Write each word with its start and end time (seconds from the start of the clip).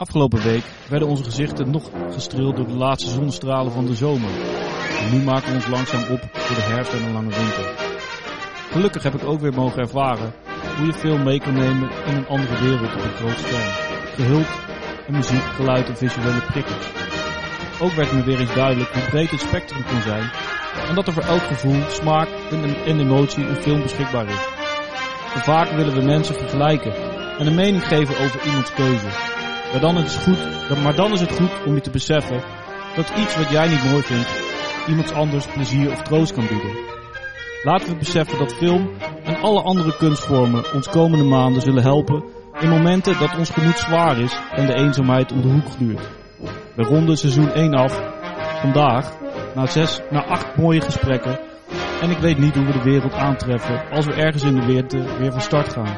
Afgelopen 0.00 0.42
week 0.42 0.64
werden 0.88 1.08
onze 1.08 1.24
gezichten 1.24 1.70
nog 1.70 1.90
gestreeld 2.12 2.56
door 2.56 2.66
de 2.66 2.72
laatste 2.72 3.10
zonnestralen 3.10 3.72
van 3.72 3.86
de 3.86 3.94
zomer. 3.94 4.30
En 5.00 5.10
nu 5.12 5.22
maken 5.24 5.48
we 5.48 5.54
ons 5.54 5.68
langzaam 5.68 6.12
op 6.12 6.20
voor 6.32 6.56
de 6.56 6.62
herfst 6.62 6.92
en 6.92 7.02
een 7.02 7.12
lange 7.12 7.34
winter. 7.34 7.64
Gelukkig 8.70 9.02
heb 9.02 9.14
ik 9.14 9.24
ook 9.24 9.40
weer 9.40 9.54
mogen 9.54 9.80
ervaren 9.80 10.32
hoe 10.76 10.86
je 10.86 10.92
film 10.92 11.22
mee 11.22 11.40
kan 11.40 11.54
nemen 11.54 11.90
in 12.06 12.16
een 12.16 12.26
andere 12.26 12.58
wereld 12.58 12.94
op 12.94 13.02
een 13.02 13.14
groot 13.14 13.38
scherm. 13.38 13.72
Gehuld 14.14 14.46
in 15.06 15.14
muziek, 15.14 15.42
geluid 15.42 15.88
en 15.88 15.96
visuele 15.96 16.40
prikkels. 16.40 16.90
Ook 17.80 17.92
werd 17.92 18.12
me 18.12 18.22
weer 18.22 18.40
eens 18.40 18.54
duidelijk 18.54 18.90
hoe 18.92 19.08
breed 19.10 19.30
het 19.30 19.40
spectrum 19.40 19.84
kan 19.84 20.02
zijn 20.02 20.30
en 20.88 20.94
dat 20.94 21.06
er 21.06 21.12
voor 21.12 21.22
elk 21.22 21.42
gevoel, 21.42 21.82
smaak 21.88 22.28
en, 22.50 22.84
en 22.84 23.00
emotie 23.00 23.44
een 23.44 23.62
film 23.62 23.82
beschikbaar 23.82 24.28
is. 24.28 24.46
Vaak 25.42 25.70
willen 25.70 25.94
we 25.94 26.02
mensen 26.02 26.34
vergelijken 26.34 26.92
en 27.38 27.46
een 27.46 27.54
mening 27.54 27.86
geven 27.86 28.18
over 28.18 28.46
iemands 28.46 28.72
keuze. 28.72 29.27
Maar 29.72 29.80
dan, 29.80 29.96
is 29.96 30.14
het 30.14 30.22
goed, 30.22 30.82
maar 30.82 30.94
dan 30.94 31.12
is 31.12 31.20
het 31.20 31.32
goed 31.32 31.50
om 31.66 31.74
je 31.74 31.80
te 31.80 31.90
beseffen 31.90 32.42
dat 32.96 33.12
iets 33.16 33.36
wat 33.36 33.50
jij 33.50 33.68
niet 33.68 33.90
mooi 33.90 34.02
vindt, 34.02 34.28
iemands 34.88 35.12
anders 35.12 35.46
plezier 35.46 35.90
of 35.90 36.02
troost 36.02 36.32
kan 36.32 36.46
bieden. 36.46 36.76
Laten 37.62 37.88
we 37.88 37.96
beseffen 37.96 38.38
dat 38.38 38.54
film 38.54 38.90
en 39.24 39.40
alle 39.40 39.62
andere 39.62 39.96
kunstvormen 39.96 40.74
ons 40.74 40.88
komende 40.88 41.24
maanden 41.24 41.62
zullen 41.62 41.82
helpen 41.82 42.24
in 42.60 42.68
momenten 42.68 43.18
dat 43.18 43.36
ons 43.38 43.50
gemoed 43.50 43.78
zwaar 43.78 44.18
is 44.18 44.40
en 44.50 44.66
de 44.66 44.74
eenzaamheid 44.74 45.32
om 45.32 45.40
de 45.40 45.48
hoek 45.48 45.70
gluurt. 45.70 46.10
We 46.74 46.82
ronden 46.82 47.16
seizoen 47.16 47.52
1 47.52 47.74
af, 47.74 48.00
vandaag, 48.60 49.12
na, 49.54 49.66
zes, 49.66 50.00
na 50.10 50.24
acht 50.24 50.56
mooie 50.56 50.80
gesprekken. 50.80 51.40
En 52.00 52.10
ik 52.10 52.18
weet 52.18 52.38
niet 52.38 52.54
hoe 52.54 52.64
we 52.64 52.72
de 52.72 52.82
wereld 52.82 53.12
aantreffen 53.12 53.90
als 53.90 54.06
we 54.06 54.12
ergens 54.12 54.42
in 54.42 54.54
de 54.54 54.66
wereld 54.66 54.92
weer 54.92 55.32
van 55.32 55.40
start 55.40 55.72
gaan. 55.72 55.96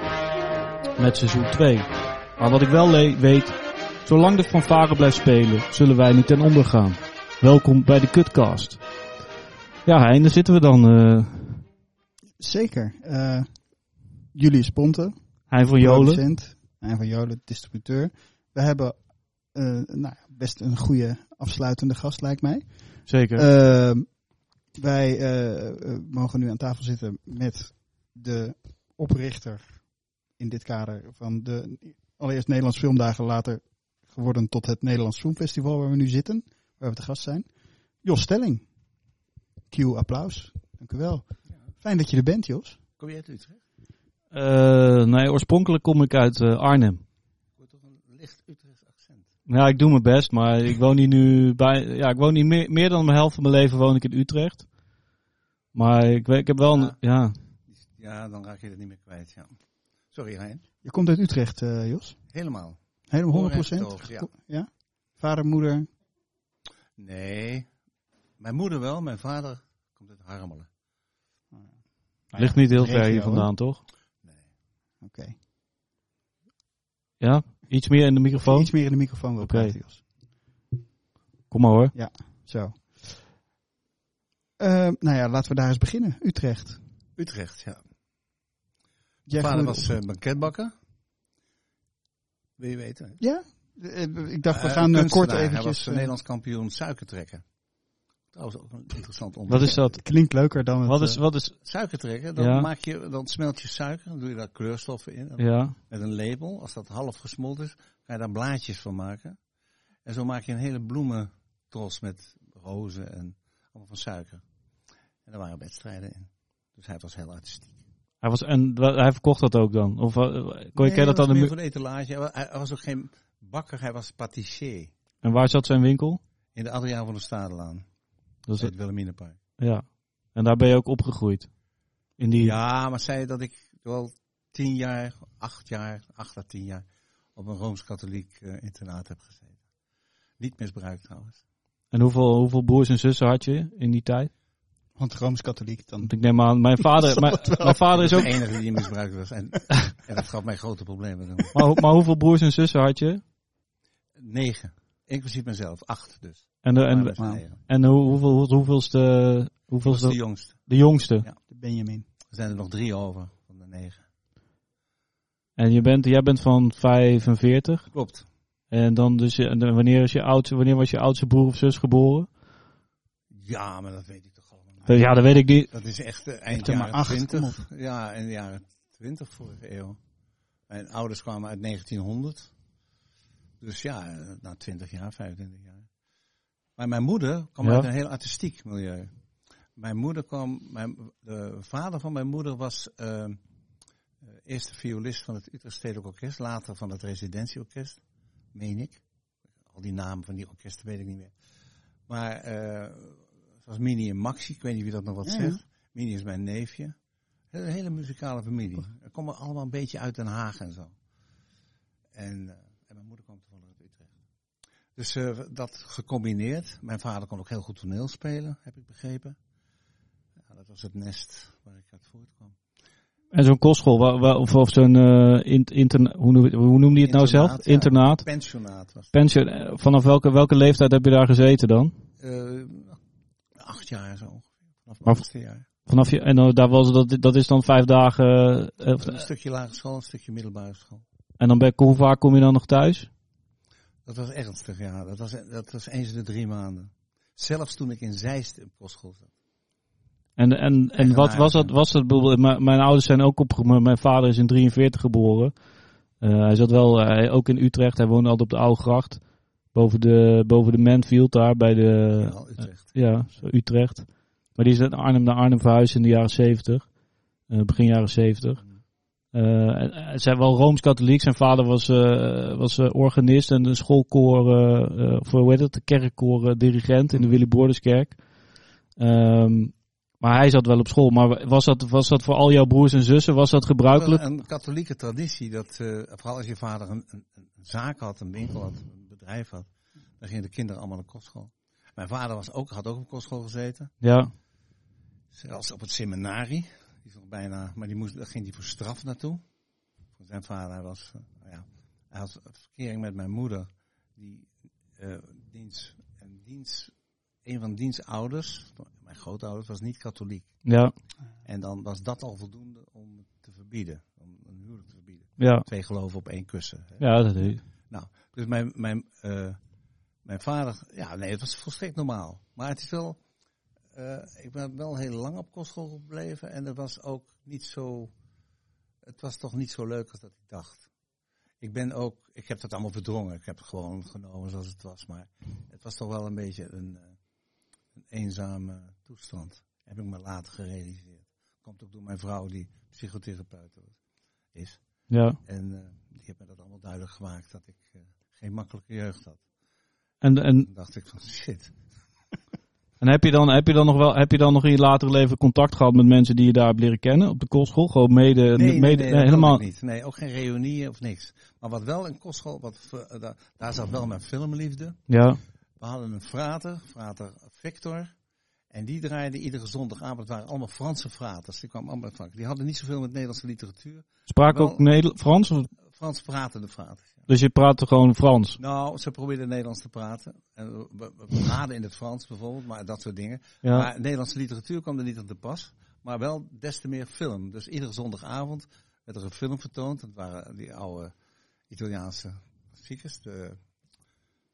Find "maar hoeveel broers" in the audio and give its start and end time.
151.75-152.41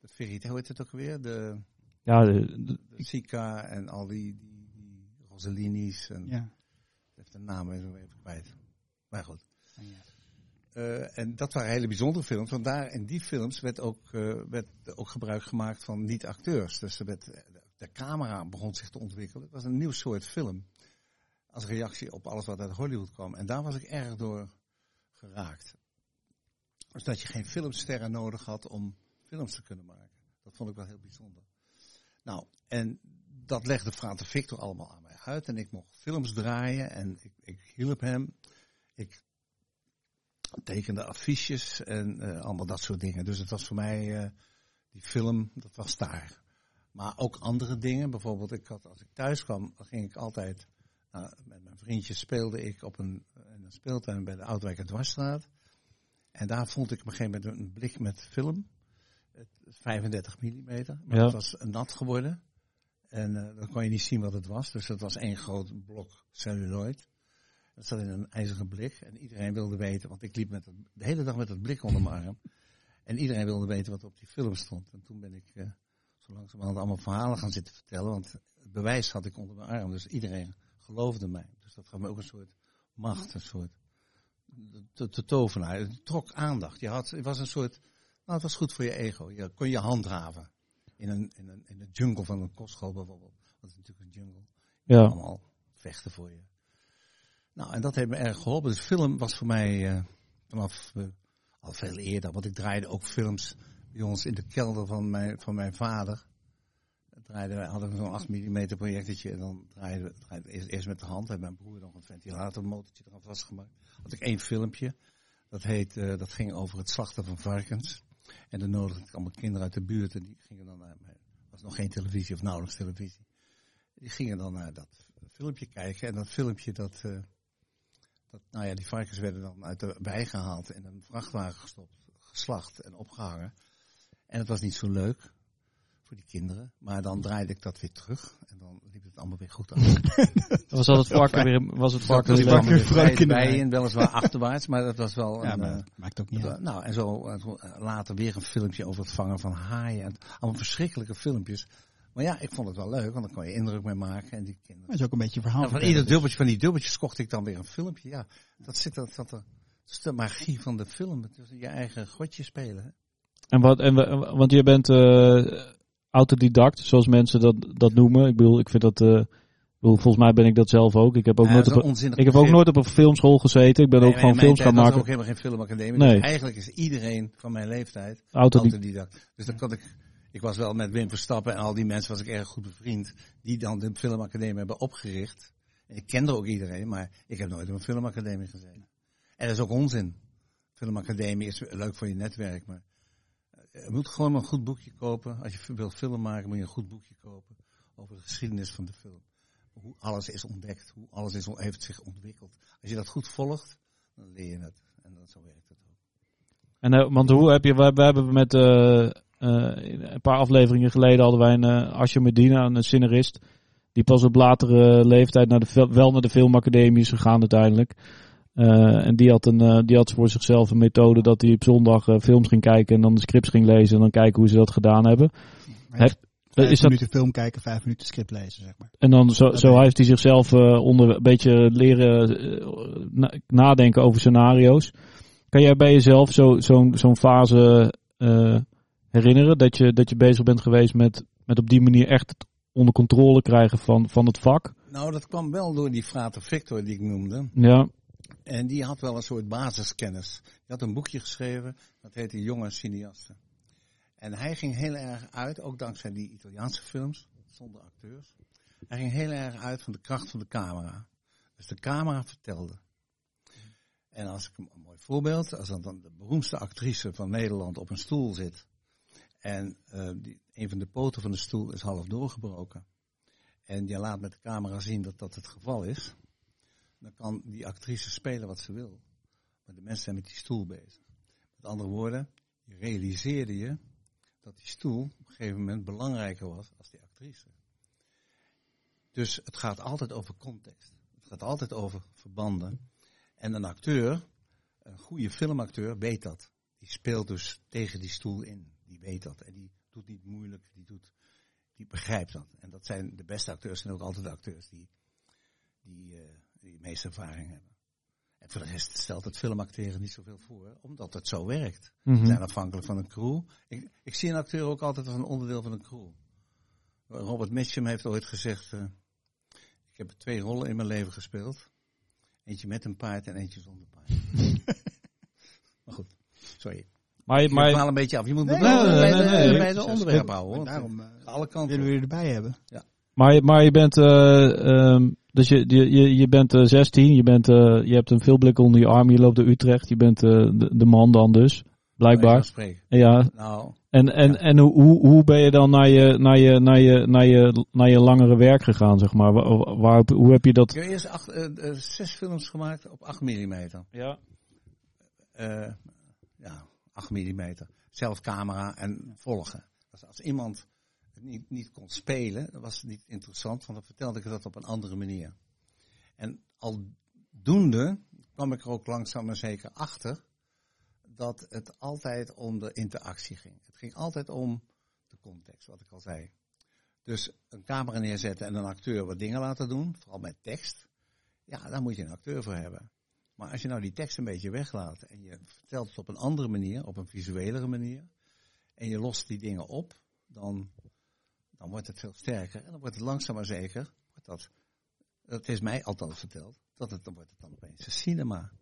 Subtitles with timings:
[0.00, 1.20] de hoe heet het ook weer?
[1.20, 1.58] De,
[2.02, 6.10] ja, de, de, de Sica en al die, die, die Rossellini's.
[6.10, 6.48] En, Ja.
[7.14, 8.54] Even de naam even kwijt.
[9.08, 9.46] Maar goed.
[9.74, 10.05] Ja.
[10.76, 12.50] Uh, en dat waren hele bijzondere films.
[12.50, 16.78] Want daar in die films werd ook, uh, werd ook gebruik gemaakt van niet-acteurs.
[16.78, 17.24] Dus er werd,
[17.76, 19.42] de camera begon zich te ontwikkelen.
[19.42, 20.66] Het was een nieuw soort film.
[21.46, 23.34] Als reactie op alles wat uit Hollywood kwam.
[23.34, 24.48] En daar was ik erg door
[25.12, 25.74] geraakt.
[26.92, 30.18] Dus dat je geen filmsterren nodig had om films te kunnen maken.
[30.42, 31.42] Dat vond ik wel heel bijzonder.
[32.22, 33.00] Nou, en
[33.44, 35.48] dat legde Frater Victor allemaal aan mij uit.
[35.48, 38.36] En ik mocht films draaien en ik, ik hielp hem.
[38.94, 39.24] Ik
[40.64, 43.24] tekende affiches en uh, allemaal dat soort dingen.
[43.24, 44.30] Dus het was voor mij, uh,
[44.90, 46.42] die film, dat was daar.
[46.90, 48.10] Maar ook andere dingen.
[48.10, 50.66] Bijvoorbeeld, ik had, als ik thuis kwam, dan ging ik altijd,
[51.12, 55.48] uh, met mijn vriendjes speelde ik op een, een speeltuin bij de Oudwijker Dwarsstraat.
[56.30, 58.66] En daar vond ik op een gegeven moment een blik met film.
[59.68, 60.64] 35 mm.
[60.64, 61.24] Maar Ja.
[61.24, 62.42] het was nat geworden.
[63.08, 64.72] En uh, dan kon je niet zien wat het was.
[64.72, 67.08] Dus dat was één groot blok celluloid.
[67.76, 69.00] Dat zat in een ijzeren blik.
[69.00, 72.02] En iedereen wilde weten, want ik liep met de hele dag met dat blik onder
[72.02, 72.38] mijn arm.
[73.04, 74.92] En iedereen wilde weten wat op die film stond.
[74.92, 75.70] En toen ben ik uh,
[76.16, 78.10] zo langzamerhand allemaal verhalen gaan zitten vertellen.
[78.10, 79.90] Want het bewijs had ik onder mijn arm.
[79.90, 81.50] Dus iedereen geloofde mij.
[81.58, 82.54] Dus dat gaf me ook een soort
[82.94, 83.34] macht.
[83.34, 83.72] Een soort
[84.92, 85.78] te, te tovenaar.
[85.78, 86.80] Het trok aandacht.
[86.80, 87.80] Je had, het was een soort,
[88.24, 89.30] nou het was goed voor je ego.
[89.30, 90.50] Je kon je handhaven.
[90.96, 93.54] In een, in een, in de jungle van een kostschool bijvoorbeeld.
[93.60, 94.46] Dat is natuurlijk een jungle.
[94.82, 95.04] Ja.
[95.04, 95.40] Allemaal
[95.72, 96.42] vechten voor je.
[97.56, 98.70] Nou, en dat heeft me erg geholpen.
[98.70, 100.04] Dus film was voor mij uh,
[100.46, 101.06] vanaf uh,
[101.60, 102.32] al veel eerder.
[102.32, 103.56] Want ik draaide ook films
[103.92, 106.26] bij ons in de kelder van mijn, van mijn vader.
[107.22, 109.30] Draaiden, hadden zo'n 8 mm projectortje.
[109.30, 111.30] En dan draaiden we eerst, eerst met de hand.
[111.30, 113.74] En mijn broer nog een ventilatormotortje eraf vastgemaakt.
[114.02, 114.94] Had ik één filmpje.
[115.48, 118.04] Dat, heet, uh, dat ging over het slachten van varkens.
[118.48, 120.14] En dan nodigde ik allemaal kinderen uit de buurt.
[120.14, 120.96] En die gingen dan naar.
[121.06, 123.26] Er was nog geen televisie of nauwelijks televisie.
[123.94, 126.08] Die gingen dan naar dat filmpje kijken.
[126.08, 127.04] En dat filmpje dat...
[128.30, 131.60] Dat, nou ja, die varkens werden dan uit de wei gehaald en in een vrachtwagen
[131.60, 133.54] gestopt, geslacht en opgehangen.
[134.26, 135.34] En het was niet zo leuk
[136.06, 136.72] voor die kinderen.
[136.78, 139.82] Maar dan draaide ik dat weer terug en dan liep het allemaal weer goed af.
[140.68, 144.82] was dat het varken weer, was het varken weer vrij bij in, weliswaar achterwaarts, maar
[144.82, 145.42] dat was wel...
[145.44, 146.60] Ja, een, uh, maakt ook niet uit.
[146.60, 147.36] Nou, en zo
[147.78, 150.04] later weer een filmpje over het vangen van haaien.
[150.04, 151.68] En allemaal verschrikkelijke filmpjes.
[152.16, 154.30] Maar ja, ik vond het wel leuk, want dan kon je indruk mee maken.
[154.30, 154.90] En die kinderen...
[154.90, 155.68] Dat is ook een beetje verhaal.
[155.68, 158.08] van ieder dubbeltje van die dubbeltjes kocht ik dan weer een filmpje.
[158.08, 159.44] Ja, dat zit dat, dat, dat
[159.86, 161.22] is de magie van de film.
[161.22, 162.94] Het is je eigen godje spelen.
[163.48, 163.94] En wat, en,
[164.36, 165.62] want je bent uh,
[166.10, 168.26] autodidact, zoals mensen dat, dat noemen.
[168.28, 169.00] Ik bedoel, ik vind dat...
[169.00, 169.20] Uh,
[169.80, 171.16] volgens mij ben ik dat zelf ook.
[171.16, 173.84] Ik heb ook, nooit, op, ik heb ook nooit op een filmschool gezeten.
[173.84, 174.92] Ik ben ook gewoon films gaan maken.
[174.92, 175.98] Ik ook helemaal geen filmacademie.
[175.98, 176.14] Nee.
[176.14, 179.30] Dus eigenlijk is iedereen van mijn leeftijd autodidact.
[179.34, 179.80] Dus dan kan ik
[180.30, 183.14] ik was wel met Wim Verstappen en al die mensen was ik erg goed bevriend.
[183.42, 185.54] Die dan de filmacademie hebben opgericht.
[185.86, 188.88] Ik kende ook iedereen, maar ik heb nooit een filmacademie gezeten.
[189.36, 190.16] En dat is ook onzin.
[190.72, 192.82] Filmacademie is leuk voor je netwerk, maar
[193.50, 195.42] eh, je moet gewoon een goed boekje kopen.
[195.42, 197.56] Als je wilt film maken, moet je een goed boekje kopen
[197.94, 199.22] over de geschiedenis van de film.
[199.72, 202.56] Hoe alles is ontdekt, hoe alles is, heeft zich ontwikkeld.
[202.80, 203.78] Als je dat goed volgt,
[204.14, 204.82] dan leer je het.
[205.02, 205.96] En dan, zo werkt het ook.
[206.78, 211.20] En uh, want hoe heb je, we, we hebben met uh, een paar afleveringen geleden
[211.20, 213.38] hadden wij een uh, Asje Medina, een scenarist.
[213.92, 217.94] Die pas op latere leeftijd naar de, wel naar de filmacademie is gegaan uiteindelijk.
[218.54, 222.04] Uh, en die had, een, die had voor zichzelf een methode dat hij op zondag
[222.20, 224.70] films ging kijken en dan de scripts ging lezen en dan kijken hoe ze dat
[224.70, 225.30] gedaan hebben.
[225.90, 226.14] Vijf
[226.54, 228.90] is minuten film kijken, vijf minuten script lezen, zeg maar.
[228.98, 232.28] En dan zo, zo heeft hij zichzelf onder een beetje leren
[233.46, 234.92] nadenken over scenario's.
[235.48, 237.92] Kan jij bij jezelf zo'n zo zo'n fase
[239.16, 242.46] herinneren dat je, dat je bezig bent geweest met, met op die manier echt het
[242.72, 244.72] onder controle krijgen van, van het vak?
[244.90, 247.48] Nou, dat kwam wel door die frater Victor die ik noemde.
[247.52, 247.88] Ja.
[248.42, 250.40] En die had wel een soort basiskennis.
[250.44, 253.36] Die had een boekje geschreven, dat heette Jonge Cineasten.
[254.16, 258.36] En hij ging heel erg uit, ook dankzij die Italiaanse films, zonder acteurs.
[258.88, 261.06] Hij ging heel erg uit van de kracht van de camera.
[261.56, 262.78] Dus de camera vertelde.
[264.10, 267.96] En als ik een mooi voorbeeld, als dan de beroemdste actrice van Nederland op een
[267.96, 268.66] stoel zit.
[269.46, 269.76] En
[270.22, 272.86] die, een van de poten van de stoel is half doorgebroken.
[273.64, 276.14] En je laat met de camera zien dat dat het geval is.
[276.98, 279.00] Dan kan die actrice spelen wat ze wil.
[279.64, 281.02] Maar de mensen zijn met die stoel bezig.
[281.56, 282.30] Met andere woorden,
[282.64, 283.78] je realiseerde je
[284.40, 287.46] dat die stoel op een gegeven moment belangrijker was als die actrice.
[289.12, 290.92] Dus het gaat altijd over context.
[291.14, 292.90] Het gaat altijd over verbanden.
[293.34, 294.28] En een acteur,
[294.78, 296.50] een goede filmacteur, weet dat.
[296.78, 299.40] Die speelt dus tegen die stoel in die weet dat.
[299.40, 301.12] En die doet niet moeilijk, die, doet,
[301.74, 302.54] die begrijpt dat.
[302.60, 304.88] En dat zijn de beste acteurs, zijn ook altijd de acteurs die,
[305.80, 306.20] die, uh,
[306.60, 307.74] die de meeste ervaring hebben.
[308.38, 311.92] En voor de rest stelt het filmacteren niet zoveel voor, omdat het zo werkt.
[312.02, 312.26] Mm -hmm.
[312.26, 313.42] zijn afhankelijk van een crew.
[313.68, 316.08] Ik, ik, zie een acteur ook altijd als een onderdeel van een crew.
[317.06, 318.84] Robert Mitchum heeft ooit gezegd, uh,
[319.90, 321.70] ik heb twee rollen in mijn leven gespeeld.
[322.44, 324.08] Eentje met een paard en eentje zonder paard.
[325.84, 326.16] maar goed,
[326.58, 326.86] sorry.
[327.26, 328.26] Maar, je, maar, een beetje af.
[328.26, 330.64] Je moet nee, bij, nee, nee, de, bij de onderwerp houden.
[330.64, 332.56] Daarom uh, alle kanten willen we je erbij hebben.
[332.66, 332.82] Ja.
[333.14, 337.48] Maar, maar je bent, uh, um, dus je, je, je bent uh, 16, je, bent,
[337.48, 340.70] uh, je hebt een veelblik onder je arm, je loopt naar Utrecht, je bent de,
[340.76, 341.62] de, man dan dus,
[341.96, 342.50] blijkbaar.
[342.88, 343.28] Ja.
[343.34, 344.38] Nou, en en, ja.
[344.38, 347.90] en hoe, hoe ben je dan naar je, naar, je, naar, je, naar, je, naar
[347.90, 349.32] je langere werk gegaan, zeg maar?
[349.32, 350.74] Waar, waar hoe heb je dat?
[350.74, 353.54] Ik heb eerst acht, zes films gemaakt op 8 mm.
[353.90, 354.18] Ja.
[356.36, 357.54] ja, 8 mm.
[357.90, 359.64] Zelf camera en volgen.
[359.90, 360.66] Dus als iemand
[361.14, 364.54] het niet, niet kon spelen, dat was niet interessant, want dan vertelde ik dat op
[364.54, 365.36] een andere manier.
[366.16, 368.00] En aldoende
[368.32, 370.24] kwam ik er ook langzaam maar zeker achter
[371.08, 373.60] dat het altijd om de interactie ging.
[373.66, 374.62] Het ging altijd om
[375.06, 376.30] de context, wat ik al zei.
[377.02, 380.88] Dus een camera neerzetten en een acteur wat dingen laten doen, vooral met tekst.
[381.44, 382.90] Ja, daar moet je een acteur voor hebben.
[383.36, 386.16] Maar als je nou die tekst een beetje weglaat en je vertelt het op een
[386.16, 388.08] andere manier, op een visuelere manier,
[388.74, 390.70] en je lost die dingen op, dan,
[391.50, 392.64] dan wordt het veel sterker.
[392.64, 394.50] En dan wordt het langzaam maar zeker, dat,
[395.24, 398.52] dat is mij althans verteld, dat het, dan wordt het dan opeens een cinema.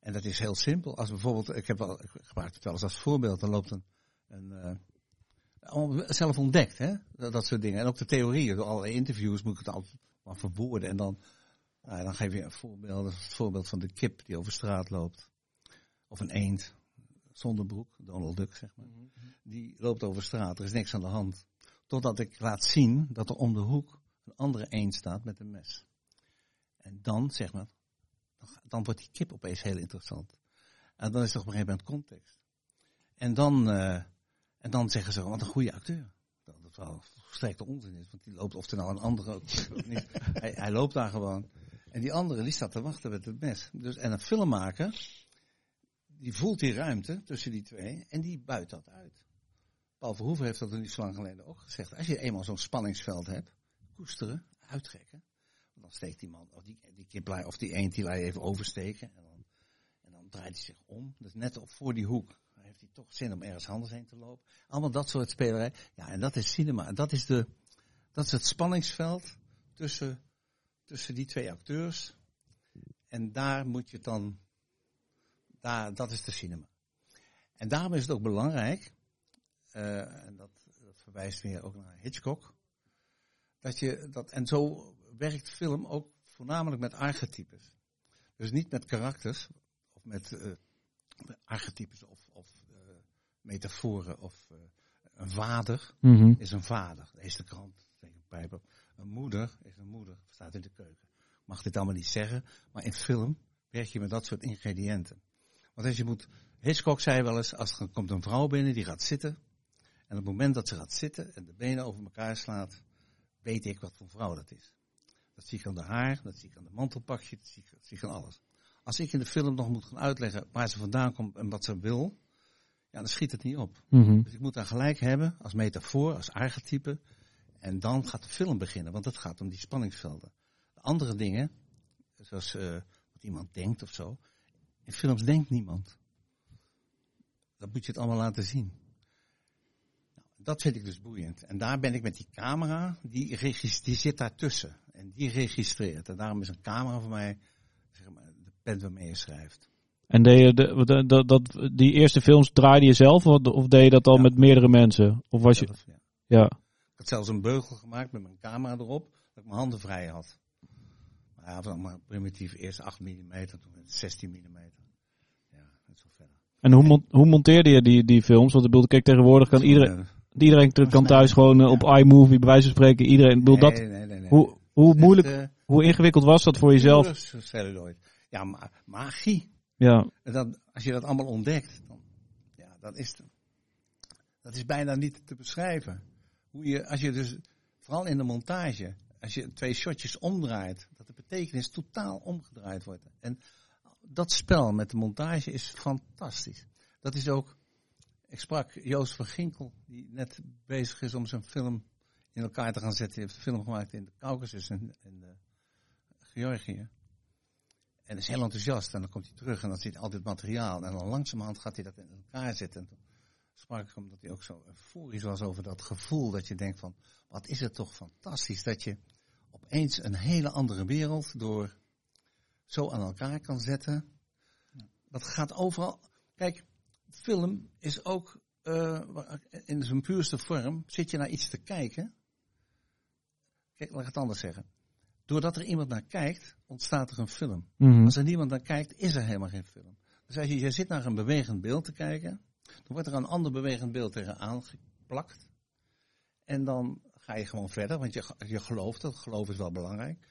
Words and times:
En 0.00 0.12
dat 0.12 0.24
is 0.24 0.38
heel 0.38 0.54
simpel. 0.54 0.96
Als 0.96 1.10
bijvoorbeeld, 1.10 1.56
ik 1.56 1.66
heb 1.66 1.78
wel, 1.78 2.02
ik 2.02 2.10
gebruik 2.10 2.54
het 2.54 2.64
wel 2.64 2.72
eens 2.72 2.82
als 2.82 2.98
voorbeeld, 2.98 3.40
dan 3.40 3.50
loopt 3.50 3.70
een, 3.70 4.50
uh, 4.50 4.76
zelf 6.06 6.38
ontdekt, 6.38 6.78
hè? 6.78 6.94
Dat, 7.10 7.46
soort 7.46 7.62
dingen. 7.62 7.80
En 7.80 7.86
ook 7.86 7.96
de 7.96 8.04
theorieën, 8.04 8.56
door 8.56 8.64
allerlei 8.64 8.94
interviews 8.94 9.42
moet 9.42 9.52
ik 9.52 9.58
het 9.58 9.74
altijd 9.74 9.96
maar 10.22 10.36
verwoorden. 10.36 10.88
En 10.88 10.96
dan 10.96 11.18
nou, 11.82 12.02
dan 12.02 12.14
geef 12.14 12.32
je 12.32 12.42
een 12.42 12.50
voorbeeld, 12.50 13.04
het 13.04 13.34
voorbeeld 13.34 13.68
van 13.68 13.78
de 13.78 13.92
kip 13.92 14.26
die 14.26 14.38
over 14.38 14.52
straat 14.52 14.90
loopt. 14.90 15.30
Of 16.06 16.20
een 16.20 16.30
eend, 16.30 16.74
zonder 17.32 17.66
broek, 17.66 17.88
Donald 17.96 18.36
Duck 18.36 18.54
zeg 18.56 18.76
maar. 18.76 18.86
Mhm. 18.86 19.06
Die 19.42 19.74
loopt 19.78 20.02
over 20.02 20.22
straat, 20.22 20.58
er 20.58 20.64
is 20.64 20.72
niks 20.72 20.94
aan 20.94 21.00
de 21.00 21.06
hand. 21.06 21.46
Totdat 21.86 22.18
ik 22.18 22.40
laat 22.40 22.64
zien 22.64 23.06
dat 23.10 23.30
er 23.30 23.36
om 23.36 23.54
de 23.54 23.60
hoek 23.60 24.00
een 24.24 24.36
andere 24.36 24.66
eend 24.68 24.94
staat 24.94 25.24
met 25.24 25.40
een 25.40 25.50
mes. 25.50 25.84
En 26.76 26.98
dan, 27.02 27.30
zeg 27.30 27.52
maar, 27.52 27.68
dan 28.62 28.84
wordt 28.84 29.00
die 29.00 29.10
kip 29.12 29.32
opeens 29.32 29.62
heel 29.62 29.76
interessant. 29.76 30.40
En 30.96 31.12
dan 31.12 31.22
is 31.22 31.32
het 31.32 31.42
op 31.42 31.46
een 31.46 31.52
gegeven 31.52 31.76
moment 31.76 31.88
context. 31.88 32.40
En 33.16 33.34
dan, 33.34 33.68
uh, 33.68 33.94
en 34.58 34.70
dan 34.70 34.90
zeggen 34.90 35.12
ze, 35.12 35.22
wat 35.22 35.40
een 35.40 35.46
goede 35.46 35.72
acteur. 35.72 36.12
Dan, 36.44 36.64
het 36.64 36.76
wel 36.76 37.02
volstrekte 37.02 37.66
onzin 37.66 37.96
is. 37.96 38.10
Want 38.10 38.24
die 38.24 38.34
loopt 38.34 38.54
of 38.54 38.70
er 38.70 38.76
nou 38.76 38.90
een 38.90 38.98
andere 38.98 39.40
of 39.40 39.84
niet. 39.86 40.06
Hij, 40.40 40.52
hij, 40.56 40.70
loopt 40.70 40.94
daar 40.94 41.10
gewoon. 41.10 41.50
En 41.92 42.00
die 42.00 42.12
andere 42.12 42.42
die 42.42 42.52
staat 42.52 42.70
te 42.70 42.80
wachten 42.80 43.10
met 43.10 43.24
het 43.24 43.40
mes. 43.40 43.70
Dus, 43.72 43.96
en 43.96 44.12
een 44.12 44.20
filmmaker, 44.20 45.24
die 46.06 46.32
voelt 46.32 46.58
die 46.58 46.72
ruimte 46.72 47.22
tussen 47.22 47.50
die 47.50 47.62
twee 47.62 48.06
en 48.08 48.20
die 48.20 48.40
buit 48.40 48.70
dat 48.70 48.88
uit. 48.88 49.24
Paul 49.98 50.14
Verhoeven 50.14 50.44
heeft 50.44 50.58
dat 50.58 50.72
er 50.72 50.80
niet 50.80 50.90
zo 50.90 51.02
lang 51.02 51.14
geleden 51.14 51.46
ook 51.46 51.60
gezegd. 51.60 51.94
Als 51.94 52.06
je 52.06 52.18
eenmaal 52.18 52.44
zo'n 52.44 52.58
spanningsveld 52.58 53.26
hebt, 53.26 53.52
koesteren, 53.94 54.46
uittrekken. 54.58 55.24
Dan 55.74 55.92
steekt 55.92 56.20
die 56.20 56.28
man, 56.28 56.48
of 56.50 56.64
die, 56.64 56.78
die 57.10 57.46
of 57.46 57.58
die 57.58 57.72
eend, 57.72 57.94
die 57.94 58.04
laat 58.04 58.18
je 58.18 58.24
even 58.24 58.42
oversteken. 58.42 59.10
En 59.14 59.22
dan, 59.22 59.44
en 60.00 60.12
dan 60.12 60.28
draait 60.28 60.54
hij 60.54 60.62
zich 60.62 60.82
om. 60.86 61.14
Dus 61.18 61.34
net 61.34 61.56
op 61.56 61.70
voor 61.70 61.94
die 61.94 62.06
hoek 62.06 62.40
heeft 62.54 62.80
hij 62.80 62.88
toch 62.92 63.12
zin 63.12 63.32
om 63.32 63.42
ergens 63.42 63.68
anders 63.68 63.90
heen 63.90 64.06
te 64.06 64.16
lopen. 64.16 64.46
Allemaal 64.66 64.90
dat 64.90 65.08
soort 65.08 65.30
spelerij. 65.30 65.72
Ja, 65.94 66.08
en 66.08 66.20
dat 66.20 66.36
is 66.36 66.52
cinema. 66.52 66.92
Dat 66.92 67.12
is, 67.12 67.26
de, 67.26 67.46
dat 68.12 68.24
is 68.24 68.32
het 68.32 68.46
spanningsveld 68.46 69.36
tussen, 69.74 70.22
tussen 70.92 71.14
die 71.14 71.26
twee 71.26 71.50
acteurs. 71.50 72.14
En 73.08 73.32
daar 73.32 73.66
moet 73.66 73.90
je 73.90 73.98
dan, 73.98 74.40
daar, 75.60 75.94
dat 75.94 76.10
is 76.10 76.24
de 76.24 76.30
cinema. 76.30 76.66
En 77.56 77.68
daarom 77.68 77.94
is 77.94 78.02
het 78.02 78.10
ook 78.10 78.22
belangrijk, 78.22 78.92
uh, 79.72 80.26
en 80.26 80.36
dat, 80.36 80.50
dat 80.80 81.00
verwijst 81.02 81.42
weer 81.42 81.62
ook 81.62 81.74
naar 81.74 81.96
Hitchcock, 82.00 82.54
dat 83.60 83.78
je 83.78 84.08
dat, 84.10 84.30
en 84.30 84.46
zo 84.46 84.94
werkt 85.16 85.50
film 85.50 85.86
ook 85.86 86.12
voornamelijk 86.22 86.80
met 86.80 86.94
archetypes. 86.94 87.76
Dus 88.36 88.50
niet 88.50 88.70
met 88.70 88.84
karakters, 88.84 89.48
of 89.92 90.04
met 90.04 90.30
uh, 90.30 90.52
archetypes 91.44 92.02
of, 92.02 92.28
of 92.32 92.64
uh, 92.70 92.76
metaforen. 93.40 94.18
Of 94.18 94.50
een 95.14 95.30
vader 95.30 95.94
mm 96.00 96.16
-hmm. 96.16 96.34
is 96.38 96.50
een 96.50 96.62
vader. 96.62 97.10
Lees 97.12 97.36
de 97.36 97.44
krant 97.44 97.86
een 98.00 98.24
pijp 98.28 98.52
op. 98.52 98.66
Een 99.02 99.08
moeder 99.08 99.56
is 99.62 99.76
een 99.76 99.88
moeder, 99.88 100.18
staat 100.30 100.54
in 100.54 100.60
de 100.60 100.68
keuken. 100.68 101.08
Ik 101.18 101.42
mag 101.44 101.62
dit 101.62 101.76
allemaal 101.76 101.94
niet 101.94 102.06
zeggen, 102.06 102.44
maar 102.72 102.84
in 102.84 102.92
film 102.92 103.38
werk 103.70 103.86
je 103.86 104.00
met 104.00 104.10
dat 104.10 104.26
soort 104.26 104.42
ingrediënten. 104.42 105.22
Want 105.74 105.86
als 105.86 105.96
je 105.96 106.04
moet, 106.04 106.28
Hitchcock 106.60 107.00
zei 107.00 107.22
wel 107.22 107.36
eens, 107.36 107.54
als 107.54 107.80
er 107.80 107.88
komt 107.88 108.10
een 108.10 108.22
vrouw 108.22 108.46
binnen 108.46 108.74
die 108.74 108.84
gaat 108.84 109.02
zitten, 109.02 109.30
en 110.06 110.18
op 110.18 110.24
het 110.24 110.24
moment 110.24 110.54
dat 110.54 110.68
ze 110.68 110.74
gaat 110.74 110.92
zitten 110.92 111.34
en 111.34 111.44
de 111.44 111.52
benen 111.52 111.84
over 111.84 112.02
elkaar 112.02 112.36
slaat, 112.36 112.82
weet 113.40 113.64
ik 113.64 113.80
wat 113.80 113.96
voor 113.96 114.08
vrouw 114.08 114.34
dat 114.34 114.50
is. 114.50 114.74
Dat 115.34 115.46
zie 115.46 115.58
ik 115.58 115.66
aan 115.66 115.74
de 115.74 115.82
haar, 115.82 116.20
dat 116.22 116.36
zie 116.36 116.48
ik 116.48 116.56
aan 116.56 116.64
de 116.64 116.72
mantelpakje, 116.72 117.36
dat 117.36 117.46
zie 117.46 117.62
ik, 117.62 117.70
dat 117.70 117.86
zie 117.86 117.96
ik 117.96 118.04
aan 118.04 118.10
alles. 118.10 118.42
Als 118.82 119.00
ik 119.00 119.12
in 119.12 119.18
de 119.18 119.26
film 119.26 119.54
nog 119.54 119.68
moet 119.68 119.84
gaan 119.84 119.98
uitleggen 119.98 120.48
waar 120.52 120.68
ze 120.68 120.78
vandaan 120.78 121.12
komt 121.12 121.36
en 121.36 121.48
wat 121.48 121.64
ze 121.64 121.78
wil, 121.78 122.18
ja, 122.90 122.98
dan 122.98 123.08
schiet 123.08 123.32
het 123.32 123.42
niet 123.42 123.56
op. 123.56 123.82
Mm 123.88 124.04
-hmm. 124.04 124.22
Dus 124.22 124.32
ik 124.32 124.40
moet 124.40 124.54
daar 124.54 124.66
gelijk 124.66 124.98
hebben 124.98 125.36
als 125.38 125.54
metafoor, 125.54 126.14
als 126.14 126.30
archetype. 126.30 127.00
En 127.62 127.80
dan 127.80 128.08
gaat 128.08 128.22
de 128.22 128.28
film 128.28 128.58
beginnen, 128.58 128.92
want 128.92 129.04
het 129.04 129.16
gaat 129.16 129.40
om 129.40 129.48
die 129.48 129.58
spanningsvelden. 129.58 130.32
De 130.74 130.80
andere 130.80 131.14
dingen, 131.14 131.50
zoals 132.16 132.54
uh, 132.54 132.72
wat 133.12 133.22
iemand 133.22 133.54
denkt 133.54 133.82
of 133.82 133.92
zo. 133.92 134.18
In 134.84 134.92
films 134.92 135.22
denkt 135.22 135.50
niemand. 135.50 135.98
Dat 137.56 137.72
moet 137.72 137.84
je 137.84 137.90
het 137.90 138.00
allemaal 138.00 138.16
laten 138.16 138.44
zien 138.44 138.82
dat 140.44 140.62
vind 140.62 140.76
ik 140.76 140.84
dus 140.84 141.00
boeiend. 141.00 141.42
En 141.44 141.58
daar 141.58 141.78
ben 141.78 141.94
ik 141.94 142.02
met 142.02 142.16
die 142.16 142.26
camera, 142.30 142.98
die, 143.02 143.38
die 143.82 143.94
zit 143.94 144.18
daartussen. 144.18 144.76
En 144.92 145.12
die 145.14 145.30
registreert. 145.30 146.08
En 146.08 146.16
daarom 146.16 146.40
is 146.40 146.48
een 146.48 146.60
camera 146.62 147.00
voor 147.00 147.10
mij 147.10 147.38
zeg 147.90 148.10
maar, 148.10 148.32
de 148.44 148.50
pen 148.62 148.80
waarmee 148.80 149.06
je 149.06 149.16
schrijft. 149.16 149.70
En 150.06 150.22
deed 150.22 150.38
je 150.38 150.54
de, 150.54 151.04
de, 151.06 151.24
dat, 151.24 151.70
die 151.72 151.92
eerste 151.92 152.20
films 152.20 152.50
draaide 152.52 152.86
je 152.86 152.92
zelf 152.92 153.26
of, 153.26 153.44
of 153.44 153.66
deed 153.66 153.84
je 153.84 153.90
dat 153.90 154.06
al 154.06 154.16
met 154.16 154.38
meerdere 154.38 154.68
mensen? 154.68 155.24
Of 155.28 155.42
was 155.42 155.58
je... 155.58 155.68
Ja. 155.86 155.94
ja. 156.26 156.50
Ik 157.02 157.08
had 157.08 157.18
zelfs 157.18 157.28
een 157.28 157.40
beugel 157.52 157.76
gemaakt 157.76 158.12
met 158.12 158.22
mijn 158.22 158.38
camera 158.40 158.74
erop, 158.74 159.10
dat 159.34 159.42
ik 159.42 159.44
mijn 159.44 159.58
handen 159.58 159.80
vrij 159.80 160.06
had. 160.06 160.38
Maar 161.36 161.44
ja, 161.50 161.60
was 161.60 161.76
maar 161.76 161.98
primitief. 162.06 162.54
Eerst 162.56 162.80
8 162.80 163.00
mm, 163.00 163.30
toen 163.46 163.82
16 163.84 164.30
mm. 164.30 164.58
Ja, 165.50 165.58
en 165.86 165.94
zo 165.94 166.08
verder. 166.16 166.36
En 166.60 166.72
hoe, 166.72 167.02
hoe 167.10 167.26
monteerde 167.26 167.70
je 167.70 167.82
die, 167.82 168.04
die 168.04 168.22
films? 168.22 168.52
Want 168.52 168.64
ik 168.64 168.70
bedoel, 168.70 168.86
kijk, 168.86 169.04
tegenwoordig 169.04 169.48
kan 169.48 169.62
iedereen... 169.62 170.06
Iedereen 170.38 170.72
kan 170.88 171.04
thuis 171.04 171.32
gewoon 171.32 171.60
uh, 171.60 171.70
op 171.70 171.82
iMovie 171.82 172.38
bij 172.38 172.48
wijze 172.48 172.62
van 172.62 172.76
spreken. 172.76 173.06
Iedereen 173.06 173.44
wil 173.44 173.58
dat. 173.58 173.72
Nee, 173.72 173.88
nee, 173.88 174.06
nee, 174.06 174.28
hoe, 174.28 174.56
hoe 174.72 174.94
moeilijk, 174.94 175.28
uh, 175.28 175.42
hoe 175.64 175.84
ingewikkeld 175.84 176.24
was 176.24 176.44
dat 176.44 176.58
voor 176.58 176.72
jezelf? 176.72 177.16
Celluloid. 177.38 177.96
Ja, 178.28 178.44
ma 178.44 178.70
magie. 178.84 179.50
Ja. 179.76 180.06
Dat, 180.22 180.58
als 180.72 180.84
je 180.84 180.92
dat 180.92 181.04
allemaal 181.04 181.26
ontdekt, 181.26 181.82
dan, 181.88 182.00
ja, 182.56 182.76
dat 182.80 182.96
is, 182.96 183.16
dat 184.40 184.54
is 184.54 184.64
bijna 184.64 184.94
niet 184.94 185.26
te 185.26 185.34
beschrijven. 185.34 186.11
Hoe 186.52 186.64
je, 186.64 186.86
als 186.86 187.00
je 187.00 187.12
dus, 187.12 187.36
vooral 187.78 188.06
in 188.06 188.16
de 188.16 188.22
montage, 188.22 188.94
als 189.20 189.34
je 189.34 189.52
twee 189.52 189.74
shotjes 189.74 190.18
omdraait, 190.18 190.88
dat 190.96 191.06
de 191.06 191.12
betekenis 191.12 191.68
totaal 191.68 192.16
omgedraaid 192.16 192.84
wordt. 192.84 193.02
En 193.20 193.38
dat 194.00 194.32
spel 194.32 194.72
met 194.72 194.90
de 194.90 194.96
montage 194.96 195.52
is 195.52 195.68
fantastisch. 195.68 196.66
Dat 197.00 197.14
is 197.14 197.28
ook 197.28 197.56
ik 198.32 198.40
sprak 198.40 198.72
Joost 198.82 199.14
van 199.14 199.26
Ginkel, 199.26 199.72
die 199.86 200.08
net 200.10 200.40
bezig 200.66 201.02
is 201.02 201.14
om 201.14 201.26
zijn 201.26 201.42
film 201.42 201.84
in 202.32 202.42
elkaar 202.42 202.72
te 202.72 202.80
gaan 202.80 202.92
zetten. 202.92 203.14
Hij 203.14 203.24
heeft 203.24 203.36
een 203.36 203.42
film 203.42 203.64
gemaakt 203.64 203.92
in 203.92 204.04
de 204.04 204.12
Caucasus 204.18 204.70
en 204.70 204.94
in 205.02 205.24
Georgië. 206.18 206.88
En 208.02 208.16
is 208.16 208.26
heel 208.26 208.42
enthousiast. 208.42 208.94
En 208.94 209.00
dan 209.00 209.10
komt 209.10 209.26
hij 209.26 209.34
terug 209.36 209.62
en 209.62 209.68
dan 209.68 209.78
ziet 209.78 209.92
hij 209.92 210.02
altijd 210.02 210.24
materiaal. 210.24 210.84
En 210.84 210.92
dan 210.92 211.08
langzamerhand 211.08 211.58
gaat 211.58 211.74
hij 211.74 211.84
dat 211.84 211.98
in 211.98 212.10
elkaar 212.10 212.54
zetten. 212.54 212.80
En 212.80 212.88
sprak 213.62 213.88
ik 213.88 213.94
hem 213.94 214.08
dat 214.08 214.20
hij 214.20 214.30
ook 214.30 214.42
zo 214.42 214.62
euforisch 214.66 215.22
was 215.22 215.42
over 215.42 215.62
dat 215.62 215.82
gevoel. 215.82 216.30
Dat 216.30 216.48
je 216.48 216.54
denkt 216.54 216.78
van, 216.78 216.96
wat 217.28 217.46
is 217.46 217.60
het 217.60 217.74
toch 217.74 217.94
fantastisch 217.94 218.62
dat 218.62 218.82
je 218.82 218.96
opeens 219.50 220.02
een 220.02 220.14
hele 220.14 220.50
andere 220.50 220.84
wereld 220.84 221.38
door 221.38 221.76
zo 222.64 222.90
aan 222.90 223.00
elkaar 223.00 223.40
kan 223.40 223.60
zetten. 223.60 224.08
Dat 225.08 225.22
gaat 225.22 225.52
overal. 225.52 226.00
Kijk, 226.34 226.64
film 227.10 227.70
is 227.78 228.04
ook 228.04 228.40
uh, 228.62 229.00
in 229.64 229.82
zijn 229.82 230.00
puurste 230.00 230.38
vorm, 230.38 230.82
zit 230.86 231.10
je 231.10 231.16
naar 231.16 231.28
iets 231.28 231.48
te 231.48 231.58
kijken. 231.58 232.14
Kijk, 233.74 233.90
laat 233.90 234.00
ik 234.00 234.06
het 234.06 234.16
anders 234.16 234.40
zeggen. 234.40 234.66
Doordat 235.24 235.56
er 235.56 235.64
iemand 235.64 235.88
naar 235.88 236.02
kijkt, 236.02 236.56
ontstaat 236.66 237.10
er 237.10 237.18
een 237.18 237.28
film. 237.28 237.68
Mhm. 237.76 238.04
Als 238.04 238.16
er 238.16 238.24
niemand 238.24 238.50
naar 238.50 238.62
kijkt, 238.62 238.96
is 238.96 239.14
er 239.14 239.22
helemaal 239.22 239.48
geen 239.48 239.64
film. 239.64 239.96
Dus 240.26 240.38
als 240.38 240.48
je, 240.48 240.58
je 240.58 240.70
zit 240.70 240.88
naar 240.88 241.06
een 241.06 241.14
bewegend 241.14 241.60
beeld 241.60 241.84
te 241.84 241.92
kijken, 241.92 242.40
dan 242.74 242.92
wordt 242.92 243.08
er 243.08 243.14
een 243.14 243.24
ander 243.24 243.52
bewegend 243.52 243.92
beeld 243.92 244.12
tegenaan 244.12 244.62
geplakt. 244.62 245.46
En 246.44 246.64
dan 246.64 247.02
ga 247.14 247.36
je 247.36 247.46
gewoon 247.46 247.68
verder, 247.68 247.98
want 247.98 248.12
je, 248.12 248.34
je 248.46 248.60
gelooft, 248.60 249.00
dat 249.00 249.16
geloof 249.16 249.48
is 249.48 249.56
wel 249.56 249.72
belangrijk. 249.72 250.30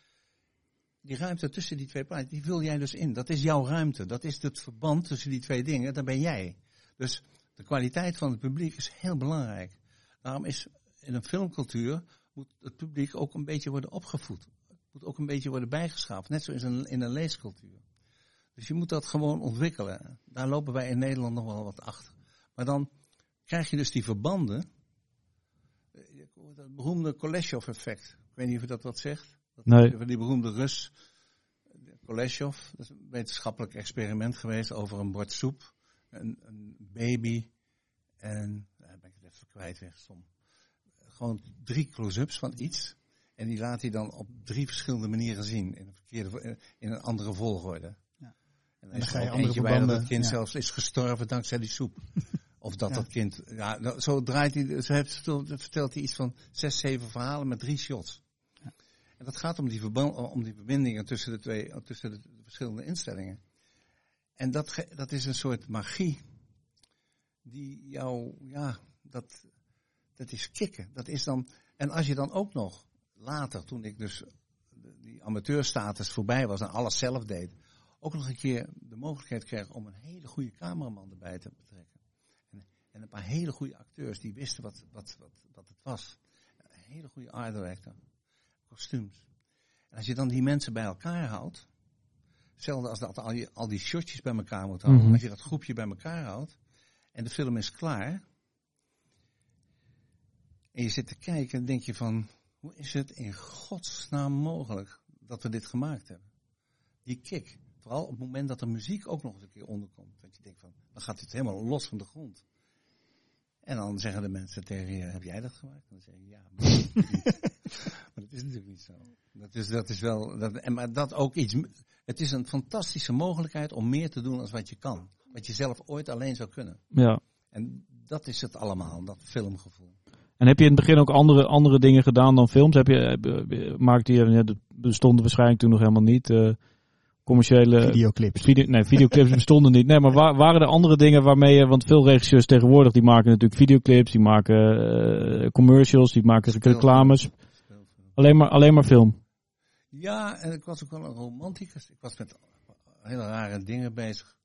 Die 1.02 1.18
ruimte 1.18 1.50
tussen 1.50 1.78
die 1.78 1.88
twee 1.88 2.04
plaatsen, 2.04 2.30
die 2.30 2.44
vul 2.44 2.64
jij 2.64 2.78
dus 2.78 2.94
in. 2.94 3.14
Dat 3.14 3.30
is 3.30 3.42
jouw 3.42 3.66
ruimte. 3.66 4.06
Dat 4.06 4.24
is 4.24 4.42
het 4.42 4.60
verband 4.60 5.08
tussen 5.08 5.30
die 5.30 5.40
twee 5.40 5.64
dingen. 5.64 5.94
Dan 5.94 6.06
ben 6.06 6.20
jij. 6.20 6.58
Dus 6.98 7.24
de 7.54 7.64
kwaliteit 7.64 8.18
van 8.18 8.32
het 8.32 8.40
publiek 8.40 8.76
is 8.76 8.92
heel 8.94 9.18
belangrijk. 9.18 9.78
Daarom 10.22 10.46
is 10.46 10.68
in 11.00 11.14
een 11.14 11.24
filmcultuur 11.24 12.04
moet 12.34 12.56
het 12.60 12.76
publiek 12.76 13.16
ook 13.16 13.34
een 13.34 13.46
beetje 13.46 13.70
worden 13.70 13.92
opgevoed. 13.92 14.48
Het 14.68 14.80
moet 14.92 15.04
ook 15.04 15.18
een 15.18 15.26
beetje 15.26 15.50
worden 15.50 15.70
bijgeschaafd. 15.70 16.30
Net 16.30 16.48
in 16.48 16.66
een, 16.66 16.86
in 16.86 17.02
een 17.02 17.12
leescultuur. 17.12 17.82
Dus 18.54 18.68
je 18.68 18.74
moet 18.74 18.90
dat 18.90 19.06
gewoon 19.06 19.42
ontwikkelen. 19.42 20.20
Daar 20.26 20.48
lopen 20.48 20.74
wij 20.74 20.90
in 20.90 20.98
Nederland 20.98 21.34
nog 21.34 21.46
wel 21.46 21.64
wat 21.64 21.82
achter. 21.82 22.14
Maar 22.62 22.74
dan 22.74 22.90
krijg 23.46 23.70
je 23.70 23.78
dus 23.78 23.92
die 23.92 24.04
verbanden. 24.04 24.72
Het 25.92 26.76
beroemde 26.76 27.14
Koleshov-effect. 27.14 28.18
Ik 28.30 28.36
weet 28.36 28.48
niet 28.48 28.56
of 28.56 28.62
je 28.62 28.68
dat 28.68 28.84
wat 28.84 29.00
zegt. 29.00 29.40
Dat 29.54 29.66
nee. 29.66 30.06
Die 30.06 30.18
beroemde 30.18 30.52
Rus, 30.52 30.92
Koleshov. 32.06 32.58
Dat 32.72 32.80
is 32.80 32.90
een 32.90 33.08
wetenschappelijk 33.10 33.74
experiment 33.74 34.38
geweest 34.38 34.72
over 34.72 35.00
een 35.00 35.12
bord 35.12 35.32
soep 35.32 35.74
een, 36.12 36.40
een 36.42 36.76
baby 36.80 37.50
en, 38.18 38.68
daar 38.78 38.98
ben 39.00 39.10
ik 39.10 39.16
het 39.22 39.34
even 39.34 39.48
kwijt 39.48 39.80
weg, 39.80 39.98
som. 39.98 40.26
Gewoon 41.00 41.42
drie 41.64 41.90
close-ups 41.90 42.40
van 42.40 42.54
iets. 42.56 42.96
En 43.36 43.48
die 43.48 43.58
laat 43.58 43.82
hij 43.82 43.90
dan 43.90 44.12
op 44.12 44.28
drie 44.44 44.66
verschillende 44.66 45.08
manieren 45.08 45.44
zien. 45.44 45.74
In 45.74 45.88
een, 45.88 45.94
verkeerde, 45.94 46.58
in 46.78 46.92
een 46.92 47.02
andere 47.02 47.34
volgorde. 47.34 47.96
Ja. 48.18 48.36
En 48.80 48.90
dan, 48.90 49.02
ga 49.02 49.20
je 49.20 49.30
andere 49.30 49.54
verbanden, 49.54 49.88
dat 49.88 49.98
het 49.98 50.08
kind 50.08 50.26
zelfs 50.26 50.56
is 50.56 50.70
gestorven 50.70 51.28
dankzij 51.28 51.58
die 51.58 51.70
soep. 51.70 52.02
Of 52.62 52.76
dat 52.76 52.94
dat 52.94 53.08
kind, 53.08 53.42
ja, 53.48 54.00
zo 54.00 54.24
draait 54.24 54.54
hij, 54.54 54.82
zo 54.82 54.94
heeft, 54.94 55.14
vertelt 55.46 55.94
hij 55.94 56.04
iets 56.04 56.14
van 56.14 56.36
zes, 56.52 56.80
zeven 56.80 57.10
verhalen 57.10 57.48
met 57.48 57.60
drie 57.60 57.78
shots. 57.78 58.24
En 59.18 59.26
dat 59.26 59.38
gaat 59.38 59.60
om 59.60 59.70
die, 59.70 59.80
verband, 59.80 60.16
om 60.16 60.44
die 60.44 60.54
verbindingen 60.54 61.06
tussen 61.06 61.32
de 61.32 61.40
twee, 61.40 61.84
tussen 61.84 62.12
de 62.12 62.20
verschillende 62.44 62.86
instellingen. 62.86 63.40
En 64.36 64.52
dat, 64.52 64.86
dat 64.96 65.12
is 65.12 65.26
een 65.26 65.36
soort 65.36 65.68
magie 65.68 66.22
die 67.42 67.88
jou, 67.88 68.36
ja, 68.40 68.80
dat, 69.02 69.46
dat 70.16 70.32
is 70.32 70.52
kicken. 70.52 70.90
Dat 70.94 71.08
is 71.08 71.24
dan, 71.24 71.48
en 71.76 71.90
als 71.90 72.08
je 72.08 72.16
dan 72.16 72.32
ook 72.32 72.54
nog 72.54 72.86
later, 73.14 73.64
toen 73.64 73.84
ik 73.84 73.98
dus 73.98 74.24
die 75.00 75.24
amateurstatus 75.24 76.12
voorbij 76.12 76.48
was 76.48 76.62
en 76.62 76.70
alles 76.70 76.98
zelf 76.98 77.26
deed, 77.26 77.56
ook 78.00 78.14
nog 78.14 78.28
een 78.28 78.36
keer 78.36 78.70
de 78.74 78.96
mogelijkheid 78.96 79.44
kreeg 79.44 79.70
om 79.70 79.88
een 79.88 79.94
hele 79.94 80.28
goede 80.28 80.52
cameraman 80.52 81.12
erbij 81.12 81.40
te. 81.40 81.52
En, 83.02 83.08
en 83.08 83.14
een 83.14 83.24
paar 83.24 83.30
hele 83.30 83.52
goede 83.52 83.78
acteurs 83.78 84.20
die 84.20 84.34
wisten 84.34 84.64
wat, 84.64 84.84
wat, 84.92 85.16
wat, 85.20 85.46
wat 85.54 85.68
het 85.68 85.78
was. 85.82 86.18
hele 86.70 87.10
goede 87.10 87.32
art 87.32 87.54
director. 87.54 87.94
Kostuums. 88.68 89.26
En 89.90 89.98
als 89.98 90.06
je 90.06 90.16
dan 90.16 90.28
die 90.28 90.42
mensen 90.42 90.74
bij 90.74 90.84
elkaar 90.84 91.28
houdt, 91.28 91.68
hetzelfde 92.54 92.90
als 92.90 93.00
dat 93.00 93.18
al 93.18 93.30
die, 93.30 93.50
al 93.50 93.68
die 93.68 93.80
shotjes 93.80 94.22
bij 94.22 94.36
elkaar 94.36 94.68
moet 94.68 94.82
houden, 94.82 95.04
mhm. 95.04 95.14
als 95.14 95.22
je 95.22 95.30
dat 95.30 95.42
groepje 95.42 95.74
bij 95.74 95.88
elkaar 95.88 96.24
houdt 96.24 96.58
en 97.12 97.24
de 97.24 97.30
film 97.30 97.58
is 97.58 97.72
klaar, 97.72 98.30
en 100.72 100.84
je 100.84 100.90
zit 100.90 101.08
te 101.08 101.16
kijken, 101.16 101.58
dan 101.58 101.66
denk 101.66 101.82
je 101.82 101.96
van, 101.96 102.28
hoe 102.60 102.76
is 102.76 102.94
het 102.94 103.12
in 103.12 103.34
godsnaam 103.34 104.34
mogelijk 104.34 105.02
dat 105.20 105.44
we 105.44 105.50
dit 105.50 105.66
gemaakt 105.66 106.08
hebben? 106.08 106.32
Die 107.04 107.16
kick. 107.16 107.60
Vooral 107.78 108.04
op 108.04 108.10
het 108.10 108.20
moment 108.20 108.48
dat 108.48 108.60
de 108.60 108.66
muziek 108.66 109.08
ook 109.08 109.24
nog 109.24 109.34
eens 109.34 109.44
een 109.44 109.50
keer 109.50 109.66
onderkomt. 109.66 110.22
Dat 110.22 110.36
je 110.36 110.44
denkt 110.44 110.60
van, 110.60 110.74
dan 110.92 111.02
gaat 111.02 111.20
het 111.20 111.32
helemaal 111.32 111.66
los 111.66 111.88
van 111.88 111.98
de 111.98 112.06
grond. 112.06 112.46
En 113.72 113.78
dan 113.78 114.00
zeggen 114.00 114.22
de 114.22 114.30
mensen 114.30 114.64
tegen 114.64 114.94
je, 114.94 115.04
heb 115.04 115.24
jij 115.24 115.42
dat 115.42 115.52
gemaakt? 115.52 115.90
En 115.90 115.96
dan 115.96 116.02
zeg 116.02 116.16
je, 116.16 116.28
ja. 116.28 116.42
Maar, 118.14 118.24
dat 118.24 118.32
is 118.32 118.42
natuurlijk 118.42 118.68
niet 118.68 118.82
zo. 118.82 118.94
Dat 119.32 119.56
is, 119.56 119.68
dat 119.68 119.90
is 119.90 120.00
wel, 120.00 120.38
dat, 120.38 120.56
en, 120.56 120.74
maar 120.74 120.94
dat 120.94 121.14
ook 121.14 121.36
iets, 121.36 121.56
het 122.06 122.20
is 122.20 122.32
een 122.32 122.48
fantastische 122.48 123.14
mogelijkheid 123.14 123.74
om 123.74 123.90
meer 123.90 124.10
te 124.10 124.22
doen 124.22 124.38
dan 124.38 124.48
wat 124.52 124.70
je 124.70 124.76
kan. 124.76 125.10
Wat 125.34 125.46
je 125.46 125.54
zelf 125.54 125.82
ooit 125.86 126.10
alleen 126.10 126.36
zou 126.36 126.50
kunnen. 126.50 126.80
Ja. 126.88 127.20
En 127.50 127.86
dat 128.06 128.28
is 128.28 128.42
het 128.42 128.56
allemaal, 128.56 129.04
dat 129.04 129.24
filmgevoel. 129.24 129.94
En 130.38 130.48
heb 130.48 130.60
je 130.60 130.66
in 130.66 130.72
het 130.72 130.80
begin 130.80 130.98
ook 130.98 131.10
andere, 131.10 131.46
andere 131.46 131.80
dingen 131.80 132.04
gedaan 132.04 132.36
dan 132.36 132.50
films? 132.50 132.76
Heb 132.76 132.88
je, 132.88 133.76
maakte 133.78 134.14
je, 134.14 134.26
ja, 134.26 134.44
bestonden 134.68 135.22
waarschijnlijk 135.22 135.60
toen 135.60 135.70
nog 135.70 135.80
helemaal 135.80 136.02
niet. 136.02 136.30
Uh, 136.30 136.54
commerciële 137.24 137.82
videoclips. 137.82 138.42
Video, 138.42 138.66
nee, 138.66 138.84
videoclips 138.84 139.30
bestonden 139.40 139.72
niet. 139.72 139.88
Nee, 139.88 140.00
maar 140.00 140.12
waren 140.14 140.62
er 140.62 140.68
andere 140.68 140.98
dingen 140.98 141.24
waarmee 141.24 141.56
je, 141.56 141.66
want 141.66 141.84
veel 141.84 142.08
regisseurs 142.08 142.46
tegenwoordig 142.46 142.92
die 142.92 143.04
maken 143.04 143.30
natuurlijk 143.30 143.60
videoclips, 143.60 144.12
die 144.12 144.22
maken 144.22 144.56
uh, 145.42 145.50
commercials, 145.50 146.12
die 146.12 146.24
maken 146.24 146.54
reclames. 146.60 147.30
Alleen 148.14 148.38
maar, 148.38 148.50
alleen 148.50 148.74
maar 148.74 148.84
film. 148.84 149.24
Ja, 149.90 150.40
en 150.40 150.52
ik 150.52 150.64
was 150.64 150.84
ook 150.84 150.90
wel 150.90 151.06
een 151.06 151.14
romanticus. 151.14 151.90
Ik 151.90 151.98
was 152.00 152.18
met 152.18 152.36
hele 153.02 153.24
rare 153.24 153.64
dingen 153.64 153.94
bezig. 153.94 154.38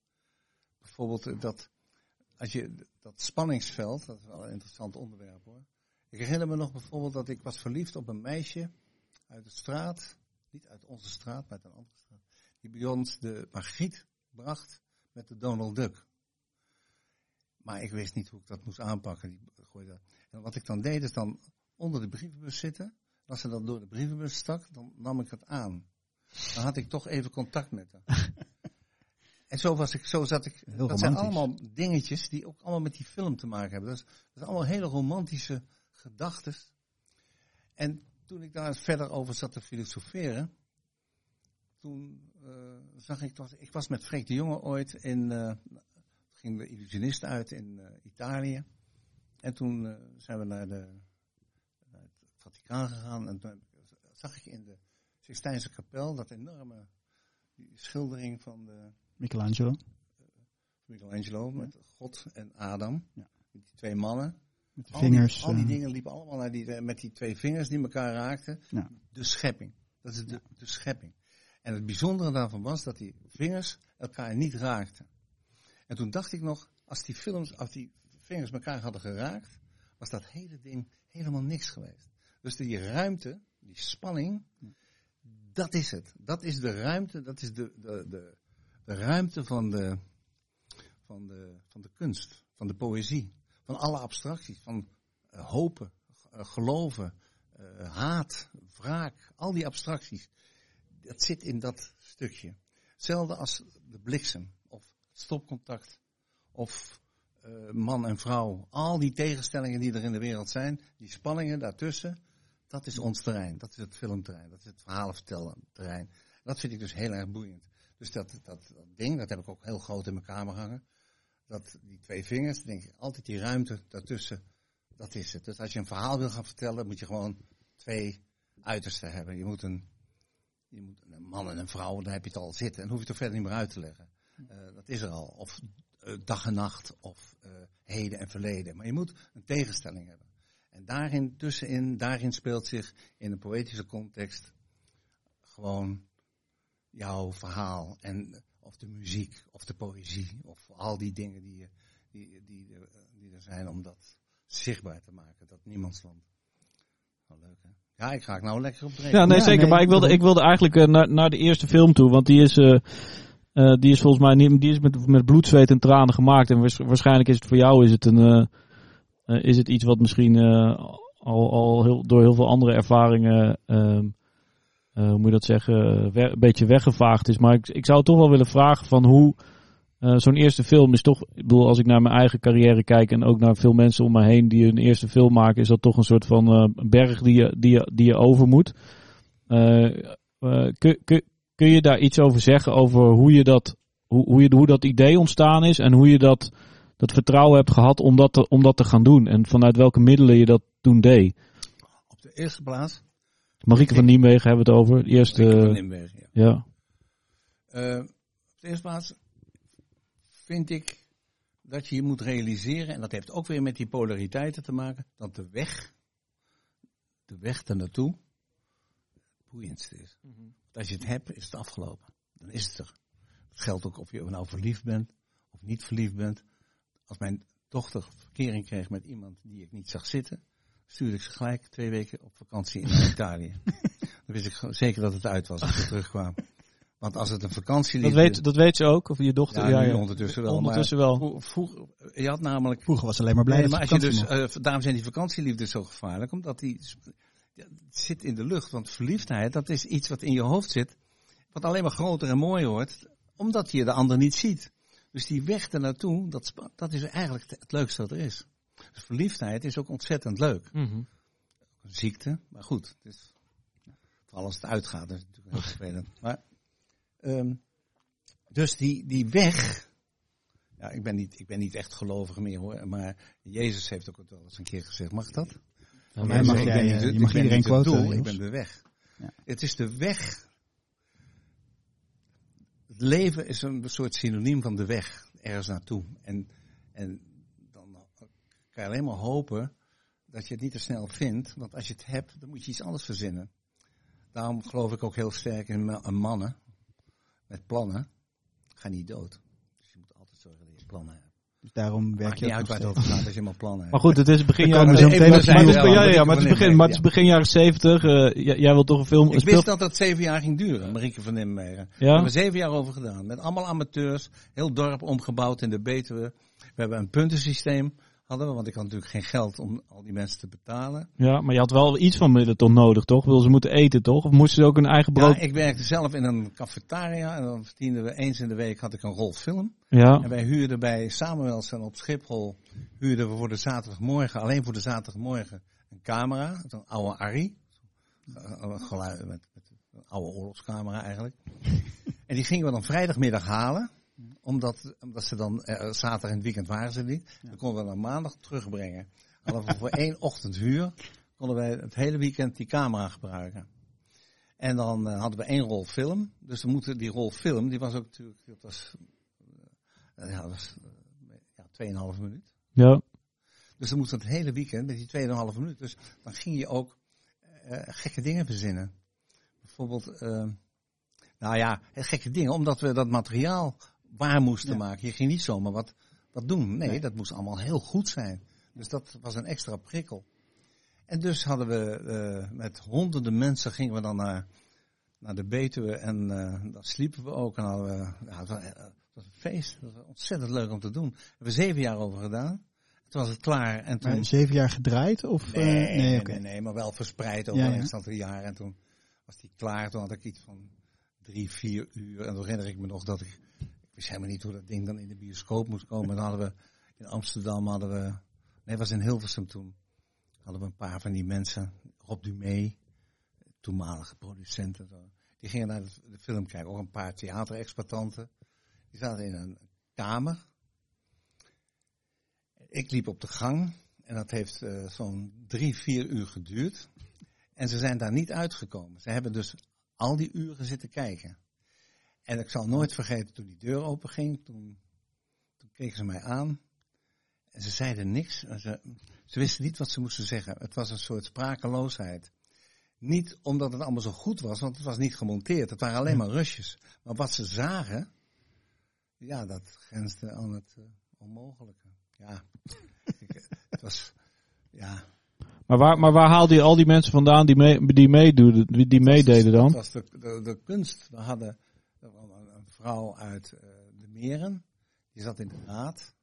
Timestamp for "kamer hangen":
120.25-120.85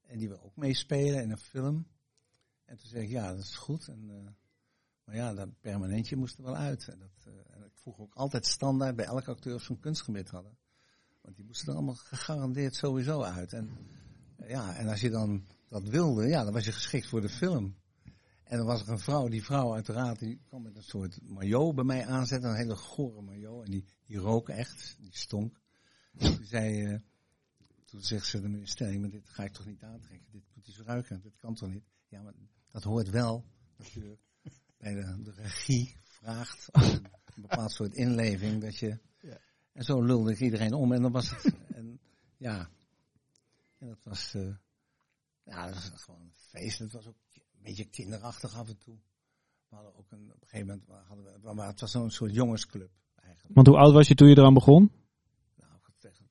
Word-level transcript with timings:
En 0.00 0.18
die 0.18 0.28
wil 0.28 0.42
ook 0.42 0.56
meespelen 0.56 1.22
in 1.22 1.30
een 1.30 1.38
film. 1.38 1.86
En 2.64 2.76
toen 2.76 2.88
zei 2.88 3.02
ik, 3.02 3.10
ja, 3.10 3.34
dat 3.34 3.38
is 3.38 3.56
goed. 3.56 3.88
En, 3.88 4.08
uh, 4.08 4.28
maar 5.04 5.14
ja, 5.14 5.34
dat 5.34 5.60
permanentje 5.60 6.16
moest 6.16 6.38
er 6.38 6.44
wel 6.44 6.56
uit. 6.56 6.88
En, 6.88 6.98
dat, 6.98 7.24
uh, 7.28 7.34
en 7.34 7.64
ik 7.64 7.72
vroeg 7.74 7.98
ook 7.98 8.14
altijd 8.14 8.46
standaard 8.46 8.96
bij 8.96 9.04
elke 9.04 9.30
acteur 9.30 9.54
of 9.54 9.62
ze 9.62 9.70
een 9.70 9.80
kunstgebied 9.80 10.30
hadden. 10.30 10.58
Want 11.20 11.36
die 11.36 11.44
moesten 11.44 11.68
er 11.68 11.74
allemaal 11.74 11.94
gegarandeerd 11.94 12.74
sowieso 12.74 13.22
uit. 13.22 13.52
En, 13.52 13.76
ja, 14.46 14.76
en 14.76 14.88
als 14.88 15.00
je 15.00 15.10
dan 15.10 15.46
dat 15.68 15.88
wilde, 15.88 16.26
ja, 16.26 16.44
dan 16.44 16.52
was 16.52 16.64
je 16.64 16.72
geschikt 16.72 17.08
voor 17.08 17.20
de 17.20 17.28
film. 17.28 17.76
En 18.44 18.56
dan 18.56 18.66
was 18.66 18.82
er 18.82 18.88
een 18.88 18.98
vrouw, 18.98 19.28
die 19.28 19.44
vrouw 19.44 19.74
uit 19.74 19.86
de 19.86 19.92
raad, 19.92 20.18
die 20.18 20.40
kwam 20.46 20.62
met 20.62 20.76
een 20.76 20.82
soort 20.82 21.20
maillot 21.22 21.74
bij 21.74 21.84
mij 21.84 22.06
aanzetten. 22.06 22.50
Een 22.50 22.56
hele 22.56 22.76
gore 22.76 23.22
maillot. 23.22 23.64
En 23.64 23.70
die, 23.70 23.84
die 24.04 24.18
rook 24.18 24.48
echt, 24.48 24.96
die 24.98 25.16
stonk. 25.16 25.60
En 26.16 26.36
toen 26.36 26.44
zei, 26.44 26.86
uh, 26.86 26.98
toen 27.84 28.02
zegt 28.02 28.26
ze 28.26 28.40
de 28.40 28.48
ministerie, 28.48 29.00
maar 29.00 29.10
dit 29.10 29.28
ga 29.28 29.44
ik 29.44 29.52
toch 29.52 29.66
niet 29.66 29.82
aantrekken. 29.82 30.30
Dit 30.30 30.42
moet 30.54 30.66
hij 30.66 30.74
zo 30.74 30.82
ruiken, 30.82 31.20
dit 31.20 31.36
kan 31.36 31.54
toch 31.54 31.68
niet. 31.68 31.84
Ja, 32.08 32.22
maar 32.22 32.34
dat 32.70 32.82
hoort 32.82 33.10
wel 33.10 33.44
natuurlijk 33.76 34.20
bij 34.76 34.94
de, 34.94 35.22
de 35.22 35.32
regie 35.32 35.96
vraagt 36.02 36.68
een, 36.72 37.04
een 37.34 37.42
bepaald 37.42 37.72
soort 37.72 37.94
inleving 37.94 38.60
dat 38.60 38.76
je... 38.76 38.98
Ja. 39.20 39.38
En 39.72 39.84
zo 39.84 40.02
lulde 40.02 40.32
ik 40.32 40.40
iedereen 40.40 40.72
om 40.72 40.92
en 40.92 41.02
dan 41.02 41.12
was 41.12 41.30
het... 41.30 41.54
En, 41.74 42.00
ja, 42.36 42.70
en 43.78 43.88
dat 43.88 44.04
was... 44.04 44.34
Uh, 44.34 44.54
ja, 45.42 45.66
dat 45.66 45.90
was 45.90 46.02
gewoon 46.02 46.20
een 46.20 46.32
feest. 46.34 46.78
Het 46.78 46.92
was 46.92 47.06
ook 47.06 47.16
een 47.34 47.62
beetje 47.62 47.84
kinderachtig 47.84 48.54
af 48.54 48.68
en 48.68 48.78
toe. 48.78 48.98
We 49.68 49.74
hadden 49.74 49.96
ook 49.96 50.10
een, 50.10 50.32
op 50.32 50.42
een 50.42 50.48
gegeven 50.48 50.66
moment, 50.66 51.06
hadden 51.06 51.40
we, 51.42 51.54
maar 51.54 51.66
het 51.66 51.80
was 51.80 51.90
zo'n 51.90 52.10
soort 52.10 52.34
jongensclub 52.34 52.90
eigenlijk. 53.14 53.54
Want 53.54 53.66
hoe 53.66 53.76
oud 53.76 53.92
was 53.92 54.08
je 54.08 54.14
toen 54.14 54.28
je 54.28 54.36
eraan 54.36 54.54
begon? 54.54 54.92
Nou, 55.56 55.72
ik 55.74 55.94
tegen 55.98 56.30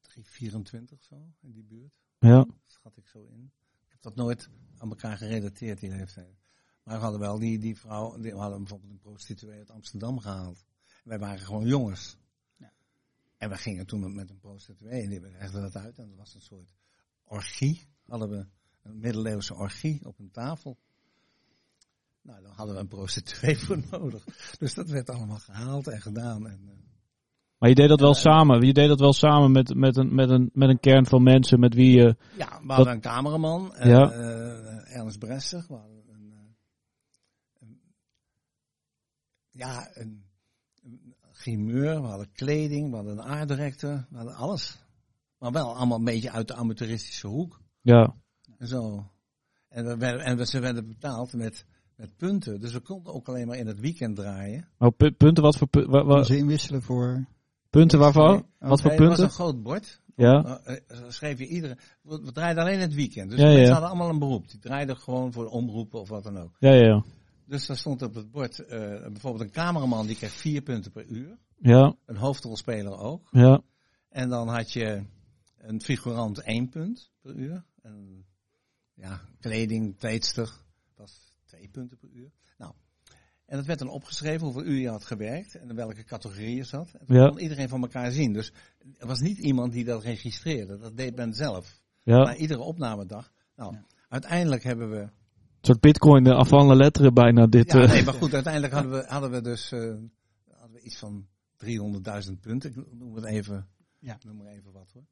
3, 0.00 0.24
24 0.42 1.04
zo, 1.04 1.32
in 1.40 1.52
die 1.52 1.64
buurt. 1.64 1.94
Ja. 2.18 2.36
Dat 2.44 2.54
schat 2.66 2.96
ik 2.96 3.06
zo 3.06 3.24
in. 3.24 3.52
Ik 3.84 3.90
heb 3.90 4.02
dat 4.02 4.14
nooit 4.14 4.48
aan 4.78 4.88
elkaar 4.88 5.16
gerelateerd, 5.16 5.80
die 5.80 5.90
leeftijd. 5.90 6.40
Maar 6.82 6.96
we 6.96 7.02
hadden 7.02 7.20
wel 7.20 7.38
die, 7.38 7.58
die 7.58 7.78
vrouw, 7.78 8.20
die, 8.20 8.32
we 8.32 8.38
hadden 8.38 8.58
bijvoorbeeld 8.58 8.92
een 8.92 8.98
prostituee 8.98 9.58
uit 9.58 9.70
Amsterdam 9.70 10.18
gehaald. 10.18 10.64
wij 11.04 11.18
waren 11.18 11.38
gewoon 11.38 11.66
jongens. 11.66 12.16
Ja. 12.56 12.72
En 13.36 13.48
we 13.48 13.56
gingen 13.56 13.86
toen 13.86 14.14
met 14.14 14.30
een 14.30 14.38
prostituee 14.38 15.02
en 15.02 15.08
die 15.08 15.20
legde 15.20 15.60
dat 15.60 15.76
uit. 15.76 15.98
En 15.98 16.08
dat 16.08 16.18
was 16.18 16.34
een 16.34 16.40
soort 16.40 16.74
orgie. 17.24 17.88
Hadden 18.06 18.30
we 18.30 18.46
een 18.82 18.98
middeleeuwse 18.98 19.54
orgie 19.54 20.06
op 20.06 20.18
een 20.18 20.30
tafel. 20.30 20.78
Nou, 22.22 22.42
dan 22.42 22.52
hadden 22.52 22.74
we 22.74 22.80
een 22.80 22.88
prostituee 22.88 23.58
voor 23.64 23.82
nodig. 23.90 24.24
Dus 24.58 24.74
dat 24.74 24.88
werd 24.88 25.10
allemaal 25.10 25.38
gehaald 25.38 25.86
en 25.86 26.00
gedaan. 26.00 26.46
En, 26.46 26.60
uh, 26.64 26.91
maar 27.62 27.70
je 27.70 27.76
deed 27.76 27.88
dat 27.88 28.00
wel 28.00 28.14
samen. 28.14 28.66
Je 28.66 28.72
deed 28.72 28.88
dat 28.88 29.00
wel 29.00 29.12
samen 29.12 29.52
met, 29.52 29.74
met, 29.74 29.96
een, 29.96 30.14
met, 30.14 30.30
een, 30.30 30.50
met 30.52 30.68
een 30.68 30.80
kern 30.80 31.06
van 31.06 31.22
mensen 31.22 31.60
met 31.60 31.74
wie 31.74 31.96
je. 31.96 32.16
Ja, 32.36 32.60
we 32.62 32.72
hadden 32.72 32.92
een 32.92 33.00
cameraman, 33.00 33.72
uh, 33.74 33.84
ja. 33.84 34.12
Uh, 34.12 34.96
Ernst. 34.96 35.18
We 35.18 35.26
hadden 35.68 36.02
een, 36.08 36.34
een, 37.60 37.80
ja, 39.50 39.90
een, 39.94 40.24
een 40.82 41.14
grimeur, 41.32 42.00
we 42.00 42.06
hadden 42.06 42.32
kleding, 42.32 42.90
we 42.90 42.96
hadden 42.96 43.18
een 43.18 43.24
aarddirector, 43.24 44.06
we 44.10 44.16
hadden 44.16 44.34
alles. 44.34 44.78
Maar 45.38 45.52
wel 45.52 45.76
allemaal 45.76 45.98
een 45.98 46.04
beetje 46.04 46.30
uit 46.30 46.48
de 46.48 46.54
amateuristische 46.54 47.26
hoek. 47.26 47.60
Ja. 47.80 48.14
En 48.58 48.66
zo. 48.66 49.10
En, 49.68 49.84
we 49.84 49.96
werden, 49.96 50.24
en 50.24 50.46
ze 50.46 50.60
werden 50.60 50.86
betaald 50.86 51.32
met 51.32 51.66
met 51.96 52.16
punten. 52.16 52.60
Dus 52.60 52.72
we 52.72 52.80
konden 52.80 53.14
ook 53.14 53.28
alleen 53.28 53.46
maar 53.46 53.56
in 53.56 53.66
het 53.66 53.80
weekend 53.80 54.16
draaien. 54.16 54.68
Oh, 54.78 54.96
punten, 54.96 55.42
wat 55.42 55.56
voor 55.56 55.68
punten? 55.68 56.24
Ze 56.24 56.36
inwisselen 56.36 56.82
voor... 56.82 57.26
Punten 57.72 57.98
waarvan? 57.98 58.46
wat 58.58 58.80
voor 58.80 58.90
punten? 58.90 59.08
Het 59.08 59.18
was 59.18 59.18
een 59.18 59.30
groot 59.30 59.62
bord. 59.62 60.00
Ja. 60.16 60.60
Uh, 60.66 60.76
schreef 61.08 61.38
je 61.38 61.46
iedere... 61.46 61.76
We, 62.02 62.32
draaiden 62.32 62.62
alleen 62.62 62.80
het 62.80 62.94
weekend. 62.94 63.30
Dus 63.30 63.38
ja, 63.38 63.44
mensen 63.44 63.64
ja. 63.64 63.70
hadden 63.70 63.88
allemaal 63.88 64.08
een 64.08 64.18
beroep. 64.18 64.50
Die 64.50 64.60
draaiden 64.60 64.96
gewoon 64.96 65.32
voor 65.32 65.46
omroepen 65.46 66.00
of 66.00 66.08
wat 66.08 66.24
dan 66.24 66.38
ook. 66.38 66.56
Ja, 66.58 66.72
ja. 66.72 67.04
Dus 67.46 67.66
daar 67.66 67.76
stond 67.76 68.02
op 68.02 68.14
het 68.14 68.30
bord 68.30 68.58
uh, 68.58 68.68
bijvoorbeeld 68.68 69.44
een 69.44 69.50
cameraman 69.50 70.06
die 70.06 70.16
kreeg 70.16 70.32
vier 70.32 70.62
punten 70.62 70.90
per 70.90 71.06
uur. 71.06 71.38
Ja. 71.58 71.94
Een 72.06 72.16
hoofdrolspeler 72.16 72.98
ook. 72.98 73.28
Ja. 73.30 73.60
En 74.08 74.28
dan 74.28 74.48
had 74.48 74.72
je 74.72 75.02
een 75.58 75.80
figurant 75.80 76.38
één 76.38 76.68
punt 76.68 77.10
per 77.20 77.34
uur. 77.34 77.64
En, 77.82 78.24
ja, 78.94 79.20
kleding, 79.40 79.96
kleedster, 79.96 80.52
twee 81.44 81.68
punten 81.68 81.98
per 81.98 82.08
uur. 82.12 82.30
En 83.52 83.58
dat 83.58 83.66
werd 83.66 83.78
dan 83.78 83.88
opgeschreven 83.88 84.44
hoeveel 84.44 84.64
uur 84.64 84.78
je 84.78 84.88
had 84.88 85.04
gewerkt 85.04 85.54
en 85.54 85.68
in 85.68 85.74
welke 85.74 86.04
categorie 86.04 86.56
je 86.56 86.64
zat. 86.64 86.92
En 86.92 87.14
dat 87.14 87.28
kon 87.28 87.38
iedereen 87.38 87.68
van 87.68 87.82
elkaar 87.82 88.10
zien. 88.10 88.32
Dus 88.32 88.52
er 88.98 89.06
was 89.06 89.20
niet 89.20 89.38
iemand 89.38 89.72
die 89.72 89.84
dat 89.84 90.02
registreerde. 90.02 90.78
Dat 90.78 90.96
deed 90.96 91.16
men 91.16 91.34
zelf. 91.34 91.80
Ja. 92.02 92.22
Na 92.22 92.36
iedere 92.36 92.60
opnamedag. 92.60 93.32
Nou, 93.56 93.76
uiteindelijk 94.08 94.62
hebben 94.62 94.90
we... 94.90 94.98
Een 94.98 95.10
soort 95.60 95.80
bitcoin 95.80 96.26
uh, 96.26 96.36
afvallen 96.36 96.76
letteren 96.76 97.14
bijna 97.14 97.46
dit. 97.46 97.72
Ja, 97.72 97.82
uh... 97.82 97.88
nee, 97.88 98.04
maar 98.04 98.14
goed, 98.14 98.34
uiteindelijk 98.40 98.72
hadden 98.72 98.92
we, 98.92 99.04
hadden 99.06 99.30
we 99.30 99.40
dus 99.40 99.72
uh, 99.72 99.80
hadden 100.50 100.72
we 100.72 100.80
iets 100.80 100.98
van 100.98 101.26
300.000 101.64 102.40
punten. 102.40 102.70
Ik 102.70 102.92
noem 102.92 103.14
het 103.14 103.24
even, 103.24 103.68
ja. 103.98 104.18
noem 104.26 104.36
maar 104.36 104.46
even 104.46 104.72
wat 104.72 104.90
hoor. 104.92 105.06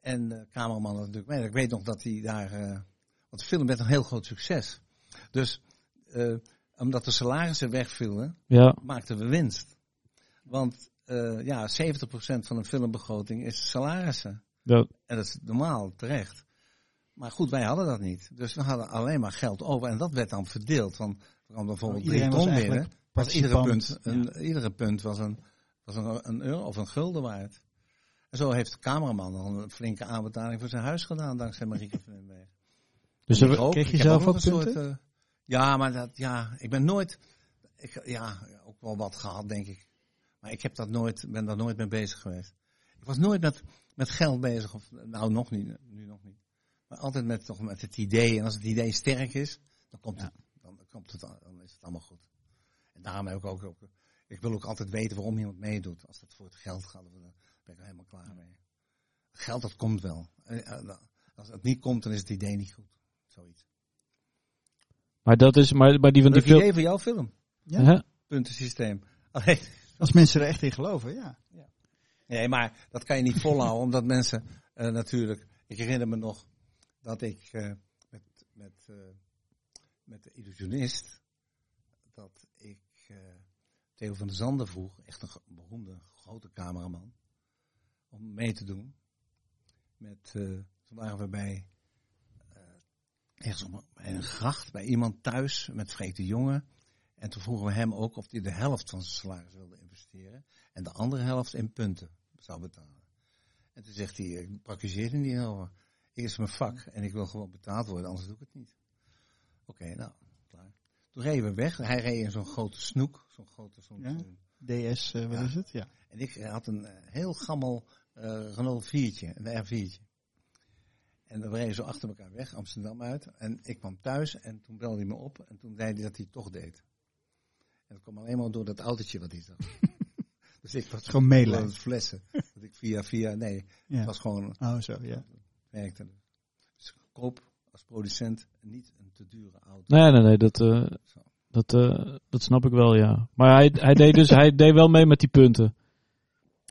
En 0.00 0.28
de 0.28 0.46
cameraman 0.50 0.96
natuurlijk 0.96 1.26
mee. 1.26 1.44
Ik 1.44 1.52
weet 1.52 1.70
nog 1.70 1.82
dat 1.82 2.02
hij 2.02 2.20
daar... 2.22 2.50
want 3.28 3.42
de 3.42 3.46
film 3.46 3.66
werd 3.66 3.80
een 3.80 3.86
heel 3.86 4.02
groot 4.02 4.26
succes. 4.26 4.80
Dus 5.30 5.62
uh, 6.14 6.34
omdat 6.82 7.04
de 7.04 7.10
salarissen 7.10 7.70
wegvielen, 7.70 8.36
ja. 8.46 8.76
maakten 8.82 9.18
we 9.18 9.26
winst. 9.26 9.76
Want 10.42 10.90
uh, 11.06 11.44
ja, 11.44 11.68
70% 11.68 11.68
van 12.38 12.56
een 12.56 12.64
filmbegroting 12.64 13.44
is 13.44 13.70
salarissen. 13.70 14.42
Ja. 14.62 14.86
En 15.06 15.16
dat 15.16 15.24
is 15.24 15.38
normaal, 15.42 15.92
terecht. 15.96 16.44
Maar 17.12 17.30
goed, 17.30 17.50
wij 17.50 17.62
hadden 17.62 17.86
dat 17.86 18.00
niet. 18.00 18.30
Dus 18.34 18.54
we 18.54 18.62
hadden 18.62 18.88
alleen 18.88 19.20
maar 19.20 19.32
geld 19.32 19.62
over. 19.62 19.88
En 19.88 19.98
dat 19.98 20.12
werd 20.12 20.30
dan 20.30 20.46
verdeeld. 20.46 20.96
Want 20.96 21.18
we 21.46 21.52
kwam 21.52 21.66
bijvoorbeeld 21.66 22.04
drie 22.04 22.28
ton 22.28 22.54
binnen. 22.54 22.90
Was 23.12 23.34
iedere 23.34 23.62
punt, 23.62 23.98
een, 24.02 24.22
ja. 24.22 24.40
iedere 24.40 24.70
punt 24.70 25.02
was, 25.02 25.18
een, 25.18 25.38
was 25.84 25.96
een, 25.96 26.28
een 26.28 26.42
euro 26.42 26.62
of 26.62 26.76
een 26.76 26.88
gulden 26.88 27.22
waard. 27.22 27.62
En 28.30 28.38
zo 28.38 28.50
heeft 28.50 28.72
de 28.72 28.78
cameraman 28.78 29.32
dan 29.32 29.58
een 29.58 29.70
flinke 29.70 30.04
aanbetaling 30.04 30.60
voor 30.60 30.68
zijn 30.68 30.82
huis 30.82 31.04
gedaan, 31.04 31.36
dankzij 31.36 31.66
Marieke 31.66 31.98
van 32.04 32.12
den 32.12 32.26
Berg. 32.26 32.48
Dus 33.24 33.38
kreeg 33.70 33.90
je 33.90 33.96
zelf 33.96 34.22
ook, 34.22 34.28
ook 34.28 34.40
punten? 34.42 34.72
Soort, 34.72 34.86
uh, 34.86 34.94
ja, 35.52 35.76
maar 35.76 35.92
dat, 35.92 36.16
ja, 36.16 36.54
ik 36.58 36.70
ben 36.70 36.84
nooit, 36.84 37.18
ik, 37.76 38.06
ja, 38.06 38.48
ook 38.64 38.80
wel 38.80 38.96
wat 38.96 39.16
gehad, 39.16 39.48
denk 39.48 39.66
ik. 39.66 39.88
Maar 40.38 40.50
ik 40.50 40.62
heb 40.62 40.74
dat 40.74 40.88
nooit, 40.88 41.24
ben 41.28 41.44
daar 41.44 41.56
nooit 41.56 41.76
mee 41.76 41.88
bezig 41.88 42.20
geweest. 42.20 42.54
Ik 42.96 43.04
was 43.04 43.18
nooit 43.18 43.40
met, 43.40 43.62
met 43.94 44.10
geld 44.10 44.40
bezig, 44.40 44.74
of 44.74 44.90
nou 44.90 45.30
nog 45.30 45.50
niet, 45.50 45.76
nu 45.88 46.04
nog 46.04 46.22
niet. 46.22 46.40
Maar 46.86 46.98
altijd 46.98 47.24
met, 47.24 47.44
toch 47.44 47.60
met 47.60 47.80
het 47.80 47.96
idee. 47.96 48.38
En 48.38 48.44
als 48.44 48.54
het 48.54 48.64
idee 48.64 48.92
sterk 48.92 49.34
is, 49.34 49.60
dan 49.90 50.00
komt 50.00 50.20
het, 50.20 50.32
dan, 50.60 50.86
komt 50.88 51.12
het, 51.12 51.20
dan 51.20 51.62
is 51.62 51.72
het 51.72 51.82
allemaal 51.82 52.00
goed. 52.00 52.26
En 52.92 53.02
daarom 53.02 53.26
heb 53.26 53.36
ik 53.36 53.44
ook, 53.44 53.62
ook, 53.62 53.78
ik 54.26 54.40
wil 54.40 54.52
ook 54.52 54.64
altijd 54.64 54.90
weten 54.90 55.16
waarom 55.16 55.38
iemand 55.38 55.58
meedoet. 55.58 56.06
Als 56.06 56.20
het 56.20 56.34
voor 56.34 56.46
het 56.46 56.56
geld 56.56 56.84
gaat, 56.84 57.02
dan 57.02 57.12
ben 57.12 57.24
ik 57.24 57.68
er 57.78 57.80
helemaal 57.80 58.04
klaar 58.04 58.34
mee. 58.34 58.56
Geld, 59.32 59.62
dat 59.62 59.76
komt 59.76 60.00
wel. 60.00 60.28
Als 61.34 61.48
het 61.48 61.62
niet 61.62 61.80
komt, 61.80 62.02
dan 62.02 62.12
is 62.12 62.20
het 62.20 62.30
idee 62.30 62.56
niet 62.56 62.72
goed. 62.72 62.92
Zoiets. 63.26 63.71
Maar 65.22 65.36
dat 65.36 65.56
is, 65.56 65.72
maar, 65.72 66.00
maar 66.00 66.12
die 66.12 66.22
van 66.22 66.32
die 66.32 66.42
film. 66.42 66.58
idee 66.58 66.72
voor 66.72 66.82
jouw 66.82 66.98
film. 66.98 67.32
Ja. 67.62 68.04
Puntensysteem. 68.26 69.02
Als 69.98 70.12
mensen 70.12 70.40
er 70.40 70.46
echt 70.46 70.62
in 70.62 70.72
geloven, 70.72 71.14
ja. 71.14 71.38
ja. 71.48 71.68
Nee, 72.26 72.48
maar 72.48 72.86
dat 72.90 73.04
kan 73.04 73.16
je 73.16 73.22
niet 73.22 73.40
volhouden, 73.40 73.82
omdat 73.82 74.04
mensen 74.04 74.44
uh, 74.76 74.88
natuurlijk. 74.88 75.46
Ik 75.66 75.78
herinner 75.78 76.08
me 76.08 76.16
nog 76.16 76.46
dat 77.00 77.22
ik 77.22 77.48
uh, 77.52 77.72
met, 78.10 78.22
met, 78.52 78.86
uh, 78.90 78.96
met 80.04 80.22
de 80.22 80.30
illusionist. 80.32 81.20
dat 82.14 82.46
ik 82.56 82.78
Theo 83.94 84.14
van 84.14 84.26
der 84.26 84.36
Zanden 84.36 84.66
vroeg, 84.66 85.00
echt 85.04 85.22
een 85.22 85.54
beroemde 85.54 85.98
grote 86.14 86.52
cameraman. 86.52 87.12
om 88.08 88.34
mee 88.34 88.52
te 88.52 88.64
doen. 88.64 88.94
Met, 89.96 90.30
toen 90.84 90.98
waren 90.98 91.18
we 91.18 91.28
bij 91.28 91.66
ergens 93.42 93.62
op 93.62 93.84
een 93.94 94.22
gracht 94.22 94.72
bij 94.72 94.84
iemand 94.84 95.22
thuis 95.22 95.68
met 95.72 95.92
vrede 95.92 96.26
jongen. 96.26 96.64
En 97.14 97.30
toen 97.30 97.42
vroegen 97.42 97.66
we 97.66 97.72
hem 97.72 97.94
ook 97.94 98.16
of 98.16 98.30
hij 98.30 98.40
de 98.40 98.50
helft 98.50 98.90
van 98.90 99.02
zijn 99.02 99.14
salaris 99.14 99.54
wilde 99.54 99.78
investeren. 99.78 100.44
En 100.72 100.82
de 100.84 100.90
andere 100.90 101.22
helft 101.22 101.54
in 101.54 101.72
punten 101.72 102.10
zou 102.38 102.60
betalen. 102.60 103.02
En 103.72 103.82
toen 103.82 103.92
zegt 103.92 104.16
hij, 104.16 104.26
ik 104.26 104.62
praktiseer 104.62 105.14
niet 105.14 105.38
over. 105.38 105.70
Ik 106.12 106.24
is 106.24 106.36
mijn 106.36 106.48
vak 106.48 106.78
en 106.78 107.02
ik 107.02 107.12
wil 107.12 107.26
gewoon 107.26 107.50
betaald 107.50 107.86
worden, 107.86 108.08
anders 108.08 108.26
doe 108.26 108.34
ik 108.34 108.40
het 108.40 108.54
niet. 108.54 108.76
Oké, 109.64 109.94
nou, 109.94 110.12
klaar. 110.46 110.72
Toen 111.10 111.22
reden 111.22 111.44
we 111.44 111.54
weg. 111.54 111.76
Hij 111.76 112.00
reed 112.00 112.24
in 112.24 112.30
zo'n 112.30 112.46
grote 112.46 112.80
snoek. 112.80 113.26
Zo'n 113.28 113.46
grote, 113.46 113.80
zo'n... 113.80 114.00
Ja? 114.00 114.16
DS, 114.64 115.14
uh, 115.14 115.26
wat 115.26 115.40
is 115.40 115.54
het? 115.54 115.70
Ja. 115.70 115.88
En 116.08 116.18
ik 116.18 116.34
had 116.34 116.66
een 116.66 116.84
eh, 116.84 117.12
heel 117.12 117.34
gammel 117.34 117.88
uh, 118.14 118.54
Renault 118.54 118.86
4'tje, 118.86 119.34
een 119.34 119.64
R4'tje. 119.64 120.11
En 121.32 121.40
we 121.40 121.48
reden 121.48 121.74
zo 121.74 121.82
achter 121.82 122.08
elkaar 122.08 122.32
weg, 122.32 122.54
Amsterdam 122.54 123.02
uit. 123.02 123.26
En 123.38 123.58
ik 123.62 123.78
kwam 123.78 124.00
thuis 124.00 124.40
en 124.40 124.62
toen 124.62 124.76
belde 124.76 124.96
hij 124.96 125.04
me 125.04 125.14
op. 125.14 125.38
En 125.48 125.58
toen 125.58 125.74
zei 125.74 125.92
hij 125.92 126.02
dat 126.02 126.16
hij 126.16 126.24
het 126.24 126.32
toch 126.32 126.50
deed. 126.50 126.82
En 127.86 127.94
dat 127.94 128.02
kwam 128.02 128.18
alleen 128.18 128.38
maar 128.38 128.50
door 128.50 128.64
dat 128.64 128.80
autootje 128.80 129.18
wat 129.18 129.32
hij 129.32 129.40
zag. 129.40 129.56
dus 130.62 130.74
ik 130.74 130.86
was 130.86 131.08
gewoon 131.08 131.26
meelijden. 131.26 131.72
flessen. 131.72 132.22
dat 132.30 132.62
ik 132.62 132.74
via, 132.74 133.02
via, 133.02 133.34
nee, 133.34 133.64
het 133.86 134.04
was 134.04 134.18
gewoon... 134.18 134.56
Oh 134.58 134.78
zo, 134.78 134.98
ja. 135.02 135.24
Werkte. 135.70 136.06
Dus 136.76 136.94
koop 137.12 137.52
als 137.70 137.82
producent 137.82 138.46
niet 138.60 138.92
een 138.98 139.10
te 139.12 139.28
dure 139.28 139.58
auto. 139.58 139.96
Nee, 139.96 140.10
nee, 140.10 140.22
nee, 140.22 140.36
dat, 140.36 140.60
uh, 140.60 140.86
dat, 141.48 141.72
uh, 141.72 142.16
dat 142.28 142.42
snap 142.42 142.64
ik 142.64 142.72
wel, 142.72 142.94
ja. 142.94 143.28
Maar 143.34 143.54
hij, 143.54 143.70
hij, 143.74 143.94
deed 143.94 144.14
dus, 144.14 144.30
hij 144.30 144.54
deed 144.54 144.74
wel 144.74 144.88
mee 144.88 145.06
met 145.06 145.20
die 145.20 145.28
punten. 145.28 145.74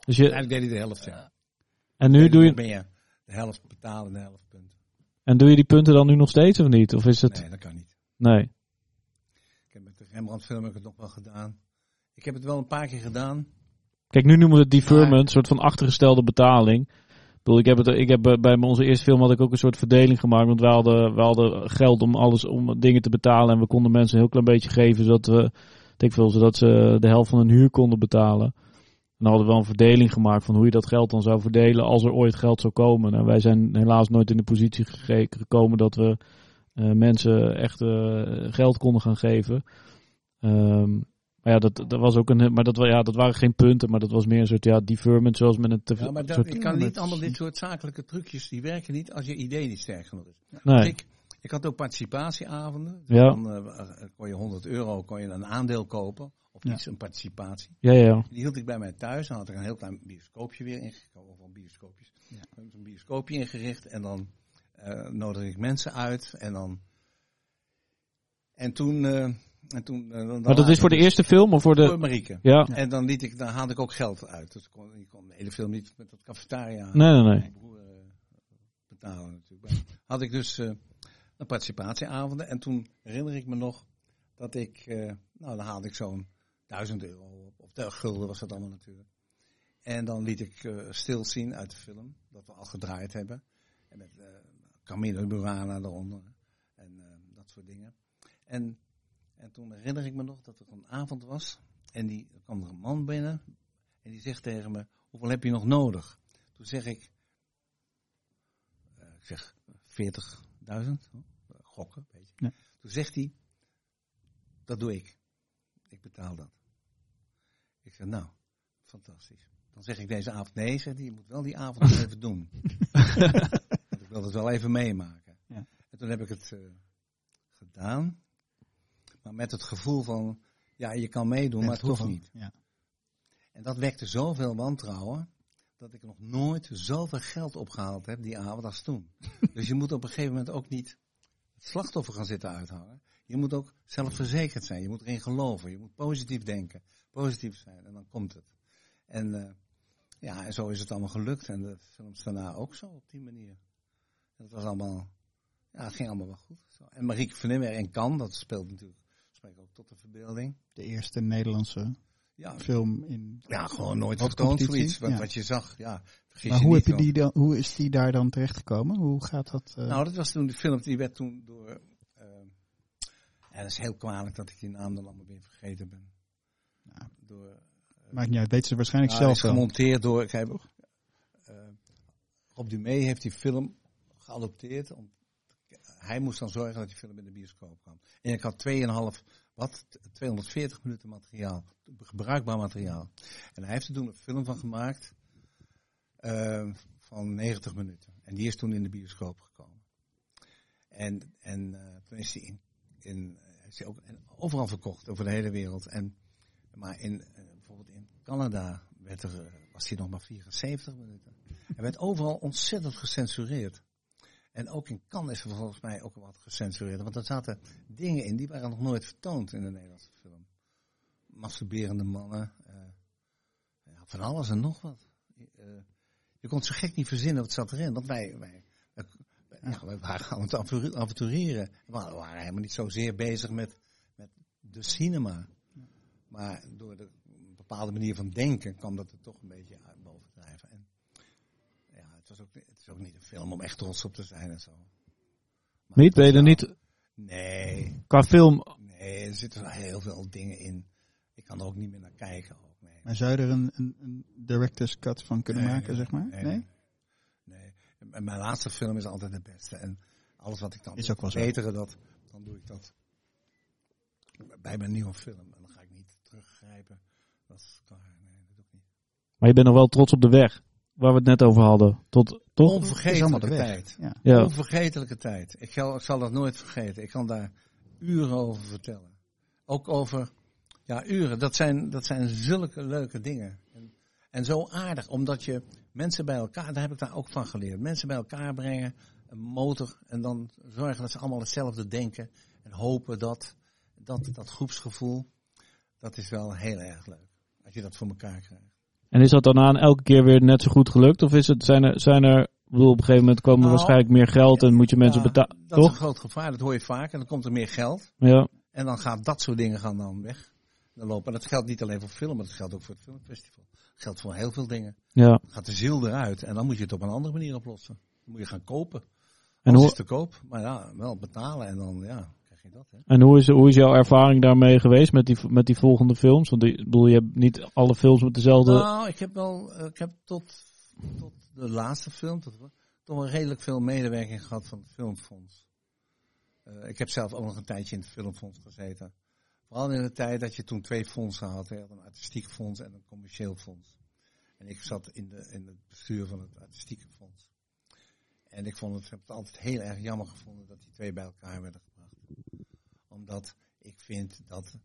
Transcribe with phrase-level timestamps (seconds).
[0.06, 1.32] Dus je, Eigenlijk deed hij de helft, ja.
[1.98, 2.54] En nu doe je...
[2.54, 2.90] Ben je
[3.32, 4.78] de helft betalen en de helft punten.
[5.24, 6.94] En doe je die punten dan nu nog steeds of niet?
[6.94, 7.40] Of is het...
[7.40, 7.98] Nee, dat kan niet.
[8.18, 8.42] Nee.
[9.68, 11.58] Ik heb met de Rembrandt film heb ik het nog wel gedaan.
[12.14, 13.48] Ik heb het wel een paar keer gedaan.
[14.08, 16.90] Kijk, nu noemen we het deferment, een soort van achtergestelde betaling.
[16.90, 19.58] Ik, bedoel, ik heb, het, ik heb bij onze eerste film had ik ook een
[19.58, 20.48] soort verdeling gemaakt.
[20.48, 23.54] Want we hadden, we hadden geld om alles om dingen te betalen.
[23.54, 25.04] En we konden mensen een heel klein beetje geven.
[25.04, 25.52] Zodat we,
[25.98, 28.54] denk veel, zodat ze de helft van hun huur konden betalen
[29.22, 31.86] dan hadden we wel een verdeling gemaakt van hoe je dat geld dan zou verdelen
[31.86, 33.14] als er ooit geld zou komen.
[33.14, 34.86] En wij zijn helaas nooit in de positie
[35.30, 36.18] gekomen dat we
[36.76, 39.64] uh, mensen echt uh, geld konden gaan geven.
[40.40, 41.10] Um,
[41.42, 42.54] maar ja, dat, dat was ook een.
[42.54, 45.38] Maar dat, ja, dat waren geen punten, maar dat was meer een soort ja, deferment
[45.38, 45.82] zoals met een.
[45.98, 49.14] Ja, maar dat, soort, je kan niet allemaal dit soort zakelijke trucjes, die werken niet
[49.14, 50.60] als je idee niet sterk genoeg is.
[50.64, 50.78] Nee.
[50.78, 51.06] Dus ik,
[51.42, 53.02] Ik had ook participatieavonden.
[53.06, 53.30] Ja.
[53.30, 53.74] Dan uh,
[54.18, 56.34] kon je 100 euro kon je een aandeel kopen.
[56.66, 57.76] Of iets, een participatie.
[57.80, 58.26] Ja, ja.
[58.30, 59.28] Die hield ik bij mij thuis.
[59.28, 61.32] Dan had ik een heel klein bioscoopje weer ingekomen.
[61.32, 62.14] Of een bioscoopjes.
[62.28, 62.42] Ja.
[62.56, 63.86] Een bioscoopje ingericht.
[63.86, 64.28] En dan
[64.80, 66.34] uh, nodigde ik mensen uit.
[66.34, 66.80] En dan...
[68.54, 69.06] En toen...
[69.68, 71.88] En toen, uh, dan maar dat is voor de dus eerste film of voor de...
[71.88, 72.40] Voor Marieke.
[72.42, 72.68] Ja.
[72.68, 74.54] En dan, liet ik, dan haalde ik ook geld uit.
[74.54, 77.52] Dus ik kon, ik kon de hele film niet met dat cafetaria nee, nee, nee.
[77.52, 77.84] broer uh,
[78.88, 79.72] betalen natuurlijk.
[79.72, 80.72] Maar had ik dus uh,
[81.38, 82.48] een participatieavonden.
[82.48, 83.86] En toen herinner ik me nog
[84.36, 84.84] dat ik...
[85.34, 86.28] nou, dan haalde ik zo'n
[86.72, 87.54] duizend euro.
[87.58, 89.10] Of de gulden was dat allemaal natuurlijk.
[89.82, 92.16] En dan liet ik stil zien uit de film.
[92.30, 93.44] Dat we al gedraaid hebben.
[93.88, 94.12] En met
[94.84, 96.24] Camino Burana eronder.
[96.76, 97.04] En
[97.36, 97.96] dat soort dingen.
[98.46, 98.80] En
[99.42, 101.60] en toen herinner ik me nog dat er een avond was.
[101.92, 103.42] En die, er kwam er een man binnen.
[104.02, 106.20] En die zegt tegen me, hoeveel heb je nog nodig?
[106.52, 107.12] Toen zeg ik,
[109.00, 109.56] uh, ik zeg
[109.86, 110.92] 40.000,
[111.62, 112.54] gokken, weet je.
[112.80, 113.34] Toen zegt hij,
[114.66, 115.18] dat doe ik.
[115.88, 116.61] Ik betaal dat.
[117.92, 118.26] Ik zeg, nou,
[118.86, 119.50] fantastisch.
[119.74, 122.50] Dan zeg ik deze avond, nee, zegt hij, je moet wel die avond even doen.
[123.90, 125.38] Want ik wil het wel even meemaken.
[125.48, 125.68] Ja.
[125.90, 126.60] En toen heb ik het uh,
[127.50, 128.24] gedaan.
[129.24, 130.42] Maar met het gevoel van,
[130.76, 132.30] ja, je kan meedoen, maar het hoeft niet.
[132.34, 132.54] Ja.
[133.52, 135.30] En dat wekte zoveel wantrouwen,
[135.78, 139.12] dat ik nog nooit zoveel geld opgehaald heb die avond als toen.
[139.54, 140.98] dus je moet op een gegeven moment ook niet
[141.54, 143.02] het slachtoffer gaan zitten uithangen.
[143.26, 144.82] Je moet ook zelfverzekerd zijn.
[144.82, 145.72] Je moet erin geloven.
[145.72, 146.84] Je moet positief denken.
[147.12, 147.86] Positief zijn.
[147.86, 148.54] En dan komt het.
[149.06, 149.50] En uh,
[150.20, 151.50] ja, en zo is het allemaal gelukt.
[151.50, 153.58] En de films daarna ook zo op die manier.
[154.36, 155.10] En het was allemaal,
[155.72, 156.60] ja, het ging allemaal wel goed.
[156.68, 156.84] Zo.
[156.90, 159.00] En Marieke van Nimmer en Kan, dat speelt natuurlijk
[159.32, 160.56] spreek ook tot de verbeelding.
[160.74, 161.96] De eerste Nederlandse
[162.36, 163.44] ja, film in.
[163.48, 164.98] Ja, gewoon nooit vertoond zoiets.
[164.98, 165.18] Wat, ja.
[165.18, 166.04] wat je zag, ja.
[166.44, 168.98] Maar hoe, heb je die dan, hoe is die daar dan terechtgekomen?
[168.98, 169.76] Hoe gaat dat?
[169.78, 169.86] Uh...
[169.86, 171.82] Nou, dat was toen de film, die werd toen door.
[172.18, 172.26] Uh,
[173.50, 176.11] en het is heel kwalijk dat ik die naam dan allemaal weer vergeten ben.
[176.96, 177.10] Ja.
[177.28, 180.24] Door, uh, Maakt niet uit, ze waarschijnlijk nou, zelf is gemonteerd door.
[180.24, 180.60] Ik heb,
[182.54, 183.76] Rob Dumee heeft die film
[184.18, 184.92] geadopteerd.
[184.92, 185.12] Om,
[185.98, 188.00] hij moest dan zorgen dat die film in de bioscoop kwam.
[188.22, 189.24] En ik had 2,5
[189.54, 191.66] wat 240 minuten materiaal,
[192.00, 193.10] gebruikbaar materiaal.
[193.54, 195.14] En hij heeft er toen een film van gemaakt
[196.20, 198.14] uh, van 90 minuten.
[198.24, 199.82] En die is toen in de bioscoop gekomen.
[200.88, 202.62] En, en uh, toen is hij in,
[203.00, 203.38] in,
[203.68, 204.02] is hij ook
[204.36, 205.86] overal verkocht over de hele wereld.
[205.86, 206.16] En,
[206.76, 211.36] maar in, uh, bijvoorbeeld in Canada werd er, was hij nog maar 74 minuten.
[211.66, 213.82] Hij werd overal ontzettend gecensureerd.
[214.52, 217.02] En ook in Cannes is er volgens mij ook wat gecensureerd.
[217.02, 220.48] Want er zaten dingen in die waren nog nooit vertoond in de Nederlandse film.
[221.26, 222.54] Masturberende mannen.
[222.68, 222.74] Uh,
[223.84, 225.10] ja, van alles en nog wat.
[226.42, 227.94] Je kon zo gek niet verzinnen wat zat erin.
[227.94, 228.64] Want wij, wij,
[228.94, 229.06] wij,
[229.62, 231.70] ja, wij waren aan het avontureren.
[231.86, 233.78] We waren helemaal niet zozeer bezig met,
[234.16, 235.48] met de cinema.
[236.32, 237.10] Maar door de
[237.56, 240.70] bepaalde manier van denken kwam dat er toch een beetje uit bovendrijven.
[240.70, 240.88] En
[242.16, 244.50] het, was ook, het is ook niet een film om echt trots op te zijn
[244.50, 244.72] en zo.
[245.86, 246.14] Maar niet?
[246.14, 246.76] Ben je er niet...
[247.14, 248.04] Nee.
[248.08, 248.64] Qua film...
[248.78, 250.86] Nee, er zitten heel veel dingen in.
[251.34, 252.56] Ik kan er ook niet meer naar kijken.
[252.56, 253.00] Ook, nee.
[253.04, 256.12] Maar zou je er een, een, een director's cut van kunnen nee, maken, nee, zeg
[256.12, 256.28] maar?
[256.28, 256.44] Nee?
[256.44, 256.66] Nee.
[257.44, 257.74] nee.
[258.12, 259.76] En mijn laatste film is altijd de beste.
[259.76, 260.00] En
[260.36, 261.98] alles wat ik dan is ook wel betere, dat,
[262.32, 262.94] dan doe ik dat
[264.62, 265.50] bij mijn nieuwe film.
[267.52, 268.16] Dat is klaar.
[268.20, 268.84] Nee, dat doe ik niet.
[269.38, 270.62] Maar je bent nog wel trots op de weg
[270.94, 272.00] waar we het net over hadden.
[272.10, 272.72] Tot, toch?
[272.72, 273.96] Onvergetelijke tijd.
[274.00, 274.16] Ja.
[274.22, 274.44] Ja.
[274.44, 275.56] Onvergetelijke tijd.
[275.60, 277.04] Ik, zal, ik zal dat nooit vergeten.
[277.04, 277.52] Ik kan daar
[278.00, 279.12] uren over vertellen.
[279.66, 280.32] Ook over,
[280.86, 281.40] ja, uren.
[281.40, 283.60] Dat zijn, dat zijn zulke leuke dingen.
[283.74, 283.94] En,
[284.30, 287.80] en zo aardig, omdat je mensen bij elkaar, daar heb ik daar ook van geleerd.
[287.80, 288.96] Mensen bij elkaar brengen,
[289.28, 292.30] een motor, en dan zorgen dat ze allemaal hetzelfde denken.
[292.64, 293.56] En hopen dat,
[293.96, 295.28] dat, dat groepsgevoel,
[296.02, 297.30] dat is wel heel erg leuk.
[297.66, 298.72] Als je dat voor elkaar krijgt.
[299.10, 301.22] En is dat dan aan elke keer weer net zo goed gelukt?
[301.22, 303.66] Of is het, zijn er, zijn er ik bedoel, op een gegeven moment komen er
[303.66, 305.58] Nou, waarschijnlijk meer geld en moet je mensen Ja, betalen.
[305.68, 307.12] Dat is een groot gevaar, dat hoor je vaak.
[307.12, 308.12] En dan komt er meer geld.
[308.18, 308.48] Ja.
[308.72, 310.54] En dan gaat dat soort dingen gaan dan weg.
[310.94, 311.26] Dan lopen.
[311.26, 313.64] En dat geldt niet alleen voor film, maar dat geldt ook voor het filmfestival.
[313.72, 314.96] Dat geldt voor heel veel dingen.
[315.12, 315.28] ja.
[315.28, 318.00] Dan gaat de ziel eruit en dan moet je het op een andere manier oplossen.
[318.24, 319.04] Dan moet je gaan kopen.
[319.62, 322.32] En, hoe, is te koop, maar ja, wel betalen en dan ja,
[322.62, 322.88] krijg je dat.
[322.92, 323.14] Hè.
[323.14, 326.50] en hoe, is, hoe is jouw ervaring daarmee geweest met die, met die volgende films?
[326.50, 328.72] Want ik bedoel, je hebt niet alle films met dezelfde...
[328.72, 330.54] Nou, ik heb wel, ik heb tot,
[331.18, 332.54] tot de laatste film, tot,
[333.04, 335.68] toch wel redelijk veel medewerking gehad van het Filmfonds.
[336.64, 339.14] Eh, ik heb zelf ook nog een tijdje in het Filmfonds gezeten.
[339.68, 341.70] Vooral in de tijd dat je toen twee fondsen had.
[341.70, 343.96] Hè, een artistiek fonds en een commercieel fonds.
[344.58, 347.50] En ik zat in, de, in het bestuur van het artistieke fonds.
[348.50, 351.24] En ik vond het, heb het altijd heel erg jammer gevonden dat die twee bij
[351.24, 351.82] elkaar werden.
[353.12, 354.80] Omdat ik vind dat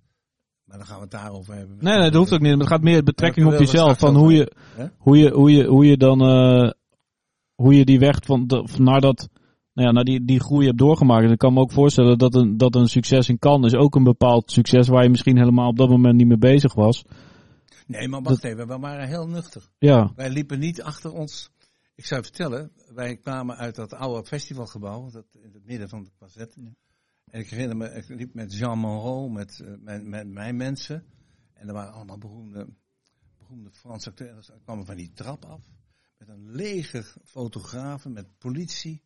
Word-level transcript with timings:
maar 0.66 0.78
dan 0.78 0.86
gaan 0.86 0.96
we 0.96 1.02
het 1.02 1.10
daarover 1.10 1.54
hebben. 1.54 1.76
Nee, 1.80 1.98
nee, 1.98 2.10
dat 2.10 2.14
hoeft 2.14 2.32
ook 2.32 2.40
niet. 2.40 2.58
Het 2.58 2.66
gaat 2.66 2.82
meer 2.82 3.02
betrekking 3.02 3.46
op 3.46 3.58
jezelf. 3.58 3.98
Van 3.98 4.16
hoe 4.16 4.32
je, 4.32 4.52
hoe 4.98 5.18
je, 5.18 5.30
hoe 5.30 5.50
je, 5.50 5.66
hoe 5.66 5.86
je 5.86 5.96
dan, 5.96 6.22
uh, 6.22 6.70
hoe 7.54 7.74
je 7.74 7.84
die 7.84 7.98
weg 7.98 8.18
van, 8.22 8.46
de, 8.46 8.68
naar 8.78 9.00
dat, 9.00 9.28
nou 9.72 9.88
ja, 9.88 9.94
naar 9.94 10.04
die, 10.04 10.24
die 10.24 10.40
groei 10.40 10.66
hebt 10.66 10.78
doorgemaakt. 10.78 11.24
En 11.24 11.30
ik 11.30 11.38
kan 11.38 11.52
me 11.52 11.60
ook 11.60 11.72
voorstellen 11.72 12.18
dat 12.18 12.34
een, 12.34 12.56
dat 12.56 12.74
een 12.74 12.88
succes 12.88 13.28
in 13.28 13.38
kan 13.38 13.64
is 13.64 13.74
ook 13.74 13.94
een 13.94 14.04
bepaald 14.04 14.50
succes 14.50 14.88
waar 14.88 15.02
je 15.02 15.10
misschien 15.10 15.38
helemaal 15.38 15.68
op 15.68 15.76
dat 15.76 15.88
moment 15.88 16.16
niet 16.16 16.26
mee 16.26 16.38
bezig 16.38 16.74
was. 16.74 17.04
Nee, 17.86 18.08
maar 18.08 18.22
wacht 18.22 18.44
even, 18.44 18.66
we 18.66 18.78
waren 18.78 19.08
heel 19.08 19.28
nuchter. 19.28 19.62
Ja. 19.78 20.12
Wij 20.16 20.30
liepen 20.30 20.58
niet 20.58 20.82
achter 20.82 21.12
ons. 21.12 21.50
Ik 21.94 22.06
zou 22.06 22.20
je 22.20 22.26
vertellen, 22.26 22.72
wij 22.94 23.16
kwamen 23.16 23.56
uit 23.56 23.74
dat 23.74 23.94
oude 23.94 24.26
festivalgebouw, 24.26 25.10
dat 25.10 25.26
in 25.42 25.50
het 25.52 25.66
midden 25.66 25.88
van 25.88 26.02
de 26.02 26.10
Quazet. 26.18 26.52
Ja. 26.56 26.70
En 27.30 27.40
ik 27.40 27.50
herinner 27.50 27.76
me, 27.76 27.94
ik 27.94 28.08
liep 28.08 28.34
met 28.34 28.54
Jean 28.54 28.78
Monroe, 28.78 29.30
met, 29.30 29.58
uh, 29.62 29.74
met, 29.78 30.04
met, 30.04 30.28
mijn 30.28 30.56
mensen. 30.56 31.04
En 31.52 31.68
er 31.68 31.74
waren 31.74 31.92
allemaal 31.92 32.18
beroemde, 32.18 32.68
beroemde 33.38 33.70
Franse 33.70 34.08
acteurs. 34.08 34.48
Er 34.48 34.60
kwamen 34.64 34.86
van 34.86 34.96
die 34.96 35.12
trap 35.12 35.44
af. 35.44 35.60
Met 36.18 36.28
een 36.28 36.50
leger 36.50 37.14
fotografen, 37.24 38.12
met 38.12 38.38
politie. 38.38 39.02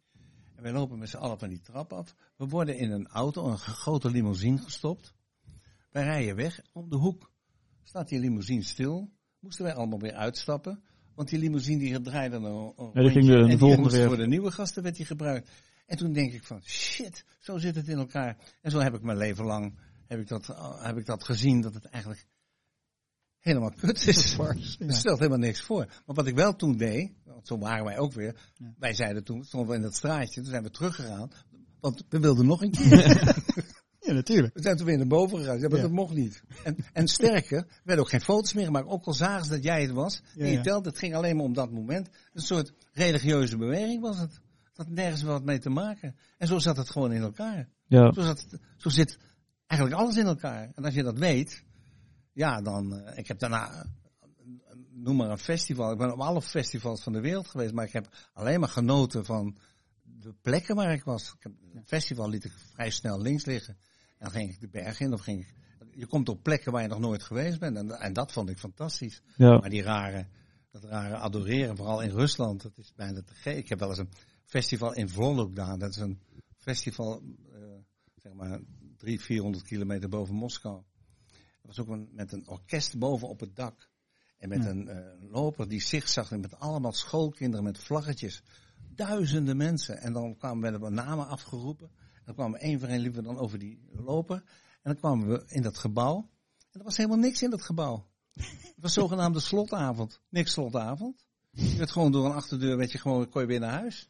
En 0.57 0.63
wij 0.63 0.73
lopen 0.73 0.99
met 0.99 1.09
z'n 1.09 1.17
allen 1.17 1.39
van 1.39 1.49
die 1.49 1.61
trap 1.61 1.93
af. 1.93 2.15
We 2.37 2.47
worden 2.47 2.79
in 2.79 2.91
een 2.91 3.07
auto, 3.07 3.47
een 3.47 3.59
grote 3.59 4.11
limousine 4.11 4.59
gestopt. 4.59 5.15
Wij 5.91 6.03
rijden 6.03 6.37
weg. 6.37 6.61
Om 6.73 6.89
de 6.89 6.97
hoek 6.97 7.33
staat 7.83 8.09
die 8.09 8.21
limousine 8.21 8.63
stil. 8.63 9.13
Moesten 9.39 9.65
wij 9.65 9.75
allemaal 9.75 10.01
weer 10.01 10.15
uitstappen. 10.15 10.83
Want 11.15 11.29
die 11.29 11.39
limousine 11.39 11.79
die 11.79 12.01
draaide 12.01 12.37
een, 12.37 12.45
een 12.45 12.91
ja, 12.93 13.01
die 13.01 13.11
ging 13.11 13.27
de, 13.27 13.47
de 13.47 13.59
volgende 13.59 13.91
weer. 13.91 14.07
Voor 14.07 14.17
de 14.17 14.27
nieuwe 14.27 14.51
gasten 14.51 14.83
werd 14.83 14.97
die 14.97 15.07
gebruikt. 15.07 15.51
En 15.91 15.97
toen 15.97 16.13
denk 16.13 16.33
ik 16.33 16.45
van, 16.45 16.63
shit, 16.65 17.25
zo 17.39 17.59
zit 17.59 17.75
het 17.75 17.89
in 17.89 17.99
elkaar. 17.99 18.37
En 18.63 18.71
zo 18.71 18.79
heb 18.79 18.95
ik 18.95 19.03
mijn 19.03 19.19
leven 19.19 19.45
lang, 19.45 19.79
heb 20.07 20.21
ik 20.21 20.29
dat, 20.29 20.47
heb 20.79 20.97
ik 20.97 21.07
dat 21.07 21.25
gezien, 21.25 21.61
dat 21.61 21.75
het 21.75 21.85
eigenlijk 21.85 22.27
helemaal 23.39 23.71
kut 23.71 24.07
is. 24.07 24.37
Het 24.79 24.95
stelt 24.95 25.19
helemaal 25.19 25.39
niks 25.39 25.61
voor. 25.61 25.87
Maar 25.87 26.15
wat 26.15 26.27
ik 26.27 26.35
wel 26.35 26.57
toen 26.57 26.77
deed, 26.77 27.13
want 27.25 27.47
zo 27.47 27.59
waren 27.59 27.85
wij 27.85 27.99
ook 27.99 28.13
weer. 28.13 28.37
Ja. 28.57 28.75
Wij 28.79 28.95
zeiden 28.95 29.25
toen, 29.25 29.45
stonden 29.45 29.69
we 29.71 29.77
in 29.77 29.83
dat 29.83 29.97
straatje, 29.97 30.41
toen 30.41 30.51
zijn 30.51 30.63
we 30.63 30.71
teruggegaan. 30.71 31.31
Want 31.81 32.05
we 32.09 32.19
wilden 32.19 32.47
nog 32.47 32.63
een 32.63 32.71
keer. 32.71 33.35
ja, 34.07 34.13
natuurlijk. 34.13 34.55
We 34.55 34.63
zijn 34.63 34.77
toen 34.77 34.87
weer 34.87 34.99
naar 34.99 35.07
boven 35.07 35.39
gegaan. 35.39 35.59
Ja, 35.61 35.69
maar 35.69 35.77
ja. 35.77 35.83
dat 35.83 35.93
mocht 35.93 36.15
niet. 36.15 36.43
En, 36.65 36.77
en 36.93 37.09
sterker, 37.09 37.59
er 37.59 37.81
werden 37.85 38.05
ook 38.05 38.11
geen 38.11 38.21
foto's 38.21 38.53
meer 38.53 38.65
gemaakt. 38.65 38.89
Ook 38.89 39.07
al 39.07 39.15
zagen 39.15 39.45
ze 39.45 39.51
dat 39.51 39.63
jij 39.63 39.83
het 39.83 39.91
was. 39.91 40.23
en 40.37 40.51
je 40.51 40.61
telt, 40.61 40.85
het 40.85 40.99
ging 40.99 41.15
alleen 41.15 41.37
maar 41.37 41.45
om 41.45 41.55
dat 41.55 41.71
moment. 41.71 42.09
Een 42.33 42.43
soort 42.43 42.73
religieuze 42.93 43.57
beweging 43.57 44.01
was 44.01 44.19
het 44.19 44.41
had 44.81 44.89
nergens 44.89 45.23
wat 45.23 45.45
mee 45.45 45.59
te 45.59 45.71
maken. 45.71 46.17
En 46.39 46.47
zo 46.47 46.59
zat 46.59 46.77
het 46.77 46.91
gewoon 46.91 47.13
in 47.13 47.23
elkaar. 47.23 47.69
Ja. 47.87 48.13
Zo, 48.13 48.23
zat, 48.23 48.47
zo 48.77 48.89
zit 48.89 49.19
eigenlijk 49.67 50.01
alles 50.01 50.17
in 50.17 50.27
elkaar. 50.27 50.73
En 50.75 50.85
als 50.85 50.95
je 50.95 51.03
dat 51.03 51.19
weet, 51.19 51.65
ja, 52.33 52.61
dan. 52.61 52.95
Uh, 52.95 53.19
ik 53.19 53.29
heb 53.29 53.39
daarna, 53.39 53.87
noem 54.91 55.17
maar 55.17 55.31
een 55.31 55.39
festival. 55.39 55.93
Ik 55.93 55.99
ben 55.99 56.13
op 56.13 56.21
alle 56.21 56.43
festivals 56.43 57.03
van 57.03 57.13
de 57.13 57.21
wereld 57.21 57.49
geweest, 57.49 57.73
maar 57.73 57.85
ik 57.85 57.93
heb 57.93 58.09
alleen 58.33 58.61
maar 58.61 58.69
genoten 58.69 59.25
van 59.25 59.57
de 60.03 60.35
plekken 60.41 60.75
waar 60.77 60.93
ik 60.93 61.05
was. 61.05 61.35
Ik 61.37 61.43
heb, 61.43 61.53
een 61.75 61.87
festival 61.87 62.29
liet 62.29 62.45
ik 62.45 62.53
vrij 62.73 62.91
snel 62.91 63.21
links 63.21 63.45
liggen. 63.45 63.77
En 64.19 64.31
dan 64.31 64.31
ging 64.31 64.51
ik 64.51 64.61
de 64.61 64.69
berg 64.69 65.01
in 65.01 65.13
of 65.13 65.21
ging 65.21 65.41
ik. 65.41 65.55
Je 65.95 66.07
komt 66.07 66.29
op 66.29 66.43
plekken 66.43 66.73
waar 66.73 66.83
je 66.83 66.89
nog 66.89 67.01
nooit 67.01 67.23
geweest 67.23 67.59
bent. 67.59 67.77
En, 67.77 67.91
en 67.91 68.13
dat 68.13 68.33
vond 68.33 68.49
ik 68.49 68.59
fantastisch. 68.59 69.23
Ja. 69.37 69.59
Maar 69.59 69.71
die 69.71 69.83
rare, 69.83 70.27
dat 70.71 70.85
rare 70.85 71.17
adoreren, 71.17 71.77
vooral 71.77 72.03
in 72.03 72.11
Rusland, 72.11 72.63
dat 72.63 72.79
is 72.79 72.93
bijna 72.97 73.23
te 73.23 73.35
gek. 73.35 73.57
Ik 73.57 73.69
heb 73.69 73.79
wel 73.79 73.89
eens 73.89 73.99
een 73.99 74.13
festival 74.51 74.95
in 74.95 75.09
Vologda. 75.09 75.77
Dat 75.77 75.91
is 75.91 75.97
een 75.97 76.21
festival, 76.57 77.23
uh, 77.23 77.59
zeg 78.17 78.33
maar, 78.33 78.61
300, 78.97 79.23
400 79.23 79.65
kilometer 79.65 80.09
boven 80.09 80.35
Moskou. 80.35 80.83
Dat 81.31 81.77
was 81.77 81.79
ook 81.79 81.89
een, 81.89 82.09
met 82.13 82.33
een 82.33 82.49
orkest 82.49 82.99
boven 82.99 83.29
op 83.29 83.41
het 83.41 83.57
dak. 83.57 83.89
En 84.39 84.49
met 84.49 84.63
ja. 84.63 84.69
een 84.69 84.89
uh, 84.89 85.31
loper 85.31 85.69
die 85.69 85.81
zigzag 85.81 86.31
met 86.31 86.59
allemaal 86.59 86.93
schoolkinderen 86.93 87.65
met 87.65 87.79
vlaggetjes. 87.79 88.43
Duizenden 88.95 89.57
mensen. 89.57 89.99
En 90.01 90.13
dan 90.13 90.37
kwamen 90.37 90.63
werden 90.63 90.81
we 90.81 90.91
namen 90.91 91.27
afgeroepen. 91.27 91.91
En 92.15 92.23
dan 92.25 92.35
kwamen 92.35 92.59
we 92.59 92.65
één 92.65 92.81
voor 92.81 92.89
één 92.89 93.01
liepen 93.01 93.23
we 93.23 93.29
dan 93.29 93.39
over 93.39 93.59
die 93.59 93.81
loper. 93.93 94.37
En 94.37 94.81
dan 94.83 94.97
kwamen 94.97 95.29
we 95.29 95.45
in 95.47 95.63
dat 95.63 95.79
gebouw. 95.79 96.31
En 96.71 96.79
er 96.79 96.85
was 96.85 96.97
helemaal 96.97 97.19
niks 97.19 97.43
in 97.43 97.51
dat 97.51 97.63
gebouw. 97.63 98.09
Het 98.33 98.75
was 98.77 98.93
zogenaamde 98.93 99.41
slotavond. 99.41 100.21
Niks 100.29 100.53
slotavond. 100.53 101.25
Je 101.51 101.77
werd 101.77 101.91
gewoon 101.91 102.13
door 102.13 102.25
een 102.27 102.33
achterdeur, 102.33 102.77
weet 102.77 102.93
je, 102.93 102.99
gewoon, 102.99 103.29
kon 103.29 103.41
je 103.41 103.47
weer 103.47 103.61
naar 103.61 103.79
huis. 103.81 104.09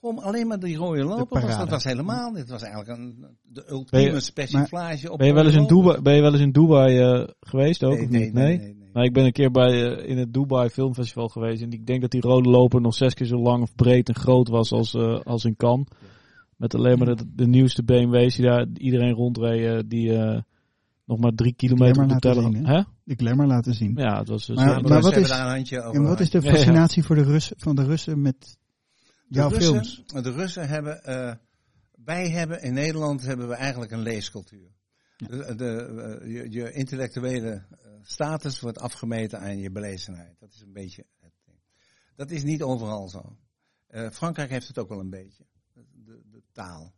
Alleen 0.00 0.46
maar 0.46 0.58
die 0.58 0.76
rode 0.76 1.04
loper, 1.04 1.40
was, 1.40 1.56
dat 1.56 1.68
was 1.68 1.84
helemaal. 1.84 2.34
Het 2.34 2.48
was 2.48 2.62
eigenlijk 2.62 2.98
een, 2.98 3.26
de 3.42 3.70
ultieme 3.70 4.30
persiflage 4.34 5.12
op 5.12 5.18
ben 5.18 5.26
je, 5.26 5.32
wel 5.32 5.44
eens 5.44 5.54
in 5.54 5.66
Dubai, 5.66 6.00
ben 6.00 6.14
je 6.14 6.20
wel 6.20 6.32
eens 6.32 6.40
in 6.40 6.52
Dubai 6.52 7.00
uh, 7.00 7.28
geweest 7.40 7.84
ook? 7.84 7.94
Nee, 7.94 8.04
of 8.04 8.10
nee, 8.10 8.24
niet? 8.24 8.32
nee, 8.32 8.58
nee, 8.58 8.74
nee. 8.74 8.90
Nou, 8.92 9.06
ik 9.06 9.12
ben 9.12 9.24
een 9.24 9.32
keer 9.32 9.50
bij, 9.50 9.72
uh, 9.72 10.08
in 10.08 10.18
het 10.18 10.32
Dubai 10.32 10.68
Filmfestival 10.68 11.28
geweest. 11.28 11.62
En 11.62 11.72
ik 11.72 11.86
denk 11.86 12.00
dat 12.00 12.10
die 12.10 12.20
rode 12.20 12.48
loper 12.48 12.80
nog 12.80 12.94
zes 12.94 13.14
keer 13.14 13.26
zo 13.26 13.38
lang 13.38 13.62
of 13.62 13.74
breed 13.74 14.08
en 14.08 14.14
groot 14.14 14.48
was 14.48 14.72
als, 14.72 14.94
uh, 14.94 15.20
als 15.20 15.44
in 15.44 15.56
Cannes. 15.56 15.86
Met 16.56 16.74
alleen 16.74 16.98
maar 16.98 17.16
de, 17.16 17.24
de 17.34 17.46
nieuwste 17.46 17.82
BMW's 17.82 18.36
die 18.36 18.44
daar 18.44 18.66
iedereen 18.74 19.12
rondreed. 19.12 19.90
die 19.90 20.12
nog 21.04 21.18
maar 21.18 21.32
drie 21.34 21.54
kilometer 21.54 22.02
op 22.02 22.08
de 22.08 22.18
teller. 22.18 22.66
Hè? 22.66 22.82
De 23.04 23.14
glamour 23.14 23.46
laten 23.46 23.74
zien. 23.74 23.92
Ja, 23.96 24.18
het 24.18 24.28
was... 24.28 24.48
Maar, 24.48 24.82
maar 24.82 25.00
wat, 25.00 25.16
is, 25.16 25.30
en 25.30 26.02
wat 26.02 26.20
is 26.20 26.30
de 26.30 26.42
fascinatie 26.42 27.02
voor 27.02 27.16
de 27.16 27.22
Russen, 27.22 27.56
van 27.58 27.76
de 27.76 27.84
Russen 27.84 28.22
met 28.22 28.58
jouw 29.28 29.48
Russen, 29.48 29.84
films? 29.84 30.04
De 30.06 30.32
Russen 30.32 30.68
hebben, 30.68 31.00
uh, 31.06 31.34
wij 32.04 32.30
hebben 32.30 32.62
in 32.62 32.74
Nederland 32.74 33.22
hebben 33.22 33.48
we 33.48 33.54
eigenlijk 33.54 33.90
een 33.90 34.02
leescultuur. 34.02 34.74
Ja. 35.16 35.26
De, 35.26 35.54
de, 35.54 35.88
uh, 36.22 36.34
je, 36.34 36.50
je, 36.50 36.72
intellectuele 36.72 37.66
status 38.02 38.60
wordt 38.60 38.78
afgemeten 38.78 39.40
aan 39.40 39.58
je 39.58 39.70
belezenheid. 39.70 40.38
Dat 40.38 40.52
is 40.52 40.60
een 40.60 40.72
beetje 40.72 41.06
het 41.18 41.32
ding. 41.44 41.58
Dat 42.14 42.30
is 42.30 42.42
niet 42.42 42.62
overal 42.62 43.08
zo. 43.08 43.36
Uh, 43.88 44.10
Frankrijk 44.10 44.50
heeft 44.50 44.68
het 44.68 44.78
ook 44.78 44.88
wel 44.88 45.00
een 45.00 45.10
beetje. 45.10 45.46
De, 45.72 46.22
de 46.30 46.42
taal. 46.52 46.94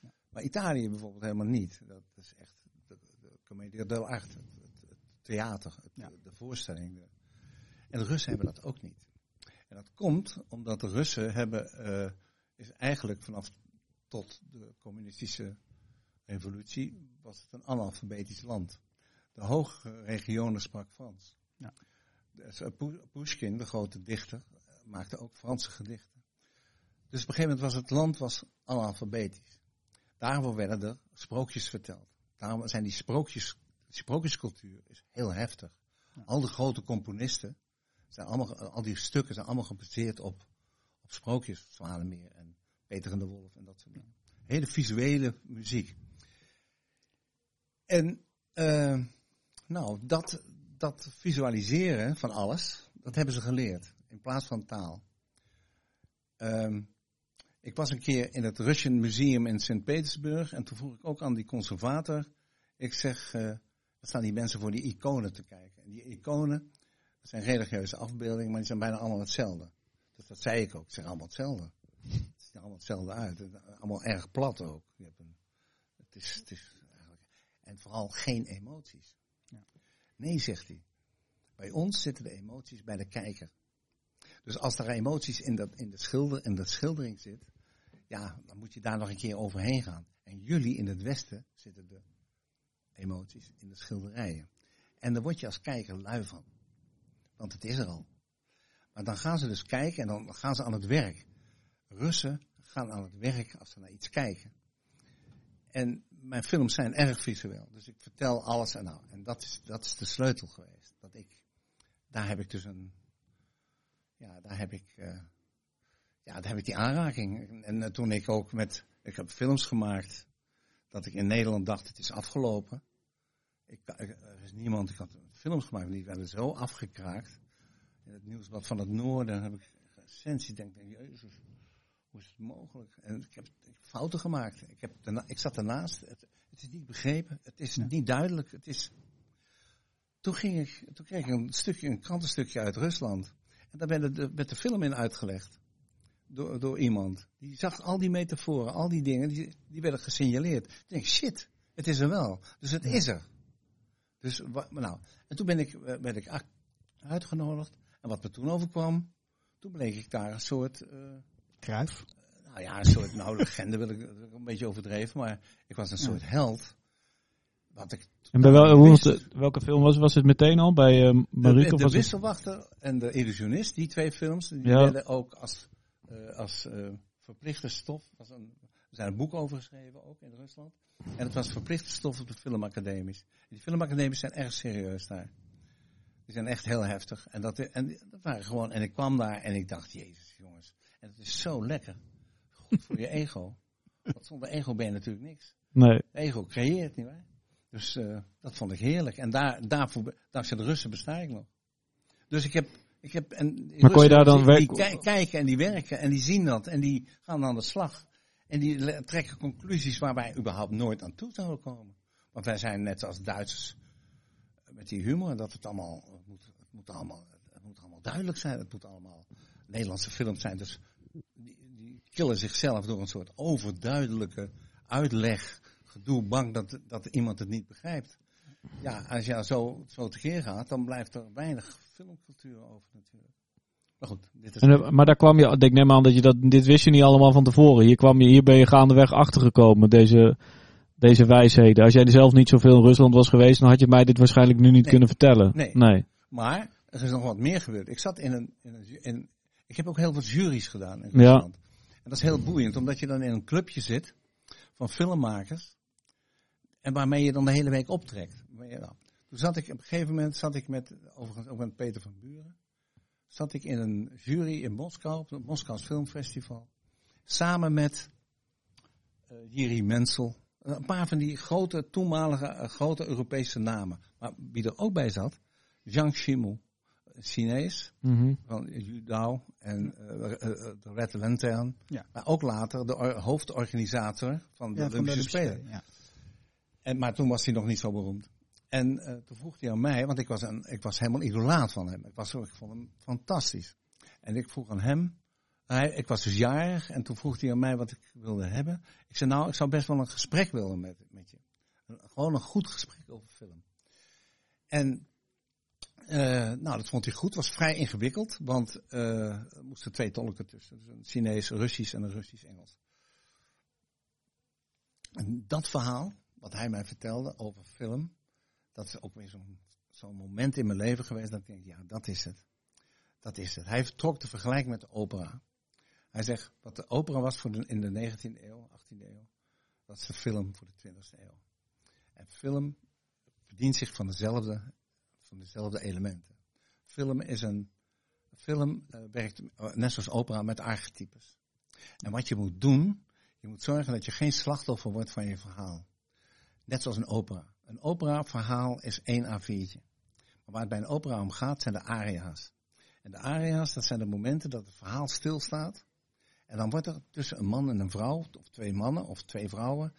Ja. 0.00 0.12
Maar 0.28 0.42
Italië 0.42 0.88
bijvoorbeeld 0.88 1.22
helemaal 1.22 1.46
niet. 1.46 1.80
Dat 1.84 2.02
is 2.14 2.34
echt 2.36 2.56
de, 2.86 2.98
de 3.20 3.38
comedie 3.44 3.86
dell'arte, 3.86 4.38
het, 4.38 4.80
het, 4.80 4.80
het 4.88 4.98
theater, 5.22 5.74
het, 5.82 5.92
ja. 5.94 6.10
de 6.22 6.32
voorstelling. 6.32 6.94
De, 6.94 7.06
en 7.88 7.98
de 7.98 8.04
Russen 8.04 8.28
hebben 8.28 8.54
dat 8.54 8.64
ook 8.64 8.82
niet. 8.82 9.06
En 9.76 9.82
dat 9.82 9.94
komt 9.94 10.36
omdat 10.48 10.80
de 10.80 10.88
Russen 10.88 11.32
hebben, 11.32 11.70
uh, 11.88 12.10
is 12.54 12.72
eigenlijk 12.72 13.22
vanaf 13.22 13.52
tot 14.08 14.40
de 14.50 14.74
communistische 14.80 15.56
revolutie, 16.24 17.10
was 17.22 17.42
het 17.42 17.52
een 17.52 17.66
analfabetisch 17.66 18.42
land. 18.42 18.80
De 19.32 19.44
hogere 19.44 20.04
regionen 20.04 20.60
sprak 20.60 20.90
Frans. 20.90 21.36
Ja. 21.56 21.74
Dus, 22.32 22.62
Pushkin, 23.12 23.58
de 23.58 23.66
grote 23.66 24.02
dichter, 24.02 24.42
maakte 24.84 25.18
ook 25.18 25.36
Franse 25.36 25.70
gedichten. 25.70 26.22
Dus 27.08 27.22
op 27.22 27.28
een 27.28 27.34
gegeven 27.34 27.56
moment 27.56 27.60
was 27.60 27.74
het 27.74 27.90
land 27.90 28.18
was 28.18 28.44
analfabetisch. 28.64 29.58
Daarvoor 30.18 30.54
werden 30.54 30.82
er 30.82 30.98
sprookjes 31.12 31.68
verteld. 31.68 32.08
Daarom 32.36 32.68
zijn 32.68 32.82
die 32.82 32.92
sprookjes, 32.92 33.56
die 33.86 33.96
sprookjescultuur 33.96 34.82
is 34.86 35.04
heel 35.10 35.32
heftig. 35.32 35.70
Ja. 36.14 36.22
Al 36.22 36.40
de 36.40 36.46
grote 36.46 36.84
componisten, 36.84 37.58
zijn 38.08 38.26
allemaal, 38.26 38.56
al 38.56 38.82
die 38.82 38.96
stukken 38.96 39.34
zijn 39.34 39.46
allemaal 39.46 39.64
gebaseerd 39.64 40.20
op, 40.20 40.46
op 41.02 41.12
sprookjes. 41.12 41.66
Zwanemeer 41.68 42.30
en 42.32 42.56
Peter 42.86 43.12
en 43.12 43.18
de 43.18 43.26
Wolf 43.26 43.56
en 43.56 43.64
dat 43.64 43.80
soort 43.80 43.94
dingen. 43.94 44.14
Hele 44.44 44.66
visuele 44.66 45.38
muziek. 45.42 45.96
En 47.86 48.24
uh, 48.54 49.04
nou, 49.66 49.98
dat, 50.02 50.42
dat 50.76 51.08
visualiseren 51.10 52.16
van 52.16 52.30
alles, 52.30 52.90
dat 52.92 53.14
hebben 53.14 53.34
ze 53.34 53.40
geleerd. 53.40 53.94
In 54.08 54.20
plaats 54.20 54.46
van 54.46 54.64
taal. 54.64 55.02
Um, 56.36 56.94
ik 57.60 57.76
was 57.76 57.90
een 57.90 58.00
keer 58.00 58.34
in 58.34 58.44
het 58.44 58.58
Russian 58.58 59.00
Museum 59.00 59.46
in 59.46 59.58
Sint-Petersburg 59.58 60.52
en 60.52 60.64
toen 60.64 60.76
vroeg 60.76 60.94
ik 60.94 61.04
ook 61.04 61.22
aan 61.22 61.34
die 61.34 61.44
conservator. 61.44 62.26
Ik 62.76 62.92
zeg, 62.94 63.34
uh, 63.34 63.48
wat 64.00 64.08
staan 64.08 64.22
die 64.22 64.32
mensen 64.32 64.60
voor 64.60 64.70
die 64.70 64.82
iconen 64.82 65.32
te 65.32 65.42
kijken? 65.42 65.82
En 65.82 65.90
die 65.90 66.02
iconen, 66.02 66.70
dat 67.30 67.42
zijn 67.42 67.56
religieuze 67.56 67.96
afbeeldingen, 67.96 68.50
maar 68.50 68.58
die 68.58 68.66
zijn 68.66 68.78
bijna 68.78 68.96
allemaal 68.96 69.20
hetzelfde. 69.20 69.70
Dus 70.14 70.26
dat 70.26 70.42
zei 70.42 70.62
ik 70.62 70.74
ook. 70.74 70.84
Ik 70.84 70.92
zeg 70.92 71.04
allemaal 71.04 71.26
hetzelfde. 71.26 71.70
Het 72.00 72.32
ziet 72.36 72.54
er 72.54 72.60
allemaal 72.60 72.76
hetzelfde 72.76 73.12
uit. 73.12 73.42
Allemaal 73.78 74.02
erg 74.02 74.30
plat 74.30 74.60
ook. 74.60 74.84
Je 74.96 75.04
hebt 75.04 75.18
een, 75.18 75.36
het 75.96 76.14
is, 76.16 76.34
het 76.34 76.50
is 76.50 76.76
eigenlijk, 76.90 77.22
en 77.60 77.78
vooral 77.78 78.08
geen 78.08 78.44
emoties. 78.44 79.16
Ja. 79.46 79.64
Nee, 80.16 80.38
zegt 80.38 80.68
hij. 80.68 80.84
Bij 81.56 81.70
ons 81.70 82.02
zitten 82.02 82.24
de 82.24 82.30
emoties 82.30 82.82
bij 82.82 82.96
de 82.96 83.08
kijker. 83.08 83.50
Dus 84.44 84.58
als 84.58 84.78
er 84.78 84.88
emoties 84.88 85.40
in, 85.40 85.56
dat, 85.56 85.74
in, 85.74 85.90
de 85.90 85.98
schilder, 85.98 86.44
in 86.44 86.54
de 86.54 86.66
schildering 86.66 87.20
zit, 87.20 87.44
ja, 88.06 88.40
dan 88.44 88.58
moet 88.58 88.74
je 88.74 88.80
daar 88.80 88.98
nog 88.98 89.08
een 89.08 89.16
keer 89.16 89.36
overheen 89.36 89.82
gaan. 89.82 90.06
En 90.22 90.38
jullie 90.38 90.76
in 90.76 90.86
het 90.86 91.02
Westen 91.02 91.46
zitten 91.54 91.86
de 91.86 92.02
emoties 92.92 93.52
in 93.56 93.68
de 93.68 93.76
schilderijen. 93.76 94.50
En 94.98 95.12
daar 95.12 95.22
word 95.22 95.40
je 95.40 95.46
als 95.46 95.60
kijker 95.60 96.00
lui 96.00 96.24
van. 96.24 96.44
Want 97.36 97.52
het 97.52 97.64
is 97.64 97.78
er 97.78 97.86
al. 97.86 98.06
Maar 98.92 99.04
dan 99.04 99.16
gaan 99.16 99.38
ze 99.38 99.46
dus 99.46 99.62
kijken 99.62 100.02
en 100.02 100.08
dan 100.08 100.34
gaan 100.34 100.54
ze 100.54 100.64
aan 100.64 100.72
het 100.72 100.86
werk. 100.86 101.26
Russen 101.88 102.46
gaan 102.60 102.92
aan 102.92 103.02
het 103.02 103.16
werk 103.16 103.54
als 103.54 103.70
ze 103.70 103.78
naar 103.78 103.90
iets 103.90 104.10
kijken. 104.10 104.52
En 105.70 106.04
mijn 106.08 106.42
films 106.42 106.74
zijn 106.74 106.94
erg 106.94 107.22
visueel. 107.22 107.68
Dus 107.72 107.88
ik 107.88 108.00
vertel 108.00 108.44
alles 108.44 108.74
en 108.74 108.84
nou. 108.84 109.00
En 109.10 109.22
dat 109.24 109.42
is, 109.42 109.60
dat 109.64 109.84
is 109.84 109.96
de 109.96 110.04
sleutel 110.04 110.46
geweest. 110.46 110.94
Dat 111.00 111.14
ik, 111.14 111.42
daar 112.06 112.28
heb 112.28 112.40
ik 112.40 112.50
dus 112.50 112.64
een, 112.64 112.92
ja, 114.16 114.40
daar 114.40 114.58
heb 114.58 114.72
ik, 114.72 114.92
uh, 114.96 115.20
ja, 116.22 116.40
daar 116.40 116.48
heb 116.48 116.58
ik 116.58 116.64
die 116.64 116.76
aanraking. 116.76 117.64
En, 117.64 117.80
uh, 117.80 117.86
toen 117.86 118.12
ik 118.12 118.28
ook 118.28 118.52
met, 118.52 118.84
ik 119.02 119.16
heb 119.16 119.30
films 119.30 119.66
gemaakt, 119.66 120.26
dat 120.88 121.06
ik 121.06 121.14
in 121.14 121.26
Nederland 121.26 121.66
dacht, 121.66 121.88
het 121.88 121.98
is 121.98 122.10
afgelopen. 122.10 122.82
Ik, 123.66 123.80
er 123.84 124.42
is 124.42 124.52
niemand, 124.52 124.90
ik 124.90 124.96
had 124.96 125.12
films 125.46 125.64
gemaakt, 125.64 125.90
die 125.90 126.04
werden 126.04 126.28
zo 126.28 126.52
afgekraakt. 126.52 127.40
In 128.04 128.12
het 128.12 128.24
nieuwsblad 128.24 128.66
van 128.66 128.78
het 128.78 128.88
Noorden 128.88 129.42
heb 129.42 129.52
ik 129.52 129.70
sensie, 130.04 130.54
denk 130.54 130.74
ik, 130.74 130.98
jezus, 130.98 131.40
hoe 132.10 132.20
is 132.20 132.26
het 132.26 132.38
mogelijk? 132.38 132.96
En 133.02 133.22
ik 133.22 133.34
heb, 133.34 133.44
ik 133.44 133.64
heb 133.64 133.74
fouten 133.80 134.18
gemaakt. 134.18 134.62
Ik, 134.62 134.80
heb 134.80 134.92
daarna, 135.02 135.24
ik 135.26 135.38
zat 135.38 135.56
ernaast. 135.56 136.00
Het, 136.00 136.26
het, 136.50 136.62
is 136.62 136.70
niet 136.70 136.86
begrepen. 136.86 137.40
Het 137.42 137.60
is 137.60 137.76
niet 137.76 138.06
duidelijk. 138.06 138.50
Het 138.50 138.66
is... 138.66 138.90
Toen, 140.20 140.34
ging 140.34 140.58
ik, 140.58 140.94
toen 140.94 141.06
kreeg 141.06 141.26
ik 141.26 141.32
een 141.32 141.52
stukje, 141.52 141.88
een 141.88 142.00
krantenstukje 142.00 142.60
uit 142.60 142.76
Rusland. 142.76 143.34
En 143.70 143.78
daar 143.78 143.88
werd 143.88 144.14
de, 144.14 144.30
werd 144.34 144.48
de 144.48 144.56
film 144.56 144.82
in 144.82 144.94
uitgelegd. 144.94 145.60
Door, 146.26 146.60
door 146.60 146.78
iemand. 146.78 147.28
Die 147.38 147.56
zag 147.56 147.80
al 147.80 147.98
die 147.98 148.10
metaforen, 148.10 148.72
al 148.72 148.88
die 148.88 149.02
dingen, 149.02 149.28
die, 149.28 149.54
die 149.68 149.80
werden 149.80 150.00
gesignaleerd. 150.00 150.64
Toen 150.64 150.84
denk 150.86 151.02
ik, 151.02 151.08
shit, 151.08 151.50
het 151.74 151.86
is 151.86 151.98
er 151.98 152.08
wel. 152.08 152.40
Dus 152.58 152.70
het 152.70 152.84
is 152.84 153.06
er. 153.06 153.26
Dus, 154.26 154.42
nou, 154.70 154.98
en 155.28 155.36
toen 155.36 155.46
ben 155.46 155.58
ik, 155.58 155.74
eh, 155.74 155.94
werd 155.94 156.16
ik 156.16 156.28
uitgenodigd. 157.02 157.78
En 158.00 158.08
wat 158.08 158.22
me 158.22 158.30
toen 158.30 158.50
overkwam, 158.50 159.12
toen 159.58 159.72
bleek 159.72 159.94
ik 159.94 160.10
daar 160.10 160.32
een 160.32 160.40
soort... 160.40 160.80
Uh, 160.80 160.88
Kruif? 161.58 162.04
Nou 162.44 162.60
ja, 162.60 162.78
een 162.78 162.84
soort, 162.84 163.14
nou 163.14 163.36
legende 163.44 163.76
wil 163.76 163.88
ik 163.88 164.00
een 164.00 164.44
beetje 164.44 164.66
overdreven, 164.66 165.20
maar 165.20 165.40
ik 165.66 165.76
was 165.76 165.90
een 165.90 165.98
soort 165.98 166.28
held. 166.28 166.76
Wat 167.66 167.92
ik 167.92 168.08
en 168.30 168.40
bij 168.40 168.50
wel, 168.50 168.76
hoe 168.76 168.90
het, 168.90 169.28
welke 169.34 169.60
film 169.60 169.82
was, 169.82 169.96
was 169.96 170.14
het 170.14 170.24
meteen 170.24 170.58
al? 170.58 170.72
Bij 170.72 171.08
uh, 171.08 171.22
Marieke? 171.30 171.70
De, 171.70 171.76
de, 171.76 171.84
de 171.84 171.90
Wisselwachter 171.90 172.68
en 172.78 172.98
De 172.98 173.10
Illusionist, 173.10 173.74
die 173.74 173.86
twee 173.86 174.12
films, 174.12 174.48
die 174.48 174.68
ja. 174.68 174.80
werden 174.82 175.06
ook 175.06 175.34
als, 175.34 175.68
uh, 176.10 176.36
als 176.36 176.66
uh, 176.66 176.88
verplichte 177.20 177.68
stof. 177.68 178.04
Was 178.16 178.30
een, 178.30 178.52
zijn 178.96 179.08
een 179.08 179.16
boek 179.16 179.34
over 179.34 179.56
geschreven, 179.56 180.04
ook 180.04 180.22
in 180.22 180.34
Rusland. 180.36 180.74
En 181.16 181.24
het 181.24 181.34
was 181.34 181.52
verplichte 181.52 181.90
stof 181.90 182.20
op 182.20 182.28
de 182.28 182.34
filmacademies. 182.34 183.24
En 183.40 183.46
die 183.48 183.60
filmacademies 183.60 184.20
zijn 184.20 184.32
erg 184.32 184.52
serieus 184.52 185.06
daar. 185.06 185.30
Die 186.24 186.34
zijn 186.34 186.46
echt 186.46 186.64
heel 186.64 186.82
heftig. 186.82 187.26
En 187.26 187.40
dat, 187.40 187.58
en 187.58 187.98
dat 188.10 188.22
waren 188.22 188.44
gewoon, 188.44 188.72
en 188.72 188.82
ik 188.82 188.92
kwam 188.92 189.16
daar 189.16 189.42
en 189.42 189.54
ik 189.54 189.68
dacht, 189.68 189.92
jezus 189.92 190.34
jongens. 190.38 190.74
En 191.00 191.08
het 191.08 191.18
is 191.18 191.40
zo 191.40 191.66
lekker. 191.66 191.96
God, 192.50 192.84
voor 192.84 192.98
je 192.98 193.08
ego. 193.08 193.56
Want 194.02 194.26
zonder 194.26 194.48
ego 194.48 194.74
ben 194.74 194.86
je 194.86 194.92
natuurlijk 194.92 195.24
niks. 195.24 195.54
Nee. 195.72 196.02
Ego 196.12 196.44
creëert, 196.44 196.96
niet 196.96 197.06
waar? 197.06 197.24
Dus 197.70 197.96
uh, 197.96 198.18
dat 198.40 198.56
vond 198.56 198.72
ik 198.72 198.78
heerlijk. 198.78 199.16
En 199.16 199.30
daar, 199.30 199.68
daarvoor, 199.68 200.14
dankzij 200.30 200.56
de 200.56 200.64
Russen 200.64 200.90
besta 200.90 201.18
ik 201.18 201.28
nog. 201.28 201.46
Dus 202.28 202.44
ik 202.44 202.52
heb, 202.52 202.68
ik 203.00 203.12
heb 203.12 203.30
en 203.30 203.72
maar 203.78 203.90
kon 203.90 204.02
je 204.02 204.08
daar 204.08 204.24
dan 204.24 204.46
die, 204.46 204.56
die 204.56 204.98
kijken 204.98 205.38
en 205.38 205.46
die 205.46 205.56
werken 205.56 205.98
en 205.98 206.10
die 206.10 206.20
zien 206.20 206.44
dat 206.44 206.66
en 206.66 206.80
die 206.80 207.08
gaan 207.22 207.44
aan 207.44 207.54
de 207.54 207.62
slag. 207.62 208.04
En 208.46 208.60
die 208.60 209.04
trekken 209.04 209.38
conclusies 209.38 209.98
waar 209.98 210.14
wij 210.14 210.36
überhaupt 210.36 210.72
nooit 210.72 211.02
aan 211.02 211.14
toe 211.14 211.32
zouden 211.32 211.60
komen. 211.60 211.96
Want 212.32 212.44
wij 212.44 212.58
zijn 212.58 212.82
net 212.82 213.04
als 213.04 213.22
Duitsers 213.22 213.76
met 214.76 214.88
die 214.88 215.02
humor, 215.02 215.36
dat 215.36 215.52
het 215.52 215.66
allemaal, 215.66 216.04
het 216.12 216.26
moet, 216.26 216.44
het 216.44 216.72
moet 216.72 216.90
allemaal, 216.90 217.26
het 217.50 217.62
moet 217.62 217.78
allemaal 217.78 218.00
duidelijk 218.02 218.38
zijn. 218.38 218.58
Het 218.58 218.72
moet 218.72 218.84
allemaal 218.84 219.26
Nederlandse 219.66 220.10
films 220.10 220.40
zijn. 220.40 220.56
Dus 220.56 220.78
die, 221.34 221.56
die 221.76 222.02
killen 222.10 222.36
zichzelf 222.36 222.86
door 222.86 223.00
een 223.00 223.06
soort 223.06 223.32
overduidelijke 223.34 224.50
uitleg, 224.86 225.60
gedoe, 225.84 226.22
bang 226.22 226.54
dat, 226.54 226.78
dat 226.86 227.06
iemand 227.06 227.38
het 227.38 227.48
niet 227.48 227.66
begrijpt. 227.66 228.18
Ja, 228.80 229.02
als 229.08 229.26
je 229.26 229.44
zo, 229.44 229.84
zo 229.88 230.08
tekeer 230.08 230.42
gaat, 230.42 230.68
dan 230.68 230.84
blijft 230.84 231.14
er 231.14 231.32
weinig 231.32 231.80
filmcultuur 231.94 232.62
over 232.62 232.88
natuurlijk. 232.92 233.35
Maar 233.98 234.08
goed, 234.08 234.28
dit 234.32 234.54
is... 234.54 234.60
En, 234.60 234.94
maar 234.94 235.06
daar 235.06 235.16
kwam 235.16 235.38
je, 235.38 235.56
ik 235.58 235.72
neem 235.72 235.92
aan 235.92 236.02
dat 236.02 236.14
je 236.14 236.20
dat, 236.20 236.36
dit 236.38 236.66
wist 236.66 236.84
je 236.84 236.90
niet 236.90 237.02
allemaal 237.02 237.32
van 237.32 237.44
tevoren. 237.44 237.86
Hier, 237.86 237.96
kwam 237.96 238.20
je, 238.20 238.28
hier 238.28 238.42
ben 238.42 238.56
je 238.56 238.66
gaandeweg 238.66 239.12
achtergekomen, 239.12 239.90
deze, 239.90 240.36
deze 240.94 241.26
wijsheden. 241.26 241.84
Als 241.84 241.92
jij 241.92 242.10
zelf 242.10 242.32
niet 242.32 242.48
zoveel 242.48 242.76
in 242.76 242.84
Rusland 242.84 243.14
was 243.14 243.28
geweest, 243.28 243.60
dan 243.60 243.68
had 243.68 243.80
je 243.80 243.88
mij 243.88 244.04
dit 244.04 244.18
waarschijnlijk 244.18 244.58
nu 244.58 244.70
niet 244.70 244.86
kunnen 244.86 245.08
vertellen. 245.08 245.52
Nee. 245.54 245.70
nee. 245.72 246.06
Maar 246.28 246.70
er 246.86 247.02
is 247.02 247.10
nog 247.10 247.22
wat 247.22 247.38
meer 247.38 247.60
gebeurd. 247.60 247.88
Ik 247.88 247.98
zat 247.98 248.18
in 248.18 248.32
een, 248.32 248.54
in 248.62 248.74
een 248.74 249.02
in, 249.02 249.28
ik 249.66 249.76
heb 249.76 249.86
ook 249.86 249.96
heel 249.96 250.14
wat 250.14 250.26
juries 250.26 250.68
gedaan 250.68 251.02
in 251.02 251.10
Rusland. 251.10 251.54
Ja. 251.54 251.60
En 251.94 252.10
dat 252.10 252.18
is 252.18 252.22
heel 252.22 252.42
boeiend, 252.42 252.76
omdat 252.76 252.98
je 252.98 253.06
dan 253.06 253.22
in 253.22 253.32
een 253.32 253.44
clubje 253.44 253.80
zit 253.80 254.14
van 254.76 254.88
filmmakers. 254.88 255.76
En 256.80 256.92
waarmee 256.92 257.24
je 257.24 257.32
dan 257.32 257.44
de 257.44 257.52
hele 257.52 257.70
week 257.70 257.88
optrekt. 257.88 258.44
Nou, 258.56 258.92
toen 259.28 259.38
zat 259.38 259.56
ik 259.56 259.64
op 259.64 259.78
een 259.78 259.84
gegeven 259.84 260.14
moment, 260.14 260.36
zat 260.36 260.54
ik 260.54 260.68
met, 260.68 260.94
overigens 261.14 261.48
ook 261.48 261.58
met 261.58 261.76
Peter 261.76 262.00
van 262.00 262.14
Buren. 262.20 262.55
Zat 263.36 263.52
ik 263.52 263.64
in 263.64 263.78
een 263.78 264.10
jury 264.24 264.62
in 264.62 264.72
Moskou, 264.72 265.18
op 265.18 265.30
het 265.30 265.44
Moskous 265.44 265.84
Filmfestival. 265.84 266.68
Samen 267.24 267.72
met 267.72 268.10
uh, 269.32 269.38
Jiri 269.48 269.82
Mensel. 269.82 270.36
Een 270.58 270.84
paar 270.84 271.08
van 271.08 271.18
die 271.18 271.36
grote, 271.36 271.90
toenmalige, 271.90 272.44
uh, 272.44 272.64
grote 272.64 273.06
Europese 273.06 273.58
namen. 273.58 274.00
Maar 274.18 274.32
wie 274.52 274.64
er 274.64 274.78
ook 274.78 274.92
bij 274.92 275.10
zat, 275.10 275.40
Zhang 275.84 276.14
Shimou. 276.14 276.58
Chinees, 277.18 277.92
mm-hmm. 278.00 278.38
van 278.46 278.66
Yudao 278.66 279.44
en 279.58 279.94
uh, 280.00 280.28
de 280.80 280.92
Red 280.94 281.14
Lantern. 281.14 281.76
Ja. 281.86 282.06
Maar 282.12 282.26
ook 282.26 282.42
later 282.42 282.86
de 282.86 282.92
hoofdorganisator 283.20 284.42
van 284.52 284.74
de 284.74 284.80
ja, 284.80 284.86
Olympische 284.86 285.22
Spelen. 285.22 285.66
Ja. 285.68 285.82
En, 286.82 286.98
maar 286.98 287.14
toen 287.14 287.28
was 287.28 287.44
hij 287.44 287.54
nog 287.54 287.64
niet 287.64 287.78
zo 287.78 287.92
beroemd. 287.92 288.30
En 288.68 288.92
uh, 288.92 289.16
toen 289.16 289.36
vroeg 289.36 289.60
hij 289.60 289.70
aan 289.70 289.80
mij, 289.80 290.06
want 290.06 290.18
ik 290.18 290.28
was, 290.28 290.42
een, 290.42 290.64
ik 290.68 290.82
was 290.82 290.98
helemaal 290.98 291.22
idolaat 291.22 291.72
van 291.72 291.88
hem. 291.88 292.04
Ik, 292.04 292.14
was, 292.14 292.34
ik 292.34 292.54
vond 292.54 292.72
hem 292.72 292.92
fantastisch. 292.96 293.76
En 294.20 294.36
ik 294.36 294.50
vroeg 294.50 294.68
aan 294.68 294.80
hem, 294.80 295.18
hij, 295.66 295.90
ik 295.90 296.06
was 296.06 296.22
dus 296.22 296.36
jarig 296.36 296.90
en 296.90 297.02
toen 297.02 297.16
vroeg 297.16 297.40
hij 297.40 297.50
aan 297.50 297.58
mij 297.58 297.76
wat 297.76 297.90
ik 297.90 298.10
wilde 298.12 298.44
hebben. 298.44 298.82
Ik 299.08 299.16
zei, 299.16 299.30
nou, 299.30 299.48
ik 299.48 299.54
zou 299.54 299.70
best 299.70 299.86
wel 299.86 299.98
een 299.98 300.08
gesprek 300.08 300.50
willen 300.50 300.80
met, 300.80 300.96
met 301.10 301.30
je. 301.30 301.38
Gewoon 301.86 302.34
een 302.34 302.40
goed 302.40 302.66
gesprek 302.66 303.10
over 303.10 303.28
film. 303.28 303.64
En 304.66 305.08
uh, 306.08 306.52
nou, 306.52 306.76
dat 306.76 306.88
vond 306.88 307.04
hij 307.04 307.14
goed. 307.14 307.34
was 307.34 307.50
vrij 307.50 307.74
ingewikkeld, 307.74 308.38
want 308.40 308.80
uh, 308.88 309.56
er 309.56 309.64
moesten 309.64 309.92
twee 309.92 310.10
tolken 310.10 310.46
tussen. 310.46 310.78
Dus 310.78 310.88
een 310.88 311.04
Chinees, 311.04 311.50
Russisch 311.50 311.94
en 311.94 312.02
een 312.02 312.10
Russisch-Engels. 312.10 312.78
En 315.12 315.44
dat 315.46 315.68
verhaal, 315.68 316.16
wat 316.34 316.52
hij 316.52 316.68
mij 316.68 316.84
vertelde 316.84 317.38
over 317.38 317.64
film, 317.64 318.16
dat 318.76 318.86
is 318.86 319.02
ook 319.02 319.14
weer 319.14 319.34
zo'n 319.90 320.16
moment 320.16 320.56
in 320.56 320.66
mijn 320.66 320.78
leven 320.78 321.04
geweest 321.04 321.30
dat 321.30 321.40
ik 321.40 321.46
denk, 321.46 321.64
ja, 321.64 321.82
dat 321.86 322.08
is 322.08 322.24
het. 322.24 322.44
Dat 323.20 323.38
is 323.38 323.54
het. 323.54 323.66
Hij 323.66 323.82
trok 323.82 324.20
de 324.20 324.28
vergelijking 324.28 324.70
met 324.70 324.80
de 324.80 324.90
opera. 324.90 325.42
Hij 326.10 326.22
zegt, 326.22 326.52
wat 326.60 326.76
de 326.76 326.90
opera 326.90 327.20
was 327.20 327.38
voor 327.38 327.50
de, 327.50 327.66
in 327.66 327.80
de 327.80 328.12
19e 328.12 328.42
eeuw, 328.42 328.70
18e 328.72 329.00
eeuw, 329.00 329.28
dat 329.84 329.96
is 329.96 330.06
de 330.06 330.12
film 330.12 330.54
voor 330.54 330.66
de 330.66 330.92
20e 330.92 331.20
eeuw. 331.20 331.40
En 332.12 332.26
film 332.28 332.76
verdient 333.40 333.76
zich 333.76 333.94
van 333.94 334.06
dezelfde 334.06 334.72
van 335.20 335.38
dezelfde 335.38 335.80
elementen. 335.80 336.36
Film 336.84 337.20
is 337.20 337.42
een. 337.42 337.70
Film 338.34 338.86
uh, 338.90 339.00
werkt 339.10 339.42
net 339.74 339.92
zoals 339.92 340.10
opera 340.10 340.42
met 340.42 340.60
archetypes. 340.60 341.38
En 341.96 342.10
wat 342.10 342.28
je 342.28 342.34
moet 342.34 342.60
doen, 342.60 343.04
je 343.38 343.48
moet 343.48 343.62
zorgen 343.62 343.92
dat 343.92 344.04
je 344.04 344.10
geen 344.10 344.32
slachtoffer 344.32 344.90
wordt 344.90 345.10
van 345.10 345.26
je 345.26 345.38
verhaal. 345.38 345.86
Net 346.64 346.82
zoals 346.82 346.96
een 346.96 347.06
opera. 347.06 347.55
Een 347.66 347.82
opera-verhaal 347.82 348.80
is 348.80 349.02
één 349.02 349.24
A4'tje. 349.24 349.80
Maar 350.44 350.54
waar 350.54 350.60
het 350.60 350.68
bij 350.68 350.78
een 350.78 350.86
opera 350.86 351.20
om 351.20 351.30
gaat, 351.30 351.62
zijn 351.62 351.74
de 351.74 351.82
aria's. 351.82 352.52
En 353.02 353.10
de 353.10 353.18
aria's, 353.18 353.74
dat 353.74 353.84
zijn 353.84 353.98
de 353.98 354.06
momenten 354.06 354.50
dat 354.50 354.66
het 354.66 354.74
verhaal 354.74 355.08
stilstaat. 355.08 355.84
En 356.46 356.56
dan 356.56 356.70
wordt 356.70 356.86
er 356.86 357.02
tussen 357.10 357.38
een 357.38 357.46
man 357.46 357.70
en 357.70 357.80
een 357.80 357.90
vrouw, 357.90 358.24
of 358.38 358.48
twee 358.48 358.72
mannen 358.72 359.06
of 359.06 359.22
twee 359.22 359.48
vrouwen, 359.48 359.94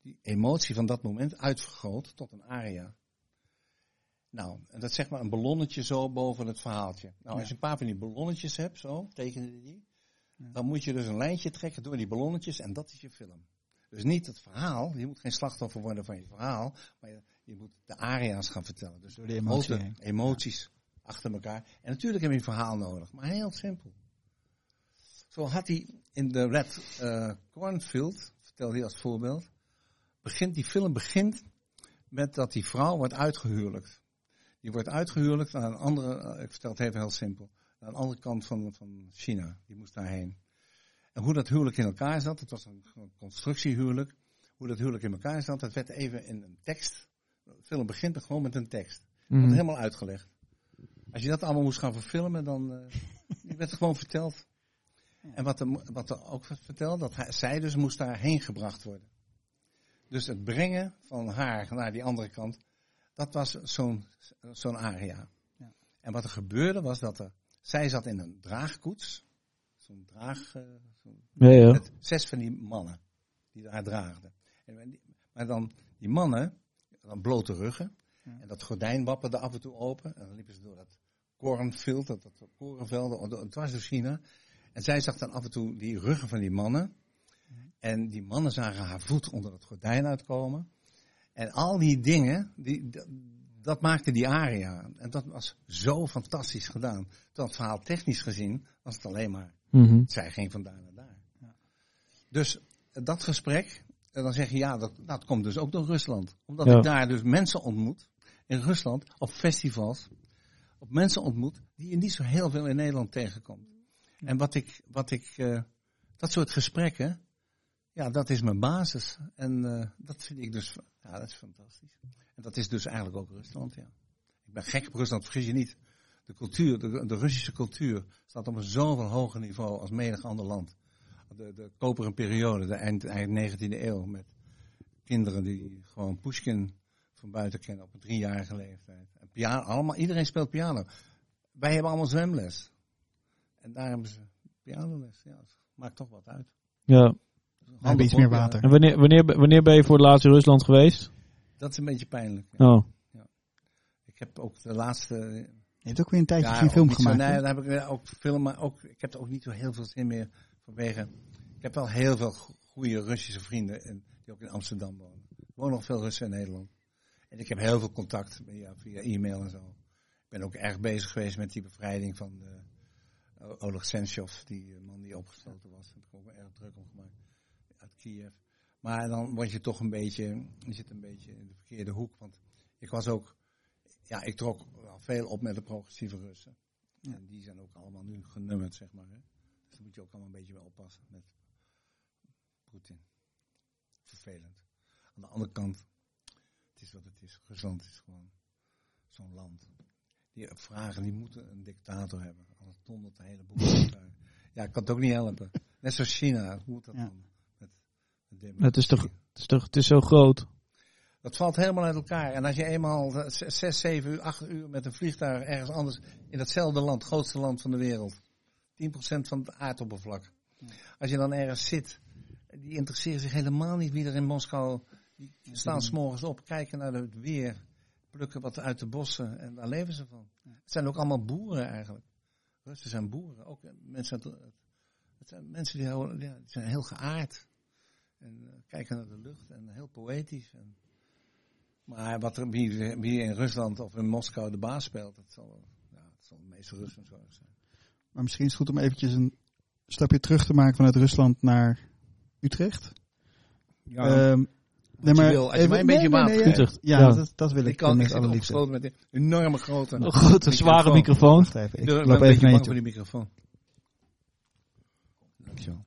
die 0.00 0.18
emotie 0.22 0.74
van 0.74 0.86
dat 0.86 1.02
moment 1.02 1.38
uitvergroot 1.38 2.16
tot 2.16 2.32
een 2.32 2.42
aria. 2.42 2.94
Nou, 4.30 4.58
en 4.68 4.80
dat 4.80 4.90
is 4.90 4.96
zeg 4.96 5.10
maar 5.10 5.20
een 5.20 5.30
ballonnetje 5.30 5.82
zo 5.82 6.10
boven 6.10 6.46
het 6.46 6.60
verhaaltje. 6.60 7.12
Nou, 7.22 7.38
als 7.38 7.48
je 7.48 7.54
een 7.54 7.60
paar 7.60 7.78
van 7.78 7.86
die 7.86 7.96
ballonnetjes 7.96 8.56
hebt, 8.56 8.78
zo, 8.78 9.08
tekenen 9.08 9.60
die, 9.62 9.84
dan 10.36 10.66
moet 10.66 10.84
je 10.84 10.92
dus 10.92 11.06
een 11.06 11.16
lijntje 11.16 11.50
trekken 11.50 11.82
door 11.82 11.96
die 11.96 12.08
ballonnetjes 12.08 12.60
en 12.60 12.72
dat 12.72 12.92
is 12.92 13.00
je 13.00 13.10
film. 13.10 13.46
Dus 13.90 14.04
niet 14.04 14.26
het 14.26 14.40
verhaal, 14.40 14.92
je 14.96 15.06
moet 15.06 15.20
geen 15.20 15.32
slachtoffer 15.32 15.80
worden 15.80 16.04
van 16.04 16.16
je 16.16 16.26
verhaal, 16.26 16.74
maar 17.00 17.10
je, 17.10 17.22
je 17.44 17.54
moet 17.54 17.70
de 17.86 17.96
aria's 17.96 18.48
gaan 18.48 18.64
vertellen. 18.64 19.00
Dus 19.00 19.14
door 19.14 19.26
de 19.26 19.34
emotie 19.34 19.92
emoties 19.98 20.70
achter 21.02 21.32
elkaar. 21.32 21.64
En 21.82 21.90
natuurlijk 21.90 22.22
heb 22.22 22.30
je 22.30 22.36
een 22.36 22.42
verhaal 22.42 22.76
nodig, 22.76 23.12
maar 23.12 23.24
heel 23.24 23.50
simpel. 23.50 23.92
Zo 25.28 25.46
had 25.46 25.68
hij 25.68 25.88
in 26.12 26.28
de 26.28 26.46
Red 26.46 26.98
uh, 27.02 27.32
Cornfield, 27.52 28.32
vertel 28.40 28.72
hij 28.72 28.84
als 28.84 28.96
voorbeeld, 28.96 29.50
begint, 30.22 30.54
die 30.54 30.64
film 30.64 30.92
begint 30.92 31.42
met 32.08 32.34
dat 32.34 32.52
die 32.52 32.66
vrouw 32.66 32.96
wordt 32.96 33.14
uitgehuwelijkt. 33.14 34.00
Die 34.60 34.72
wordt 34.72 34.88
uitgehuwelijkd 34.88 35.54
aan 35.54 35.72
een 35.72 35.78
andere, 35.78 36.18
eh, 36.18 36.42
ik 36.42 36.50
vertel 36.50 36.70
het 36.70 36.80
even 36.80 37.00
heel 37.00 37.10
simpel, 37.10 37.50
aan 37.78 37.92
de 37.92 37.98
andere 37.98 38.20
kant 38.20 38.46
van, 38.46 38.72
van 38.72 39.08
China. 39.12 39.58
Die 39.66 39.76
moest 39.76 39.94
daarheen. 39.94 40.36
Hoe 41.20 41.32
dat 41.32 41.48
huwelijk 41.48 41.76
in 41.76 41.84
elkaar 41.84 42.20
zat, 42.20 42.40
het 42.40 42.50
was 42.50 42.64
een 42.64 42.84
constructiehuwelijk. 43.18 44.14
Hoe 44.56 44.68
dat 44.68 44.78
huwelijk 44.78 45.02
in 45.02 45.12
elkaar 45.12 45.42
zat, 45.42 45.60
dat 45.60 45.72
werd 45.72 45.88
even 45.88 46.26
in 46.26 46.42
een 46.42 46.58
tekst. 46.62 47.08
De 47.42 47.62
film 47.62 47.86
begint 47.86 48.24
gewoon 48.24 48.42
met 48.42 48.54
een 48.54 48.68
tekst. 48.68 49.02
Dat 49.28 49.38
wordt 49.38 49.52
helemaal 49.52 49.78
uitgelegd. 49.78 50.28
Als 51.12 51.22
je 51.22 51.28
dat 51.28 51.42
allemaal 51.42 51.62
moest 51.62 51.78
gaan 51.78 51.92
verfilmen, 51.92 52.44
dan 52.44 52.70
uh, 52.72 52.78
werd 53.42 53.70
het 53.70 53.72
gewoon 53.72 53.96
verteld. 53.96 54.46
En 55.20 55.44
wat 55.44 55.60
er, 55.60 55.92
wat 55.92 56.10
er 56.10 56.24
ook 56.24 56.46
werd 56.46 56.60
verteld, 56.64 57.00
dat 57.00 57.16
hij, 57.16 57.32
zij 57.32 57.60
dus 57.60 57.76
moest 57.76 57.98
daarheen 57.98 58.40
gebracht 58.40 58.82
worden. 58.82 59.08
Dus 60.08 60.26
het 60.26 60.44
brengen 60.44 60.94
van 61.00 61.28
haar 61.28 61.74
naar 61.74 61.92
die 61.92 62.04
andere 62.04 62.28
kant, 62.28 62.58
dat 63.14 63.34
was 63.34 63.50
zo'n 63.62 64.06
zo'n 64.52 64.78
aria. 64.78 65.28
Ja. 65.56 65.72
En 66.00 66.12
wat 66.12 66.24
er 66.24 66.30
gebeurde 66.30 66.80
was 66.80 66.98
dat 66.98 67.18
er, 67.18 67.32
zij 67.60 67.88
zat 67.88 68.06
in 68.06 68.18
een 68.18 68.38
draagkoets. 68.40 69.24
Zo'n 69.90 70.04
draag, 70.04 70.54
uh, 70.54 70.62
ja, 71.32 71.48
ja. 71.48 71.72
met 71.72 71.92
zes 71.98 72.26
van 72.26 72.38
die 72.38 72.50
mannen 72.50 73.00
die 73.52 73.68
haar 73.68 73.82
draagden. 73.82 74.32
En, 74.64 75.00
maar 75.32 75.46
dan 75.46 75.72
die 75.98 76.08
mannen, 76.08 76.58
dan 77.02 77.20
blote 77.20 77.54
ruggen. 77.54 77.96
En 78.22 78.48
dat 78.48 78.62
gordijn 78.62 79.04
wapperde 79.04 79.38
af 79.38 79.52
en 79.52 79.60
toe 79.60 79.74
open. 79.74 80.14
En 80.14 80.26
dan 80.26 80.34
liepen 80.34 80.54
ze 80.54 80.62
door 80.62 80.76
dat 80.76 80.98
kornveld, 81.36 82.06
dat, 82.06 82.22
dat 82.22 82.48
korenvelden, 82.54 83.48
dwars 83.48 83.72
door 83.72 83.80
China. 83.80 84.20
En 84.72 84.82
zij 84.82 85.00
zag 85.00 85.16
dan 85.16 85.30
af 85.30 85.44
en 85.44 85.50
toe 85.50 85.76
die 85.76 85.98
ruggen 85.98 86.28
van 86.28 86.40
die 86.40 86.50
mannen. 86.50 86.96
En 87.78 88.08
die 88.08 88.22
mannen 88.22 88.52
zagen 88.52 88.84
haar 88.84 89.00
voet 89.00 89.30
onder 89.30 89.52
het 89.52 89.64
gordijn 89.64 90.06
uitkomen. 90.06 90.70
En 91.32 91.50
al 91.50 91.78
die 91.78 92.00
dingen, 92.00 92.52
die, 92.56 92.88
dat, 93.60 93.80
maakte 93.80 94.12
die 94.12 94.28
aria. 94.28 94.90
En 94.96 95.10
dat 95.10 95.24
was 95.24 95.56
zo 95.66 96.06
fantastisch 96.06 96.68
gedaan. 96.68 97.08
Dat 97.32 97.54
verhaal 97.54 97.80
technisch 97.80 98.22
gezien 98.22 98.66
was 98.82 98.94
het 98.94 99.06
alleen 99.06 99.30
maar. 99.30 99.58
Mhm. 99.70 100.02
Zij 100.06 100.30
ging 100.30 100.52
van 100.52 100.62
daar 100.62 100.80
naar 100.82 100.94
daar. 100.94 101.16
Ja. 101.40 101.54
Dus 102.28 102.58
dat 102.92 103.22
gesprek, 103.22 103.84
en 104.12 104.22
dan 104.22 104.32
zeg 104.32 104.50
je 104.50 104.56
ja, 104.56 104.76
dat, 104.76 104.92
dat 105.00 105.24
komt 105.24 105.44
dus 105.44 105.58
ook 105.58 105.72
door 105.72 105.86
Rusland. 105.86 106.36
Omdat 106.44 106.66
ik 106.66 106.82
daar 106.82 107.08
dus 107.08 107.22
mensen 107.22 107.62
ontmoet 107.62 108.08
in 108.46 108.60
Rusland 108.60 109.04
op 109.18 109.30
festivals. 109.30 110.08
Op 110.78 110.90
mensen 110.90 111.22
ontmoet 111.22 111.62
die 111.74 111.88
je 111.88 111.96
niet 111.96 112.12
zo 112.12 112.22
heel 112.22 112.50
veel 112.50 112.66
in 112.66 112.76
Nederland 112.76 113.12
tegenkomt. 113.12 113.68
En 114.16 114.36
wat 114.36 114.54
ik, 114.54 114.80
wat 114.86 115.10
ik, 115.10 115.34
uh, 115.36 115.62
dat 116.16 116.32
soort 116.32 116.50
gesprekken, 116.50 117.20
ja, 117.92 118.10
dat 118.10 118.30
is 118.30 118.40
mijn 118.40 118.60
basis. 118.60 119.18
En 119.34 119.64
uh, 119.64 119.86
dat 119.96 120.22
vind 120.22 120.40
ik 120.40 120.52
dus, 120.52 120.76
ja, 121.02 121.18
dat 121.18 121.28
is 121.28 121.34
fantastisch. 121.34 121.98
En 122.34 122.42
dat 122.42 122.56
is 122.56 122.68
dus 122.68 122.86
eigenlijk 122.86 123.16
ook 123.16 123.30
Rusland, 123.30 123.74
ja. 123.74 123.90
Ik 124.44 124.52
ben 124.52 124.62
gek 124.62 124.86
op 124.86 124.94
Rusland, 124.94 125.22
vergis 125.24 125.46
je 125.46 125.52
niet. 125.52 125.76
De 126.30 126.36
cultuur, 126.36 126.78
de, 126.78 127.06
de 127.06 127.16
Russische 127.16 127.52
cultuur, 127.52 128.04
staat 128.26 128.48
op 128.48 128.56
een 128.56 128.62
zoveel 128.62 129.04
hoger 129.04 129.40
niveau 129.40 129.80
als 129.80 129.90
menig 129.90 130.24
ander 130.24 130.44
land. 130.44 130.76
De, 131.36 131.52
de 131.54 131.70
koperen 131.78 132.14
periode, 132.14 132.66
de 132.66 132.74
eind, 132.74 133.04
eind 133.04 133.60
19e 133.60 133.68
eeuw, 133.68 134.04
met 134.04 134.24
kinderen 135.04 135.44
die 135.44 135.82
gewoon 135.84 136.20
Pushkin 136.20 136.74
van 137.14 137.30
buiten 137.30 137.60
kennen 137.60 137.84
op 137.84 137.94
een 137.94 138.00
driejarige 138.00 138.56
leeftijd. 138.56 139.08
En 139.20 139.28
piano, 139.32 139.62
allemaal, 139.62 139.96
iedereen 139.96 140.26
speelt 140.26 140.50
piano. 140.50 140.84
Wij 141.52 141.72
hebben 141.72 141.88
allemaal 141.88 142.08
zwemles. 142.08 142.72
En 143.60 143.72
daar 143.72 143.88
hebben 143.88 144.08
ze 144.08 144.20
pianoles. 144.62 145.22
Ja, 145.24 145.36
dat 145.36 145.56
maakt 145.74 145.96
toch 145.96 146.08
wat 146.08 146.28
uit. 146.28 146.52
Ja. 146.84 147.14
Hebben 147.80 148.04
iets 148.04 148.14
meer 148.14 148.28
water. 148.28 148.62
En 148.62 148.70
wanneer, 148.70 148.98
wanneer, 148.98 149.24
wanneer 149.24 149.62
ben 149.62 149.74
je 149.74 149.84
voor 149.84 149.96
het 149.96 150.06
laatst 150.06 150.24
in 150.24 150.32
Rusland 150.32 150.64
geweest? 150.64 151.12
Dat 151.56 151.70
is 151.70 151.76
een 151.76 151.84
beetje 151.84 152.06
pijnlijk. 152.06 152.46
Ja. 152.50 152.74
Oh. 152.74 152.86
Ja. 153.12 153.26
Ik 154.04 154.18
heb 154.18 154.38
ook 154.38 154.62
de 154.62 154.74
laatste... 154.74 155.48
Je 155.82 155.88
hebt 155.88 156.00
ook 156.00 156.10
weer 156.10 156.20
een 156.20 156.26
tijdje 156.26 156.48
ja, 156.48 156.58
geen 156.58 156.70
film 156.70 156.90
gemaakt. 156.90 157.20
Zo, 157.20 157.26
nee, 157.26 157.40
dan 157.40 157.56
heb 157.56 157.64
ik 157.64 157.88
ook 157.90 158.08
film, 158.08 158.42
maar 158.42 158.58
ook, 158.58 158.82
ik 158.82 159.00
heb 159.00 159.14
er 159.14 159.20
ook 159.20 159.28
niet 159.28 159.42
zo 159.42 159.50
heel 159.50 159.72
veel 159.72 159.84
zin 159.84 160.06
meer 160.06 160.30
vanwege... 160.64 161.08
Ik 161.56 161.62
heb 161.62 161.74
wel 161.74 161.88
heel 161.88 162.16
veel 162.16 162.32
goede 162.72 163.02
Russische 163.02 163.40
vrienden 163.40 163.82
en, 163.84 164.04
die 164.24 164.34
ook 164.34 164.40
in 164.40 164.48
Amsterdam 164.48 164.96
wonen. 164.96 165.26
Er 165.38 165.46
wonen 165.54 165.72
nog 165.72 165.84
veel 165.84 166.00
Russen 166.00 166.24
in 166.24 166.38
Nederland. 166.38 166.70
En 167.28 167.38
ik 167.38 167.48
heb 167.48 167.58
heel 167.58 167.78
veel 167.78 167.92
contact 167.92 168.40
ja, 168.46 168.74
via 168.76 169.00
e-mail 169.00 169.42
en 169.42 169.50
zo. 169.50 169.74
Ik 170.08 170.28
ben 170.28 170.42
ook 170.42 170.54
erg 170.54 170.80
bezig 170.80 171.10
geweest 171.10 171.36
met 171.36 171.52
die 171.52 171.62
bevrijding 171.62 172.16
van 172.16 172.38
de, 172.38 172.60
Oleg 173.58 173.84
Sentsov, 173.84 174.42
die 174.44 174.74
eh, 174.74 174.80
man 174.80 175.00
die 175.00 175.16
opgesloten 175.16 175.70
was. 175.70 175.92
Daar 175.92 175.94
heb 175.94 176.04
ik 176.04 176.14
ook 176.14 176.26
erg 176.26 176.52
druk 176.52 176.76
om 176.76 176.86
gemaakt. 176.90 177.16
Uit 177.76 177.94
Kiev. 177.96 178.32
Maar 178.80 179.08
dan 179.08 179.34
word 179.34 179.50
je 179.50 179.60
toch 179.60 179.80
een 179.80 179.90
beetje, 179.90 180.46
je 180.58 180.72
zit 180.72 180.90
een 180.90 181.00
beetje 181.00 181.32
in 181.32 181.46
de 181.46 181.54
verkeerde 181.54 181.90
hoek. 181.90 182.18
Want 182.18 182.40
ik 182.78 182.90
was 182.90 183.08
ook, 183.08 183.36
ja, 184.10 184.22
ik 184.22 184.36
trok 184.36 184.66
wel 184.82 185.00
veel 185.00 185.28
op 185.28 185.40
met 185.40 185.54
de 185.54 185.62
progressieve 185.62 186.16
Russen. 186.16 186.56
En 187.00 187.26
die 187.26 187.42
zijn 187.42 187.60
ook 187.60 187.74
allemaal 187.74 188.02
nu 188.02 188.24
genummerd, 188.24 188.74
zeg 188.74 188.92
maar. 188.92 189.08
Hè. 189.08 189.20
Dus 189.68 189.76
dan 189.76 189.82
moet 189.82 189.94
je 189.94 190.00
ook 190.00 190.10
allemaal 190.10 190.28
een 190.28 190.38
beetje 190.38 190.52
wel 190.52 190.64
oppassen 190.64 191.04
met 191.08 191.24
Poetin. 192.70 193.00
Vervelend. 194.02 194.56
Aan 195.14 195.22
de 195.22 195.26
andere 195.26 195.52
kant, 195.52 195.86
het 196.72 196.82
is 196.82 196.92
wat 196.92 197.04
het 197.04 197.22
is. 197.22 197.40
Rusland 197.46 197.82
is 197.82 197.98
gewoon 197.98 198.30
zo'n 199.08 199.34
land 199.34 199.68
die 200.32 200.48
vragen, 200.52 201.02
die 201.02 201.12
moeten 201.12 201.50
een 201.50 201.64
dictator 201.64 202.22
hebben. 202.22 202.46
Anders 202.58 202.82
dondert 202.82 203.16
de 203.16 203.22
hele 203.22 203.42
boel 203.42 203.66
Ja, 204.52 204.64
ik 204.64 204.72
kan 204.72 204.82
het 204.82 204.90
ook 204.90 204.98
niet 204.98 205.12
helpen. 205.12 205.50
Net 205.80 205.94
zoals 205.94 206.16
China, 206.16 206.58
hoe 206.58 206.74
moet 206.74 206.84
dat 206.84 206.94
dan? 206.94 207.24
Met, 207.58 207.70
met 208.28 208.62
het, 208.62 208.76
is 208.76 208.86
toch, 208.86 209.02
het 209.02 209.38
is 209.38 209.46
toch, 209.46 209.64
het 209.64 209.76
is 209.76 209.86
zo 209.86 210.00
groot. 210.00 210.46
Dat 211.20 211.36
valt 211.36 211.56
helemaal 211.56 211.84
uit 211.84 211.94
elkaar. 211.94 212.32
En 212.32 212.44
als 212.44 212.56
je 212.56 212.64
eenmaal 212.64 213.30
zes, 213.30 213.80
zeven 213.80 214.10
uur, 214.10 214.20
acht 214.20 214.48
uur 214.48 214.68
met 214.68 214.86
een 214.86 214.92
vliegtuig 214.92 215.44
ergens 215.44 215.70
anders 215.70 216.00
in 216.28 216.38
datzelfde 216.38 216.80
land, 216.80 217.04
grootste 217.04 217.38
land 217.38 217.60
van 217.60 217.70
de 217.70 217.76
wereld, 217.76 218.20
10% 218.20 218.20
van 219.20 219.38
het 219.38 219.52
aardoppervlak. 219.52 220.32
Als 220.98 221.10
je 221.10 221.16
dan 221.16 221.32
ergens 221.32 221.66
zit, 221.66 222.00
die 222.50 222.76
interesseren 222.76 223.20
zich 223.20 223.32
helemaal 223.32 223.76
niet 223.76 223.92
wie 223.92 224.06
er 224.06 224.14
in 224.14 224.24
Moskou, 224.24 224.80
die 225.16 225.56
staan 225.56 225.82
s'morgens 225.82 226.22
op, 226.22 226.44
kijken 226.44 226.78
naar 226.78 226.92
het 226.92 227.14
weer 227.20 227.64
plukken 228.10 228.40
wat 228.40 228.58
uit 228.58 228.78
de 228.78 228.86
bossen 228.86 229.38
en 229.38 229.54
daar 229.54 229.68
leven 229.68 229.94
ze 229.94 230.06
van. 230.06 230.30
Het 230.42 230.72
zijn 230.72 230.86
ook 230.86 230.96
allemaal 230.96 231.24
boeren 231.24 231.68
eigenlijk. 231.68 232.04
Russen 232.62 232.90
zijn 232.90 233.08
boeren. 233.08 233.46
Ook 233.46 233.60
mensen, 233.82 234.20
het 235.18 235.28
zijn 235.28 235.50
mensen 235.50 235.78
die, 235.78 235.88
houden, 235.88 236.20
ja, 236.20 236.34
die 236.34 236.50
zijn 236.50 236.66
heel 236.66 236.82
geaard. 236.82 237.48
En 238.18 238.40
uh, 238.42 238.48
kijken 238.66 238.96
naar 238.96 239.08
de 239.08 239.18
lucht 239.18 239.50
en 239.50 239.68
heel 239.68 239.86
poëtisch. 239.86 240.52
En, 240.54 240.76
maar 241.90 242.20
wat 242.20 242.36
er, 242.36 242.50
wie, 242.50 242.96
wie, 242.98 243.22
in 243.22 243.32
Rusland 243.32 243.80
of 243.80 243.96
in 243.96 244.08
Moskou 244.08 244.50
de 244.50 244.58
baas 244.58 244.84
speelt, 244.84 245.16
dat 245.16 245.24
zal, 245.28 245.60
ja, 245.90 245.98
dat 245.98 246.24
zal 246.24 246.38
de 246.38 246.48
meeste 246.48 246.76
Russen 246.76 247.04
zo 247.04 247.16
zijn. 247.28 247.48
Maar 248.12 248.22
misschien 248.22 248.44
is 248.46 248.52
het 248.52 248.60
goed 248.60 248.70
om 248.76 248.82
eventjes 248.82 249.12
een 249.12 249.34
stapje 249.86 250.20
terug 250.20 250.46
te 250.46 250.52
maken 250.52 250.76
vanuit 250.76 250.96
Rusland 250.96 251.42
naar 251.42 251.78
Utrecht. 252.40 252.92
Ja. 253.82 254.30
Um, 254.30 254.48
Nee, 255.02 255.14
maar 255.14 255.28
wil, 255.28 255.52
als 255.52 255.60
je 255.60 255.68
mij 255.68 255.80
een 255.80 255.86
beetje 255.86 256.08
nee, 256.08 256.24
nee, 256.24 256.56
nee, 256.56 256.66
ja, 256.80 257.12
Dat, 257.12 257.32
dat 257.34 257.52
wil 257.52 257.62
ik. 257.62 257.68
Ik, 257.68 257.76
kan, 257.76 258.00
ik 258.00 258.08
zit 258.08 258.24
opgesloten 258.24 258.70
met 258.70 258.84
een 258.84 258.94
enorme 259.10 259.58
grote... 259.58 259.96
Een 259.96 260.12
grote, 260.12 260.50
zware 260.50 260.92
microfoon. 260.92 261.46
Even, 261.54 261.78
ik 261.78 261.88
loop 261.88 262.06
even, 262.06 262.22
even 262.22 262.42
naar 262.42 262.52
je 262.52 262.64
voor 262.64 262.74
die 262.74 262.82
microfoon. 262.82 263.28
Dankjewel. 265.36 265.84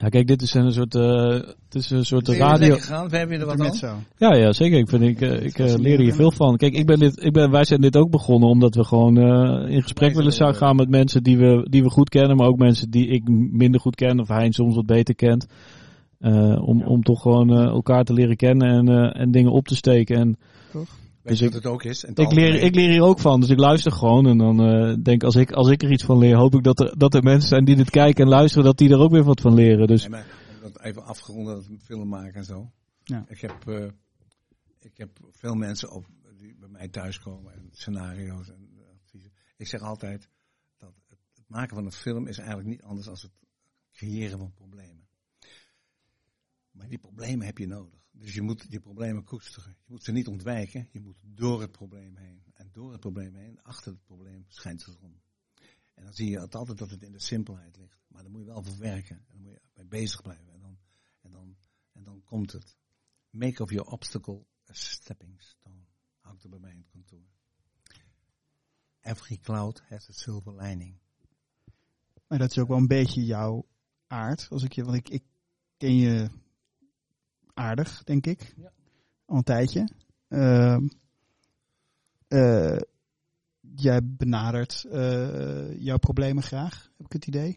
Ja, 0.00 0.08
kijk, 0.08 0.26
dit 0.26 0.42
is 0.42 0.54
een 0.54 0.72
soort, 0.72 0.94
uh, 0.94 1.30
het 1.32 1.74
is 1.74 1.90
een 1.90 2.04
soort 2.04 2.28
radio. 2.28 2.74
Gegaan? 2.74 3.08
We 3.08 3.16
hebben 3.16 3.40
er 3.40 3.46
wat 3.46 3.60
aan? 3.60 3.74
Zo. 3.74 3.94
Ja, 4.16 4.34
ja, 4.34 4.52
zeker. 4.52 4.78
Ik, 4.78 4.88
vind, 4.88 5.02
ik, 5.02 5.20
uh, 5.20 5.42
ik 5.42 5.58
uh, 5.58 5.74
leer 5.74 5.98
hier 5.98 6.14
veel 6.14 6.30
van. 6.30 6.56
Kijk, 6.56 6.74
ik 6.74 6.86
ben 6.86 6.98
dit, 6.98 7.24
ik 7.24 7.32
ben, 7.32 7.50
wij 7.50 7.64
zijn 7.64 7.80
dit 7.80 7.96
ook 7.96 8.10
begonnen 8.10 8.48
omdat 8.48 8.74
we 8.74 8.84
gewoon 8.84 9.18
in 9.68 9.82
gesprek 9.82 10.14
willen 10.14 10.54
gaan 10.54 10.76
met 10.76 10.88
mensen 10.88 11.22
die 11.22 11.38
we, 11.38 11.66
die 11.70 11.82
we 11.82 11.90
goed 11.90 12.08
kennen, 12.08 12.36
maar 12.36 12.46
ook 12.46 12.58
mensen 12.58 12.90
die 12.90 13.08
ik 13.08 13.28
minder 13.50 13.80
goed 13.80 13.94
ken 13.94 14.20
of 14.20 14.28
hij 14.28 14.50
soms 14.50 14.74
wat 14.74 14.86
beter 14.86 15.14
kent. 15.14 15.46
Uh, 16.20 16.68
om, 16.68 16.82
om 16.82 17.02
toch 17.02 17.22
gewoon 17.22 17.52
uh, 17.52 17.64
elkaar 17.64 18.04
te 18.04 18.12
leren 18.12 18.36
kennen 18.36 18.68
en, 18.68 18.90
uh, 18.90 19.20
en 19.20 19.30
dingen 19.30 19.52
op 19.52 19.68
te 19.68 19.76
steken. 19.76 20.16
En, 20.16 20.36
toch? 20.72 20.88
Weet 21.22 21.38
dus 21.38 21.40
ik, 21.40 21.52
het 21.52 21.66
ook 21.66 21.82
is? 21.82 22.04
Ik 22.04 22.32
leer, 22.32 22.54
ik 22.54 22.74
leer 22.74 22.90
hier 22.90 23.02
ook 23.02 23.18
van, 23.18 23.40
dus 23.40 23.48
ik 23.48 23.58
luister 23.58 23.92
gewoon. 23.92 24.26
En 24.26 24.38
dan 24.38 24.56
denk 25.02 25.22
als 25.22 25.34
ik, 25.34 25.52
als 25.52 25.68
ik 25.68 25.82
er 25.82 25.92
iets 25.92 26.04
van 26.04 26.18
leer, 26.18 26.36
hoop 26.36 26.54
ik 26.54 26.62
dat 26.62 26.80
er, 26.80 26.98
dat 26.98 27.14
er 27.14 27.22
mensen 27.22 27.48
zijn 27.48 27.64
die 27.64 27.76
dit 27.76 27.90
kijken 27.90 28.24
en 28.24 28.30
luisteren, 28.30 28.64
dat 28.64 28.78
die 28.78 28.90
er 28.90 28.98
ook 28.98 29.10
weer 29.10 29.24
wat 29.24 29.40
van 29.40 29.54
leren. 29.54 29.86
Dus. 29.86 30.02
Nee, 30.02 30.10
maar 30.10 30.26
dat 30.62 30.80
even 30.80 31.04
afgerond 31.04 31.46
dat 31.46 31.68
film 31.82 32.08
maken 32.08 32.34
en 32.34 32.44
zo. 32.44 32.70
Ja. 33.04 33.24
Ik, 33.28 33.40
heb, 33.40 33.92
ik 34.78 34.96
heb 34.96 35.10
veel 35.30 35.54
mensen 35.54 35.90
op, 35.90 36.06
die 36.38 36.56
bij 36.58 36.68
mij 36.68 36.88
thuiskomen 36.88 37.52
en 37.52 37.68
scenario's 37.72 38.48
en 38.48 38.68
adviezen. 39.02 39.32
Ik 39.56 39.66
zeg 39.66 39.80
altijd 39.80 40.28
dat 40.76 40.92
het, 41.08 41.18
het 41.34 41.44
maken 41.48 41.76
van 41.76 41.84
een 41.84 41.92
film 41.92 42.26
is 42.26 42.38
eigenlijk 42.38 42.68
niet 42.68 42.82
anders 42.82 43.06
dan 43.06 43.16
het 43.20 43.30
creëren 43.92 44.38
van 44.38 44.52
problemen. 44.52 45.08
Maar 46.70 46.88
die 46.88 46.98
problemen 46.98 47.46
heb 47.46 47.58
je 47.58 47.66
nodig. 47.66 47.99
Dus 48.20 48.34
je 48.34 48.42
moet 48.42 48.70
die 48.70 48.80
problemen 48.80 49.24
koesteren. 49.24 49.70
Je 49.70 49.92
moet 49.92 50.04
ze 50.04 50.12
niet 50.12 50.28
ontwijken, 50.28 50.88
je 50.92 51.00
moet 51.00 51.16
door 51.22 51.60
het 51.60 51.72
probleem 51.72 52.16
heen. 52.16 52.42
En 52.54 52.68
door 52.72 52.90
het 52.90 53.00
probleem 53.00 53.34
heen, 53.34 53.62
achter 53.62 53.92
het 53.92 54.04
probleem, 54.04 54.44
schijnt 54.48 54.84
de 54.84 54.92
zon. 54.92 55.20
En 55.94 56.04
dan 56.04 56.14
zie 56.14 56.30
je 56.30 56.40
altijd 56.40 56.78
dat 56.78 56.90
het 56.90 57.02
in 57.02 57.12
de 57.12 57.20
simpelheid 57.20 57.76
ligt. 57.76 58.04
Maar 58.08 58.22
dan 58.22 58.32
moet 58.32 58.40
je 58.40 58.46
wel 58.46 58.62
voor 58.62 58.78
werken. 58.78 59.16
En 59.16 59.24
dan 59.32 59.42
moet 59.42 59.52
je 59.52 59.60
bij 59.74 59.86
bezig 59.86 60.22
blijven. 60.22 60.52
En 60.52 60.60
dan, 60.60 60.78
en 61.20 61.30
dan, 61.30 61.56
en 61.92 62.04
dan 62.04 62.22
komt 62.24 62.52
het. 62.52 62.76
Make 63.30 63.62
of 63.62 63.70
your 63.70 63.90
obstacle 63.90 64.46
a 64.70 64.72
stepping 64.72 65.42
stone. 65.42 65.84
Hangt 66.20 66.42
er 66.42 66.50
bij 66.50 66.58
mij 66.58 66.70
in 66.70 66.78
het 66.78 66.90
kantoor. 66.90 67.28
Every 69.00 69.38
cloud 69.38 69.82
has 69.88 70.08
a 70.08 70.12
silver 70.12 70.54
lining. 70.54 70.98
Maar 72.26 72.38
dat 72.38 72.50
is 72.50 72.58
ook 72.58 72.68
wel 72.68 72.78
een 72.78 72.86
beetje 72.86 73.24
jouw 73.24 73.66
aard, 74.06 74.48
als 74.50 74.62
ik 74.62 74.72
je, 74.72 74.84
want 74.84 74.96
ik, 74.96 75.08
ik 75.08 75.24
ken 75.76 75.94
je 75.94 76.30
aardig, 77.60 78.04
denk 78.04 78.26
ik. 78.26 78.54
Ja. 78.56 78.72
Al 79.26 79.36
een 79.36 79.42
tijdje. 79.42 79.88
Uh, 80.28 80.76
uh, 82.28 82.78
jij 83.76 84.00
benadert 84.02 84.84
uh, 84.92 85.80
jouw 85.80 85.98
problemen 85.98 86.42
graag, 86.42 86.90
heb 86.96 87.06
ik 87.06 87.12
het 87.12 87.26
idee. 87.26 87.56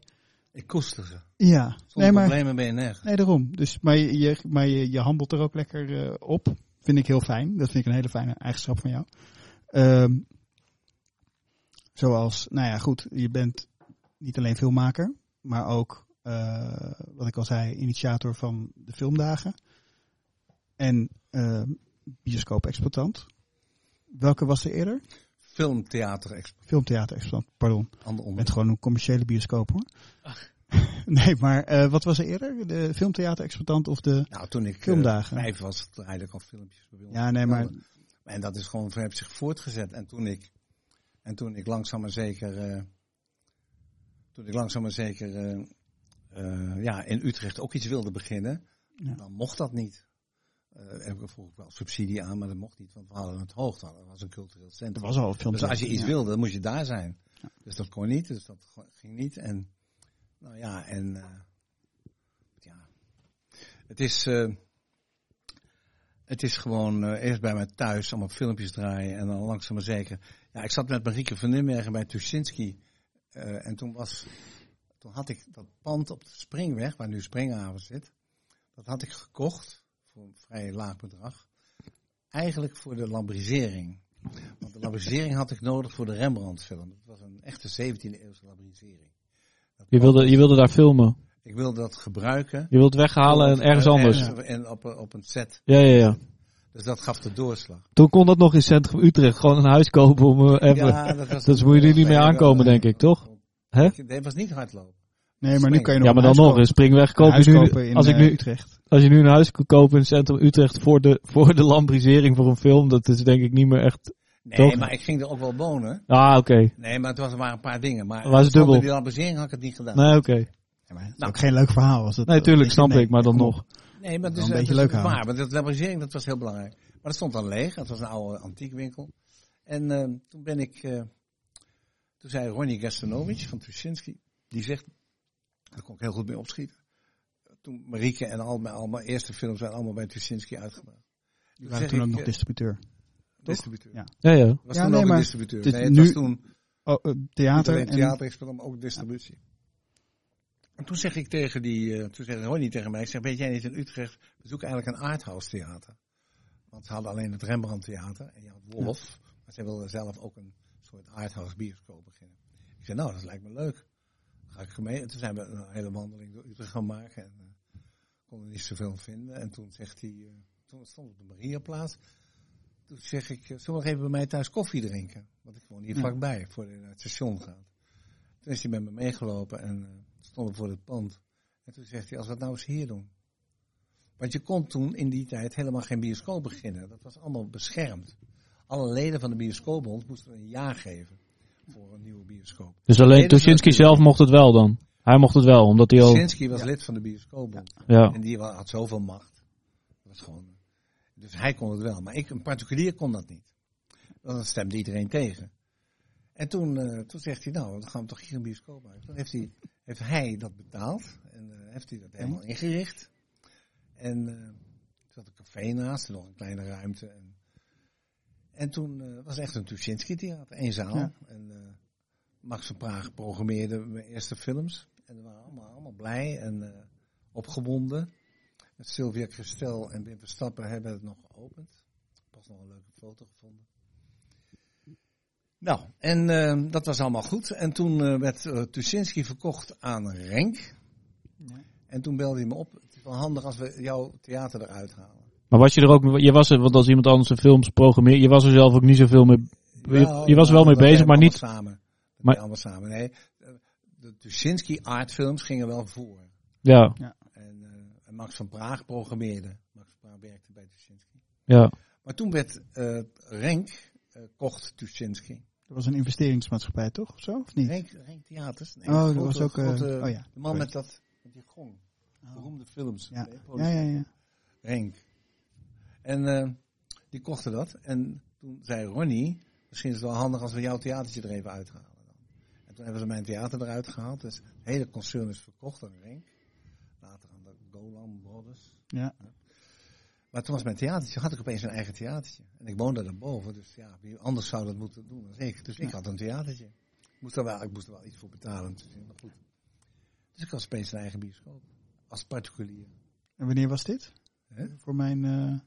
Ik 0.51 0.67
koester 0.67 1.05
ze. 1.05 1.17
Ja. 1.35 1.69
Zonder 1.69 1.93
nee, 1.95 2.11
maar, 2.11 2.23
problemen 2.23 2.55
ben 2.55 2.65
je 2.65 2.71
nergens. 2.71 3.03
Nee, 3.03 3.15
daarom. 3.15 3.55
Dus, 3.55 3.79
maar 3.79 3.97
je, 3.97 4.37
maar 4.47 4.67
je, 4.67 4.91
je 4.91 4.99
handelt 4.99 5.31
er 5.31 5.39
ook 5.39 5.53
lekker 5.53 5.89
uh, 5.89 6.13
op. 6.19 6.53
Vind 6.79 6.97
ik 6.97 7.07
heel 7.07 7.21
fijn. 7.21 7.57
Dat 7.57 7.69
vind 7.69 7.85
ik 7.85 7.85
een 7.85 7.97
hele 7.97 8.09
fijne 8.09 8.33
eigenschap 8.33 8.79
van 8.79 8.89
jou. 8.89 9.05
Um, 9.71 10.25
zoals, 11.93 12.47
nou 12.49 12.67
ja, 12.67 12.77
goed. 12.77 13.07
Je 13.09 13.29
bent 13.29 13.67
niet 14.17 14.37
alleen 14.37 14.55
filmmaker, 14.55 15.13
maar 15.41 15.65
ook, 15.65 16.05
uh, 16.23 16.91
wat 17.15 17.27
ik 17.27 17.37
al 17.37 17.45
zei, 17.45 17.75
initiator 17.75 18.35
van 18.35 18.71
de 18.75 18.91
filmdagen. 18.91 19.53
En 20.75 21.09
uh, 21.31 21.63
bioscoop-exploitant. 22.03 23.25
Welke 24.05 24.45
was 24.45 24.65
er 24.65 24.71
eerder? 24.71 25.01
Filmtheater-exploitant. 25.37 26.67
Filmtheater-exploitant, 26.67 27.57
pardon. 27.57 27.89
Je 28.25 28.33
bent 28.33 28.49
gewoon 28.49 28.67
een 28.67 28.79
commerciële 28.79 29.25
bioscoop 29.25 29.69
hoor. 29.69 29.85
nee, 31.05 31.35
maar 31.35 31.71
uh, 31.71 31.89
wat 31.89 32.03
was 32.03 32.19
er 32.19 32.25
eerder? 32.25 32.67
De 32.67 32.93
filmtheater-exploitant 32.93 33.87
of 33.87 34.01
de 34.01 34.25
nou, 34.29 34.47
toen 34.47 34.65
ik, 34.65 34.81
filmdagen? 34.81 35.47
Uh, 35.47 35.57
was 35.57 35.79
het 35.79 35.97
eigenlijk 35.97 36.33
al 36.33 36.39
filmpjes. 36.39 36.87
Ja, 37.11 37.31
nee, 37.31 37.45
maar... 37.45 37.67
En 38.23 38.41
dat 38.41 38.55
is 38.55 38.67
gewoon, 38.67 38.91
heeft 38.93 39.17
zich 39.17 39.31
voortgezet. 39.31 39.91
En 39.91 40.05
toen 40.05 40.27
ik, 40.27 40.51
en 41.21 41.35
toen 41.35 41.55
ik 41.55 41.67
langzaam 41.67 42.01
maar 42.01 42.09
zeker, 42.09 42.75
uh, 42.75 42.81
toen 44.31 44.47
ik 44.47 44.53
langzaam 44.53 44.81
maar 44.81 44.91
zeker 44.91 45.57
ja, 46.81 47.03
in 47.03 47.25
Utrecht 47.25 47.59
ook 47.59 47.73
iets 47.73 47.85
wilde 47.85 48.11
beginnen, 48.11 48.67
ja. 48.95 49.15
dan 49.15 49.31
mocht 49.31 49.57
dat 49.57 49.73
niet. 49.73 50.05
Uh, 50.77 51.05
heb 51.05 51.21
ik 51.21 51.29
vroeg 51.29 51.55
wel 51.55 51.71
subsidie 51.71 52.23
aan, 52.23 52.37
maar 52.37 52.47
dat 52.47 52.57
mocht 52.57 52.79
niet, 52.79 52.93
want 52.93 53.07
we 53.07 53.13
hadden 53.13 53.39
het 53.39 53.51
hoogte. 53.51 53.85
Dat 53.85 54.05
was 54.05 54.21
een 54.21 54.29
cultureel 54.29 54.69
centrum. 54.69 54.93
Dat 54.93 55.15
was 55.15 55.17
al 55.17 55.35
een 55.45 55.51
dus 55.51 55.63
als 55.63 55.79
je 55.79 55.87
iets 55.87 56.01
ja. 56.01 56.07
wilde, 56.07 56.29
dan 56.29 56.39
moest 56.39 56.53
je 56.53 56.59
daar 56.59 56.85
zijn. 56.85 57.17
Ja. 57.33 57.49
Dus 57.63 57.75
dat 57.75 57.89
kon 57.89 58.07
niet, 58.07 58.27
dus 58.27 58.45
dat 58.45 58.67
ging 58.91 59.15
niet. 59.15 59.37
En 59.37 59.69
nou 60.37 60.57
ja, 60.57 60.85
en 60.85 61.15
uh, 61.15 61.25
ja, 62.59 62.87
het 63.87 63.99
is, 63.99 64.27
uh, 64.27 64.55
het 66.25 66.43
is 66.43 66.57
gewoon 66.57 67.13
eerst 67.13 67.41
bij 67.41 67.53
mij 67.53 67.65
thuis 67.75 68.11
allemaal 68.11 68.29
filmpjes 68.29 68.71
draaien 68.71 69.17
en 69.17 69.27
dan 69.27 69.39
langzaam 69.39 69.75
maar 69.75 69.85
zeker. 69.85 70.19
Ja, 70.53 70.63
ik 70.63 70.71
zat 70.71 70.87
met 70.87 71.03
Marieke 71.03 71.35
van 71.35 71.49
Nimmergen 71.49 71.91
bij 71.91 72.05
Tuschinski 72.05 72.79
en 73.31 73.75
toen 73.75 73.93
was, 73.93 74.25
toen 74.97 75.11
had 75.11 75.29
ik 75.29 75.45
dat 75.51 75.65
pand 75.81 76.09
op 76.09 76.23
de 76.23 76.29
Springweg, 76.29 76.95
waar 76.95 77.07
nu 77.07 77.21
Springhaven 77.21 77.79
zit, 77.79 78.11
dat 78.73 78.85
had 78.85 79.01
ik 79.01 79.11
gekocht 79.11 79.82
voor 80.13 80.23
een 80.23 80.35
vrij 80.35 80.73
laag 80.73 80.95
bedrag. 80.95 81.47
Eigenlijk 82.29 82.75
voor 82.75 82.95
de 82.95 83.07
lambrisering. 83.07 83.99
Want 84.59 84.73
de 84.73 84.79
lambrisering 84.79 85.35
had 85.35 85.51
ik 85.51 85.61
nodig 85.61 85.93
voor 85.93 86.05
de 86.05 86.13
Rembrandt-film. 86.13 86.89
Dat 86.89 87.05
was 87.05 87.21
een 87.21 87.39
echte 87.41 87.93
17e 87.93 88.21
eeuwse 88.21 88.45
lambrisering. 88.45 89.11
Je 89.89 89.99
wilde, 89.99 90.29
je 90.29 90.37
wilde 90.37 90.55
daar 90.55 90.69
filmen? 90.69 91.15
Ik 91.43 91.55
wilde 91.55 91.79
dat 91.79 91.95
gebruiken. 91.95 92.67
Je 92.69 92.77
wilt 92.77 92.95
weghalen 92.95 93.51
en 93.51 93.61
ergens 93.61 93.85
anders? 93.85 94.21
En 94.33 94.69
op, 94.69 94.85
op 94.85 95.13
een 95.13 95.23
set. 95.23 95.61
Ja, 95.63 95.79
ja, 95.79 95.95
ja. 95.95 96.17
Dus 96.71 96.83
dat 96.83 97.01
gaf 97.01 97.19
de 97.19 97.33
doorslag. 97.33 97.89
Toen 97.93 98.09
kon 98.09 98.25
dat 98.25 98.37
nog 98.37 98.53
in 98.53 98.61
centrum 98.61 99.03
Utrecht. 99.03 99.37
Gewoon 99.37 99.57
een 99.57 99.71
huis 99.71 99.89
kopen 99.89 100.25
om 100.25 100.47
uh, 100.47 100.55
even... 100.59 100.87
Ja, 100.87 101.13
dat 101.13 101.27
was 101.27 101.43
dus 101.49 101.63
moet 101.63 101.81
je 101.81 101.87
er 101.87 101.95
niet 101.95 102.07
mee 102.07 102.19
aankomen, 102.19 102.65
denk 102.65 102.83
ik, 102.83 102.97
toch? 102.97 103.29
Hè? 103.69 103.89
Nee, 104.03 104.21
was 104.21 104.33
niet 104.33 104.51
hardlopen. 104.51 105.02
Nee, 105.43 105.59
maar 105.59 105.71
nu 105.71 105.79
kan 105.79 105.93
je 105.93 105.99
nog 105.99 106.07
Ja, 106.07 106.13
maar 106.13 106.23
dan 106.23 106.45
nog 106.45 106.57
een 106.57 106.65
springweg 106.65 107.11
kopen. 107.11 107.43
nu, 107.45 107.87
in, 107.87 107.95
als 107.95 108.07
ik 108.07 108.15
nu, 108.15 108.31
Utrecht. 108.31 108.79
Als 108.87 109.01
je 109.01 109.09
nu 109.09 109.19
een 109.19 109.27
huis 109.27 109.51
kunt 109.51 109.67
kopen 109.67 109.91
in 109.91 109.97
het 109.97 110.07
centrum 110.07 110.37
Utrecht 110.41 110.79
voor 110.79 111.01
de, 111.01 111.19
voor 111.33 111.55
de 111.55 111.63
lambrisering 111.63 112.35
voor 112.35 112.47
een 112.47 112.55
film, 112.55 112.89
dat 112.89 113.07
is 113.07 113.23
denk 113.23 113.41
ik 113.41 113.51
niet 113.51 113.67
meer 113.67 113.83
echt... 113.83 114.13
Nee, 114.43 114.57
toch? 114.57 114.79
maar 114.79 114.91
ik 114.91 115.01
ging 115.01 115.21
er 115.21 115.29
ook 115.29 115.39
wel 115.39 115.55
wonen. 115.55 116.03
Ah, 116.07 116.37
oké. 116.37 116.37
Okay. 116.37 116.73
Nee, 116.77 116.99
maar 116.99 117.09
het 117.09 117.19
was, 117.19 117.31
er 117.31 117.37
waren 117.37 117.53
een 117.53 117.59
paar 117.59 117.79
dingen. 117.79 118.07
Maar 118.07 118.29
was 118.29 118.45
het 118.45 118.53
dubbel? 118.53 118.79
die 118.79 118.89
lambrisering 118.89 119.35
had 119.35 119.45
ik 119.45 119.51
het 119.51 119.61
niet 119.61 119.75
gedaan. 119.75 119.95
Nee, 119.95 120.17
oké. 120.17 120.31
Okay. 120.31 120.47
Ja, 120.85 120.93
maar 120.93 121.13
nou, 121.17 121.31
ook 121.31 121.37
geen 121.37 121.53
leuk 121.53 121.71
verhaal 121.71 122.03
was 122.03 122.17
het. 122.17 122.27
Nee, 122.27 122.41
tuurlijk, 122.41 122.71
snap 122.71 122.91
ik, 122.91 123.09
maar 123.09 123.23
dan 123.23 123.35
nog. 123.35 123.65
Nee, 124.01 124.19
maar 124.19 124.29
het 124.29 124.39
is 124.39 124.47
een 124.47 124.55
beetje 124.55 124.75
leuk 124.75 124.91
waar. 124.91 125.25
Maar 125.25 125.35
dat 125.35 125.51
lambrisering, 125.51 125.99
dat 125.99 126.13
was 126.13 126.25
heel 126.25 126.37
belangrijk. 126.37 126.75
Maar 126.77 127.01
dat 127.01 127.15
stond 127.15 127.33
dan 127.33 127.47
leeg. 127.47 127.75
Het 127.75 127.87
was 127.87 127.99
een 127.99 128.05
oude 128.05 128.39
antiekwinkel. 128.39 129.09
En 129.63 129.91
uh, 129.91 130.03
toen 130.29 130.43
ben 130.43 130.59
ik, 130.59 130.83
uh, 130.83 131.01
toen 132.17 132.29
zei 132.29 132.47
Ronnie 132.47 132.79
Gastanovic 132.79 133.39
van 133.39 133.59
Tuschinski, 133.59 134.17
die 134.47 134.63
zegt, 134.63 134.85
daar 135.73 135.83
kon 135.83 135.95
ik 135.95 136.01
heel 136.01 136.11
goed 136.11 136.27
mee 136.27 136.37
opschieten. 136.37 136.77
Toen 137.61 137.83
Marieke 137.85 138.25
en 138.25 138.39
al 138.39 138.57
mijn, 138.57 138.75
al 138.75 138.87
mijn 138.87 139.05
eerste 139.05 139.33
films 139.33 139.59
zijn 139.59 139.71
allemaal 139.71 139.93
bij 139.93 140.07
Tuschinski 140.07 140.57
uitgebracht. 140.57 141.07
Die 141.53 141.69
waren 141.69 141.87
toen 141.87 142.01
ook 142.01 142.07
nog 142.07 142.23
distributeur. 142.23 142.79
Distributeur. 143.37 143.93
Ja, 143.93 144.05
ja. 144.19 144.31
ja. 144.31 144.57
Was 144.63 144.75
ja, 144.75 144.81
toen 144.81 144.91
nee, 144.91 145.01
ook 145.01 145.07
maar 145.07 145.15
een 145.15 145.21
distributeur. 145.21 145.61
Dit, 145.61 145.73
nee, 145.73 145.83
het 145.83 145.91
nu, 145.91 145.99
was 145.99 146.11
toen 146.11 146.55
oh, 146.83 146.97
uh, 147.03 147.13
theater. 147.29 147.77
En 147.77 147.85
theater, 147.85 148.25
ik 148.25 148.31
speel 148.31 148.59
ook 148.59 148.81
distributie. 148.81 149.35
Ja. 149.35 149.51
En 150.75 150.85
toen 150.85 150.97
zeg 150.97 151.15
ik 151.15 151.27
tegen 151.27 151.61
die, 151.61 151.97
uh, 151.97 152.05
toen 152.05 152.25
zei 152.25 152.43
Ronnie 152.43 152.69
tegen 152.69 152.91
mij, 152.91 153.01
ik 153.01 153.07
zeg, 153.07 153.21
weet 153.21 153.37
jij 153.37 153.49
niet 153.49 153.63
in 153.63 153.73
Utrecht, 153.73 154.17
we 154.37 154.47
zoeken 154.47 154.67
eigenlijk 154.67 154.97
een 154.97 155.03
arthouse 155.03 155.49
theater. 155.49 155.97
Want 156.69 156.85
ze 156.85 156.93
hadden 156.93 157.11
alleen 157.11 157.31
het 157.31 157.43
Rembrandt 157.43 157.85
theater 157.85 158.31
en 158.33 158.41
je 158.41 158.49
had 158.49 158.61
Wolf, 158.65 159.07
ja. 159.07 159.29
maar 159.45 159.53
zij 159.53 159.63
wilden 159.63 159.89
zelf 159.89 160.17
ook 160.17 160.35
een 160.35 160.53
soort 160.81 161.09
arthouse 161.09 161.55
bioscoop 161.55 162.05
beginnen. 162.05 162.37
Ik 162.79 162.85
zei, 162.85 162.97
nou, 162.97 163.13
dat 163.13 163.23
lijkt 163.23 163.43
me 163.43 163.51
leuk. 163.51 163.87
Dan 164.55 164.65
ga 164.65 164.71
ik 164.71 164.77
mee. 164.77 165.01
En 165.01 165.07
toen 165.07 165.19
zijn 165.19 165.35
we 165.35 165.41
een 165.41 165.71
hele 165.71 165.91
wandeling 165.91 166.33
door 166.33 166.45
Utrecht 166.45 166.69
gaan 166.69 166.85
maken 166.85 167.23
en 167.23 167.33
uh, 167.37 167.81
konden 168.25 168.47
niet 168.47 168.61
zoveel 168.61 168.97
vinden. 168.97 169.35
En 169.35 169.49
toen 169.49 169.71
zegt 169.71 170.01
hij, 170.01 170.09
uh, 170.09 170.31
toen 170.65 170.85
stond 170.85 171.09
op 171.09 171.17
de 171.17 171.23
Mariaplaats. 171.23 171.97
Toen 172.85 172.97
zeg 172.97 173.29
ik, 173.29 173.45
zullen 173.45 173.65
we 173.65 173.71
nog 173.71 173.85
even 173.85 173.99
bij 173.99 174.09
mij 174.09 174.25
thuis 174.25 174.49
koffie 174.49 174.81
drinken? 174.81 175.27
Want 175.41 175.57
ik 175.57 175.63
woon 175.67 175.83
hier 175.83 175.95
ja. 175.95 175.99
vlakbij, 175.99 176.47
voor 176.49 176.67
je 176.67 176.77
naar 176.77 176.89
het 176.89 176.99
station 176.99 177.41
gaat. 177.41 177.67
Toen 178.39 178.53
is 178.53 178.61
hij 178.61 178.71
met 178.71 178.83
me 178.83 178.91
meegelopen 178.91 179.59
en 179.59 180.05
stonden 180.19 180.55
voor 180.55 180.69
het 180.69 180.83
pand. 180.83 181.19
En 181.63 181.73
toen 181.73 181.83
zegt 181.83 182.09
hij, 182.09 182.17
als 182.17 182.27
we 182.27 182.35
nou 182.35 182.51
eens 182.51 182.65
hier 182.65 182.87
doen. 182.87 183.09
Want 184.17 184.31
je 184.31 184.39
kon 184.39 184.67
toen 184.67 184.95
in 184.95 185.09
die 185.09 185.25
tijd 185.25 185.55
helemaal 185.55 185.81
geen 185.81 185.99
bioscoop 185.99 186.43
beginnen. 186.43 186.89
Dat 186.89 187.01
was 187.01 187.19
allemaal 187.19 187.49
beschermd. 187.49 188.17
Alle 188.65 188.93
leden 188.93 189.19
van 189.19 189.29
de 189.29 189.35
bioscoopbond 189.35 190.07
moesten 190.07 190.33
een 190.33 190.47
jaar 190.47 190.75
geven 190.75 191.19
voor 191.67 191.93
een 191.93 192.01
nieuwe 192.01 192.25
bioscoop. 192.25 192.75
Dus 192.83 192.99
alleen 192.99 193.27
Tuschinski 193.27 193.71
zelf 193.71 193.99
mocht 193.99 194.19
het 194.19 194.29
wel 194.29 194.51
dan? 194.51 194.77
Hij 195.01 195.17
mocht 195.17 195.33
het 195.33 195.43
wel, 195.43 195.65
omdat 195.65 195.91
hij 195.91 196.01
al... 196.01 196.11
Tuschinski 196.11 196.49
was 196.49 196.59
ja. 196.59 196.65
lid 196.65 196.83
van 196.83 196.93
de 196.93 197.01
bioscoopbond. 197.01 197.73
Ja. 197.87 198.13
En 198.13 198.21
die 198.21 198.37
had 198.37 198.69
zoveel 198.69 198.99
macht. 198.99 199.43
Dat 199.87 200.11
was 200.11 200.21
gewoon... 200.21 200.45
Dus 201.13 201.37
hij 201.37 201.53
kon 201.53 201.71
het 201.71 201.81
wel. 201.81 202.01
Maar 202.01 202.13
ik, 202.13 202.29
een 202.29 202.41
particulier 202.41 202.93
kon 202.93 203.11
dat 203.11 203.29
niet. 203.29 203.53
Dan 204.21 204.45
stemde 204.45 204.77
iedereen 204.77 205.07
tegen. 205.07 205.51
En 206.33 206.47
toen, 206.47 206.75
uh, 206.75 206.99
toen 206.99 207.19
zegt 207.19 207.43
hij, 207.43 207.53
nou, 207.53 207.79
dan 207.79 207.89
gaan 207.89 208.01
we 208.01 208.07
toch 208.07 208.21
hier 208.21 208.33
een 208.33 208.41
bioscoop 208.41 208.83
maken. 208.83 209.01
Toen 209.01 209.15
heeft 209.15 209.31
hij, 209.31 209.51
heeft 209.83 209.99
hij 209.99 210.37
dat 210.37 210.55
betaald. 210.55 211.03
En 211.31 211.49
uh, 211.49 211.55
heeft 211.69 211.89
hij 211.89 211.99
dat 211.99 212.11
helemaal 212.11 212.41
ingericht. 212.41 213.09
En 213.95 214.27
uh, 214.27 214.33
er 214.33 214.53
zat 215.09 215.27
een 215.27 215.33
café 215.33 215.71
naast 215.71 216.07
en 216.07 216.13
nog 216.13 216.25
een 216.25 216.33
kleine 216.33 216.63
ruimte. 216.63 217.07
En, 217.07 217.32
en 218.53 218.69
toen 218.69 219.01
uh, 219.01 219.23
was 219.23 219.37
echt 219.37 219.55
een 219.55 219.63
Tuschinski 219.63 220.15
theater, 220.15 220.57
één 220.57 220.73
zaal. 220.73 220.95
Ja. 220.95 221.13
En 221.25 221.49
uh, 221.49 221.57
Max 222.39 222.67
van 222.67 222.77
Praag 222.77 223.13
programmeerde 223.13 223.79
mijn 223.79 224.05
eerste 224.05 224.35
films. 224.35 224.87
En 225.05 225.15
we 225.15 225.21
waren 225.21 225.43
allemaal, 225.43 225.71
allemaal 225.71 225.91
blij 225.91 226.39
en 226.39 226.61
uh, 226.61 226.69
opgewonden. 227.31 228.13
Met 228.75 228.87
Sylvia 228.87 229.27
Christel 229.27 229.91
en 229.91 230.03
Wim 230.03 230.19
Verstappen 230.19 230.69
hebben 230.69 230.91
het 230.91 231.03
nog 231.03 231.17
geopend. 231.31 231.83
Pas 232.29 232.47
nog 232.47 232.59
een 232.59 232.67
leuke 232.67 232.91
foto 232.91 233.25
gevonden. 233.25 233.65
Nou, 235.57 235.79
en 235.99 236.29
uh, 236.29 236.71
dat 236.71 236.85
was 236.85 236.99
allemaal 236.99 237.23
goed. 237.23 237.51
En 237.51 237.73
toen 237.73 237.99
uh, 237.99 238.19
werd 238.19 238.45
uh, 238.45 238.61
Tuschinski 238.61 239.25
verkocht 239.25 239.81
aan 239.81 240.11
Renk. 240.11 240.75
Ja. 241.45 241.63
En 241.87 242.01
toen 242.01 242.15
belde 242.15 242.39
hij 242.39 242.47
me 242.47 242.53
op. 242.53 242.73
Het 242.73 242.95
is 242.95 243.03
wel 243.03 243.13
handig 243.13 243.43
als 243.43 243.57
we 243.57 243.81
jouw 243.81 244.13
theater 244.21 244.61
eruit 244.61 244.93
halen. 244.93 245.22
Maar 245.53 245.61
was 245.61 245.73
je 245.73 245.81
er 245.81 245.89
ook, 245.89 246.19
je 246.19 246.31
was 246.31 246.49
er, 246.49 246.59
want 246.59 246.75
als 246.75 246.87
iemand 246.87 247.07
anders 247.07 247.29
een 247.29 247.37
films 247.37 247.69
programmeert, 247.69 248.21
je 248.21 248.27
was 248.27 248.43
er 248.43 248.51
zelf 248.51 248.73
ook 248.73 248.81
niet 248.81 248.97
zoveel 248.97 249.25
mee, 249.25 249.49
wel, 249.81 250.29
je 250.29 250.35
was 250.35 250.47
er 250.47 250.53
wel 250.53 250.63
mee 250.63 250.75
bezig, 250.75 251.05
maar 251.05 251.17
niet... 251.17 251.33
Samen. 251.33 251.79
Maar 252.17 252.37
allemaal 252.37 252.55
samen. 252.55 252.89
Nee, 252.89 253.11
de 253.99 254.17
Tuschinski 254.17 254.79
artfilms 254.81 255.41
gingen 255.41 255.67
wel 255.67 255.85
voor. 255.85 256.19
Ja. 256.61 256.93
ja. 256.99 257.15
En, 257.31 257.59
uh, 257.61 257.67
en 258.03 258.15
Max 258.15 258.35
van 258.35 258.47
Praag 258.47 258.85
programmeerde. 258.85 259.57
Max 259.71 259.87
van 259.99 260.09
Praag 260.09 260.19
werkte 260.19 260.51
bij 260.51 260.67
Tuschinski. 260.67 261.21
Ja. 261.43 261.71
Maar 262.03 262.13
toen 262.13 262.31
werd 262.31 262.61
uh, 262.73 262.99
Renk 263.29 263.91
uh, 264.17 264.23
kocht 264.35 264.73
Tuschinski. 264.75 265.33
Dat 265.67 265.75
was 265.77 265.85
een 265.85 265.95
investeringsmaatschappij, 265.95 266.89
toch? 266.89 267.13
Of 267.13 267.19
zo? 267.19 267.39
Of 267.39 267.55
niet? 267.55 267.67
Renk, 267.67 267.89
Renk 268.05 268.25
Theaters. 268.25 268.75
Nee, 268.75 268.87
oh, 268.87 269.05
dat 269.05 269.15
was 269.15 269.41
ook... 269.41 269.51
grote, 269.51 269.99
oh 270.03 270.09
ja. 270.09 270.25
De 270.33 270.39
man 270.39 270.57
met 270.57 270.71
dat, 270.71 271.01
met 271.21 271.33
die 271.33 271.43
gong. 271.45 271.77
Oh. 272.23 272.33
Beroemde 272.33 272.65
films. 272.65 273.09
Ja, 273.13 273.27
ja, 273.55 273.67
ja. 273.67 273.81
ja. 273.81 274.05
Renk. 274.61 275.02
En 276.03 276.23
uh, 276.23 276.49
die 277.09 277.21
kochten 277.21 277.51
dat. 277.51 277.73
En 277.73 278.21
toen 278.39 278.59
zei 278.61 278.85
Ronnie, 278.85 279.37
misschien 279.69 279.89
is 279.91 279.95
het 279.95 280.05
wel 280.05 280.15
handig 280.15 280.41
als 280.41 280.53
we 280.53 280.61
jouw 280.61 280.77
theatertje 280.77 281.21
er 281.21 281.29
even 281.29 281.51
uithalen. 281.51 281.91
Dan. 282.05 282.15
En 282.65 282.73
toen 282.73 282.83
hebben 282.83 283.01
ze 283.01 283.07
mijn 283.07 283.23
theater 283.23 283.61
eruit 283.61 283.87
gehaald. 283.87 284.21
Dus 284.21 284.35
het 284.35 284.63
hele 284.63 284.89
concern 284.89 285.29
is 285.29 285.41
verkocht 285.41 285.83
aan 285.83 285.99
Renk. 286.01 286.27
Ja. 288.87 289.15
Maar 290.29 290.43
toen 290.43 290.53
was 290.53 290.63
mijn 290.63 290.75
theatertje, 290.75 291.19
had 291.19 291.31
ik 291.31 291.39
opeens 291.39 291.61
een 291.61 291.69
eigen 291.69 291.93
theatertje. 291.93 292.43
En 292.57 292.67
ik 292.67 292.77
woonde 292.77 293.03
daarboven, 293.03 293.53
dus 293.53 293.75
ja, 293.75 293.97
wie 294.01 294.17
anders 294.17 294.47
zou 294.47 294.65
dat 294.65 294.75
moeten 294.75 295.07
doen 295.07 295.23
dan 295.23 295.39
ik. 295.39 295.65
Dus 295.65 295.79
ik 295.79 295.91
had 295.91 296.07
een 296.07 296.15
theatertje. 296.15 296.65
Ik 296.65 297.21
moest 297.21 297.35
er 297.35 297.43
wel, 297.43 297.63
ik 297.63 297.71
moest 297.71 297.87
er 297.87 297.93
wel 297.93 298.05
iets 298.05 298.15
voor 298.15 298.29
betalen. 298.29 298.73
Dus, 298.73 298.87
maar 299.07 299.19
goed. 299.19 299.31
dus 300.33 300.43
ik 300.43 300.49
had 300.49 300.63
opeens 300.63 300.91
een 300.91 300.99
eigen 300.99 301.19
bioscoop. 301.19 301.63
Als 302.07 302.23
particulier. 302.23 302.87
En 303.35 303.45
wanneer 303.45 303.67
was 303.67 303.83
dit? 303.83 304.11
Voor 304.77 304.95
mijn... 304.95 305.23
Uh... 305.23 305.59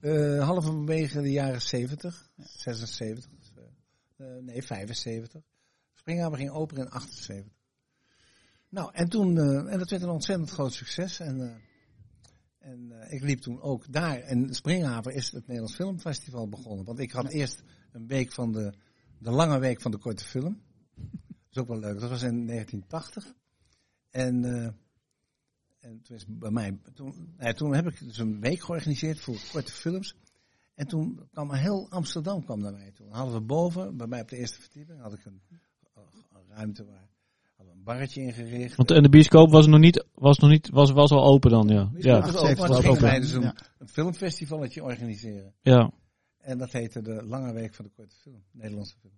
Uh, 0.00 0.44
halverwege 0.44 1.22
de 1.22 1.30
jaren 1.30 1.62
70, 1.62 2.30
ja. 2.34 2.44
76, 2.46 3.30
uh, 4.16 4.26
nee 4.40 4.62
75. 4.62 5.42
Springhaven 5.94 6.38
ging 6.38 6.50
open 6.50 6.76
in 6.76 6.88
78. 6.90 7.52
Nou, 8.68 8.90
en 8.92 9.08
toen, 9.08 9.38
en 9.68 9.78
dat 9.78 9.90
werd 9.90 10.02
een 10.02 10.08
ontzettend 10.08 10.50
groot 10.50 10.72
succes. 10.72 11.20
En 11.20 11.62
en 12.58 12.92
ik 13.08 13.22
liep 13.22 13.40
toen 13.40 13.60
ook 13.60 13.92
daar. 13.92 14.20
En 14.20 14.54
Springhaven 14.54 15.14
is 15.14 15.30
het 15.30 15.46
Nederlands 15.46 15.74
Filmfestival 15.74 16.48
begonnen. 16.48 16.84
Want 16.84 16.98
ik 16.98 17.10
had 17.10 17.28
eerst 17.28 17.62
een 17.92 18.06
week 18.06 18.32
van 18.32 18.52
de, 18.52 18.72
de 19.18 19.30
lange 19.30 19.58
week 19.58 19.80
van 19.80 19.90
de 19.90 19.98
korte 19.98 20.24
film. 20.24 20.62
Dat 21.48 21.50
is 21.50 21.58
ook 21.58 21.68
wel 21.68 21.78
leuk. 21.78 22.00
Dat 22.00 22.10
was 22.10 22.22
in 22.22 22.46
1980. 22.46 23.34
En, 24.10 24.44
en 25.80 26.00
toen 26.02 26.16
is 26.16 26.24
bij 26.28 26.50
mij, 26.50 26.78
toen, 26.94 27.34
nou 27.36 27.54
toen 27.54 27.74
heb 27.74 27.86
ik 27.86 27.98
dus 27.98 28.18
een 28.18 28.40
week 28.40 28.62
georganiseerd 28.62 29.20
voor 29.20 29.36
korte 29.52 29.72
films. 29.72 30.14
En 30.74 30.86
toen 30.86 31.28
kwam 31.32 31.52
heel 31.52 31.86
Amsterdam 31.90 32.44
kwam 32.44 32.60
naar 32.60 32.72
mij 32.72 32.90
toe. 32.90 33.06
Dan 33.06 33.16
hadden 33.16 33.34
we 33.34 33.40
boven, 33.40 33.96
bij 33.96 34.06
mij 34.06 34.20
op 34.20 34.28
de 34.28 34.36
eerste 34.36 34.60
verdieping, 34.60 35.00
had 35.00 35.12
ik 35.12 35.24
een, 35.24 35.40
een 35.94 36.44
ruimte 36.48 36.84
waar 36.84 37.08
hadden 37.56 37.76
een 37.76 37.82
barretje 37.82 38.22
ingericht. 38.22 38.76
Want 38.76 38.90
en 38.90 39.02
de 39.02 39.08
bioscoop 39.08 39.50
was 39.50 39.66
nog 39.66 39.80
niet, 39.80 40.04
was 40.14 40.38
nog 40.38 40.50
niet, 40.50 40.68
was, 40.70 40.90
was 40.90 41.10
al 41.10 41.24
open 41.24 41.50
dan, 41.50 41.68
ja. 41.68 41.90
Ja, 41.96 42.20
was 42.20 42.36
open, 42.36 42.68
maar 42.68 42.82
gingen 42.82 43.00
wij 43.00 43.20
dus 43.20 43.32
een, 43.32 43.42
ja. 43.42 43.54
een 43.78 43.88
filmfestivalletje 43.88 44.82
organiseren. 44.82 45.54
Ja. 45.60 45.90
En 46.38 46.58
dat 46.58 46.72
heette 46.72 47.02
de 47.02 47.24
Lange 47.24 47.52
Week 47.52 47.74
van 47.74 47.84
de 47.84 47.90
Korte 47.90 48.16
Film, 48.16 48.42
Nederlandse 48.52 48.96
film. 49.00 49.14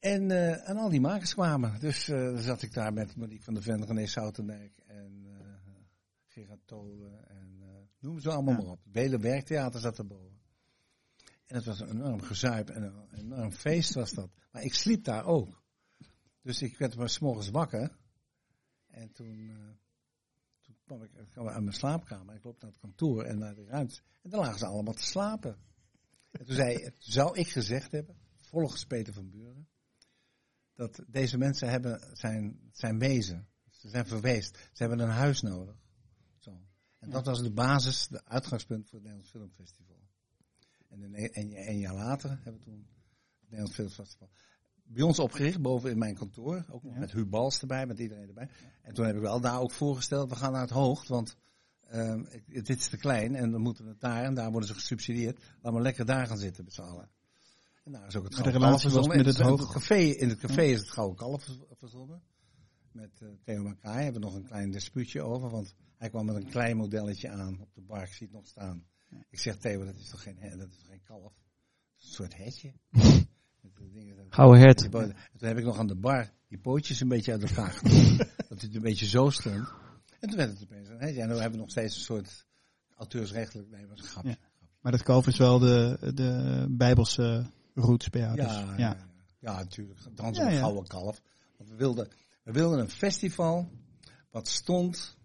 En, 0.00 0.30
uh, 0.30 0.68
en 0.68 0.76
al 0.76 0.88
die 0.88 1.00
makers 1.00 1.34
kwamen. 1.34 1.80
Dus 1.80 2.08
uh, 2.08 2.38
zat 2.38 2.62
ik 2.62 2.72
daar 2.72 2.92
met 2.92 3.16
Monique 3.16 3.44
van 3.44 3.54
der 3.54 3.62
Ven, 3.62 3.86
René 3.86 4.06
Soutendijk 4.06 4.78
en 4.86 5.24
uh, 5.24 5.36
Gerard 6.26 6.66
Tolen 6.66 7.28
en 7.28 7.62
noem 7.98 8.20
ze 8.20 8.30
allemaal 8.30 8.54
ja. 8.54 8.60
maar 8.60 8.70
op. 8.70 8.84
Het 8.84 8.94
hele 8.94 9.18
werktheater 9.18 9.80
zat 9.80 9.98
erboven. 9.98 10.40
En 11.46 11.56
het 11.56 11.64
was 11.64 11.80
een 11.80 11.90
enorm 11.90 12.20
gezuip 12.20 12.70
en 12.70 12.82
een 12.82 13.14
enorm 13.14 13.52
feest 13.52 13.94
was 13.94 14.12
dat. 14.12 14.30
Maar 14.52 14.62
ik 14.62 14.74
sliep 14.74 15.04
daar 15.04 15.24
ook. 15.24 15.62
Dus 16.42 16.62
ik 16.62 16.78
werd 16.78 16.96
maar 16.96 17.08
s'morgens 17.08 17.50
wakker. 17.50 17.96
En 18.86 19.12
toen, 19.12 19.50
toen 20.60 20.76
kwam 20.84 21.02
ik, 21.02 21.10
uit 21.34 21.62
mijn 21.62 21.72
slaapkamer. 21.72 22.34
Ik 22.34 22.44
loop 22.44 22.60
naar 22.60 22.70
het 22.70 22.80
kantoor 22.80 23.24
en 23.24 23.38
naar 23.38 23.54
de 23.54 23.64
ruimte. 23.64 24.00
En 24.22 24.30
dan 24.30 24.40
lagen 24.40 24.58
ze 24.58 24.66
allemaal 24.66 24.94
te 24.94 25.02
slapen. 25.02 25.56
En 26.30 26.44
toen 26.44 26.54
zei, 26.54 26.90
zou 26.98 27.38
ik 27.38 27.48
gezegd 27.48 27.92
hebben, 27.92 28.16
volgens 28.36 28.84
Peter 28.84 29.12
van 29.12 29.30
Buren, 29.30 29.68
dat 30.80 31.00
deze 31.06 31.38
mensen 31.38 31.70
hebben, 31.70 32.00
zijn, 32.12 32.60
zijn 32.72 32.98
wezen. 32.98 33.48
Ze 33.70 33.88
zijn 33.88 34.06
verweest. 34.06 34.56
Ze 34.72 34.82
hebben 34.82 34.98
een 34.98 35.08
huis 35.08 35.40
nodig. 35.40 35.76
Zo. 36.38 36.60
En 36.98 37.10
dat 37.10 37.26
was 37.26 37.42
de 37.42 37.52
basis, 37.52 38.08
de 38.08 38.24
uitgangspunt 38.24 38.88
voor 38.88 38.98
het 38.98 39.02
Nederlands 39.02 39.30
Filmfestival. 39.30 40.08
En 40.88 41.02
een, 41.02 41.68
een 41.68 41.78
jaar 41.78 41.94
later 41.94 42.30
hebben 42.30 42.52
we 42.52 42.58
toen 42.58 42.86
het 43.40 43.50
Nederlands 43.50 43.74
Filmfestival 43.74 44.30
bij 44.82 45.02
ons 45.02 45.18
opgericht, 45.18 45.60
boven 45.60 45.90
in 45.90 45.98
mijn 45.98 46.14
kantoor. 46.14 46.64
Ook 46.70 46.82
ja. 46.82 46.98
met 46.98 47.12
Huub 47.12 47.30
Bals 47.30 47.60
erbij, 47.60 47.86
met 47.86 47.98
iedereen 47.98 48.28
erbij. 48.28 48.48
En 48.82 48.94
toen 48.94 49.06
heb 49.06 49.14
ik 49.14 49.20
wel 49.20 49.40
daar 49.40 49.60
ook 49.60 49.72
voorgesteld, 49.72 50.30
we 50.30 50.36
gaan 50.36 50.52
naar 50.52 50.60
het 50.60 50.70
hoogst, 50.70 51.08
want 51.08 51.36
uh, 51.92 52.22
dit 52.46 52.68
is 52.68 52.88
te 52.88 52.96
klein 52.96 53.34
en 53.34 53.50
dan 53.50 53.60
moeten 53.60 53.84
we 53.84 53.90
het 53.90 54.00
daar 54.00 54.24
en 54.24 54.34
daar 54.34 54.50
worden 54.50 54.68
ze 54.68 54.74
gesubsidieerd. 54.74 55.38
Laten 55.60 55.78
we 55.78 55.84
lekker 55.84 56.06
daar 56.06 56.26
gaan 56.26 56.38
zitten 56.38 56.64
met 56.64 56.72
z'n 56.72 56.80
allen. 56.80 57.10
Daar 57.92 58.06
is 58.06 58.16
ook 58.16 58.24
het 58.24 58.34
Gouden 58.34 58.60
Kalf 58.60 58.80
verzonnen. 58.80 59.16
Met 59.16 59.26
het, 59.26 59.38
het, 59.38 59.58
het, 59.58 59.68
café, 59.68 59.94
in 59.94 60.28
het 60.28 60.38
café 60.38 60.62
is 60.62 60.78
het 60.78 60.90
Gouden 60.90 61.16
Kalf 61.16 61.48
verzonnen. 61.72 62.22
Met 62.92 63.10
uh, 63.22 63.28
Theo 63.44 63.62
Makai 63.62 64.02
hebben 64.02 64.20
we 64.20 64.26
nog 64.26 64.36
een 64.36 64.46
klein 64.46 64.70
dispuutje 64.70 65.22
over, 65.22 65.50
want 65.50 65.74
hij 65.96 66.08
kwam 66.08 66.26
met 66.26 66.36
een 66.36 66.50
klein 66.50 66.76
modelletje 66.76 67.28
aan 67.28 67.60
op 67.60 67.74
de 67.74 67.80
bar, 67.80 68.02
ik 68.02 68.12
zie 68.12 68.26
het 68.26 68.36
nog 68.36 68.46
staan. 68.46 68.84
Ik 69.30 69.38
zeg 69.38 69.56
Theo, 69.56 69.84
dat 69.84 69.96
is 69.96 70.08
toch 70.08 70.22
geen, 70.22 70.36
dat 70.58 70.68
is 70.68 70.84
geen 70.88 71.02
kalf? 71.02 71.32
een 72.02 72.12
soort 72.12 72.36
hetje. 72.36 72.72
Gouden 74.28 74.60
hert. 74.60 74.82
En 74.82 74.90
toen 75.36 75.48
heb 75.48 75.58
ik 75.58 75.64
nog 75.64 75.78
aan 75.78 75.86
de 75.86 75.96
bar 75.96 76.30
die 76.48 76.58
pootjes 76.58 77.00
een 77.00 77.08
beetje 77.08 77.32
uit 77.32 77.42
elkaar 77.42 77.70
genomen. 77.82 78.28
dat 78.48 78.60
het 78.60 78.74
een 78.74 78.82
beetje 78.82 79.06
zo 79.06 79.30
stond. 79.30 79.72
En 80.20 80.28
toen 80.28 80.36
werd 80.36 80.50
het 80.50 80.62
opeens 80.62 80.88
een 80.88 81.00
hetje. 81.00 81.20
En 81.20 81.28
dan 81.28 81.40
hebben 81.40 81.58
we 81.58 81.64
nog 81.64 81.70
steeds 81.70 81.94
een 81.94 82.02
soort 82.02 82.46
auteursrechtelijk. 82.96 83.70
Nee, 83.70 83.86
was 83.86 83.98
een 83.98 84.04
grapje. 84.04 84.30
Ja. 84.30 84.48
Maar 84.80 84.92
dat 84.92 85.02
kalf 85.02 85.26
is 85.26 85.36
wel 85.36 85.58
de, 85.58 85.98
de 86.14 86.66
bijbelse 86.68 87.50
roots 87.74 88.10
bij 88.10 88.20
jou. 88.20 88.36
Ja, 88.36 88.74
ja. 88.76 88.96
ja. 89.38 89.56
natuurlijk. 89.56 90.00
Dan 90.14 90.34
zo'n 90.34 90.50
ja, 90.50 90.58
gouden 90.58 90.86
kalf. 90.86 91.22
Want 91.56 91.70
we 91.70 91.76
wilden, 91.76 92.08
we 92.42 92.52
wilden 92.52 92.78
een 92.78 92.90
festival 92.90 93.70
wat 94.30 94.48
stond, 94.48 95.16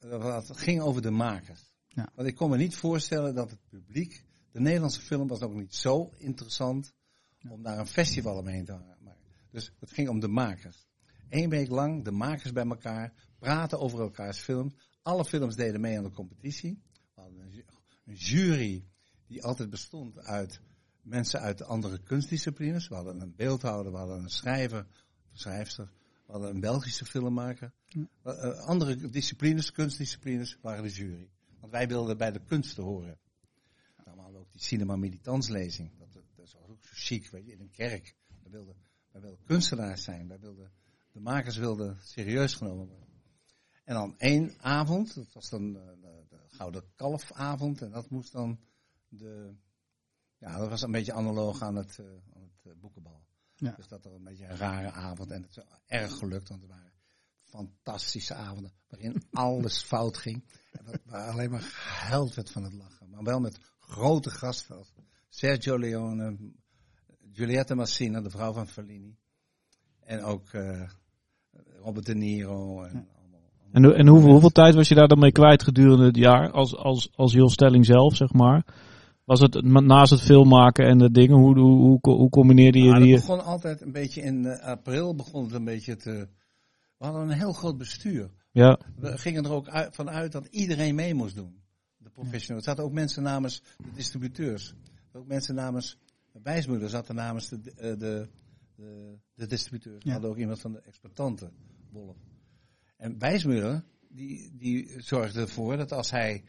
wat 0.00 0.56
ging 0.56 0.80
over 0.80 1.02
de 1.02 1.10
makers. 1.10 1.72
Ja. 1.88 2.08
Want 2.14 2.28
ik 2.28 2.34
kon 2.34 2.50
me 2.50 2.56
niet 2.56 2.76
voorstellen 2.76 3.34
dat 3.34 3.50
het 3.50 3.60
publiek, 3.68 4.24
de 4.50 4.60
Nederlandse 4.60 5.00
film 5.00 5.28
was 5.28 5.40
ook 5.40 5.54
niet 5.54 5.74
zo 5.74 6.12
interessant 6.18 6.92
om 7.48 7.62
daar 7.62 7.78
een 7.78 7.86
festival 7.86 8.36
omheen 8.36 8.64
te 8.64 8.72
maken. 8.72 9.16
Dus 9.50 9.72
het 9.78 9.92
ging 9.92 10.08
om 10.08 10.20
de 10.20 10.28
makers. 10.28 10.86
Eén 11.28 11.48
week 11.48 11.68
lang 11.68 12.04
de 12.04 12.10
makers 12.10 12.52
bij 12.52 12.66
elkaar, 12.66 13.12
praten 13.38 13.80
over 13.80 14.00
elkaars 14.00 14.38
film. 14.38 14.74
Alle 15.02 15.24
films 15.24 15.56
deden 15.56 15.80
mee 15.80 15.96
aan 15.96 16.04
de 16.04 16.10
competitie. 16.10 16.82
We 17.14 17.20
hadden 17.20 17.64
een 18.04 18.14
jury 18.14 18.84
die 19.26 19.44
altijd 19.44 19.70
bestond 19.70 20.18
uit 20.18 20.60
mensen 21.04 21.40
uit 21.40 21.62
andere 21.62 21.98
kunstdisciplines. 21.98 22.88
We 22.88 22.94
hadden 22.94 23.20
een 23.20 23.34
beeldhouder, 23.36 23.92
we 23.92 23.98
hadden 23.98 24.22
een 24.22 24.30
schrijver, 24.30 24.78
een 24.78 25.38
schrijfster. 25.38 25.90
We 26.26 26.32
hadden 26.32 26.50
een 26.50 26.60
Belgische 26.60 27.04
filmmaker. 27.04 27.72
Uh, 28.24 28.58
andere 28.58 29.10
disciplines, 29.10 29.72
kunstdisciplines, 29.72 30.58
waren 30.60 30.82
de 30.82 30.90
jury. 30.90 31.28
Want 31.60 31.72
wij 31.72 31.88
wilden 31.88 32.16
bij 32.18 32.32
de 32.32 32.40
kunsten 32.44 32.82
horen. 32.82 33.18
Dan 34.04 34.18
hadden 34.18 34.32
we 34.32 34.38
ook 34.38 34.52
die 34.52 34.62
cinema 34.62 34.96
militantslezing 34.96 35.90
chic, 36.94 37.30
weet 37.30 37.46
je, 37.46 37.52
in 37.52 37.60
een 37.60 37.70
kerk. 37.70 38.14
Wij 38.42 38.50
wilden, 38.50 38.76
wij 39.10 39.20
wilden 39.20 39.44
kunstenaars 39.44 40.02
zijn. 40.02 40.28
Wij 40.28 40.38
wilden, 40.38 40.72
de 41.12 41.20
makers 41.20 41.56
wilden 41.56 41.98
serieus 42.02 42.54
genomen 42.54 42.86
worden. 42.86 43.08
En 43.84 43.94
dan 43.94 44.18
één 44.18 44.54
avond, 44.60 45.14
dat 45.14 45.32
was 45.32 45.50
dan 45.50 45.72
de, 45.72 45.96
de 46.28 46.38
Gouden 46.48 46.84
Kalfavond. 46.94 47.82
En 47.82 47.90
dat 47.90 48.10
moest 48.10 48.32
dan 48.32 48.58
de, 49.08 49.54
ja, 50.44 50.58
dat 50.58 50.68
was 50.68 50.82
een 50.82 50.92
beetje 50.92 51.12
analoog 51.12 51.62
aan 51.62 51.76
het, 51.76 51.98
uh, 52.00 52.06
aan 52.06 52.42
het 52.42 52.64
uh, 52.66 52.72
boekenbal. 52.80 53.24
Ja. 53.54 53.74
Dus 53.76 53.88
dat 53.88 54.04
was 54.04 54.12
een 54.12 54.24
beetje 54.24 54.46
een 54.46 54.56
rare 54.56 54.90
avond. 54.90 55.30
En 55.30 55.42
het 55.42 55.56
is 55.56 55.62
erg 55.86 56.18
gelukt, 56.18 56.48
want 56.48 56.62
er 56.62 56.68
waren 56.68 56.92
fantastische 57.42 58.34
avonden 58.34 58.72
waarin 58.88 59.22
alles 59.30 59.82
fout 59.82 60.18
ging. 60.18 60.44
En 60.72 61.00
waar 61.04 61.30
alleen 61.30 61.50
maar 61.50 61.60
gehuild 61.60 62.34
werd 62.34 62.50
van 62.50 62.64
het 62.64 62.72
lachen. 62.72 63.10
Maar 63.10 63.22
wel 63.22 63.40
met 63.40 63.58
grote 63.78 64.30
gasten 64.30 64.84
Sergio 65.28 65.78
Leone, 65.78 66.36
Giulietta 67.32 67.74
Massina, 67.74 68.20
de 68.20 68.30
vrouw 68.30 68.52
van 68.52 68.66
Fellini. 68.66 69.16
En 70.00 70.22
ook 70.22 70.52
uh, 70.52 70.88
Robert 71.82 72.06
De 72.06 72.14
Niro. 72.14 72.82
En, 72.82 72.92
ja. 72.92 73.06
allemaal, 73.18 73.50
en, 73.72 73.94
en 73.94 74.08
hoeveel, 74.08 74.30
hoeveel, 74.30 74.50
tijd 74.50 74.74
was 74.74 74.88
je 74.88 74.94
daar 74.94 75.08
dan 75.08 75.18
mee 75.18 75.32
kwijt 75.32 75.62
gedurende 75.62 76.04
het 76.04 76.16
jaar? 76.16 76.50
Als, 76.50 76.76
als, 76.76 77.10
als 77.14 77.32
Jos 77.32 77.52
Stelling 77.52 77.86
zelf, 77.86 78.16
zeg 78.16 78.32
maar. 78.32 78.64
Was 79.24 79.40
het 79.40 79.62
naast 79.62 80.10
het 80.10 80.20
filmmaken 80.20 80.86
en 80.86 80.98
de 80.98 81.10
dingen, 81.10 81.36
hoe, 81.36 81.58
hoe, 81.58 81.78
hoe, 81.80 82.14
hoe 82.14 82.30
combineerde 82.30 82.78
je 82.78 82.90
nou, 82.90 83.02
die? 83.02 83.12
Het 83.12 83.26
begon 83.26 83.44
altijd 83.44 83.80
een 83.80 83.92
beetje 83.92 84.22
in 84.22 84.44
uh, 84.44 84.58
april, 84.58 85.14
begon 85.14 85.44
het 85.44 85.52
een 85.52 85.64
beetje 85.64 85.96
te... 85.96 86.28
We 86.98 87.04
hadden 87.04 87.22
een 87.22 87.38
heel 87.38 87.52
groot 87.52 87.78
bestuur. 87.78 88.30
Ja. 88.50 88.80
We 88.96 89.18
gingen 89.18 89.44
er 89.44 89.52
ook 89.52 89.68
uit, 89.68 89.94
van 89.94 90.10
uit 90.10 90.32
dat 90.32 90.46
iedereen 90.46 90.94
mee 90.94 91.14
moest 91.14 91.34
doen. 91.34 91.62
De 91.96 92.10
professionals. 92.10 92.64
Er 92.64 92.70
zaten 92.70 92.84
ook 92.84 92.92
mensen 92.92 93.22
namens 93.22 93.62
de 93.76 93.92
distributeurs. 93.94 94.74
Ook 95.12 95.26
mensen 95.26 95.54
namens 95.54 95.98
Wijsmoeder 96.42 96.88
zat 96.88 97.08
er 97.08 97.14
namens 97.14 97.48
de, 97.48 97.60
de, 97.60 97.96
de, 97.96 99.18
de 99.34 99.46
distributeur. 99.46 99.98
We 99.98 100.12
hadden 100.12 100.30
ook 100.30 100.38
iemand 100.38 100.60
van 100.60 100.72
de 100.72 100.80
exploitanten, 100.80 101.52
Wolf. 101.90 102.16
En 102.96 103.18
Wijsmuller, 103.18 103.84
die, 104.08 104.50
die 104.56 104.94
zorgde 104.98 105.40
ervoor 105.40 105.76
dat 105.76 105.92
als 105.92 106.10
hij, 106.10 106.44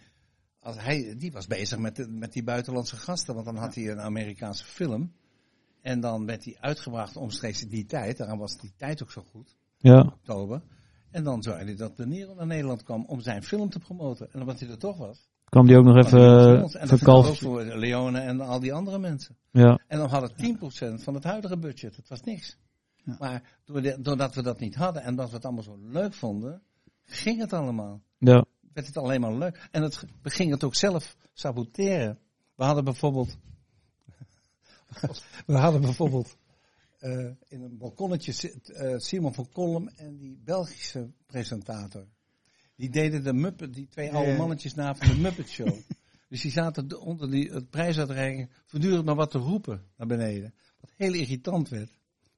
als 0.65 0.75
hij, 0.79 1.15
die 1.17 1.31
was 1.31 1.47
bezig 1.47 1.77
met, 1.77 1.95
de, 1.95 2.07
met 2.07 2.33
die 2.33 2.43
buitenlandse 2.43 2.95
gasten, 2.95 3.33
want 3.33 3.45
dan 3.45 3.55
had 3.55 3.75
hij 3.75 3.91
een 3.91 4.01
Amerikaanse 4.01 4.65
film. 4.65 5.11
En 5.81 5.99
dan 5.99 6.25
werd 6.25 6.45
hij 6.45 6.57
uitgebracht 6.59 7.17
omstreeks 7.17 7.67
die 7.67 7.85
tijd, 7.85 8.17
daarom 8.17 8.39
was 8.39 8.57
die 8.57 8.73
tijd 8.77 9.03
ook 9.03 9.11
zo 9.11 9.23
goed. 9.31 9.55
Ja. 9.77 9.99
Oktober. 9.99 10.61
En 11.11 11.23
dan 11.23 11.43
zorgde 11.43 11.65
hij 11.65 11.75
dat 11.75 11.97
De 11.97 12.05
Nero 12.05 12.33
naar 12.33 12.45
Nederland 12.45 12.83
kwam 12.83 13.05
om 13.05 13.19
zijn 13.19 13.43
film 13.43 13.69
te 13.69 13.79
promoten. 13.79 14.31
En 14.31 14.41
omdat 14.41 14.59
hij 14.59 14.69
er 14.69 14.77
toch 14.77 14.97
was, 14.97 15.29
kwam 15.43 15.67
die 15.67 15.77
ook 15.77 15.83
nog 15.83 15.95
even 15.95 16.69
verkalf. 16.87 17.27
ook 17.29 17.35
voor 17.35 17.63
Leone 17.63 18.19
en 18.19 18.41
al 18.41 18.59
die 18.59 18.73
andere 18.73 18.99
mensen. 18.99 19.37
Ja. 19.51 19.79
En 19.87 19.97
dan 19.97 20.09
had 20.09 20.21
het 20.21 20.57
10% 20.99 21.03
van 21.03 21.13
het 21.13 21.23
huidige 21.23 21.57
budget. 21.57 21.95
Dat 21.95 22.07
was 22.07 22.21
niks. 22.21 22.57
Ja. 23.03 23.15
Maar 23.19 23.57
doordat 23.99 24.35
we 24.35 24.41
dat 24.41 24.59
niet 24.59 24.75
hadden 24.75 25.03
en 25.03 25.15
dat 25.15 25.29
we 25.29 25.35
het 25.35 25.45
allemaal 25.45 25.63
zo 25.63 25.77
leuk 25.81 26.13
vonden, 26.13 26.61
ging 27.03 27.39
het 27.39 27.53
allemaal. 27.53 28.01
Ja. 28.17 28.45
Werd 28.75 28.87
het 28.87 28.97
alleen 28.97 29.21
maar 29.21 29.33
leuk. 29.33 29.67
En 29.71 29.81
het, 29.81 30.05
we 30.21 30.29
gingen 30.29 30.53
het 30.53 30.63
ook 30.63 30.75
zelf 30.75 31.15
saboteren. 31.33 32.19
We 32.55 32.63
hadden 32.63 32.83
bijvoorbeeld. 32.83 33.37
we 35.45 35.57
hadden 35.57 35.81
bijvoorbeeld. 35.81 36.37
Uh, 36.99 37.31
in 37.47 37.61
een 37.61 37.77
balkonnetje 37.77 38.53
uh, 38.65 38.97
Simon 38.97 39.33
van 39.33 39.49
Kolm 39.49 39.87
en 39.87 40.17
die 40.17 40.39
Belgische 40.43 41.11
presentator. 41.25 42.07
Die 42.75 42.89
deden 42.89 43.23
de 43.23 43.33
Muppet, 43.33 43.73
die 43.73 43.87
twee 43.87 44.13
oude 44.13 44.35
mannetjes 44.37 44.73
na 44.73 44.95
van 44.95 45.07
de 45.07 45.17
Muppet 45.21 45.49
Show. 45.49 45.77
dus 46.29 46.41
die 46.41 46.51
zaten 46.51 46.99
onder 46.99 47.31
die, 47.31 47.51
het 47.51 47.69
prijsuitreiking 47.69 48.49
voortdurend 48.65 49.05
maar 49.05 49.15
wat 49.15 49.31
te 49.31 49.37
roepen 49.37 49.83
naar 49.97 50.07
beneden. 50.07 50.53
Wat 50.79 50.91
heel 50.95 51.13
irritant 51.13 51.69
werd. 51.69 51.94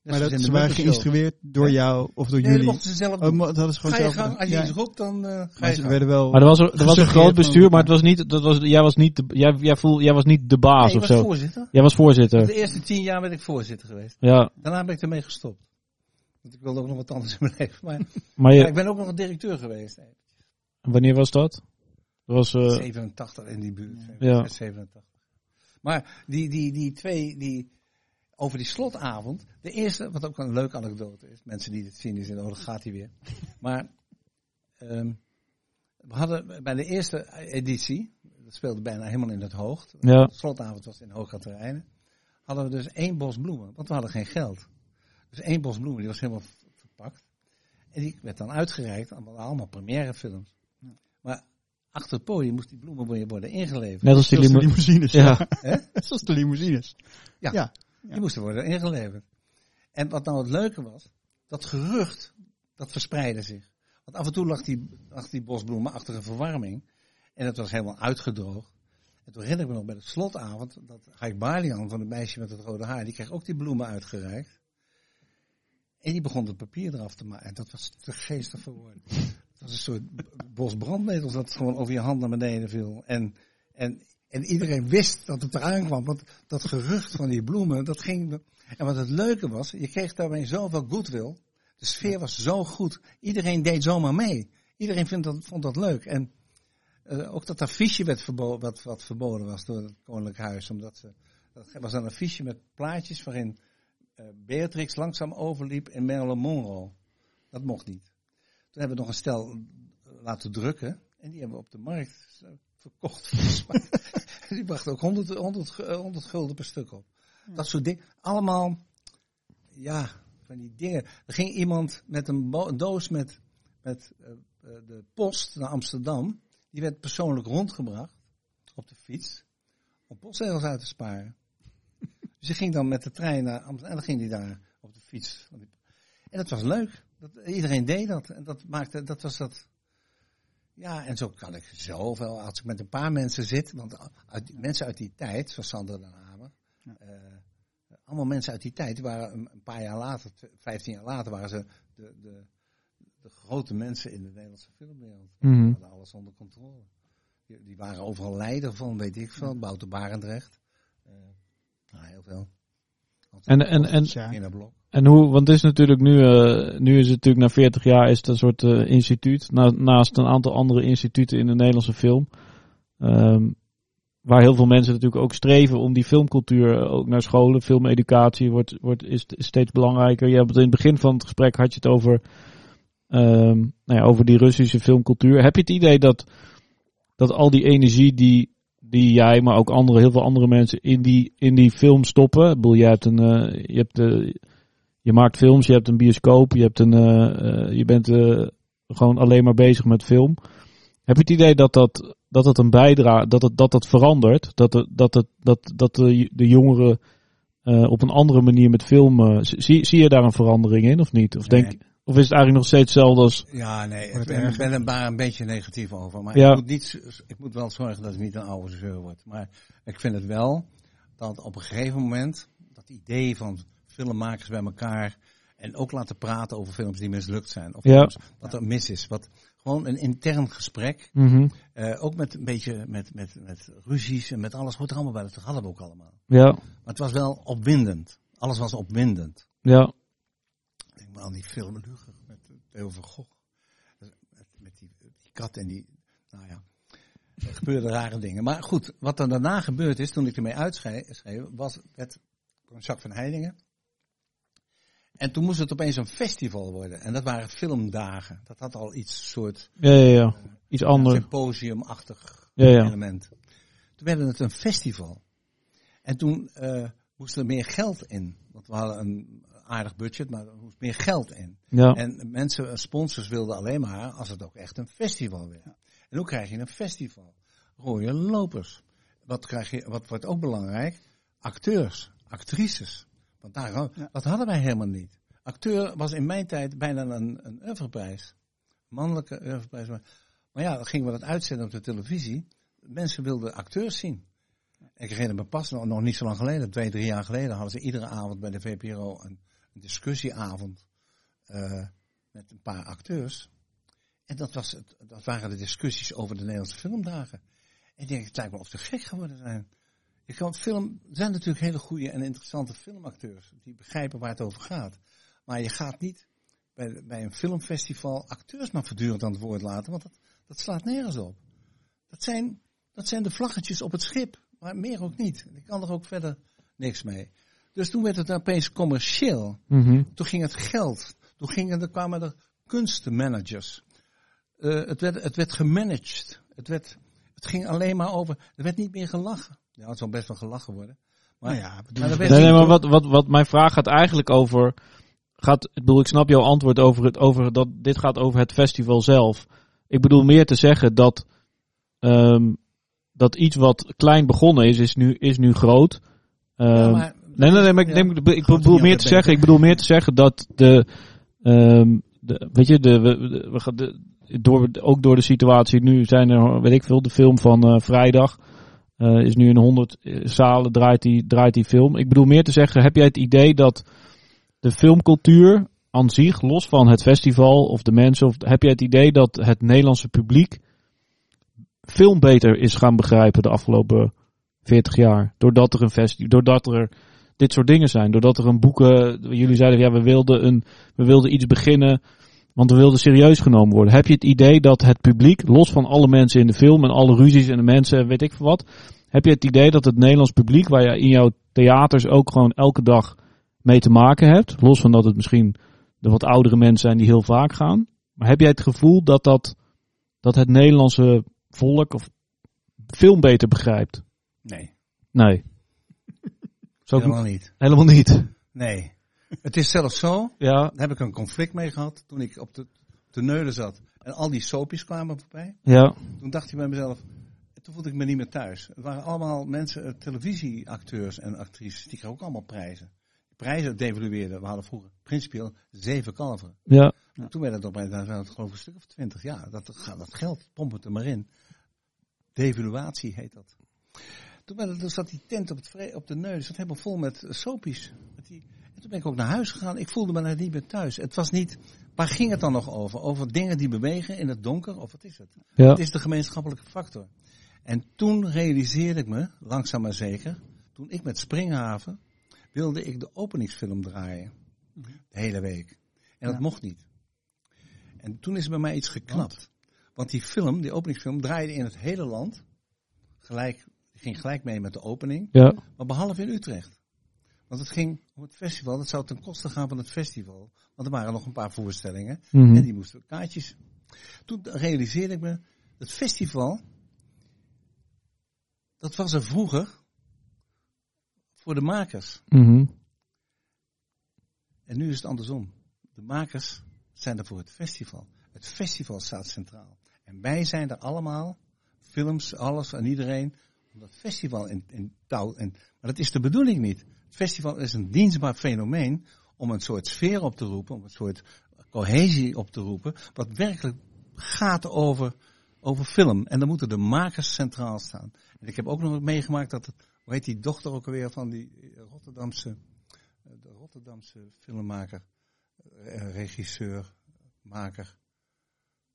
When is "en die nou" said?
245.57-246.48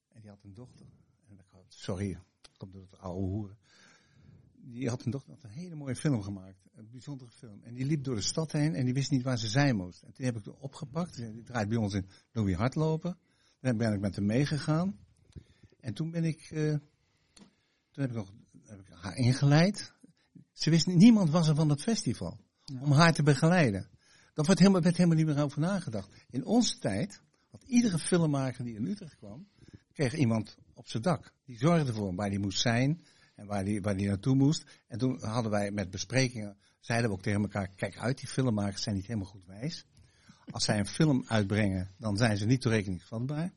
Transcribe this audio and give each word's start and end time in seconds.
En 0.08 0.20
die 0.20 0.30
had 0.30 0.42
een 0.42 0.54
dochter. 0.54 0.86
En 1.28 1.38
ik 1.38 1.44
sorry, 1.68 2.18
komt 2.56 2.72
door 2.72 2.82
het 2.82 2.98
oude 2.98 3.26
hoeren. 3.26 3.61
Die 4.64 4.88
had 4.88 5.04
een 5.04 5.10
dochter, 5.10 5.32
had 5.32 5.44
een 5.44 5.50
hele 5.50 5.74
mooie 5.74 5.96
film 5.96 6.22
gemaakt. 6.22 6.66
Een 6.74 6.88
bijzondere 6.90 7.30
film. 7.30 7.62
En 7.62 7.74
die 7.74 7.84
liep 7.84 8.04
door 8.04 8.14
de 8.14 8.22
stad 8.22 8.52
heen 8.52 8.74
en 8.74 8.84
die 8.84 8.94
wist 8.94 9.10
niet 9.10 9.22
waar 9.22 9.38
ze 9.38 9.48
zijn 9.48 9.76
moest. 9.76 10.02
En 10.02 10.12
toen 10.12 10.24
heb 10.24 10.36
ik 10.36 10.44
hem 10.44 10.54
opgepakt. 10.58 11.16
Die 11.16 11.42
draait 11.42 11.68
bij 11.68 11.78
ons 11.78 11.94
in 11.94 12.06
Louis 12.32 12.56
Hardlopen. 12.56 13.18
Daar 13.60 13.76
ben 13.76 13.92
ik 13.92 14.00
met 14.00 14.16
hem 14.16 14.26
meegegaan. 14.26 14.98
En 15.80 15.94
toen 15.94 16.10
ben 16.10 16.24
ik, 16.24 16.50
uh, 16.50 16.70
toen 17.90 18.02
heb 18.02 18.10
ik 18.10 18.16
nog 18.16 18.32
heb 18.66 18.80
ik 18.80 18.86
haar 18.90 19.16
ingeleid. 19.16 19.92
Ze 20.52 20.70
wist, 20.70 20.86
niemand 20.86 21.30
was 21.30 21.48
er 21.48 21.54
van 21.54 21.68
dat 21.68 21.82
festival. 21.82 22.40
Ja. 22.64 22.80
Om 22.80 22.92
haar 22.92 23.12
te 23.12 23.22
begeleiden. 23.22 23.88
Daar 24.34 24.46
werd 24.46 24.58
helemaal, 24.58 24.80
werd 24.80 24.96
helemaal 24.96 25.16
niet 25.16 25.26
meer 25.26 25.42
over 25.42 25.60
nagedacht. 25.60 26.24
In 26.30 26.44
onze 26.44 26.78
tijd, 26.78 27.22
had 27.50 27.62
iedere 27.62 27.98
filmmaker 27.98 28.64
die 28.64 28.74
in 28.74 28.86
Utrecht 28.86 29.16
kwam, 29.16 29.48
kreeg 29.92 30.14
iemand 30.14 30.56
op 30.74 30.88
zijn 30.88 31.02
dak. 31.02 31.32
Die 31.44 31.58
zorgde 31.58 31.92
voor 31.92 32.06
hem 32.06 32.16
waar 32.16 32.28
hij 32.28 32.38
moest 32.38 32.60
zijn 32.60 33.04
en 33.34 33.46
waar 33.46 33.64
hij, 33.64 33.80
waar 33.80 33.94
hij 33.94 34.06
naartoe 34.06 34.34
moest. 34.34 34.64
En 34.88 34.98
toen 34.98 35.24
hadden 35.24 35.50
wij 35.50 35.70
met 35.70 35.90
besprekingen, 35.90 36.56
zeiden 36.80 37.10
we 37.10 37.16
ook 37.16 37.22
tegen 37.22 37.42
elkaar, 37.42 37.68
kijk 37.68 37.98
uit, 37.98 38.18
die 38.18 38.28
filmmakers 38.28 38.82
zijn 38.82 38.94
niet 38.94 39.06
helemaal 39.06 39.28
goed 39.28 39.46
wijs. 39.46 39.86
Als 40.50 40.64
zij 40.64 40.78
een 40.78 40.86
film 40.86 41.24
uitbrengen, 41.26 41.90
dan 41.98 42.16
zijn 42.16 42.36
ze 42.36 42.46
niet 42.46 42.60
toerekeningsvatbaar. 42.60 43.52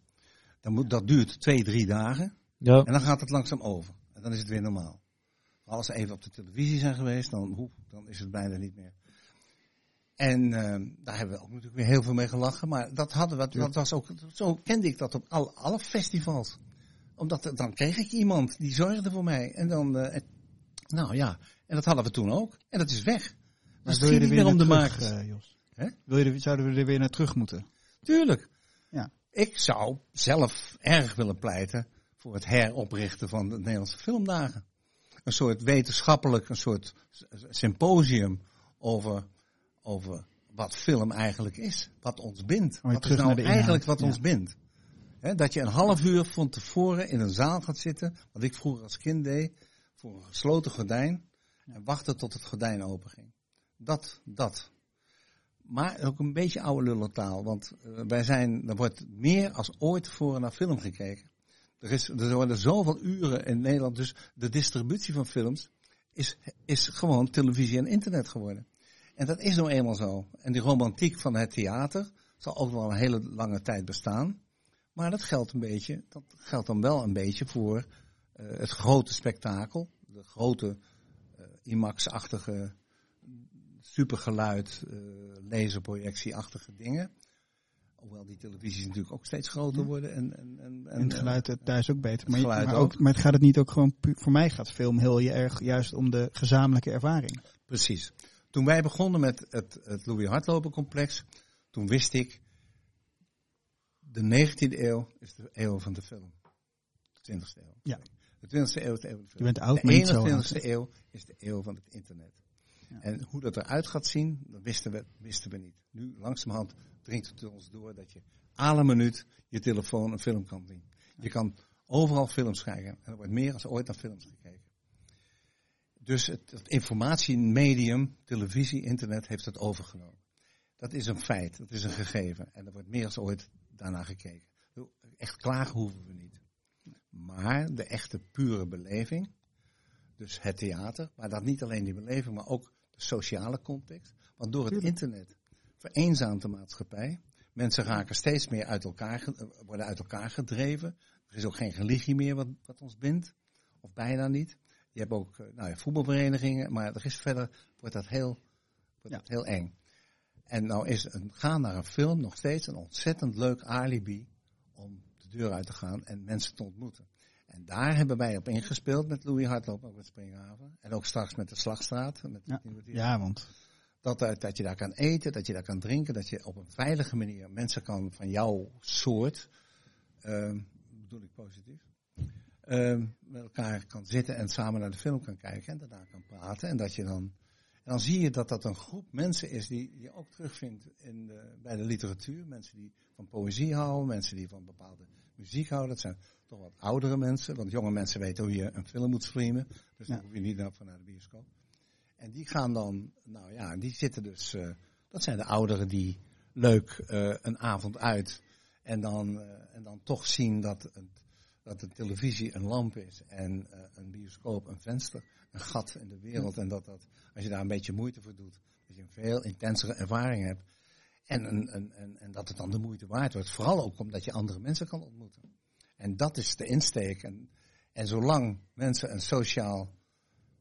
Dan 0.62 0.74
moet, 0.74 0.90
dat 0.90 1.08
duurt 1.08 1.42
twee, 1.42 1.64
drie 1.64 1.86
dagen. 1.86 2.38
Ja. 2.58 2.84
En 2.84 2.92
dan 2.92 3.02
gaat 3.02 3.20
het 3.20 3.30
langzaam 3.30 3.62
over. 3.62 3.94
En 4.14 4.22
dan 4.22 4.32
is 4.32 4.40
het 4.40 4.48
weer 4.48 4.62
normaal. 4.62 5.02
Als 5.66 5.86
ze 5.86 5.94
even 5.94 6.14
op 6.14 6.24
de 6.24 6.30
televisie 6.30 6.80
zijn 6.80 6.96
geweest, 6.96 7.32
dan, 7.32 7.72
dan 7.90 8.10
is 8.10 8.20
het 8.20 8.32
bijna 8.32 8.58
niet 8.58 8.76
meer. 8.76 8.94
En 10.16 10.52
uh, 10.52 10.76
daar 11.04 11.18
hebben 11.18 11.36
we 11.36 11.44
ook 11.44 11.50
natuurlijk 11.50 11.76
weer 11.76 11.86
heel 11.86 12.04
veel 12.04 12.14
mee 12.14 12.28
gelachen. 12.28 12.68
Maar 12.68 12.94
dat, 12.94 13.12
hadden 13.12 13.38
we, 13.38 13.48
dat 13.48 13.74
was 13.74 13.94
ook, 13.94 14.08
zo 14.34 14.56
kende 14.56 14.88
ik 14.88 14.98
dat 14.98 15.16
op 15.16 15.26
alle, 15.28 15.52
alle 15.52 15.80
festivals. 15.80 16.60
Omdat 17.16 17.52
dan 17.56 17.74
kreeg 17.74 17.98
ik 17.98 18.12
iemand 18.12 18.58
die 18.58 18.74
zorgde 18.74 19.12
voor 19.12 19.24
mij. 19.24 19.52
En 19.54 19.68
dan, 19.68 19.98
uh, 19.98 20.16
nou 20.88 21.16
ja, 21.16 21.38
en 21.66 21.76
dat 21.76 21.86
hadden 21.86 22.04
we 22.04 22.12
toen 22.12 22.32
ook. 22.32 22.58
En 22.70 22.80
dat 22.80 22.90
is 22.90 23.02
weg. 23.02 23.36
Maar 23.84 23.96
wil 24.00 24.12
je 24.12 24.20
er 24.20 24.30
weer 24.30 24.46
om 24.46 24.58
de 24.58 24.66
uh, 24.66 25.28
Jos? 25.28 25.58
Wil 26.06 26.18
je 26.18 26.32
er, 26.32 26.40
zouden 26.40 26.74
we 26.74 26.80
er 26.80 26.86
weer 26.86 27.00
naar 27.00 27.10
terug 27.10 27.36
moeten? 27.36 27.66
Tuurlijk. 28.04 28.50
Ja. 28.90 29.12
Ik 29.32 29.58
zou 29.58 29.98
zelf 30.12 30.78
erg 30.80 31.16
willen 31.16 31.40
pleiten 31.40 31.88
voor 32.18 32.34
het 32.34 32.46
heroprichten 32.46 33.30
van 33.30 33.50
de 33.50 33.58
Nederlandse 33.58 33.98
filmdagen. 33.98 34.66
Een 35.24 35.34
soort 35.34 35.64
wetenschappelijk, 35.64 36.50
een 36.50 36.56
soort 36.56 36.94
symposium 37.50 38.42
over, 38.78 39.28
over 39.82 40.26
wat 40.52 40.76
film 40.76 41.12
eigenlijk 41.12 41.58
is. 41.58 41.90
Wat 42.02 42.20
ons 42.20 42.46
bindt. 42.46 42.80
wat 42.82 43.06
is 43.06 43.18
nou 43.18 43.42
eigenlijk 43.44 43.84
wat 43.84 44.02
ons 44.02 44.20
bindt. 44.20 44.56
Dat 45.34 45.54
je 45.54 45.62
een 45.62 45.68
half 45.68 46.04
uur 46.04 46.26
van 46.26 46.50
tevoren 46.50 47.10
in 47.10 47.20
een 47.20 47.34
zaal 47.34 47.62
gaat 47.62 47.78
zitten, 47.78 48.16
wat 48.32 48.44
ik 48.44 48.56
vroeger 48.56 48.84
als 48.84 48.98
kind 48.98 49.24
deed, 49.24 49.68
voor 49.96 50.16
een 50.16 50.24
gesloten 50.24 50.72
gordijn. 50.72 51.30
En 51.66 51.84
wachten 51.84 52.18
tot 52.18 52.34
het 52.34 52.44
gordijn 52.44 52.84
open 52.84 53.10
ging. 53.10 53.34
Dat, 53.78 54.22
dat. 54.24 54.72
Maar 55.62 56.04
ook 56.04 56.20
een 56.20 56.34
beetje 56.34 56.62
oude 56.62 56.90
lullentaal. 56.90 57.44
Want 57.44 57.72
uh, 57.86 58.02
wij 58.08 58.24
zijn, 58.24 58.70
er 58.70 58.76
wordt 58.76 59.06
meer 59.08 59.52
als 59.52 59.72
ooit 59.80 60.04
tevoren 60.04 60.42
naar 60.42 60.52
film 60.52 60.80
gekeken. 60.80 61.32
Er, 61.80 61.92
is, 61.92 62.10
er 62.10 62.34
worden 62.34 62.58
zoveel 62.58 63.00
uren 63.02 63.46
in 63.46 63.62
Nederland. 63.62 63.96
Dus 63.96 64.16
de 64.34 64.50
distributie 64.50 65.14
van 65.14 65.26
films 65.26 65.70
is, 66.14 66.38
is 66.66 66.88
gewoon 66.88 67.30
televisie 67.30 67.78
en 67.78 67.88
internet 67.88 68.28
geworden. 68.28 68.68
En 69.16 69.26
dat 69.26 69.40
is 69.40 69.56
nou 69.56 69.70
eenmaal 69.70 69.96
zo. 69.96 70.28
En 70.42 70.52
die 70.52 70.62
romantiek 70.62 71.20
van 71.20 71.36
het 71.36 71.52
theater 71.52 72.12
zal 72.38 72.58
ook 72.58 72.72
wel 72.72 72.92
een 72.92 72.98
hele 72.98 73.24
lange 73.24 73.62
tijd 73.62 73.86
bestaan. 73.86 74.42
Maar 74.96 75.12
dat 75.12 75.24
geldt 75.24 75.54
een 75.54 75.60
beetje, 75.60 76.04
dat 76.10 76.24
geldt 76.36 76.68
dan 76.68 76.82
wel 76.82 77.04
een 77.04 77.14
beetje 77.14 77.46
voor 77.46 77.78
uh, 78.36 78.58
het 78.58 78.70
grote 78.70 79.14
spektakel. 79.14 79.90
De 80.00 80.24
grote 80.24 80.78
uh, 81.40 81.46
IMAX-achtige 81.64 82.74
supergeluid, 83.82 84.84
uh, 84.88 85.00
laserprojectie-achtige 85.50 86.76
dingen. 86.76 87.12
Hoewel 87.96 88.26
die 88.26 88.38
televisies 88.38 88.86
natuurlijk 88.86 89.14
ook 89.14 89.26
steeds 89.26 89.50
groter 89.50 89.84
worden. 89.84 90.14
En, 90.14 90.38
en, 90.38 90.60
en, 90.60 90.88
en 90.88 91.02
het 91.02 91.14
geluid 91.14 91.58
daar 91.64 91.78
is 91.78 91.90
ook 91.90 92.02
beter. 92.02 92.30
Maar, 92.30 92.42
maar, 92.42 92.76
ook, 92.76 93.00
maar 93.00 93.12
het 93.12 93.22
gaat 93.22 93.34
het 93.34 93.42
niet 93.42 93.58
ook 93.58 93.72
gewoon, 93.72 93.96
voor 94.02 94.32
mij 94.32 94.50
gaat 94.50 94.72
film 94.72 95.00
heel 95.00 95.22
erg 95.22 95.60
juist 95.60 95.94
om 95.94 96.10
de 96.10 96.30
gezamenlijke 96.32 96.92
ervaring. 96.92 97.42
Precies. 97.66 98.12
Toen 98.50 98.66
wij 98.66 98.82
begonnen 98.82 99.22
met 99.22 99.46
het, 99.50 99.80
het 99.84 100.06
Louis 100.06 100.28
Hartlopen 100.28 100.72
complex, 100.72 101.24
toen 101.70 101.88
wist 101.88 102.14
ik, 102.14 102.42
de 104.16 104.48
19e 104.48 104.80
eeuw 104.80 105.08
is 105.20 105.36
de 105.36 105.50
eeuw 105.54 105.80
van 105.80 105.94
de 105.94 106.02
film. 106.02 106.34
De 107.22 107.34
20e 107.34 107.58
eeuw. 107.58 107.76
Ja. 107.82 108.00
De 108.40 108.48
20e 108.48 108.84
eeuw 108.84 108.94
is 108.94 109.02
de 109.02 109.10
eeuw 109.10 109.18
van 109.18 109.24
de 109.24 109.30
film. 109.30 109.38
Je 109.38 109.44
bent 109.44 109.60
oud, 109.60 109.82
de 109.82 110.60
21e 110.60 110.64
eeuw 110.64 110.90
is 111.12 111.26
de 111.26 111.36
eeuw 111.38 111.62
van 111.62 111.76
het 111.76 111.88
internet. 111.90 112.34
Ja. 112.90 113.02
En 113.02 113.24
hoe 113.24 113.42
dat 113.42 113.58
eruit 113.58 113.88
gaat 113.88 114.06
zien, 114.06 114.44
dat 114.48 114.62
wisten 114.62 114.92
we, 114.92 115.06
wisten 115.18 115.52
we 115.52 115.58
niet. 115.58 115.76
Nu, 115.92 116.16
langzamerhand, 116.18 116.74
dringt 117.02 117.28
het 117.28 117.44
ons 117.44 117.70
door 117.70 117.94
dat 117.94 118.12
je 118.12 118.22
alle 118.54 118.84
minuut 118.84 119.26
je 119.48 119.60
telefoon 119.60 120.12
een 120.12 120.20
film 120.20 120.46
kan 120.46 120.66
zien. 120.68 120.84
Je 121.16 121.30
kan 121.30 121.56
overal 121.86 122.28
films 122.28 122.64
kijken. 122.64 122.98
En 123.04 123.12
er 123.12 123.16
wordt 123.16 123.32
meer 123.32 123.52
dan 123.52 123.72
ooit 123.72 123.88
naar 123.88 123.96
films 123.96 124.26
gekeken. 124.26 124.64
Dus 126.00 126.26
het, 126.26 126.52
het 126.52 126.68
informatiemedium, 126.68 128.16
televisie, 128.24 128.84
internet, 128.84 129.28
heeft 129.28 129.46
het 129.46 129.58
overgenomen. 129.58 130.24
Dat 130.78 130.94
is 130.94 131.06
een 131.06 131.20
feit, 131.20 131.58
dat 131.58 131.72
is 131.72 131.84
een 131.84 131.90
gegeven. 131.90 132.54
En 132.54 132.66
er 132.66 132.72
wordt 132.72 132.88
meer 132.88 133.14
dan 133.14 133.24
ooit 133.24 133.50
daarna 133.76 134.04
gekeken. 134.04 134.48
Echt 135.18 135.36
klagen 135.36 135.80
hoeven 135.80 136.06
we 136.06 136.14
niet. 136.14 136.42
Maar 137.10 137.74
de 137.74 137.84
echte 137.84 138.20
pure 138.20 138.68
beleving, 138.68 139.32
dus 140.16 140.42
het 140.42 140.58
theater, 140.58 141.12
maar 141.16 141.30
dat 141.30 141.44
niet 141.44 141.64
alleen 141.64 141.84
die 141.84 141.94
beleving, 141.94 142.36
maar 142.36 142.48
ook 142.48 142.74
de 142.90 143.02
sociale 143.02 143.62
context. 143.62 144.14
Want 144.36 144.52
door 144.52 144.66
het 144.66 144.84
internet 144.84 145.38
vereenzaamt 145.78 146.42
de 146.42 146.48
maatschappij. 146.48 147.22
Mensen 147.54 147.84
raken 147.84 148.16
steeds 148.16 148.48
meer 148.48 148.66
uit 148.66 148.84
elkaar, 148.84 149.24
worden 149.66 149.86
uit 149.86 150.00
elkaar 150.00 150.30
gedreven. 150.30 150.98
Er 151.28 151.38
is 151.38 151.46
ook 151.46 151.56
geen 151.56 151.72
religie 151.72 152.16
meer 152.16 152.36
wat, 152.36 152.48
wat 152.66 152.82
ons 152.82 152.98
bindt. 152.98 153.36
Of 153.80 153.94
bijna 153.94 154.28
niet. 154.28 154.58
Je 154.92 155.00
hebt 155.00 155.12
ook 155.12 155.40
eh, 155.40 155.46
nou 155.54 155.70
ja, 155.70 155.76
voetbalverenigingen, 155.76 156.74
maar 156.74 156.96
er 156.96 157.06
is 157.06 157.18
verder 157.18 157.50
wordt 157.80 157.96
dat 157.96 158.08
heel, 158.08 158.40
wordt 159.02 159.18
dat 159.18 159.28
heel 159.28 159.46
eng. 159.46 159.76
En 160.46 160.66
nou 160.66 160.88
is 160.88 161.14
een 161.14 161.30
gaan 161.34 161.62
naar 161.62 161.76
een 161.76 161.84
film 161.84 162.22
nog 162.22 162.38
steeds 162.38 162.68
een 162.68 162.76
ontzettend 162.76 163.36
leuk 163.36 163.64
alibi 163.64 164.28
om 164.74 165.04
de 165.18 165.28
deur 165.38 165.52
uit 165.52 165.66
te 165.66 165.74
gaan 165.74 166.04
en 166.04 166.24
mensen 166.24 166.56
te 166.56 166.64
ontmoeten. 166.64 167.08
En 167.46 167.66
daar 167.66 167.96
hebben 167.96 168.18
wij 168.18 168.38
op 168.38 168.48
ingespeeld 168.48 169.08
met 169.08 169.24
Louis 169.24 169.48
Hartloop 169.48 169.84
ook 169.84 169.96
met 169.96 170.06
Springhaven. 170.06 170.78
En 170.82 170.92
ook 170.92 171.06
straks 171.06 171.36
met 171.36 171.50
de 171.50 171.56
Slagstraat. 171.56 172.22
Met 172.24 172.42
ja. 172.46 172.62
ja, 172.86 173.20
want... 173.20 173.48
Dat, 174.06 174.22
eh, 174.22 174.36
dat 174.36 174.58
je 174.58 174.64
daar 174.64 174.76
kan 174.76 174.92
eten, 174.92 175.32
dat 175.32 175.48
je 175.48 175.54
daar 175.54 175.64
kan 175.64 175.80
drinken, 175.80 176.14
dat 176.14 176.30
je 176.30 176.46
op 176.46 176.56
een 176.56 176.68
veilige 176.68 177.16
manier 177.16 177.52
mensen 177.52 177.84
kan 177.84 178.12
van 178.12 178.30
jouw 178.30 178.72
soort, 178.80 179.50
uh, 180.22 180.54
bedoel 180.90 181.22
ik 181.22 181.34
positief, 181.34 181.82
uh, 182.66 183.04
met 183.20 183.42
elkaar 183.42 183.86
kan 183.86 184.06
zitten 184.06 184.36
en 184.36 184.50
samen 184.50 184.80
naar 184.80 184.92
de 184.92 184.98
film 184.98 185.22
kan 185.22 185.38
kijken 185.38 185.68
en 185.74 185.78
daarna 185.78 186.04
kan 186.12 186.24
praten. 186.28 186.70
En 186.70 186.78
dat 186.78 186.96
je 186.96 187.04
dan, 187.04 187.34
dan 187.86 188.00
zie 188.00 188.20
je 188.20 188.30
dat 188.30 188.50
dat 188.50 188.64
een 188.64 188.76
groep 188.76 189.12
mensen 189.12 189.50
is 189.50 189.68
die 189.68 190.00
je 190.00 190.14
ook 190.14 190.32
terugvindt 190.32 190.88
in 190.98 191.28
de, 191.28 191.56
bij 191.62 191.76
de 191.76 191.84
literatuur. 191.84 192.48
Mensen 192.48 192.78
die 192.78 192.94
van 193.16 193.28
poëzie 193.28 193.76
houden, 193.76 194.08
mensen 194.08 194.36
die 194.36 194.48
van 194.48 194.66
bepaalde 194.66 195.06
muziek 195.36 195.70
houden. 195.70 195.90
Dat 195.90 196.00
zijn 196.00 196.18
toch 196.46 196.60
wat 196.60 196.74
oudere 196.78 197.18
mensen, 197.18 197.56
want 197.56 197.72
jonge 197.72 197.92
mensen 197.92 198.20
weten 198.20 198.44
hoe 198.44 198.54
je 198.54 198.70
een 198.74 198.88
film 198.88 199.10
moet 199.10 199.24
streamen. 199.24 199.68
Dus 199.98 200.08
dan 200.08 200.20
hoef 200.22 200.34
je 200.34 200.40
niet 200.40 200.58
naar, 200.58 200.72
naar 200.86 200.98
de 200.98 201.04
bioscoop. 201.04 201.46
En 202.16 202.32
die 202.32 202.48
gaan 202.48 202.74
dan, 202.74 203.12
nou 203.24 203.54
ja, 203.54 203.78
die 203.78 203.94
zitten 203.94 204.24
dus, 204.24 204.54
uh, 204.54 204.70
dat 205.10 205.24
zijn 205.24 205.38
de 205.38 205.46
ouderen 205.46 205.88
die 205.88 206.20
leuk 206.54 207.04
uh, 207.08 207.36
een 207.42 207.60
avond 207.60 207.98
uit 207.98 208.42
en 208.84 209.02
dan, 209.02 209.36
uh, 209.36 209.76
en 209.76 209.84
dan 209.84 210.02
toch 210.04 210.28
zien 210.28 210.62
dat, 210.62 210.84
het, 210.84 211.25
dat 211.66 211.80
de 211.80 211.88
televisie 211.88 212.56
een 212.56 212.64
lamp 212.64 212.98
is 212.98 213.22
en 213.28 213.68
een 213.94 214.12
bioscoop 214.12 214.68
een 214.68 214.80
venster, 214.80 215.24
een 215.52 215.60
gat 215.60 215.96
in 215.96 216.10
de 216.10 216.20
wereld. 216.20 216.58
En 216.58 216.68
dat, 216.68 216.86
dat 216.86 217.08
als 217.34 217.44
je 217.44 217.50
daar 217.50 217.62
een 217.62 217.68
beetje 217.68 217.94
moeite 217.94 218.22
voor 218.22 218.36
doet, 218.36 218.60
dat 218.88 218.96
je 218.96 219.02
een 219.02 219.10
veel 219.10 219.44
intensere 219.44 219.94
ervaring 219.94 220.46
hebt. 220.46 220.64
En, 221.26 221.46
en, 221.46 221.92
en, 221.92 222.18
en 222.20 222.32
dat 222.32 222.48
het 222.48 222.58
dan 222.58 222.72
de 222.72 222.78
moeite 222.78 223.08
waard 223.08 223.34
wordt. 223.34 223.50
Vooral 223.50 223.84
ook 223.84 224.00
omdat 224.00 224.24
je 224.24 224.32
andere 224.32 224.60
mensen 224.60 224.88
kan 224.88 225.04
ontmoeten. 225.04 225.56
En 225.96 226.18
dat 226.18 226.38
is 226.38 226.56
de 226.56 226.66
insteek. 226.66 227.24
En, 227.24 227.50
en 227.92 228.08
zolang 228.08 228.60
mensen 228.74 229.12
een, 229.12 229.22
sociaal, 229.22 229.96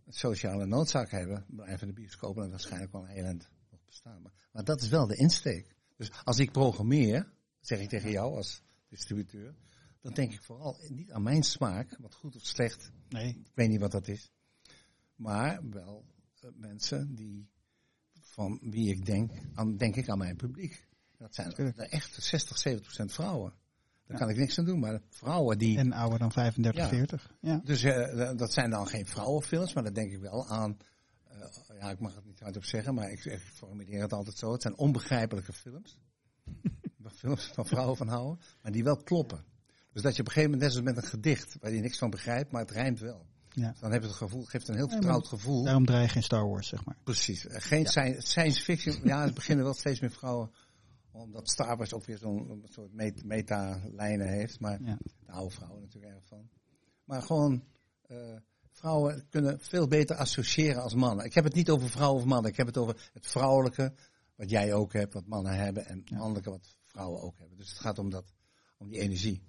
een 0.05 0.13
sociale 0.13 0.67
noodzaak 0.67 1.11
hebben, 1.11 1.45
blijven 1.49 1.87
de 1.87 1.93
bioscopen 1.93 2.43
dan 2.43 2.51
waarschijnlijk 2.51 2.93
wel 2.93 3.03
een 3.03 3.09
heel 3.09 3.25
eind 3.25 3.49
nog 3.71 3.85
bestaan. 3.85 4.23
Maar, 4.23 4.33
maar 4.53 4.65
dat 4.65 4.81
is 4.81 4.89
wel 4.89 5.07
de 5.07 5.17
insteek. 5.17 5.77
Dus 5.97 6.11
als 6.25 6.39
ik 6.39 6.53
programmeer, 6.53 7.33
zeg 7.61 7.81
ik 7.81 7.89
tegen 7.89 8.11
jou 8.11 8.37
als 8.37 8.63
distributeur, 8.89 9.55
dan 10.05 10.13
denk 10.13 10.33
ik 10.33 10.43
vooral 10.43 10.77
niet 10.89 11.13
aan 11.13 11.23
mijn 11.23 11.43
smaak, 11.43 11.97
wat 12.01 12.15
goed 12.15 12.37
of 12.37 12.45
slecht, 12.45 12.91
nee. 13.09 13.29
ik 13.29 13.51
weet 13.55 13.69
niet 13.69 13.81
wat 13.81 13.93
dat 13.93 14.09
is. 14.09 14.31
Maar 15.15 15.69
wel 15.71 16.05
uh, 16.45 16.51
mensen 16.55 17.15
die, 17.15 17.49
van 18.21 18.59
wie 18.63 18.91
ik 18.91 19.07
denk, 19.07 19.31
aan, 19.55 19.77
denk 19.77 19.97
ik 19.97 20.09
aan 20.09 20.19
mijn 20.19 20.37
publiek. 20.37 20.87
Dat 21.17 21.35
zijn 21.35 21.55
er 21.55 21.79
echt 21.79 22.23
60, 22.23 22.59
70 22.59 22.87
procent 22.87 23.13
vrouwen. 23.13 23.55
Daar 24.07 24.19
kan 24.19 24.29
ik 24.29 24.37
niks 24.37 24.59
aan 24.59 24.65
doen. 24.65 24.79
Maar 24.79 25.01
vrouwen 25.09 25.59
die... 25.59 25.79
En 25.79 25.93
ouder 25.93 26.19
dan 26.19 26.33
35, 26.33 26.83
ja. 26.83 26.89
40. 26.89 27.35
Ja. 27.41 27.61
Dus 27.65 27.85
uh, 27.85 28.31
dat 28.37 28.53
zijn 28.53 28.71
dan 28.71 28.87
geen 28.87 29.07
vrouwenfilms, 29.07 29.73
maar 29.73 29.85
dat 29.85 29.95
denk 29.95 30.13
ik 30.13 30.21
wel 30.21 30.49
aan... 30.49 30.79
Uh, 31.33 31.79
ja, 31.79 31.91
ik 31.91 32.01
mag 32.01 32.15
het 32.15 32.25
niet 32.25 32.41
hardop 32.41 32.65
zeggen, 32.65 32.95
maar 32.95 33.11
ik, 33.11 33.25
ik 33.25 33.41
formuleer 33.41 34.01
het 34.01 34.13
altijd 34.13 34.37
zo. 34.37 34.53
Het 34.53 34.63
zijn 34.63 34.77
onbegrijpelijke 34.77 35.53
films. 35.53 35.99
films 37.15 37.47
van 37.47 37.67
vrouwen 37.67 37.97
van 37.97 38.09
houden, 38.09 38.45
maar 38.63 38.73
die 38.73 38.85
wel 38.85 38.97
kloppen. 38.97 39.53
Dus 39.95 40.03
dat 40.03 40.15
je 40.15 40.21
op 40.21 40.27
een 40.27 40.33
gegeven 40.33 40.51
moment, 40.51 40.61
net 40.61 40.73
zoals 40.73 40.95
met 40.95 41.05
een 41.05 41.11
gedicht, 41.11 41.57
waar 41.61 41.73
je 41.73 41.81
niks 41.81 41.99
van 41.99 42.11
begrijpt, 42.11 42.53
maar 42.53 42.61
het 42.61 42.71
rijmt 42.71 43.01
wel. 43.01 43.27
Ja. 43.49 43.71
Dus 43.71 43.81
dan 43.81 43.93
heb 43.93 44.01
je 44.01 44.07
het 44.07 44.17
gevoel, 44.17 44.45
geeft 44.45 44.69
een 44.69 44.75
heel 44.75 44.89
vertrouwd 44.89 45.29
gevoel. 45.29 45.65
Daarom 45.65 45.87
draai 45.87 46.03
je 46.03 46.09
geen 46.09 46.23
Star 46.23 46.49
Wars, 46.49 46.69
zeg 46.69 46.85
maar. 46.85 46.97
Precies. 47.05 47.45
Geen 47.49 47.83
ja. 47.93 48.21
science 48.21 48.63
fiction. 48.63 49.01
Ja, 49.05 49.25
het 49.25 49.35
beginnen 49.35 49.65
wel 49.65 49.75
steeds 49.75 50.01
meer 50.01 50.11
vrouwen 50.11 50.51
omdat 51.15 51.51
Star 51.51 51.77
Wars 51.77 51.93
ook 51.93 52.05
weer 52.05 52.19
zo'n 52.19 52.65
soort 52.69 52.93
meta-lijnen 53.25 54.29
heeft. 54.29 54.61
Maar 54.61 54.79
de 54.79 55.33
oude 55.33 55.55
vrouwen 55.55 55.81
natuurlijk 55.81 56.15
erg 56.15 56.27
van. 56.27 56.49
Maar 57.05 57.23
gewoon, 57.23 57.65
uh, 58.07 58.37
vrouwen 58.71 59.27
kunnen 59.31 59.61
veel 59.61 59.87
beter 59.87 60.17
associëren 60.17 60.83
als 60.83 60.95
mannen. 60.95 61.25
Ik 61.25 61.35
heb 61.35 61.45
het 61.45 61.55
niet 61.55 61.71
over 61.71 61.91
vrouwen 61.91 62.21
of 62.21 62.29
mannen. 62.29 62.51
Ik 62.51 62.57
heb 62.57 62.67
het 62.67 62.77
over 62.77 63.11
het 63.13 63.27
vrouwelijke, 63.27 63.95
wat 64.37 64.51
jij 64.51 64.75
ook 64.75 64.93
hebt, 64.93 65.15
wat 65.15 65.27
mannen 65.27 65.57
hebben. 65.57 65.87
En 65.87 65.99
het 65.99 66.11
mannelijke, 66.11 66.51
wat 66.51 66.77
vrouwen 66.83 67.23
ook 67.23 67.39
hebben. 67.39 67.57
Dus 67.57 67.69
het 67.69 67.79
gaat 67.79 67.99
om, 67.99 68.11
dat, 68.11 68.33
om 68.79 68.89
die 68.89 69.01
energie. 69.01 69.43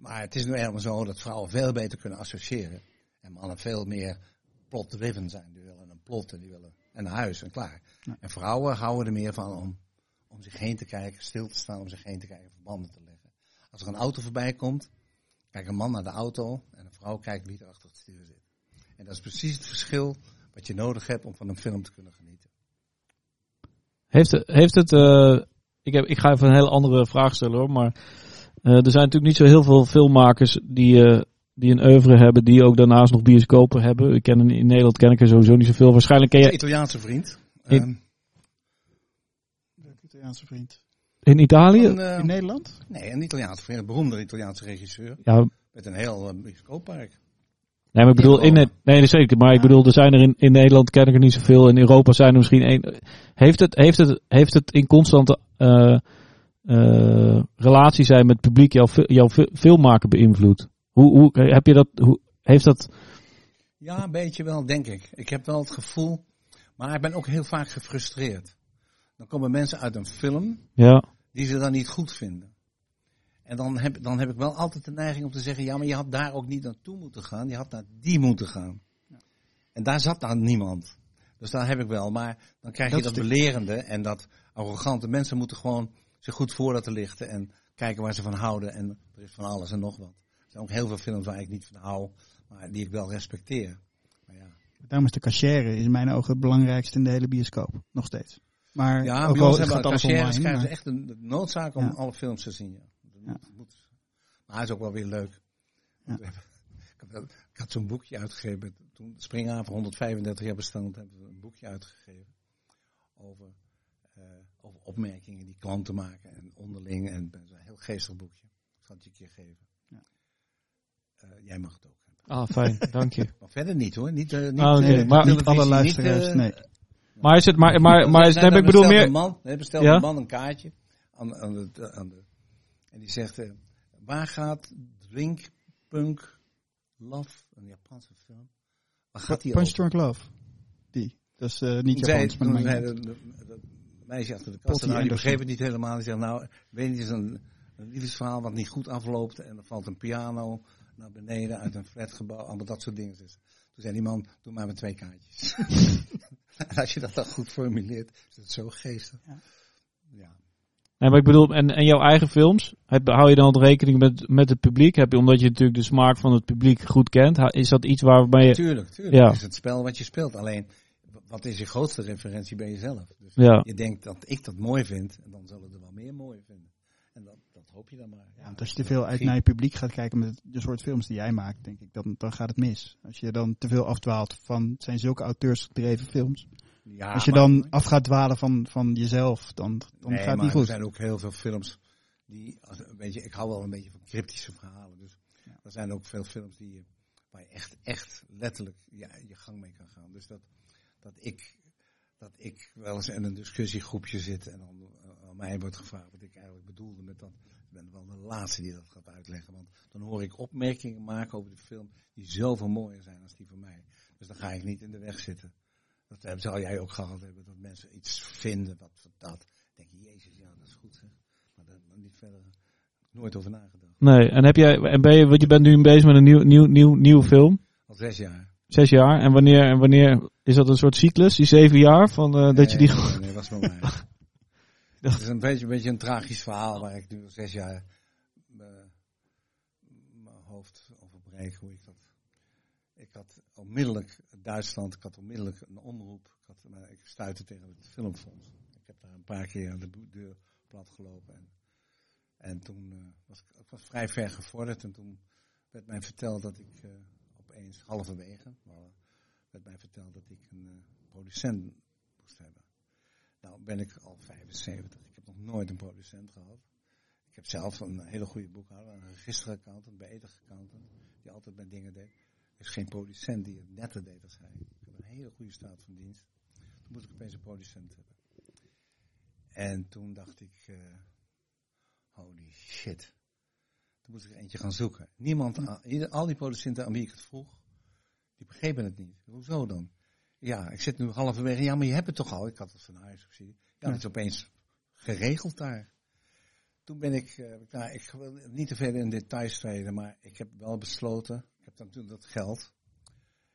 Maar 0.00 0.20
het 0.20 0.34
is 0.34 0.44
nu 0.44 0.56
helemaal 0.56 0.80
zo 0.80 1.04
dat 1.04 1.20
vrouwen 1.20 1.50
veel 1.50 1.72
beter 1.72 1.98
kunnen 1.98 2.18
associëren. 2.18 2.82
En 3.20 3.32
mannen 3.32 3.58
veel 3.58 3.84
meer 3.84 4.18
plot-driven 4.68 5.30
zijn. 5.30 5.52
Die 5.52 5.62
willen 5.62 5.90
een 5.90 6.02
plot 6.02 6.32
en 6.32 6.40
die 6.40 6.50
willen 6.50 6.74
en 6.92 7.06
een 7.06 7.12
huis 7.12 7.42
en 7.42 7.50
klaar. 7.50 7.82
En 8.20 8.30
vrouwen 8.30 8.76
houden 8.76 9.06
er 9.06 9.12
meer 9.12 9.32
van 9.32 9.52
om, 9.52 9.78
om 10.28 10.42
zich 10.42 10.58
heen 10.58 10.76
te 10.76 10.84
kijken, 10.84 11.22
stil 11.22 11.48
te 11.48 11.58
staan, 11.58 11.80
om 11.80 11.88
zich 11.88 12.04
heen 12.04 12.18
te 12.18 12.26
kijken, 12.26 12.50
verbanden 12.50 12.90
te 12.90 13.00
leggen. 13.04 13.30
Als 13.70 13.80
er 13.80 13.88
een 13.88 13.94
auto 13.94 14.22
voorbij 14.22 14.52
komt, 14.52 14.90
kijkt 15.50 15.68
een 15.68 15.74
man 15.74 15.90
naar 15.90 16.04
de 16.04 16.10
auto 16.10 16.64
en 16.70 16.86
een 16.86 16.92
vrouw 16.92 17.18
kijkt 17.18 17.46
wie 17.46 17.58
er 17.58 17.68
achter 17.68 17.88
het 17.88 17.98
stuur 17.98 18.24
zit. 18.24 18.42
En 18.96 19.04
dat 19.04 19.14
is 19.14 19.20
precies 19.20 19.54
het 19.54 19.66
verschil 19.66 20.16
wat 20.54 20.66
je 20.66 20.74
nodig 20.74 21.06
hebt 21.06 21.24
om 21.24 21.34
van 21.34 21.48
een 21.48 21.56
film 21.56 21.82
te 21.82 21.92
kunnen 21.92 22.12
genieten. 22.12 22.50
Heeft 24.06 24.30
het, 24.30 24.46
heeft 24.46 24.74
het 24.74 24.92
uh, 24.92 25.42
ik, 25.82 25.92
heb, 25.92 26.04
ik 26.04 26.18
ga 26.18 26.30
even 26.30 26.48
een 26.48 26.54
hele 26.54 26.70
andere 26.70 27.06
vraag 27.06 27.34
stellen 27.34 27.58
hoor, 27.58 27.70
maar 27.70 27.94
uh, 28.62 28.74
er 28.74 28.90
zijn 28.90 29.04
natuurlijk 29.04 29.24
niet 29.24 29.36
zo 29.36 29.44
heel 29.44 29.62
veel 29.62 29.84
filmmakers 29.84 30.60
die, 30.62 30.94
uh, 30.94 31.20
die 31.54 31.70
een 31.70 31.84
oeuvre 31.84 32.16
hebben, 32.16 32.44
die 32.44 32.64
ook 32.64 32.76
daarnaast 32.76 33.12
nog 33.12 33.22
bioscopen 33.22 33.82
hebben. 33.82 34.14
Ik 34.14 34.22
ken 34.22 34.50
in 34.50 34.66
Nederland 34.66 34.98
ken 34.98 35.10
ik 35.10 35.20
er 35.20 35.28
sowieso 35.28 35.56
niet 35.56 35.66
zoveel. 35.66 35.92
Waarschijnlijk 35.92 36.30
ken 36.30 36.40
je... 36.40 36.52
Italiaanse 36.52 36.98
vriend. 36.98 37.38
In... 37.66 37.82
Um... 37.82 38.00
Italiaanse 40.04 40.46
vriend. 40.46 40.80
In 41.22 41.38
Italië? 41.38 41.82
Van, 41.82 41.98
uh... 41.98 42.18
in 42.18 42.26
Nederland? 42.26 42.78
Nee, 42.88 43.12
een 43.12 43.22
Italiaanse 43.22 43.62
vriend, 43.62 43.80
een 43.80 43.86
beroemde 43.86 44.20
Italiaanse 44.20 44.64
regisseur. 44.64 45.16
Ja. 45.24 45.48
Met 45.72 45.86
een 45.86 45.94
heel 45.94 46.34
uh, 46.34 46.42
bioscooppark. 46.42 47.18
Nee, 47.92 48.04
maar 48.04 48.14
ik 48.14 48.20
bedoel, 48.20 48.40
in 48.40 48.56
het, 48.56 48.70
nee, 48.84 49.06
zeker. 49.06 49.36
Maar 49.36 49.54
ik 49.54 49.60
bedoel, 49.60 49.84
er 49.84 49.92
zijn 49.92 50.12
er 50.12 50.20
in, 50.20 50.34
in 50.36 50.52
Nederland 50.52 50.90
ken 50.90 51.06
ik 51.06 51.14
er 51.14 51.20
niet 51.20 51.32
zoveel. 51.32 51.68
In 51.68 51.78
Europa 51.78 52.12
zijn 52.12 52.30
er 52.30 52.36
misschien 52.36 52.62
één. 52.62 52.94
Heeft 53.34 53.60
het, 53.60 53.74
heeft 53.76 53.98
het, 53.98 54.20
heeft 54.28 54.54
het 54.54 54.72
in 54.72 54.86
constante 54.86 55.38
uh, 55.58 55.98
uh, 56.70 57.42
relatie 57.56 58.04
zijn 58.04 58.26
met 58.26 58.36
het 58.36 58.46
publiek 58.46 58.72
jouw, 58.72 58.86
jouw 58.94 59.28
filmmaken 59.52 60.08
beïnvloed? 60.08 60.68
Hoe, 60.90 61.18
hoe 61.18 61.30
heb 61.32 61.66
je 61.66 61.72
dat, 61.72 61.88
hoe, 61.94 62.20
heeft 62.42 62.64
dat... 62.64 62.88
Ja, 63.76 64.04
een 64.04 64.10
beetje 64.10 64.44
wel, 64.44 64.66
denk 64.66 64.86
ik. 64.86 65.10
Ik 65.14 65.28
heb 65.28 65.46
wel 65.46 65.58
het 65.58 65.70
gevoel, 65.70 66.24
maar 66.76 66.94
ik 66.94 67.00
ben 67.00 67.14
ook 67.14 67.26
heel 67.26 67.44
vaak 67.44 67.68
gefrustreerd. 67.68 68.56
Dan 69.16 69.26
komen 69.26 69.50
mensen 69.50 69.78
uit 69.78 69.96
een 69.96 70.06
film 70.06 70.58
ja. 70.72 71.04
die 71.32 71.46
ze 71.46 71.58
dan 71.58 71.72
niet 71.72 71.88
goed 71.88 72.12
vinden. 72.12 72.54
En 73.42 73.56
dan 73.56 73.78
heb, 73.78 74.02
dan 74.02 74.18
heb 74.18 74.30
ik 74.30 74.36
wel 74.36 74.56
altijd 74.56 74.84
de 74.84 74.90
neiging 74.90 75.24
om 75.24 75.30
te 75.30 75.40
zeggen, 75.40 75.64
ja, 75.64 75.76
maar 75.76 75.86
je 75.86 75.94
had 75.94 76.12
daar 76.12 76.32
ook 76.32 76.46
niet 76.46 76.62
naartoe 76.62 76.98
moeten 76.98 77.22
gaan. 77.22 77.48
Je 77.48 77.56
had 77.56 77.70
naar 77.70 77.84
die 78.00 78.18
moeten 78.18 78.46
gaan. 78.46 78.80
Ja. 79.06 79.16
En 79.72 79.82
daar 79.82 80.00
zat 80.00 80.20
dan 80.20 80.42
niemand. 80.42 80.98
Dus 81.38 81.50
daar 81.50 81.66
heb 81.66 81.80
ik 81.80 81.88
wel. 81.88 82.10
Maar 82.10 82.38
dan 82.60 82.72
krijg 82.72 82.90
je 82.90 83.02
dat, 83.02 83.14
dat 83.14 83.22
belerende 83.22 83.74
en 83.74 84.02
dat 84.02 84.26
arrogante. 84.52 85.08
Mensen 85.08 85.36
moeten 85.36 85.56
gewoon 85.56 85.90
zich 86.20 86.34
goed 86.34 86.52
voor 86.52 86.72
laten 86.72 86.92
lichten 86.92 87.28
en 87.28 87.50
kijken 87.74 88.02
waar 88.02 88.14
ze 88.14 88.22
van 88.22 88.34
houden. 88.34 88.72
En 88.72 88.98
er 89.14 89.22
is 89.22 89.32
van 89.32 89.44
alles 89.44 89.70
en 89.72 89.78
nog 89.78 89.96
wat. 89.96 90.14
Er 90.30 90.46
zijn 90.48 90.62
ook 90.62 90.70
heel 90.70 90.88
veel 90.88 90.98
films 90.98 91.26
waar 91.26 91.40
ik 91.40 91.48
niet 91.48 91.64
van 91.64 91.80
hou, 91.80 92.10
maar 92.48 92.70
die 92.70 92.84
ik 92.84 92.90
wel 92.90 93.10
respecteer. 93.10 93.80
Maar 94.26 94.36
ja. 94.36 94.46
Daarom 94.78 95.06
is 95.06 95.12
de 95.12 95.20
cachère 95.20 95.76
in 95.76 95.90
mijn 95.90 96.10
ogen 96.10 96.30
het 96.30 96.40
belangrijkste 96.40 96.98
in 96.98 97.04
de 97.04 97.10
hele 97.10 97.28
bioscoop. 97.28 97.82
Nog 97.90 98.06
steeds. 98.06 98.40
Maar 98.72 99.04
ja, 99.04 99.26
ook 99.26 99.36
bij 99.36 99.46
ons 99.46 99.58
hebben 99.58 99.82
de 99.82 99.98
schrijven 99.98 100.60
ze 100.60 100.68
echt 100.68 100.86
een 100.86 101.16
noodzaak 101.18 101.74
om 101.74 101.88
alle 101.88 102.12
films 102.12 102.42
te 102.42 102.50
zien. 102.50 102.72
Ja. 102.72 102.88
Ja. 103.24 103.40
Moet, 103.56 103.88
maar 104.46 104.56
hij 104.56 104.64
is 104.64 104.70
ook 104.70 104.78
wel 104.78 104.92
weer 104.92 105.06
leuk. 105.06 105.40
Ja. 106.04 106.18
Ik 107.52 107.58
had 107.58 107.72
zo'n 107.72 107.86
boekje 107.86 108.18
uitgegeven. 108.18 108.74
Toen 108.92 109.14
Springhaven 109.16 109.72
135 109.72 110.46
jaar 110.46 110.54
bestond, 110.54 110.96
hebben 110.96 111.18
we 111.18 111.26
een 111.26 111.40
boekje 111.40 111.66
uitgegeven. 111.66 112.34
Over, 113.14 113.52
over 114.60 114.80
opmerkingen 114.80 115.46
die 115.46 115.56
klanten 115.58 115.94
maken 115.94 116.34
en 116.34 116.50
onderling. 116.54 117.08
En 117.08 117.28
een 117.32 117.48
heel 117.56 117.76
geestig 117.76 118.16
boekje. 118.16 118.46
Ik 118.78 118.86
zal 118.86 118.96
het 118.96 119.04
je 119.04 119.10
een 119.10 119.16
keer 119.16 119.44
geven. 119.44 119.66
Ja. 119.88 120.02
Uh, 121.24 121.46
jij 121.46 121.58
mag 121.58 121.72
het 121.72 121.86
ook 121.86 121.98
hebben. 122.04 122.24
Ah, 122.36 122.48
fijn, 122.48 122.90
dank 122.90 123.12
je. 123.12 123.28
maar 123.40 123.50
verder 123.50 123.74
niet 123.74 123.94
hoor. 123.94 124.12
Niet, 124.12 124.32
uh, 124.32 124.50
niet, 124.50 124.60
ah, 124.60 124.76
okay. 124.76 124.94
nee, 124.94 125.04
maar 125.04 125.26
niet 125.26 125.44
alle 125.44 125.66
luisteraars, 125.66 126.26
niet, 126.26 126.34
nee. 126.34 126.52
Maar 127.14 127.36
is 127.36 127.44
het, 127.44 127.56
maar, 127.56 127.80
maar, 127.80 128.10
maar, 128.10 128.10
maar 128.10 128.42
heb 128.42 128.52
ik 128.52 128.64
bedoel 128.64 128.86
meer... 128.86 129.02
Een 129.02 129.10
man, 129.10 129.38
bestelt 129.42 129.84
ja? 129.84 129.94
een 129.94 130.00
man 130.00 130.16
een 130.16 130.26
kaartje 130.26 130.72
aan, 131.10 131.34
aan, 131.34 131.52
de, 131.72 131.92
aan 131.92 132.08
de 132.08 132.22
en 132.90 133.00
die 133.00 133.10
zegt, 133.10 133.38
uh, 133.38 133.50
waar 134.04 134.26
gaat 134.26 134.72
Drink 135.08 135.50
Punk 135.88 136.40
Love, 136.96 137.44
een 137.54 137.66
Japanse 137.66 138.14
film, 138.14 138.50
waar 139.10 139.22
gaat 139.22 139.40
die 139.40 139.52
Punch 139.52 139.68
Drunk 139.68 139.92
Love, 139.92 140.20
die. 140.90 141.18
Dat 141.36 141.48
is 141.48 141.62
uh, 141.62 141.80
niet 141.80 142.06
Japans, 142.06 142.36
maar 142.36 142.82
meisje 144.10 144.34
achter 144.34 144.52
de 144.52 144.58
kast, 144.58 144.86
nou, 144.86 145.00
die 145.00 145.10
begreep 145.10 145.38
het 145.38 145.48
niet 145.48 145.58
helemaal. 145.58 145.94
Die 145.94 146.04
zegt, 146.04 146.18
nou, 146.18 146.46
weet 146.70 146.86
je, 146.86 146.92
het 146.92 147.02
is 147.02 147.08
een, 147.08 147.40
een 147.76 147.88
liefdesverhaal 147.88 148.42
wat 148.42 148.52
niet 148.52 148.68
goed 148.68 148.88
afloopt. 148.88 149.38
En 149.38 149.56
er 149.56 149.64
valt 149.64 149.86
een 149.86 149.96
piano 149.96 150.62
naar 150.96 151.10
beneden 151.10 151.58
uit 151.58 151.74
een 151.74 151.84
flatgebouw. 151.84 152.38
Allemaal 152.38 152.66
dat 152.66 152.82
soort 152.82 152.96
dingen. 152.96 153.16
Dus 153.18 153.32
toen 153.74 153.82
zei 153.82 153.92
die 153.92 154.02
man, 154.02 154.26
doe 154.42 154.52
maar 154.52 154.66
met 154.66 154.76
twee 154.76 154.94
kaartjes. 154.94 155.54
en 156.68 156.76
als 156.76 156.94
je 156.94 157.00
dat 157.00 157.14
dan 157.14 157.24
goed 157.24 157.48
formuleert, 157.48 158.10
is 158.30 158.36
het 158.36 158.50
zo 158.50 158.68
geestig. 158.68 159.18
Ja. 159.26 159.38
ja. 160.10 160.36
Nee, 160.98 161.10
maar 161.10 161.18
ik 161.18 161.24
bedoel, 161.24 161.54
en, 161.54 161.70
en 161.70 161.84
jouw 161.84 162.00
eigen 162.00 162.28
films, 162.28 162.74
heb, 162.86 163.08
hou 163.08 163.28
je 163.28 163.34
dan 163.34 163.58
rekening 163.58 163.98
met, 163.98 164.28
met 164.28 164.48
het 164.48 164.60
publiek? 164.60 164.94
Heb 164.94 165.12
je, 165.12 165.18
omdat 165.18 165.40
je 165.40 165.48
natuurlijk 165.48 165.78
de 165.78 165.84
smaak 165.84 166.18
van 166.18 166.32
het 166.32 166.44
publiek 166.44 166.80
goed 166.80 167.08
kent, 167.08 167.38
is 167.54 167.68
dat 167.68 167.84
iets 167.84 168.02
waarbij 168.02 168.46
je... 168.46 168.54
Tuurlijk, 168.54 168.88
tuurlijk. 168.88 169.16
Ja. 169.16 169.30
is 169.30 169.42
het 169.42 169.54
spel 169.54 169.82
wat 169.82 169.98
je 169.98 170.04
speelt. 170.04 170.36
Alleen, 170.36 170.66
wat 171.30 171.44
is 171.44 171.58
je 171.58 171.66
grootste 171.66 172.02
referentie 172.02 172.56
bij 172.56 172.70
jezelf? 172.70 173.06
Dus 173.18 173.34
ja. 173.34 173.60
je 173.64 173.74
denkt 173.74 174.02
dat 174.02 174.30
ik 174.30 174.44
dat 174.44 174.56
mooi 174.56 174.84
vind, 174.84 175.18
en 175.24 175.30
dan 175.30 175.46
zullen 175.46 175.72
er 175.72 175.80
wel 175.80 175.92
meer 175.92 176.14
mooi 176.14 176.40
vinden. 176.46 176.70
En 177.12 177.24
dat, 177.24 177.36
dat 177.52 177.68
hoop 177.72 177.88
je 177.88 177.96
dan 177.96 178.08
maar. 178.08 178.26
Ja, 178.36 178.52
als 178.56 178.68
je 178.68 178.74
te 178.74 178.84
veel 178.84 179.06
uit 179.06 179.20
naar 179.20 179.34
je 179.34 179.42
publiek 179.42 179.74
gaat 179.74 179.92
kijken 179.92 180.18
met 180.18 180.40
de 180.44 180.60
soort 180.60 180.82
films 180.82 181.06
die 181.06 181.16
jij 181.16 181.32
maakt, 181.32 181.64
denk 181.64 181.80
ik, 181.80 181.92
dan, 181.92 182.14
dan 182.18 182.32
gaat 182.32 182.48
het 182.48 182.56
mis. 182.56 182.98
Als 183.02 183.18
je 183.18 183.32
dan 183.32 183.58
te 183.58 183.68
veel 183.68 183.86
afdwaalt 183.86 184.34
van, 184.34 184.70
het 184.70 184.82
zijn 184.82 184.98
zulke 184.98 185.22
auteursgedreven 185.22 186.06
films. 186.06 186.46
Ja, 186.82 187.12
Als 187.12 187.24
je 187.24 187.32
dan 187.32 187.70
af 187.70 187.84
gaat 187.84 188.04
dwalen 188.04 188.36
van, 188.36 188.66
van 188.70 188.92
jezelf, 188.94 189.52
dan, 189.52 189.80
dan 190.00 190.12
gaat 190.12 190.26
het 190.26 190.40
niet 190.40 190.50
goed. 190.50 190.60
Er 190.60 190.66
zijn 190.66 190.84
ook 190.84 190.98
heel 190.98 191.18
veel 191.18 191.32
films 191.32 191.78
die, 192.26 192.58
weet 192.96 193.14
je, 193.14 193.22
ik 193.22 193.32
hou 193.32 193.48
wel 193.48 193.62
een 193.62 193.70
beetje 193.70 193.90
van 193.90 194.04
cryptische 194.04 194.52
verhalen. 194.52 194.98
Dus 194.98 195.16
ja. 195.44 195.60
er 195.62 195.72
zijn 195.72 195.92
ook 195.92 196.04
veel 196.04 196.24
films 196.24 196.56
die, 196.56 196.86
waar 197.30 197.42
je 197.42 197.48
echt, 197.48 197.76
echt 197.82 198.22
letterlijk 198.28 198.76
ja, 198.90 199.08
je 199.28 199.34
gang 199.34 199.60
mee 199.60 199.72
kan 199.72 199.88
gaan. 199.88 200.12
Dus 200.12 200.26
dat, 200.26 200.40
dat 201.00 201.24
ik, 201.24 201.58
dat 202.18 202.32
ik 202.36 202.70
wel 202.74 202.96
eens 202.96 203.08
in 203.08 203.24
een 203.24 203.34
discussiegroepje 203.34 204.20
zit 204.20 204.46
en 204.46 204.58
dan 204.58 204.88
aan 205.28 205.36
mij 205.36 205.58
wordt 205.58 205.76
gevraagd 205.76 206.10
wat 206.10 206.22
ik 206.22 206.34
eigenlijk 206.34 206.66
bedoelde 206.66 207.02
met 207.02 207.18
dat. 207.18 207.32
Ik 207.70 207.76
ben 207.76 207.90
wel 207.92 208.06
de 208.06 208.16
laatste 208.16 208.62
die 208.62 208.72
dat 208.72 208.84
gaat 208.88 209.08
uitleggen. 209.08 209.52
Want 209.52 209.68
dan 209.92 210.02
hoor 210.02 210.22
ik 210.22 210.38
opmerkingen 210.38 211.04
maken 211.04 211.38
over 211.38 211.50
de 211.50 211.56
film 211.56 211.90
die 212.14 212.26
zoveel 212.26 212.68
mooier 212.68 213.02
zijn 213.02 213.22
als 213.22 213.36
die 213.36 213.46
van 213.46 213.60
mij. 213.60 213.84
Dus 214.18 214.26
dan 214.26 214.36
ga 214.36 214.52
ik 214.52 214.64
niet 214.64 214.82
in 214.82 214.90
de 214.90 214.98
weg 214.98 215.18
zitten. 215.18 215.52
Dat 216.18 216.40
zou 216.40 216.60
jij 216.60 216.78
ook 216.78 216.92
gehad 216.92 217.20
hebben, 217.20 217.44
dat 217.44 217.56
mensen 217.56 217.96
iets 217.96 218.22
vinden 218.22 218.76
wat 218.78 219.10
dat. 219.18 219.46
denk 219.74 219.90
je, 219.90 219.98
jezus, 219.98 220.36
ja, 220.36 220.54
dat 220.58 220.66
is 220.66 220.74
goed 220.74 220.94
zeg. 220.94 221.10
Maar 221.54 221.66
daar 221.66 221.80
niet 221.94 222.16
verder, 222.16 222.40
nooit 223.10 223.36
over 223.36 223.50
nagedacht. 223.50 224.00
Nee, 224.00 224.30
en 224.30 224.44
heb 224.44 224.56
jij, 224.56 224.78
en 224.78 225.00
ben 225.00 225.16
je, 225.16 225.26
want 225.26 225.40
je 225.40 225.46
bent 225.46 225.62
nu 225.62 225.80
bezig 225.82 226.04
met 226.04 226.16
een 226.16 226.24
nieuw, 226.24 226.42
nieuw, 226.42 226.64
nieuw, 226.64 226.94
nieuwe 226.94 227.22
film? 227.22 227.66
Al 227.86 227.94
zes 227.94 228.16
jaar. 228.16 228.49
Zes 228.70 228.90
jaar, 228.90 229.20
en 229.20 229.32
wanneer, 229.32 229.62
en 229.62 229.78
wanneer, 229.78 230.30
is 230.42 230.54
dat 230.54 230.68
een 230.68 230.76
soort 230.76 230.96
cyclus, 230.96 231.36
die 231.36 231.46
zeven 231.46 231.78
jaar, 231.78 232.08
van 232.08 232.36
uh, 232.36 232.54
dat 232.54 232.70
je 232.70 232.78
die... 232.78 232.88
Nee, 232.88 233.18
nee, 233.18 233.32
was 233.32 233.50
maar 233.50 233.60
mij. 233.60 233.78
Het 235.00 235.20
is 235.20 235.28
een 235.28 235.38
beetje, 235.38 235.62
een 235.62 235.70
beetje 235.70 235.88
een 235.88 235.98
tragisch 235.98 236.42
verhaal 236.42 236.80
waar 236.80 236.96
ik 236.96 237.08
nu 237.08 237.28
zes 237.28 237.52
jaar 237.52 237.84
mijn 240.22 240.44
hoofd 240.44 240.90
over 241.02 241.20
breek, 241.20 241.54
hoe 241.54 241.72
ik 241.72 241.84
dat... 241.84 241.94
Ik 242.94 243.12
had 243.12 243.42
onmiddellijk 243.54 244.20
Duitsland, 244.42 244.94
ik 244.94 245.02
had 245.02 245.18
onmiddellijk 245.18 245.60
een 245.60 245.78
omroep. 245.78 246.26
Ik, 246.26 246.46
had, 246.46 246.56
maar 246.68 246.90
ik 246.90 247.00
stuitte 247.02 247.44
tegen 247.44 247.74
het 247.76 247.88
filmfonds. 247.88 248.46
Ik 248.70 248.86
heb 248.86 249.00
daar 249.00 249.12
een 249.12 249.24
paar 249.24 249.46
keer 249.46 249.70
aan 249.70 249.78
de 249.78 249.90
deur 250.10 250.36
plat 250.66 250.90
gelopen. 250.90 251.34
En, 251.34 251.48
en 252.36 252.60
toen 252.60 252.90
uh, 252.92 252.98
was 253.26 253.40
ik, 253.40 253.64
was 253.68 253.82
vrij 253.82 254.08
ver 254.08 254.30
gevorderd. 254.30 254.84
En 254.84 254.92
toen 254.92 255.20
werd 255.70 255.86
mij 255.86 256.02
verteld 256.02 256.42
dat 256.42 256.58
ik 256.58 256.82
opeens 257.50 257.82
halverwege, 257.82 258.54
werd 259.50 259.64
mij 259.64 259.78
verteld 259.78 260.14
dat 260.14 260.30
ik 260.30 260.50
een 260.50 260.66
uh, 260.66 260.82
producent 261.10 261.74
moest 262.16 262.38
hebben. 262.38 262.62
Nou 263.40 263.62
ben 263.62 263.78
ik 263.78 263.96
al 263.96 264.16
75. 264.16 265.00
Ik 265.00 265.14
heb 265.14 265.26
nog 265.26 265.38
nooit 265.38 265.70
een 265.70 265.76
producent 265.76 266.30
gehad. 266.30 266.58
Ik 267.28 267.36
heb 267.36 267.46
zelf 267.46 267.80
een 267.80 268.06
hele 268.06 268.26
goede 268.26 268.48
boekhouder, 268.48 268.94
een 268.94 269.06
registeraccountant, 269.06 270.00
een 270.00 270.22
accountant, 270.22 270.90
die 271.22 271.30
altijd 271.30 271.56
mijn 271.56 271.68
dingen 271.68 271.92
deed 271.92 272.10
is 272.60 272.68
geen 272.68 272.88
producent 272.88 273.44
die 273.44 273.56
het 273.56 273.70
netter 273.70 274.04
deed 274.04 274.22
als 274.22 274.38
hij. 274.38 274.50
Ik 274.58 274.78
heb 274.84 274.98
een 274.98 275.04
hele 275.04 275.30
goede 275.30 275.52
staat 275.52 275.82
van 275.82 275.96
dienst. 275.96 276.26
Toen 276.82 276.92
moest 276.92 277.04
ik 277.04 277.12
opeens 277.12 277.34
een 277.34 277.40
producent 277.40 277.94
hebben. 277.94 278.16
En 279.52 279.88
toen 279.88 280.14
dacht 280.14 280.40
ik, 280.40 280.66
uh, 280.68 280.94
holy 282.12 282.50
shit. 282.50 283.14
Toen 284.02 284.12
moest 284.12 284.24
ik 284.24 284.30
er 284.30 284.36
eentje 284.36 284.58
gaan 284.58 284.72
zoeken. 284.72 285.08
Niemand, 285.16 285.58
al 286.10 286.26
die 286.26 286.34
producenten 286.34 286.84
aan 286.84 286.92
wie 286.92 287.02
ik 287.02 287.10
het 287.10 287.20
vroeg, 287.20 287.58
die 288.36 288.46
begrepen 288.46 288.84
het 288.84 288.98
niet. 288.98 289.16
Hoezo 289.24 289.66
dan? 289.66 289.90
Ja, 290.38 290.70
ik 290.70 290.80
zit 290.80 290.98
nu 290.98 291.10
halverwege. 291.10 291.62
Ja, 291.62 291.74
maar 291.74 291.86
je 291.86 291.92
hebt 291.92 292.06
het 292.06 292.16
toch 292.16 292.32
al? 292.32 292.46
Ik 292.46 292.56
had 292.56 292.72
het 292.72 292.82
van 292.82 292.94
huis 292.94 293.24
gezien. 293.24 293.58
Ja, 293.78 293.88
dat 293.88 293.98
is 293.98 294.06
opeens 294.06 294.50
geregeld 294.92 295.56
daar. 295.56 295.92
toen 296.84 296.98
ben 296.98 297.12
ik, 297.12 297.36
uh, 297.36 297.56
nou, 297.70 297.92
ik 297.92 298.10
wil 298.10 298.32
niet 298.48 298.68
te 298.68 298.76
veel 298.76 298.94
in 298.94 299.10
details 299.10 299.58
treden, 299.58 299.94
maar 299.94 300.16
ik 300.20 300.36
heb 300.36 300.50
wel 300.58 300.78
besloten, 300.78 301.44
ik 301.58 301.64
heb 301.64 301.76
dan 301.76 301.86
natuurlijk 301.86 302.14
dat 302.20 302.30
geld, 302.30 302.72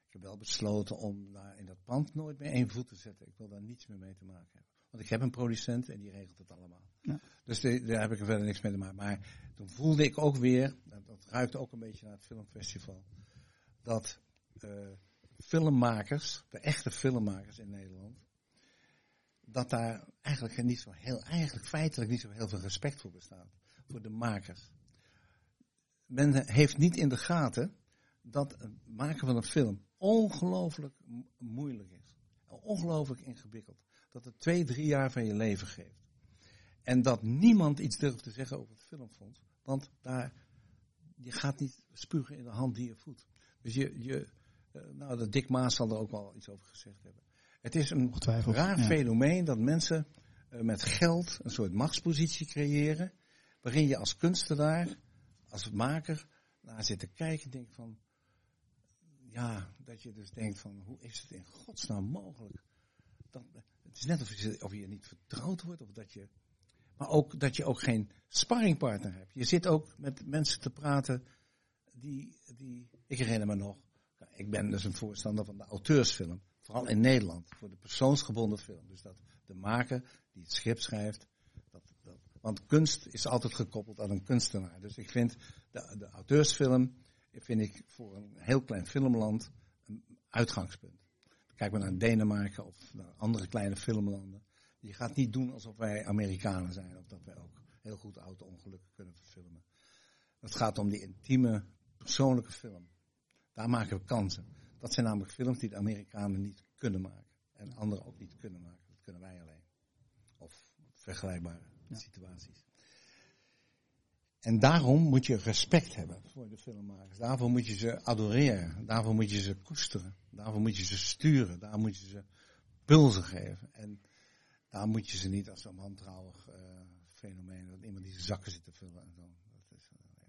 ik 0.07 0.13
heb 0.13 0.21
wel 0.21 0.37
besloten 0.37 0.97
om 0.97 1.31
daar 1.31 1.57
in 1.57 1.65
dat 1.65 1.83
pand 1.83 2.15
nooit 2.15 2.39
meer 2.39 2.51
één 2.51 2.69
voet 2.69 2.87
te 2.87 2.95
zetten. 2.95 3.27
Ik 3.27 3.37
wil 3.37 3.47
daar 3.47 3.61
niets 3.61 3.87
meer 3.87 3.97
mee 3.97 4.15
te 4.15 4.25
maken 4.25 4.51
hebben. 4.51 4.74
Want 4.95 5.07
ik 5.07 5.13
heb 5.13 5.21
een 5.21 5.31
producent 5.31 5.89
en 5.89 5.99
die 5.99 6.11
regelt 6.11 6.37
het 6.37 6.51
allemaal. 6.51 6.83
Ja. 7.01 7.19
Dus 7.45 7.61
daar 7.61 8.01
heb 8.01 8.11
ik 8.11 8.19
er 8.19 8.25
verder 8.25 8.45
niks 8.45 8.61
mee 8.61 8.71
te 8.71 8.77
maken. 8.77 8.95
Maar 8.95 9.19
toen 9.55 9.69
voelde 9.69 10.03
ik 10.03 10.17
ook 10.17 10.35
weer, 10.35 10.75
dat, 10.83 11.05
dat 11.05 11.25
ruikte 11.29 11.57
ook 11.57 11.71
een 11.71 11.79
beetje 11.79 12.05
naar 12.05 12.15
het 12.15 12.25
filmfestival, 12.25 13.05
dat 13.81 14.19
uh, 14.63 14.91
filmmakers, 15.37 16.43
de 16.49 16.59
echte 16.59 16.91
filmmakers 16.91 17.59
in 17.59 17.69
Nederland, 17.69 18.17
dat 19.41 19.69
daar 19.69 20.07
eigenlijk 20.21 20.63
niet 20.63 20.79
zo 20.79 20.91
heel, 20.91 21.23
eigenlijk 21.23 21.65
feitelijk 21.65 22.11
niet 22.11 22.21
zo 22.21 22.29
heel 22.29 22.47
veel 22.47 22.59
respect 22.59 23.01
voor 23.01 23.11
bestaat. 23.11 23.53
Voor 23.87 24.01
de 24.01 24.09
makers. 24.09 24.71
Men 26.05 26.47
heeft 26.47 26.77
niet 26.77 26.97
in 26.97 27.09
de 27.09 27.17
gaten 27.17 27.75
dat 28.21 28.51
het 28.51 28.71
maken 28.85 29.27
van 29.27 29.35
een 29.35 29.43
film 29.43 29.85
ongelooflijk 29.97 30.95
moeilijk 31.37 31.91
is. 31.91 32.13
Ongelooflijk 32.45 33.21
ingewikkeld. 33.21 33.83
Dat 34.15 34.25
het 34.25 34.39
twee, 34.39 34.63
drie 34.63 34.85
jaar 34.85 35.11
van 35.11 35.25
je 35.25 35.33
leven 35.33 35.67
geeft. 35.67 36.09
En 36.81 37.01
dat 37.01 37.23
niemand 37.23 37.79
iets 37.79 37.97
durft 37.97 38.23
te 38.23 38.31
zeggen 38.31 38.59
over 38.59 38.73
het 38.73 38.83
filmfonds. 38.83 39.41
Want 39.63 39.89
daar, 40.01 40.33
je 41.15 41.31
gaat 41.31 41.59
niet 41.59 41.85
spugen 41.93 42.37
in 42.37 42.43
de 42.43 42.49
hand 42.49 42.75
die 42.75 42.87
je 42.87 42.95
voedt. 42.95 43.27
Dus 43.61 43.73
je, 43.73 44.03
je 44.03 44.27
uh, 44.71 44.81
nou, 44.93 45.17
de 45.17 45.29
Dick 45.29 45.49
Maas 45.49 45.75
zal 45.75 45.89
er 45.89 45.97
ook 45.97 46.11
wel 46.11 46.35
iets 46.35 46.49
over 46.49 46.65
gezegd 46.65 47.03
hebben. 47.03 47.23
Het 47.61 47.75
is 47.75 47.89
een 47.89 48.13
raar 48.45 48.79
fenomeen 48.79 49.45
dat 49.45 49.57
mensen 49.57 50.07
uh, 50.49 50.61
met 50.61 50.83
geld 50.83 51.39
een 51.41 51.51
soort 51.51 51.71
machtspositie 51.71 52.47
creëren. 52.47 53.13
Waarin 53.61 53.87
je 53.87 53.97
als 53.97 54.17
kunstenaar, 54.17 54.99
als 55.47 55.69
maker, 55.69 56.27
naar 56.61 56.83
zit 56.83 56.99
te 56.99 57.07
kijken 57.07 57.45
en 57.45 57.51
denkt 57.51 57.73
van. 57.73 57.99
Ja, 59.29 59.73
dat 59.77 60.01
je 60.01 60.13
dus 60.13 60.31
denkt 60.31 60.59
van, 60.59 60.81
hoe 60.85 60.99
is 60.99 61.21
het 61.21 61.31
in 61.31 61.45
godsnaam 61.45 62.05
mogelijk? 62.05 62.63
Dat, 63.29 63.43
het 63.95 64.03
is 64.03 64.09
net 64.09 64.21
of 64.21 64.33
je, 64.33 64.63
of 64.63 64.73
je 64.73 64.87
niet 64.87 65.07
vertrouwd 65.07 65.61
wordt, 65.61 65.81
of 65.81 65.91
dat 65.91 66.13
je 66.13 66.27
maar 66.97 67.09
ook 67.09 67.39
dat 67.39 67.55
je 67.55 67.65
ook 67.65 67.81
geen 67.81 68.11
sparringpartner 68.27 69.13
hebt. 69.13 69.33
Je 69.33 69.43
zit 69.43 69.67
ook 69.67 69.97
met 69.97 70.25
mensen 70.25 70.59
te 70.59 70.69
praten 70.69 71.23
die, 71.93 72.37
die 72.55 72.89
ik 73.07 73.17
herinner 73.17 73.47
me 73.47 73.55
nog, 73.55 73.77
ik 74.35 74.49
ben 74.49 74.69
dus 74.69 74.83
een 74.83 74.93
voorstander 74.93 75.45
van 75.45 75.57
de 75.57 75.63
auteursfilm. 75.63 76.41
Vooral 76.61 76.87
in 76.87 76.99
Nederland, 76.99 77.49
voor 77.57 77.69
de 77.69 77.75
persoonsgebonden 77.75 78.57
film. 78.57 78.87
Dus 78.87 79.01
dat 79.01 79.21
de 79.45 79.53
maker 79.53 79.99
die 80.31 80.43
het 80.43 80.51
schip 80.51 80.79
schrijft, 80.79 81.27
dat, 81.69 81.93
dat, 82.01 82.19
want 82.41 82.65
kunst 82.65 83.05
is 83.05 83.27
altijd 83.27 83.53
gekoppeld 83.53 83.99
aan 83.99 84.09
een 84.09 84.23
kunstenaar. 84.23 84.79
Dus 84.79 84.97
ik 84.97 85.09
vind 85.09 85.35
de, 85.71 85.95
de 85.97 86.09
auteursfilm, 86.09 86.95
vind 87.31 87.61
ik 87.61 87.83
voor 87.87 88.15
een 88.15 88.33
heel 88.35 88.61
klein 88.61 88.87
filmland 88.87 89.51
een 89.87 90.03
uitgangspunt. 90.29 91.04
Kijk 91.55 91.71
maar 91.71 91.79
naar 91.79 91.97
Denemarken 91.97 92.65
of 92.65 92.93
naar 92.93 93.13
andere 93.17 93.47
kleine 93.47 93.75
filmlanden. 93.75 94.43
Je 94.79 94.93
gaat 94.93 95.15
niet 95.15 95.33
doen 95.33 95.51
alsof 95.51 95.77
wij 95.77 96.05
Amerikanen 96.05 96.73
zijn, 96.73 96.97
of 96.97 97.05
dat 97.07 97.23
wij 97.23 97.37
ook 97.37 97.61
heel 97.81 97.97
goed 97.97 98.17
auto-ongelukken 98.17 98.89
kunnen 98.93 99.15
verfilmen. 99.15 99.63
Het 100.39 100.55
gaat 100.55 100.77
om 100.77 100.89
die 100.89 101.01
intieme, 101.01 101.65
persoonlijke 101.97 102.51
film. 102.51 102.89
Daar 103.53 103.69
maken 103.69 103.97
we 103.97 104.03
kansen. 104.03 104.45
Dat 104.79 104.93
zijn 104.93 105.05
namelijk 105.05 105.31
films 105.31 105.59
die 105.59 105.69
de 105.69 105.75
Amerikanen 105.75 106.41
niet 106.41 106.63
kunnen 106.75 107.01
maken. 107.01 107.35
En 107.53 107.73
anderen 107.73 108.05
ook 108.05 108.19
niet 108.19 108.35
kunnen 108.37 108.61
maken. 108.61 108.87
Dat 108.87 109.01
kunnen 109.01 109.21
wij 109.21 109.41
alleen. 109.41 109.63
Of 110.37 110.73
vergelijkbare 110.93 111.61
situaties. 111.91 112.64
En 114.45 114.59
daarom 114.59 115.01
moet 115.01 115.25
je 115.25 115.37
respect 115.37 115.95
hebben 115.95 116.21
voor 116.25 116.49
de 116.49 116.57
filmmakers. 116.57 117.17
Daarvoor 117.17 117.49
moet 117.49 117.67
je 117.67 117.75
ze 117.75 118.03
adoreren. 118.03 118.85
Daarvoor 118.85 119.15
moet 119.15 119.31
je 119.31 119.41
ze 119.41 119.55
koesteren. 119.55 120.15
Daarvoor 120.29 120.61
moet 120.61 120.77
je 120.77 120.85
ze 120.85 120.97
sturen. 120.97 121.59
Daar 121.59 121.79
moet 121.79 121.97
je 121.97 122.07
ze 122.07 122.23
pulsen 122.85 123.23
geven. 123.23 123.69
En 123.71 124.01
daar 124.69 124.87
moet 124.87 125.09
je 125.09 125.17
ze 125.17 125.29
niet 125.29 125.49
als 125.49 125.65
een 125.65 125.75
wantrouwig 125.75 126.47
uh, 126.49 126.55
fenomeen. 127.07 127.67
Dat 127.67 127.81
iemand 127.81 128.03
die 128.03 128.13
zijn 128.13 128.25
zakken 128.25 128.51
zit 128.51 128.63
te 128.63 128.71
vullen 128.71 129.01
en 129.01 129.11
zo. 129.13 129.21
Dat 129.21 129.79
is, 129.79 129.89
uh, 129.91 130.27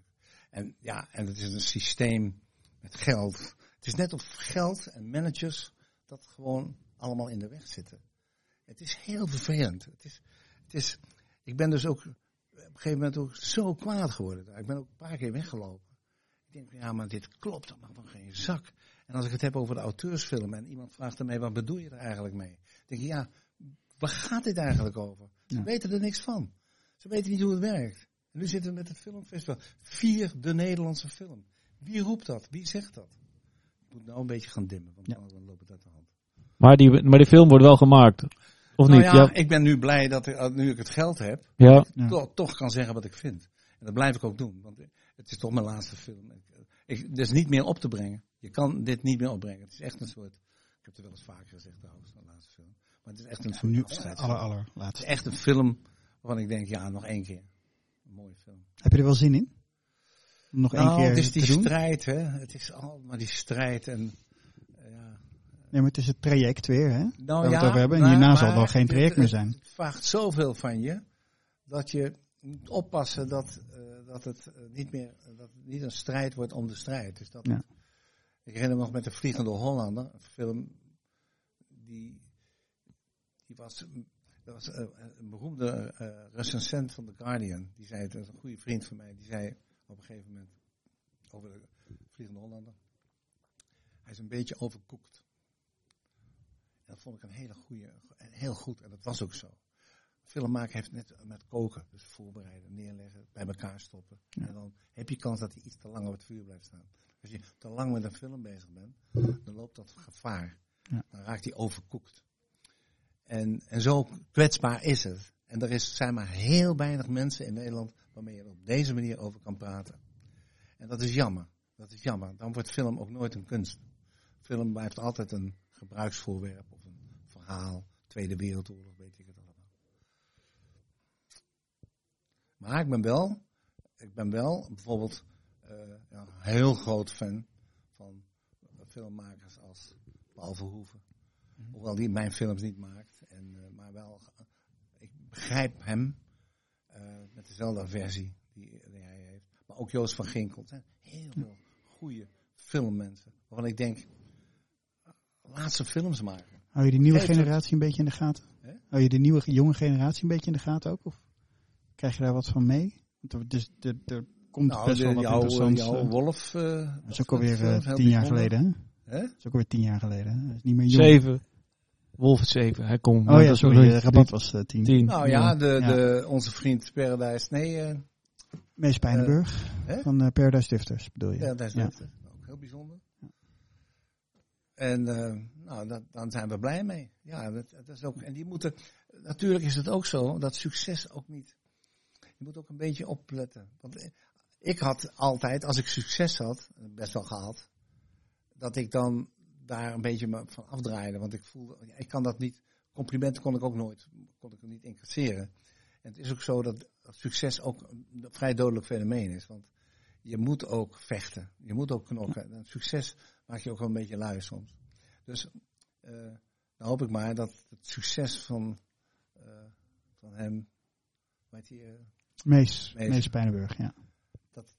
en 0.51 0.77
ja, 0.79 1.09
en 1.13 1.27
het 1.27 1.39
is 1.39 1.53
een 1.53 1.61
systeem 1.61 2.43
met 2.81 2.95
geld. 2.95 3.39
Het 3.77 3.87
is 3.87 3.95
net 3.95 4.13
of 4.13 4.25
geld 4.29 4.87
en 4.87 5.11
managers 5.11 5.73
dat 6.05 6.27
gewoon 6.27 6.77
allemaal 6.97 7.29
in 7.29 7.39
de 7.39 7.49
weg 7.49 7.69
zitten. 7.69 8.01
Het 8.65 8.81
is 8.81 8.97
heel 8.97 9.27
vervelend. 9.27 9.85
Het 9.85 10.05
is, 10.05 10.23
het 10.63 10.75
is, 10.75 10.99
ik 11.43 11.57
ben 11.57 11.71
dus 11.71 11.87
ook 11.87 12.07
een 12.77 12.83
gegeven 12.83 12.99
moment 12.99 13.17
ook 13.17 13.37
zo 13.37 13.75
kwaad 13.75 14.11
geworden. 14.11 14.59
Ik 14.59 14.67
ben 14.67 14.77
ook 14.77 14.89
een 14.89 14.97
paar 14.97 15.17
keer 15.17 15.33
weggelopen. 15.33 15.97
Ik 16.47 16.53
denk, 16.53 16.73
ja, 16.73 16.93
maar 16.93 17.09
dit 17.09 17.39
klopt 17.39 17.71
allemaal 17.71 17.95
van 17.95 18.09
geen 18.09 18.35
zak. 18.35 18.73
En 19.07 19.15
als 19.15 19.25
ik 19.25 19.33
het 19.33 19.41
heb 19.41 19.57
over 19.57 19.75
de 19.75 19.81
auteursfilm 19.81 20.55
en 20.55 20.67
iemand 20.67 20.95
vraagt 20.95 21.25
mij, 21.25 21.41
wat 21.41 21.53
bedoel 21.53 21.79
je 21.79 21.91
er 21.91 21.99
eigenlijk 21.99 22.35
mee? 22.35 22.57
Dan 22.57 22.85
denk 22.87 23.01
ik, 23.01 23.07
ja, 23.07 23.29
waar 23.99 24.11
gaat 24.11 24.45
dit 24.45 24.57
eigenlijk 24.57 24.97
over? 24.97 25.29
Ze 25.47 25.63
weten 25.63 25.93
er 25.93 26.01
niks 26.01 26.21
van. 26.21 26.53
Ze 26.97 27.09
weten 27.09 27.31
niet 27.31 27.41
hoe 27.41 27.51
het 27.51 27.61
werkt. 27.61 28.09
En 28.33 28.41
nu 28.41 28.47
zitten 28.47 28.71
we 28.71 28.77
met 28.77 28.89
het 28.89 28.99
filmfestival. 28.99 29.59
Vier 29.81 30.33
de 30.37 30.55
Nederlandse 30.55 31.09
film. 31.09 31.47
Wie 31.79 32.01
roept 32.01 32.27
dat? 32.27 32.47
Wie 32.51 32.67
zegt 32.67 32.95
dat? 32.95 33.19
Ik 33.79 33.93
moet 33.93 34.07
nou 34.07 34.21
een 34.21 34.27
beetje 34.27 34.51
gaan 34.51 34.67
dimmen, 34.67 34.95
want 34.95 35.09
dan 35.09 35.45
loopt 35.45 35.61
het 35.61 35.71
uit 35.71 35.83
de 35.83 35.91
hand. 35.91 36.09
Maar 36.57 36.77
die, 36.77 37.03
maar 37.03 37.19
die 37.19 37.29
film 37.29 37.49
wordt 37.49 37.65
wel 37.65 37.77
gemaakt. 37.77 38.23
Of 38.77 38.89
nou 38.89 39.01
niet? 39.01 39.13
Ja, 39.13 39.33
ik 39.33 39.49
ben 39.49 39.63
nu 39.63 39.79
blij 39.79 40.09
dat 40.09 40.27
ik, 40.27 40.55
nu 40.55 40.71
ik 40.71 40.77
het 40.77 40.91
geld 40.91 41.19
heb, 41.19 41.51
ja. 41.57 41.85
toch, 42.09 42.31
toch, 42.35 42.53
kan 42.53 42.71
zeggen 42.71 42.95
wat 42.95 43.05
ik 43.05 43.15
vind. 43.15 43.49
En 43.79 43.87
dat 43.87 43.95
blijf 43.95 44.17
ik 44.17 44.25
ook 44.25 44.39
doen, 44.39 44.61
want 44.63 44.79
het 45.17 45.31
is 45.31 45.39
toch 45.39 45.53
mijn 45.53 45.65
laatste 45.65 45.97
film. 45.97 46.33
Ik, 46.87 47.07
het 47.09 47.19
is 47.19 47.31
niet 47.31 47.49
meer 47.49 47.65
op 47.65 47.79
te 47.79 47.89
brengen. 47.89 48.25
Je 48.39 48.51
kan 48.51 48.85
dit 48.85 49.03
niet 49.03 49.21
meer 49.21 49.31
opbrengen. 49.31 49.61
Het 49.61 49.73
is 49.73 49.81
echt 49.81 50.01
een 50.01 50.09
soort, 50.09 50.35
ik 50.35 50.85
heb 50.85 50.95
het 50.95 51.03
wel 51.03 51.11
eens 51.11 51.23
vaker 51.23 51.49
gezegd 51.49 51.79
trouwens, 51.81 52.13
mijn 52.13 52.27
laatste 52.27 52.53
film. 52.53 52.75
Maar 53.05 53.15
het 53.15 53.23
is 53.23 53.31
echt 53.31 53.45
een 53.45 53.53
soort 53.53 53.73
nu, 53.73 53.85
aller, 54.15 54.37
aller, 54.37 54.69
Het 54.75 54.97
is 54.97 55.05
echt 55.05 55.27
een 55.27 55.37
film 55.37 55.79
waarvan 56.21 56.43
ik 56.43 56.49
denk, 56.49 56.69
ja, 56.69 56.89
nog 56.89 57.05
één 57.07 57.23
keer. 57.23 57.43
Een 58.07 58.15
mooie 58.15 58.35
film. 58.35 58.65
Heb 58.75 58.93
je 58.93 58.99
er 58.99 59.05
wel 59.05 59.15
zin 59.15 59.35
in? 59.35 59.57
nog 60.51 60.75
één 60.75 60.85
nou, 60.85 61.01
keer 61.01 61.09
het 61.09 61.19
is 61.19 61.33
die 61.33 61.45
strijd, 61.45 62.05
hè. 62.05 62.19
Het 62.19 62.55
is 62.55 62.73
allemaal 62.73 63.19
die 63.19 63.29
strijd 63.29 63.89
en... 63.89 64.15
Nee, 65.71 65.81
maar 65.81 65.91
het 65.91 65.97
is 65.97 66.07
het 66.07 66.23
traject 66.23 66.67
weer, 66.67 66.91
hè? 66.91 67.07
Nou, 67.17 67.45
we 67.45 67.51
ja, 67.51 67.59
het 67.59 67.67
over 67.67 67.79
hebben. 67.79 67.99
En 67.99 68.09
hierna 68.09 68.37
zal 68.37 68.55
wel 68.55 68.67
geen 68.67 68.87
traject 68.87 69.17
meer 69.17 69.29
zijn. 69.29 69.49
Het 69.49 69.69
vraagt 69.69 70.05
zoveel 70.05 70.55
van 70.55 70.83
je, 70.83 71.03
dat 71.65 71.91
je 71.91 72.13
moet 72.41 72.69
oppassen 72.69 73.29
dat, 73.29 73.61
uh, 73.71 74.07
dat 74.07 74.25
het 74.25 74.47
uh, 74.47 74.71
niet 74.71 74.93
meer, 74.93 75.15
dat 75.37 75.51
het 75.53 75.67
niet 75.67 75.83
een 75.83 75.91
strijd 75.91 76.35
wordt 76.35 76.53
om 76.53 76.67
de 76.67 76.75
strijd. 76.75 77.19
Dus 77.19 77.31
dat 77.31 77.47
ja. 77.47 77.57
het, 77.57 77.65
ik 78.43 78.53
herinner 78.53 78.77
me 78.77 78.83
nog 78.83 78.93
met 78.93 79.05
de 79.05 79.11
Vliegende 79.11 79.51
Hollander, 79.51 80.11
een 80.13 80.23
film 80.23 80.79
die, 81.69 82.21
die 83.47 83.57
was 83.57 83.87
dat 84.47 84.55
was 84.55 84.69
uh, 84.69 84.87
een 85.19 85.31
beroemde 85.31 85.95
uh, 86.01 86.09
recensent 86.33 86.93
van 86.93 87.05
The 87.05 87.13
Guardian. 87.17 87.73
Die 87.77 87.87
zei, 87.87 88.03
het 88.03 88.15
is 88.15 88.29
een 88.29 88.39
goede 88.39 88.57
vriend 88.57 88.85
van 88.85 88.97
mij, 88.97 89.15
die 89.15 89.25
zei 89.25 89.57
op 89.87 89.97
een 89.97 90.05
gegeven 90.05 90.33
moment 90.33 90.51
over 91.31 91.51
de 91.85 91.95
Vliegende 92.11 92.41
Hollander. 92.41 92.75
Hij 94.01 94.13
is 94.13 94.19
een 94.19 94.29
beetje 94.29 94.61
overkoekt. 94.61 95.25
En 96.87 96.95
dat 96.95 97.01
vond 97.01 97.17
ik 97.17 97.23
een 97.23 97.31
hele 97.31 97.55
goede, 97.55 97.93
heel 98.17 98.55
goed, 98.55 98.83
en 98.83 98.91
dat 98.91 99.05
was 99.05 99.23
ook 99.23 99.35
zo. 99.35 99.59
Filmmaker 100.23 100.75
heeft 100.75 100.93
net 100.93 101.15
met 101.25 101.47
koken, 101.47 101.87
dus 101.91 102.03
voorbereiden, 102.03 102.75
neerleggen, 102.75 103.27
bij 103.33 103.47
elkaar 103.47 103.81
stoppen. 103.81 104.21
Ja. 104.29 104.47
En 104.47 104.55
dan 104.55 104.75
heb 104.93 105.09
je 105.09 105.17
kans 105.17 105.41
dat 105.41 105.53
hij 105.53 105.63
iets 105.63 105.77
te 105.77 105.89
lang 105.89 106.07
op 106.07 106.13
het 106.13 106.25
vuur 106.25 106.45
blijft 106.45 106.65
staan. 106.65 106.89
Als 107.23 107.31
je 107.31 107.41
te 107.59 107.69
lang 107.69 107.93
met 107.93 108.05
een 108.05 108.13
film 108.13 108.43
bezig 108.43 108.69
bent, 108.69 108.97
dan 109.45 109.55
loopt 109.55 109.77
dat 109.77 109.91
gevaar. 109.91 110.59
Ja. 110.83 111.05
Dan 111.11 111.21
raakt 111.21 111.45
hij 111.45 111.55
overkoekt. 111.55 112.23
En, 113.23 113.61
en 113.67 113.81
zo 113.81 114.09
kwetsbaar 114.31 114.83
is 114.83 115.05
het. 115.05 115.33
En 115.47 115.63
er 115.63 115.71
is, 115.71 115.97
zijn 115.97 116.15
maar 116.15 116.29
heel 116.29 116.77
weinig 116.77 117.09
mensen 117.09 117.47
in 117.47 117.55
Nederland 117.55 117.93
waarmee 118.13 118.35
je 118.35 118.43
er 118.43 118.51
op 118.51 118.67
deze 118.67 118.95
manier 118.95 119.19
over 119.19 119.41
kan 119.41 119.57
praten. 119.57 120.01
En 120.79 120.89
dat 120.89 121.03
is 121.03 121.15
jammer. 121.15 121.49
Dat 121.77 121.93
is 121.93 122.03
jammer. 122.03 122.37
Dan 122.37 122.53
wordt 122.53 122.71
film 122.71 122.99
ook 122.99 123.11
nooit 123.11 123.35
een 123.35 123.45
kunst. 123.45 123.79
Film 124.41 124.73
blijft 124.73 124.99
altijd 124.99 125.33
een 125.33 125.57
gebruiksvoorwerp 125.77 126.73
of 126.73 126.85
een 126.85 127.21
verhaal. 127.25 127.87
Tweede 128.07 128.37
Wereldoorlog, 128.37 128.97
weet 128.97 129.19
ik 129.19 129.27
het 129.27 129.37
allemaal. 129.37 129.55
Maar 132.57 132.81
ik 132.81 132.89
ben 132.89 133.03
wel, 133.03 133.43
ik 133.97 134.15
ben 134.15 134.31
wel 134.31 134.67
bijvoorbeeld 134.69 135.25
uh, 135.65 135.95
ja, 136.11 136.27
heel 136.29 136.75
groot 136.75 137.13
fan 137.13 137.47
van 137.89 138.25
filmmakers 138.87 139.59
als 139.59 139.95
Paul 140.33 140.55
Verhoeven. 140.55 141.03
Mm-hmm. 141.55 141.75
Hoewel 141.75 141.95
die 141.95 142.09
mijn 142.09 142.33
films 142.33 142.63
niet 142.63 142.77
maakt. 142.77 143.23
En, 143.29 143.55
uh, 143.55 143.69
maar 143.69 143.93
wel, 143.93 144.21
uh, 144.41 144.47
ik 144.99 145.11
begrijp 145.29 145.85
hem 145.85 146.17
met 147.35 147.47
dezelfde 147.47 147.89
versie 147.89 148.35
die, 148.53 148.71
die, 148.71 149.01
hij 149.01 149.21
heeft. 149.21 149.63
Maar 149.67 149.77
ook 149.77 149.91
Joost 149.91 150.15
van 150.15 150.25
Ginkel. 150.25 150.65
Heel 151.01 151.31
veel 151.33 151.57
goede 151.83 152.29
filmmensen. 152.55 153.33
Waarvan 153.49 153.69
ik 153.69 153.77
denk, 153.77 154.07
laat 155.57 155.73
ze 155.73 155.85
films 155.85 156.23
maken. 156.23 156.63
Hou 156.71 156.85
je 156.85 156.91
die 156.91 157.01
nieuwe 157.01 157.19
Geef 157.19 157.29
generatie 157.29 157.73
een 157.73 157.79
beetje 157.79 157.99
in 157.99 158.05
de 158.05 158.11
gaten? 158.11 158.45
He? 158.61 158.73
Hou 158.89 159.03
je 159.03 159.09
de 159.09 159.19
nieuwe 159.19 159.43
jonge 159.45 159.75
generatie 159.75 160.23
een 160.23 160.29
beetje 160.29 160.47
in 160.47 160.53
de 160.53 160.59
gaten 160.59 160.91
ook? 160.91 161.01
Of? 161.03 161.21
Krijg 161.95 162.17
je 162.17 162.23
daar 162.23 162.33
wat 162.33 162.49
van 162.49 162.67
mee? 162.67 162.95
Dus 163.47 163.71
er, 163.81 163.97
er 164.05 164.25
komt 164.51 164.71
nou, 164.71 164.87
best 164.87 165.03
wel 165.03 165.15
wat 165.15 165.23
jouw, 165.23 165.33
interessants. 165.35 165.81
Jouw 165.81 166.07
wolf. 166.07 166.55
Uh, 166.55 166.63
dat 166.63 166.91
is 167.09 167.21
ook 167.21 167.33
alweer 167.33 167.83
tien 167.95 168.09
jaar 168.09 168.27
geleden. 168.27 168.77
Hè? 169.05 169.21
Dat 169.21 169.35
is 169.39 169.47
ook 169.47 169.53
alweer 169.53 169.67
tien 169.67 169.81
jaar 169.81 170.01
geleden. 170.01 170.53
Is 170.57 170.63
niet 170.63 170.77
meer 170.77 170.87
jong. 170.87 171.03
Zeven. 171.03 171.43
Wolf 172.17 172.41
het 172.41 172.49
zeven. 172.49 172.87
Hij 172.87 172.99
komt. 172.99 173.29
Oh 173.29 173.43
ja, 173.43 173.55
sorry. 173.55 173.89
De 173.89 174.01
rabat 174.01 174.31
was 174.31 174.53
uh, 174.53 174.61
tien. 174.61 174.85
tien. 174.85 175.05
Nou 175.05 175.29
ja, 175.29 175.55
de, 175.55 175.83
de, 175.87 176.25
onze 176.29 176.51
vriend 176.51 176.91
Paradise. 176.95 177.47
Nee. 177.51 177.89
Uh, 177.89 177.99
Mees 178.75 178.99
Pijnenburg. 178.99 179.65
van 180.03 180.23
uh, 180.23 180.29
Paradise 180.33 180.63
Stifters 180.63 181.13
bedoel 181.13 181.33
je? 181.33 181.39
Paradise 181.39 181.71
Stifters. 181.71 182.11
Ook 182.27 182.47
heel 182.47 182.57
bijzonder. 182.57 182.96
En 184.77 185.01
uh, 185.07 185.65
nou, 185.65 185.89
dat, 185.89 186.03
dan 186.13 186.31
zijn 186.31 186.49
we 186.49 186.59
blij 186.59 186.85
mee. 186.85 187.13
Ja, 187.23 187.51
dat, 187.51 187.71
dat, 187.71 187.89
is 187.89 188.05
ook. 188.05 188.23
En 188.23 188.33
die 188.33 188.45
moeten. 188.45 188.75
Natuurlijk 189.23 189.65
is 189.65 189.75
het 189.75 189.89
ook 189.89 190.07
zo 190.07 190.39
dat 190.39 190.55
succes 190.55 191.11
ook 191.11 191.29
niet. 191.29 191.57
Je 192.21 192.45
moet 192.45 192.57
ook 192.57 192.69
een 192.69 192.77
beetje 192.77 193.07
opletten. 193.07 193.69
Want 193.81 194.11
ik 194.59 194.79
had 194.79 195.15
altijd, 195.15 195.65
als 195.65 195.77
ik 195.77 195.87
succes 195.87 196.39
had, 196.39 196.71
best 196.75 197.13
wel 197.13 197.23
gehad, 197.23 197.69
dat 198.55 198.77
ik 198.77 198.91
dan 198.91 199.31
daar 199.65 199.95
een 199.95 200.01
beetje 200.01 200.45
van 200.47 200.67
afdraaide. 200.69 201.19
Want 201.19 201.33
ik 201.33 201.45
voelde, 201.45 201.77
ik 201.97 202.09
kan 202.09 202.23
dat 202.23 202.39
niet. 202.39 202.63
Complimenten 202.93 203.43
kon 203.43 203.55
ik 203.55 203.63
ook 203.63 203.75
nooit, 203.75 204.09
kon 204.39 204.53
ik 204.53 204.63
niet 204.63 204.83
incasseren. 204.83 205.53
En 206.03 206.13
het 206.13 206.19
is 206.19 206.31
ook 206.31 206.43
zo 206.43 206.63
dat 206.63 206.87
succes 207.03 207.61
ook 207.61 207.89
een 207.91 208.27
vrij 208.31 208.55
dodelijk 208.55 208.87
fenomeen 208.87 209.31
is. 209.31 209.47
Want 209.47 209.67
je 210.21 210.37
moet 210.37 210.67
ook 210.67 210.99
vechten. 210.99 211.51
Je 211.57 211.75
moet 211.75 211.91
ook 211.91 212.07
knokken. 212.07 212.53
En 212.53 212.65
succes 212.65 213.17
maak 213.47 213.61
je 213.61 213.71
ook 213.71 213.79
wel 213.79 213.89
een 213.89 213.95
beetje 213.95 214.17
lui 214.17 214.41
soms. 214.41 214.77
Dus 215.25 215.49
uh, 216.03 216.37
dan 216.77 216.89
hoop 216.89 217.03
ik 217.03 217.11
maar 217.11 217.35
dat 217.35 217.65
het 217.69 217.87
succes 217.87 218.45
van, 218.45 218.79
uh, 219.37 219.65
van 220.19 220.33
hem, 220.35 220.69
weet 221.49 221.69
je, 221.69 221.75
uh, 221.75 221.93
Mees, 222.45 222.93
Mees, 222.97 223.09
Mees 223.09 223.29
Pijnenburg, 223.29 223.77
ja. 223.77 223.95
Dat, 224.51 224.75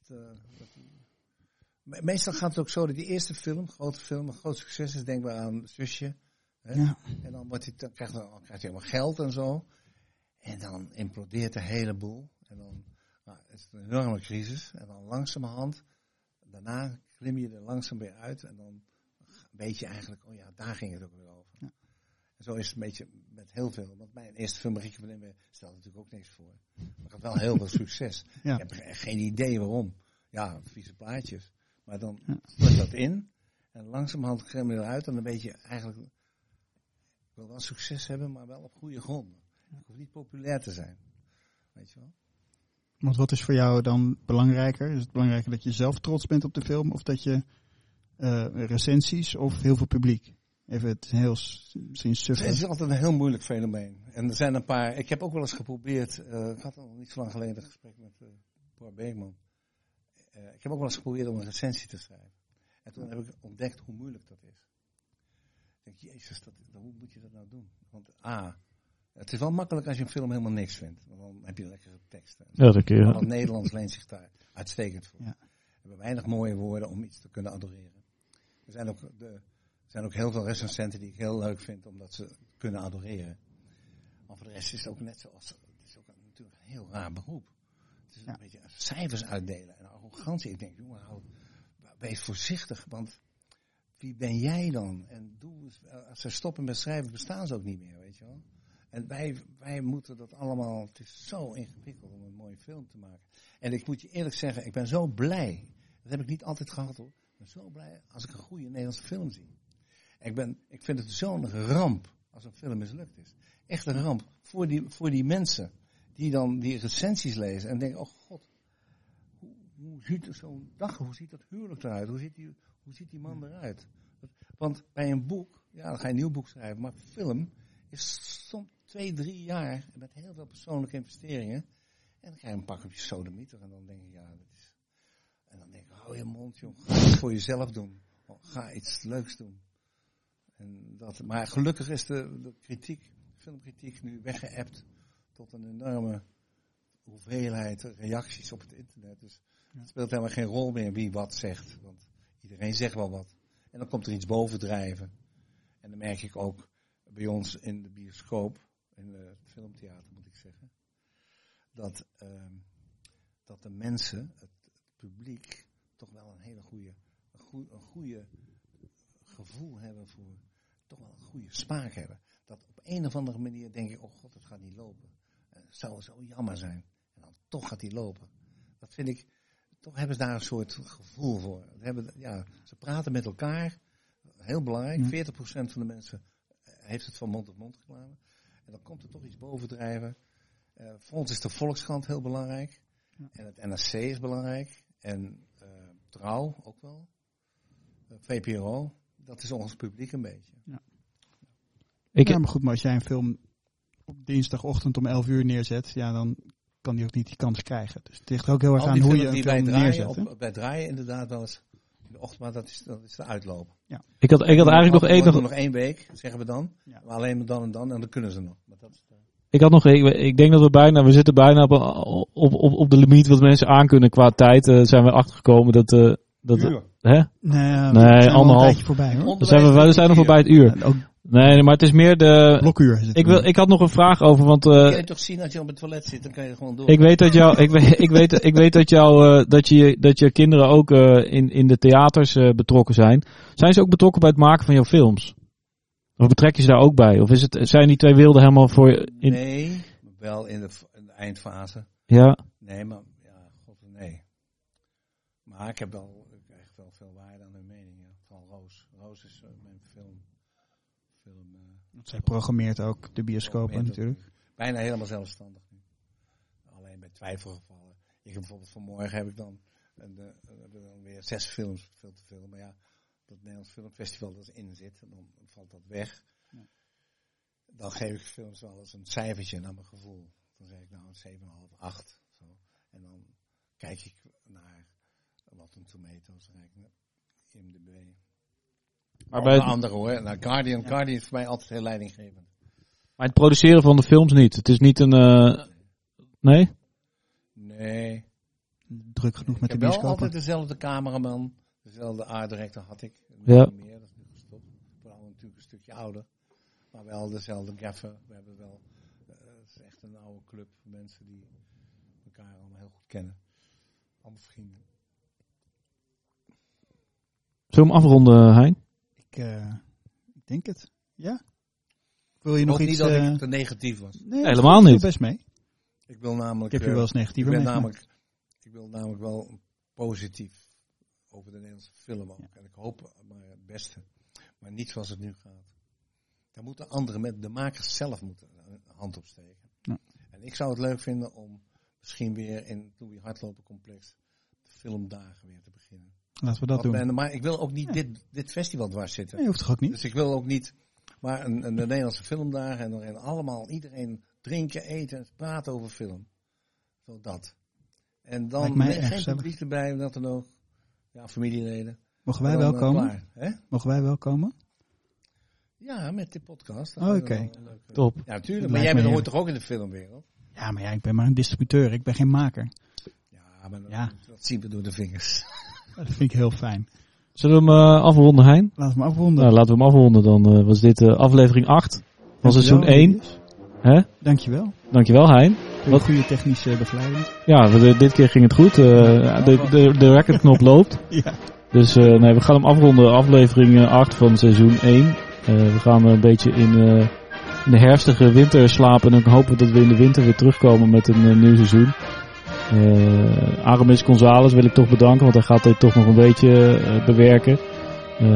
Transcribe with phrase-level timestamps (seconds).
[0.58, 0.70] dat
[1.84, 5.04] meestal gaat het ook zo dat die eerste film, grote film, een groot succes is,
[5.04, 6.16] denk maar aan Zusje.
[6.62, 6.74] Hè?
[6.74, 6.98] Ja.
[7.24, 9.68] En dan, wordt hij, dan, krijgt, dan krijgt hij helemaal geld en zo.
[10.40, 12.30] En dan implodeert de hele boel.
[12.48, 12.84] En dan
[13.26, 14.74] nou, is het een enorme crisis.
[14.74, 15.84] En dan langzamerhand,
[16.40, 18.44] daarna klim je er langzaam weer uit.
[18.44, 18.84] En dan
[19.52, 21.58] weet je eigenlijk, oh ja, daar ging het ook weer over.
[21.60, 21.72] Ja.
[22.38, 23.96] En zo is het een beetje met heel veel.
[23.98, 26.60] Want mijn eerste film, Rieke van stelde natuurlijk ook niks voor.
[26.76, 28.26] Maar ik had wel heel veel succes.
[28.44, 28.60] Ja.
[28.60, 29.96] Ik heb geen idee waarom.
[30.30, 31.52] Ja, vieze plaatjes.
[31.84, 32.20] Maar dan
[32.56, 32.76] ja.
[32.78, 33.32] dat in.
[33.72, 35.08] En langzamerhand klim je eruit.
[35.08, 35.98] En dan weet je eigenlijk,
[37.20, 39.42] ik wil wel succes hebben, maar wel op goede gronden.
[39.80, 40.98] Ik hoef niet populair te zijn.
[41.74, 42.14] Weet je wel?
[42.98, 44.92] Want wat is voor jou dan belangrijker?
[44.92, 47.44] Is het belangrijker dat je zelf trots bent op de film of dat je
[48.18, 50.34] uh, recensies of heel veel publiek?
[50.66, 51.36] Even het heel
[51.74, 52.46] misschien suffer.
[52.46, 54.02] Het is altijd een heel moeilijk fenomeen.
[54.14, 54.96] En er zijn een paar.
[54.96, 56.18] Ik heb ook wel eens geprobeerd.
[56.20, 59.36] Uh, ik had al niet zo lang geleden een gesprek met uh, Beekman.
[60.32, 62.32] ik heb ook wel eens geprobeerd om een recensie te schrijven.
[62.84, 64.68] En toen heb ik ontdekt hoe moeilijk dat is.
[65.78, 67.70] Ik denk, jezus, dat, hoe moet je dat nou doen?
[67.90, 68.58] Want A,
[69.18, 71.06] het is wel makkelijk als je een film helemaal niks vindt.
[71.08, 72.46] Want dan heb je lekkere teksten.
[72.52, 73.06] Ja, dat kun je.
[73.06, 75.20] Het Nederlands leent zich daar uitstekend voor.
[75.22, 75.38] Ja.
[75.40, 78.04] We hebben weinig mooie woorden om iets te kunnen adoreren.
[78.66, 79.42] Er zijn ook, de, er
[79.88, 83.38] zijn ook heel veel recensenten die ik heel leuk vind, omdat ze kunnen adoreren.
[84.28, 86.88] Maar voor de rest is het ook net zoals, het is ook natuurlijk een heel
[86.92, 87.52] raar beroep.
[88.06, 90.52] Het is een beetje cijfers uitdelen en arrogantie.
[90.52, 91.22] Ik denk, jongen, hou,
[91.98, 93.20] wees voorzichtig, want
[93.98, 95.06] wie ben jij dan?
[95.08, 95.72] En doe,
[96.10, 98.42] als ze stoppen met schrijven, bestaan ze ook niet meer, weet je wel.
[98.90, 102.98] En wij, wij moeten dat allemaal, het is zo ingewikkeld om een mooie film te
[102.98, 103.26] maken.
[103.60, 105.64] En ik moet je eerlijk zeggen, ik ben zo blij.
[106.02, 107.08] Dat heb ik niet altijd gehad hoor.
[107.08, 109.56] Ik ben zo blij als ik een goede Nederlandse film zie.
[110.20, 113.36] Ik, ben, ik vind het zo'n ramp als een film mislukt is.
[113.66, 115.72] Echt een ramp voor die, voor die mensen
[116.14, 118.52] die dan die recensies lezen en denken, oh god,
[119.40, 122.10] hoe, hoe ziet zo'n dag, hoe ziet dat huwelijk eruit?
[122.10, 123.88] Hoe ziet die, hoe ziet die man eruit?
[124.58, 127.52] Want bij een boek, ja, dan ga je een nieuw boek schrijven, maar film
[127.90, 131.66] is soms twee, drie jaar met heel veel persoonlijke investeringen.
[132.20, 134.48] En dan krijg je een pak op je sodemieter en dan denk je, ja, dat
[134.54, 134.76] is...
[135.44, 136.80] En dan denk ik, hou je mond, joh.
[136.80, 138.02] Ga het voor jezelf doen.
[138.40, 139.62] Ga iets leuks doen.
[140.56, 144.86] En dat, maar gelukkig is de, de kritiek, filmkritiek nu weggeëpt
[145.32, 146.24] tot een enorme
[147.04, 149.20] hoeveelheid reacties op het internet.
[149.20, 149.40] Dus
[149.78, 151.82] het speelt helemaal geen rol meer wie wat zegt.
[151.82, 152.08] Want
[152.42, 153.36] iedereen zegt wel wat.
[153.72, 155.12] En dan komt er iets bovendrijven.
[155.80, 156.70] En dan merk ik ook
[157.04, 158.60] bij ons in de bioscoop
[158.98, 160.72] in het filmtheater moet ik zeggen,
[161.72, 162.44] dat, uh,
[163.44, 164.50] dat de mensen, het,
[164.96, 165.66] publiek,
[165.96, 166.94] toch wel een hele goede,
[167.32, 168.26] een, goe, een goede
[169.24, 170.38] gevoel hebben voor,
[170.88, 172.20] toch wel een goede smaak hebben.
[172.46, 175.10] Dat op een of andere manier denk ik, oh god, het gaat niet lopen.
[175.50, 176.86] Het zou zo jammer zijn.
[177.14, 178.30] En dan toch gaat die lopen.
[178.80, 179.26] Dat vind ik,
[179.80, 181.66] toch hebben ze daar een soort gevoel voor.
[181.80, 183.80] Hebben, ja, ze praten met elkaar,
[184.38, 185.28] heel belangrijk.
[185.28, 186.22] 40% van de mensen
[186.64, 188.18] heeft het van mond tot mond reclame.
[188.68, 190.18] En dan komt er toch iets bovendrijven.
[190.78, 192.82] Uh, voor ons is de Volkskrant heel belangrijk.
[193.16, 193.28] Ja.
[193.32, 194.84] En het NRC is belangrijk.
[195.00, 195.70] En uh,
[196.10, 197.08] Trouw ook wel.
[198.10, 198.94] Uh, eh, VPRO.
[199.16, 200.54] Dat is ons publiek een beetje.
[200.64, 200.82] Ja.
[202.12, 203.38] Ik ja, maar goed, maar als jij een film
[204.06, 206.38] op dinsdagochtend om 11 uur neerzet, ja, dan
[206.82, 208.02] kan die ook niet die kans krijgen.
[208.04, 210.06] Dus het ligt ook heel erg aan hoe je een film neerzet.
[210.06, 211.62] Op, wij draaien inderdaad wel eens
[212.08, 213.68] in de ochtend, maar dat is, dat is de uitloop.
[213.86, 214.02] Ja.
[214.20, 215.26] Ik had, ik had eigenlijk nog één...
[215.26, 216.72] Nog, nog één week, zeggen we dan.
[216.84, 217.02] Ja.
[217.06, 218.56] Maar alleen dan en dan, en dan kunnen ze nog.
[218.66, 219.04] Maar dat is,
[219.50, 221.72] ik had nog, ik, ik, denk dat we bijna, we zitten bijna op,
[222.34, 224.68] op, op, op de limiet wat mensen aankunnen qua tijd.
[224.68, 226.84] Uh, zijn we achtergekomen dat, uh, dat, uur.
[227.02, 227.22] hè?
[227.42, 228.84] Nee, nee anderhalf.
[228.84, 229.38] Voorbij, hoor.
[229.38, 230.74] Dan zijn we, we zijn nog voorbij het uur.
[231.30, 232.58] Nee, maar het is meer de...
[232.62, 234.66] Blokuur is het Ik, wil, ik had nog een vraag over, want...
[234.66, 236.76] eh, Kun je toch zien als je op het toilet zit, dan kan je gewoon
[236.76, 236.90] door.
[236.90, 239.98] ik weet dat jou, ik weet, ik weet, ik weet dat jou, eh, dat je,
[240.00, 243.24] dat je kinderen ook eh, in, in de theaters eh, betrokken zijn.
[243.54, 245.34] Zijn ze ook betrokken bij het maken van jouw films?
[246.18, 247.20] Of betrek je ze daar ook bij?
[247.20, 249.12] Of is het, zijn die twee wilden helemaal voor je?
[249.20, 249.84] In, Nee,
[250.20, 251.86] wel in de, in de eindfase.
[252.06, 254.22] Ja, Nee, maar ja, god nee.
[255.44, 258.06] Maar ik heb wel, ik krijg wel veel waarde aan hun meningen.
[258.28, 258.88] Van Roos.
[259.00, 260.22] Roos is eh, mijn film.
[261.24, 264.32] film eh, Zij programmeert ook de bioscopen natuurlijk.
[264.56, 265.82] Bijna helemaal zelfstandig nu.
[266.64, 267.98] Alleen bij twijfelgevallen.
[268.22, 269.62] Ik heb bijvoorbeeld vanmorgen heb ik dan,
[269.96, 272.48] een, eh, hebben we dan weer zes films veel te veel.
[272.48, 272.76] Maar ja,
[273.26, 276.26] dat Nederlands Filmfestival dat erin zit, dan valt dat weg.
[277.66, 280.32] Dan geef ik films wel eens een cijfertje naar mijn gevoel.
[280.58, 282.22] Dan zeg ik nou een 7,5, 8.
[282.40, 282.58] Zo.
[282.90, 283.26] En dan
[283.78, 284.88] kijk ik naar
[285.46, 286.94] Rotten Tomatoes, dan kijk ik naar
[287.52, 288.16] IMDb.
[289.18, 290.22] Maar Maar bij het, andere hoor.
[290.22, 292.48] Nou, Guardian, Guardian is voor mij altijd heel leidinggevend.
[293.16, 294.56] bij het produceren van de films niet.
[294.56, 295.14] Het is niet een...
[295.14, 295.66] eh,
[296.40, 296.70] nee?
[297.54, 298.26] Nee.
[299.14, 303.14] Druk genoeg met ik de heb wel altijd dezelfde cameraman, dezelfde art director had ik.
[303.46, 303.66] Ja.
[303.66, 304.66] Niet meer, dat is nu gestopt.
[305.02, 306.26] Vooral natuurlijk een stukje ouder.
[306.92, 308.16] Maar wel dezelfde gaffer.
[308.28, 308.82] We hebben wel,
[309.28, 311.48] eh, het is echt een oude club van mensen die
[312.26, 313.38] elkaar allemaal heel goed kennen.
[314.22, 314.86] Allemaal vrienden.
[317.68, 318.86] Zullen we hem afronden, Hein?
[319.38, 319.74] Ik, eh,
[320.34, 320.92] ik denk het.
[321.16, 321.42] Ja?
[322.42, 322.90] Wil je Ik nog iets...
[322.90, 324.20] niet dat eh, ik te negatief was.
[324.20, 325.02] nee, helemaal niet.
[325.02, 325.46] best mee.
[326.06, 327.76] Ik wil namelijk, Ik heb je eh, wel eens ik ben meegemaakt.
[327.76, 328.08] namelijk,
[328.62, 329.60] ik wil namelijk wel
[329.94, 330.68] positief
[331.30, 332.56] over de Nederlandse film ook.
[332.56, 334.04] En ik hoop maar het beste.
[334.60, 335.66] Maar niet zoals het nu gaat.
[336.52, 339.70] Daar moeten anderen met de makers zelf moeten een hand op steken.
[339.82, 340.00] Ja.
[340.32, 341.62] En ik zou het leuk vinden om
[342.00, 344.16] misschien weer in het Louis Hardlopen complex
[344.64, 346.17] de filmdagen weer te beginnen.
[346.40, 346.92] Laten we dat doen.
[346.92, 349.38] men- maar ik wil ook niet dit, dit festival dwars zitten.
[349.38, 349.92] Nee, hoeft toch ook niet?
[349.92, 350.74] Dus ik wil ook niet,
[351.20, 356.28] maar een, een, de Nederlandse filmdagen en dan allemaal iedereen drinken, eten, praten over film.
[357.06, 357.56] Zo dat.
[358.22, 360.48] En dan mij nee, erg geen publiek erbij, dat dan ook.
[361.12, 361.98] Ja, familieleden.
[362.24, 363.24] Mogen wij wel eh, komen?
[363.34, 363.62] klaar?
[363.70, 364.54] Mogen wij wel komen?
[365.78, 366.98] Ja, met de podcast.
[366.98, 367.50] Oh, oké.
[367.94, 368.16] Top.
[368.26, 368.72] Ja, natuurlijk.
[368.72, 370.26] Maar jij bent, hoort toch ook in de filmwereld?
[370.54, 371.94] Ja, maar ja, ik ben maar een distributeur.
[371.94, 372.72] Ik ben geen maker.
[373.30, 374.12] Ja, maar dat, Ja.
[374.28, 375.44] dat zien we door de vingers.
[375.98, 376.88] Dat vind ik heel fijn.
[377.34, 378.72] Zullen we hem eh, afronden, Hein?
[378.76, 379.44] Laten we hem afronden.
[379.44, 380.24] Nou, laten we hem afronden.
[380.24, 382.04] Dan eh, was dit eh, aflevering 8
[382.42, 383.02] van seizoen 1.
[383.10, 383.40] Julius.
[383.82, 384.02] Hè?
[384.20, 384.74] Dankjewel.
[384.92, 385.56] Dankjewel, Hein.
[385.82, 387.26] Voor Wat- de goede technische begeleiding.
[387.46, 388.78] Ja, we- dit keer ging het goed.
[388.78, 390.98] Eh, de, de, de recordknop loopt.
[391.10, 391.34] Ja.
[391.72, 393.12] Dus nee, we gaan hem afronden.
[393.14, 395.06] Aflevering eh, 8 van seizoen 1.
[395.46, 399.14] Eh, we gaan een beetje in, in de herfstige winter slapen.
[399.14, 401.94] En dan hopen we dat we in de winter weer terugkomen met een nieuw seizoen.
[402.72, 405.22] Eh Aramis Gonzalez wil ik toch bedanken.
[405.22, 407.60] Want hij gaat dit toch nog een beetje eh, bewerken.
[408.20, 408.28] Eh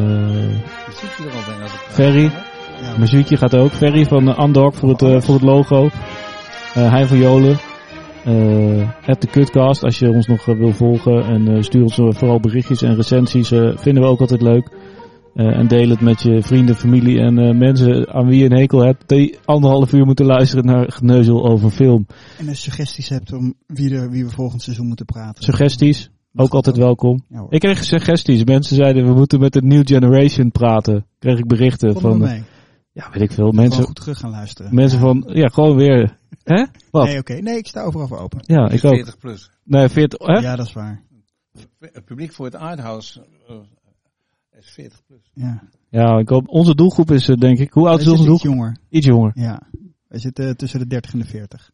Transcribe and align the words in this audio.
er 0.44 1.70
Ferry. 1.90 2.32
Ja, 2.82 2.98
muziekje 2.98 3.38
gaat 3.38 3.56
ook. 3.56 3.72
Ferry 3.72 4.06
van 4.06 4.28
uh, 4.28 4.38
Andok 4.38 4.74
voor 4.74 4.90
het, 4.90 5.26
voor 5.26 5.34
het 5.34 5.44
logo. 5.44 5.90
Hein 6.74 7.08
van 7.08 7.18
Jolen. 7.18 7.60
Eh 8.24 8.90
at 9.06 9.22
de 9.22 9.28
Cutcast 9.28 9.84
als 9.84 10.00
je 10.00 10.10
ons 10.10 10.28
nog 10.28 10.46
wil 10.46 10.74
volgen. 10.74 11.24
En 11.24 11.48
eh, 11.48 11.62
stuur 11.62 11.82
ons 11.82 11.96
vooral 11.96 12.40
berichtjes 12.40 12.82
en 12.82 12.96
recensies. 12.96 13.48
vinden 13.76 14.04
we 14.04 14.10
ook 14.10 14.20
altijd 14.20 14.42
leuk. 14.42 14.68
Eh, 15.34 15.58
en 15.58 15.68
deel 15.68 15.90
het 15.90 16.02
met 16.02 16.22
je 16.22 16.44
vrienden, 16.44 16.76
familie 16.76 17.20
en 17.20 17.38
eh, 17.38 17.58
mensen 17.58 18.14
aan 18.14 18.28
wie 18.28 18.40
je 18.40 18.46
een 18.46 18.58
hekel 18.58 18.80
hebt. 18.86 19.10
Die 19.10 19.38
anderhalf 19.46 19.94
uur 19.94 20.06
moeten 20.06 20.26
luisteren 20.26 20.66
naar 20.66 20.92
geneuzel 20.92 21.46
over 21.50 21.70
film. 21.70 22.06
En 22.38 22.48
als 22.48 22.58
je 22.64 22.64
suggesties 22.72 23.10
hebt 23.10 23.34
om 23.34 23.54
wie, 23.68 23.96
er, 23.96 24.10
wie 24.10 24.26
we 24.26 24.32
volgend 24.32 24.62
seizoen 24.62 24.88
moeten 24.88 25.06
praten. 25.06 25.44
Suggesties, 25.44 26.10
ook 26.36 26.54
altijd 26.54 26.78
welkom. 26.78 27.24
Ja. 27.30 27.46
Ik 27.50 27.60
kreeg 27.60 27.84
suggesties. 27.84 28.44
Mensen 28.44 28.76
zeiden 28.76 29.06
we 29.06 29.14
moeten 29.14 29.40
met 29.40 29.54
de 29.54 29.62
New 29.62 29.88
Generation 29.88 30.52
praten. 30.52 31.06
Kreeg 31.20 31.38
ik 31.38 31.48
berichten 31.48 31.90
er 31.90 32.00
van, 32.00 32.24
eh, 32.24 32.30
mee. 32.32 32.44
ja 32.92 33.10
weet 33.12 33.22
ik 33.22 33.32
veel. 33.32 33.50
Gewoon 33.50 33.56
Mensen, 33.56 33.84
goed 33.84 33.96
terug 33.96 34.18
gaan 34.18 34.32
luisteren. 34.32 34.76
mensen 34.76 35.00
Ja. 35.00 35.06
van, 35.06 35.30
ja 35.34 35.48
gewoon 35.48 35.76
weer. 35.76 36.18
Hè? 36.44 36.66
Wat? 36.92 37.06
Nee, 37.06 37.18
oké. 37.18 37.34
Nee, 37.34 37.58
ik 37.58 37.68
sta 37.68 37.84
overal 37.84 38.08
voor 38.08 38.20
open. 38.20 38.40
Ja, 38.42 38.70
ik 38.70 38.86
ook. 38.86 38.94
40 38.94 39.18
plus. 39.18 39.52
Nee, 39.64 39.90
40, 39.90 40.28
hè? 40.28 40.34
Ja, 40.40 40.56
dat 40.56 40.66
is 40.66 40.74
waar. 40.74 41.02
Het 41.80 42.06
publiek 42.06 42.34
voor 42.34 42.46
het 42.46 42.56
arthouse 42.56 43.26
eh, 44.52 44.60
is 44.60 44.70
40 44.74 45.02
plus. 45.08 45.32
Ja. 45.34 45.62
Ja, 45.90 46.18
ik 46.18 46.30
hoop, 46.30 46.48
onze 46.48 46.76
doelgroep 46.76 47.12
is 47.12 47.30
eh, 47.30 47.36
denk 47.38 47.60
ik, 47.60 47.74
hoe 47.74 47.88
oud 47.88 48.00
is 48.00 48.08
onze 48.08 48.24
doelgroep? 48.24 48.36
iets 48.52 48.56
jonger. 48.58 48.78
Iets 48.90 49.06
jonger. 49.06 49.30
Oké. 49.30 49.42
Ja. 49.42 49.62
Wij 50.08 50.20
zitten 50.20 50.58
tussen 50.58 50.80
de 50.80 50.88
30 50.88 51.14
en 51.14 51.20
de 51.20 51.26
40. 51.26 51.72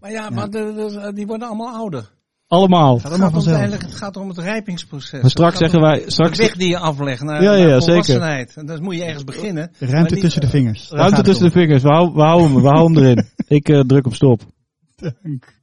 Maar 0.00 0.10
ja, 0.10 0.30
maar 0.30 0.50
de, 0.50 0.72
de- 0.74 1.12
die 1.14 1.26
worden 1.26 1.46
allemaal 1.48 1.74
ouder. 1.74 2.10
Allemaal. 2.46 2.98
Gaat 2.98 3.10
Het 3.12 3.20
gaat, 3.20 3.46
om, 3.46 3.70
het 3.72 3.94
gaat 3.94 4.16
om 4.16 4.28
het 4.28 4.38
rijpingsproces. 4.38 5.20
Maar 5.20 5.30
straks 5.30 5.58
zeggen 5.58 5.80
wij, 5.80 6.04
De 6.04 6.10
straks 6.10 6.38
weg 6.38 6.56
die 6.56 6.68
je 6.68 6.78
aflegt 6.78 7.22
naar, 7.22 7.42
Ja, 7.42 7.54
ja, 7.54 7.66
naar 7.66 7.82
zeker. 7.82 8.04
volwassenheid. 8.04 8.56
En 8.56 8.66
dan 8.66 8.82
moet 8.82 8.94
je 8.94 9.04
ergens 9.04 9.24
beginnen. 9.24 9.70
De 9.78 9.86
ruimte 9.86 10.16
tussen 10.16 10.40
de 10.40 10.48
vingers. 10.48 10.88
Ruimte 10.90 11.22
tussen 11.22 11.44
de 11.44 11.50
vingers. 11.50 11.82
We 11.82 11.88
houden, 11.88 12.14
we 12.14 12.22
houden 12.22 12.50
hem, 12.52 12.62
we 12.62 12.68
houden 12.68 12.96
hem 12.96 13.04
erin. 13.04 13.26
Ik 13.58 13.68
eh, 13.68 13.80
druk 13.80 14.06
op 14.06 14.14
stop. 14.14 14.42
Dank. 14.96 15.57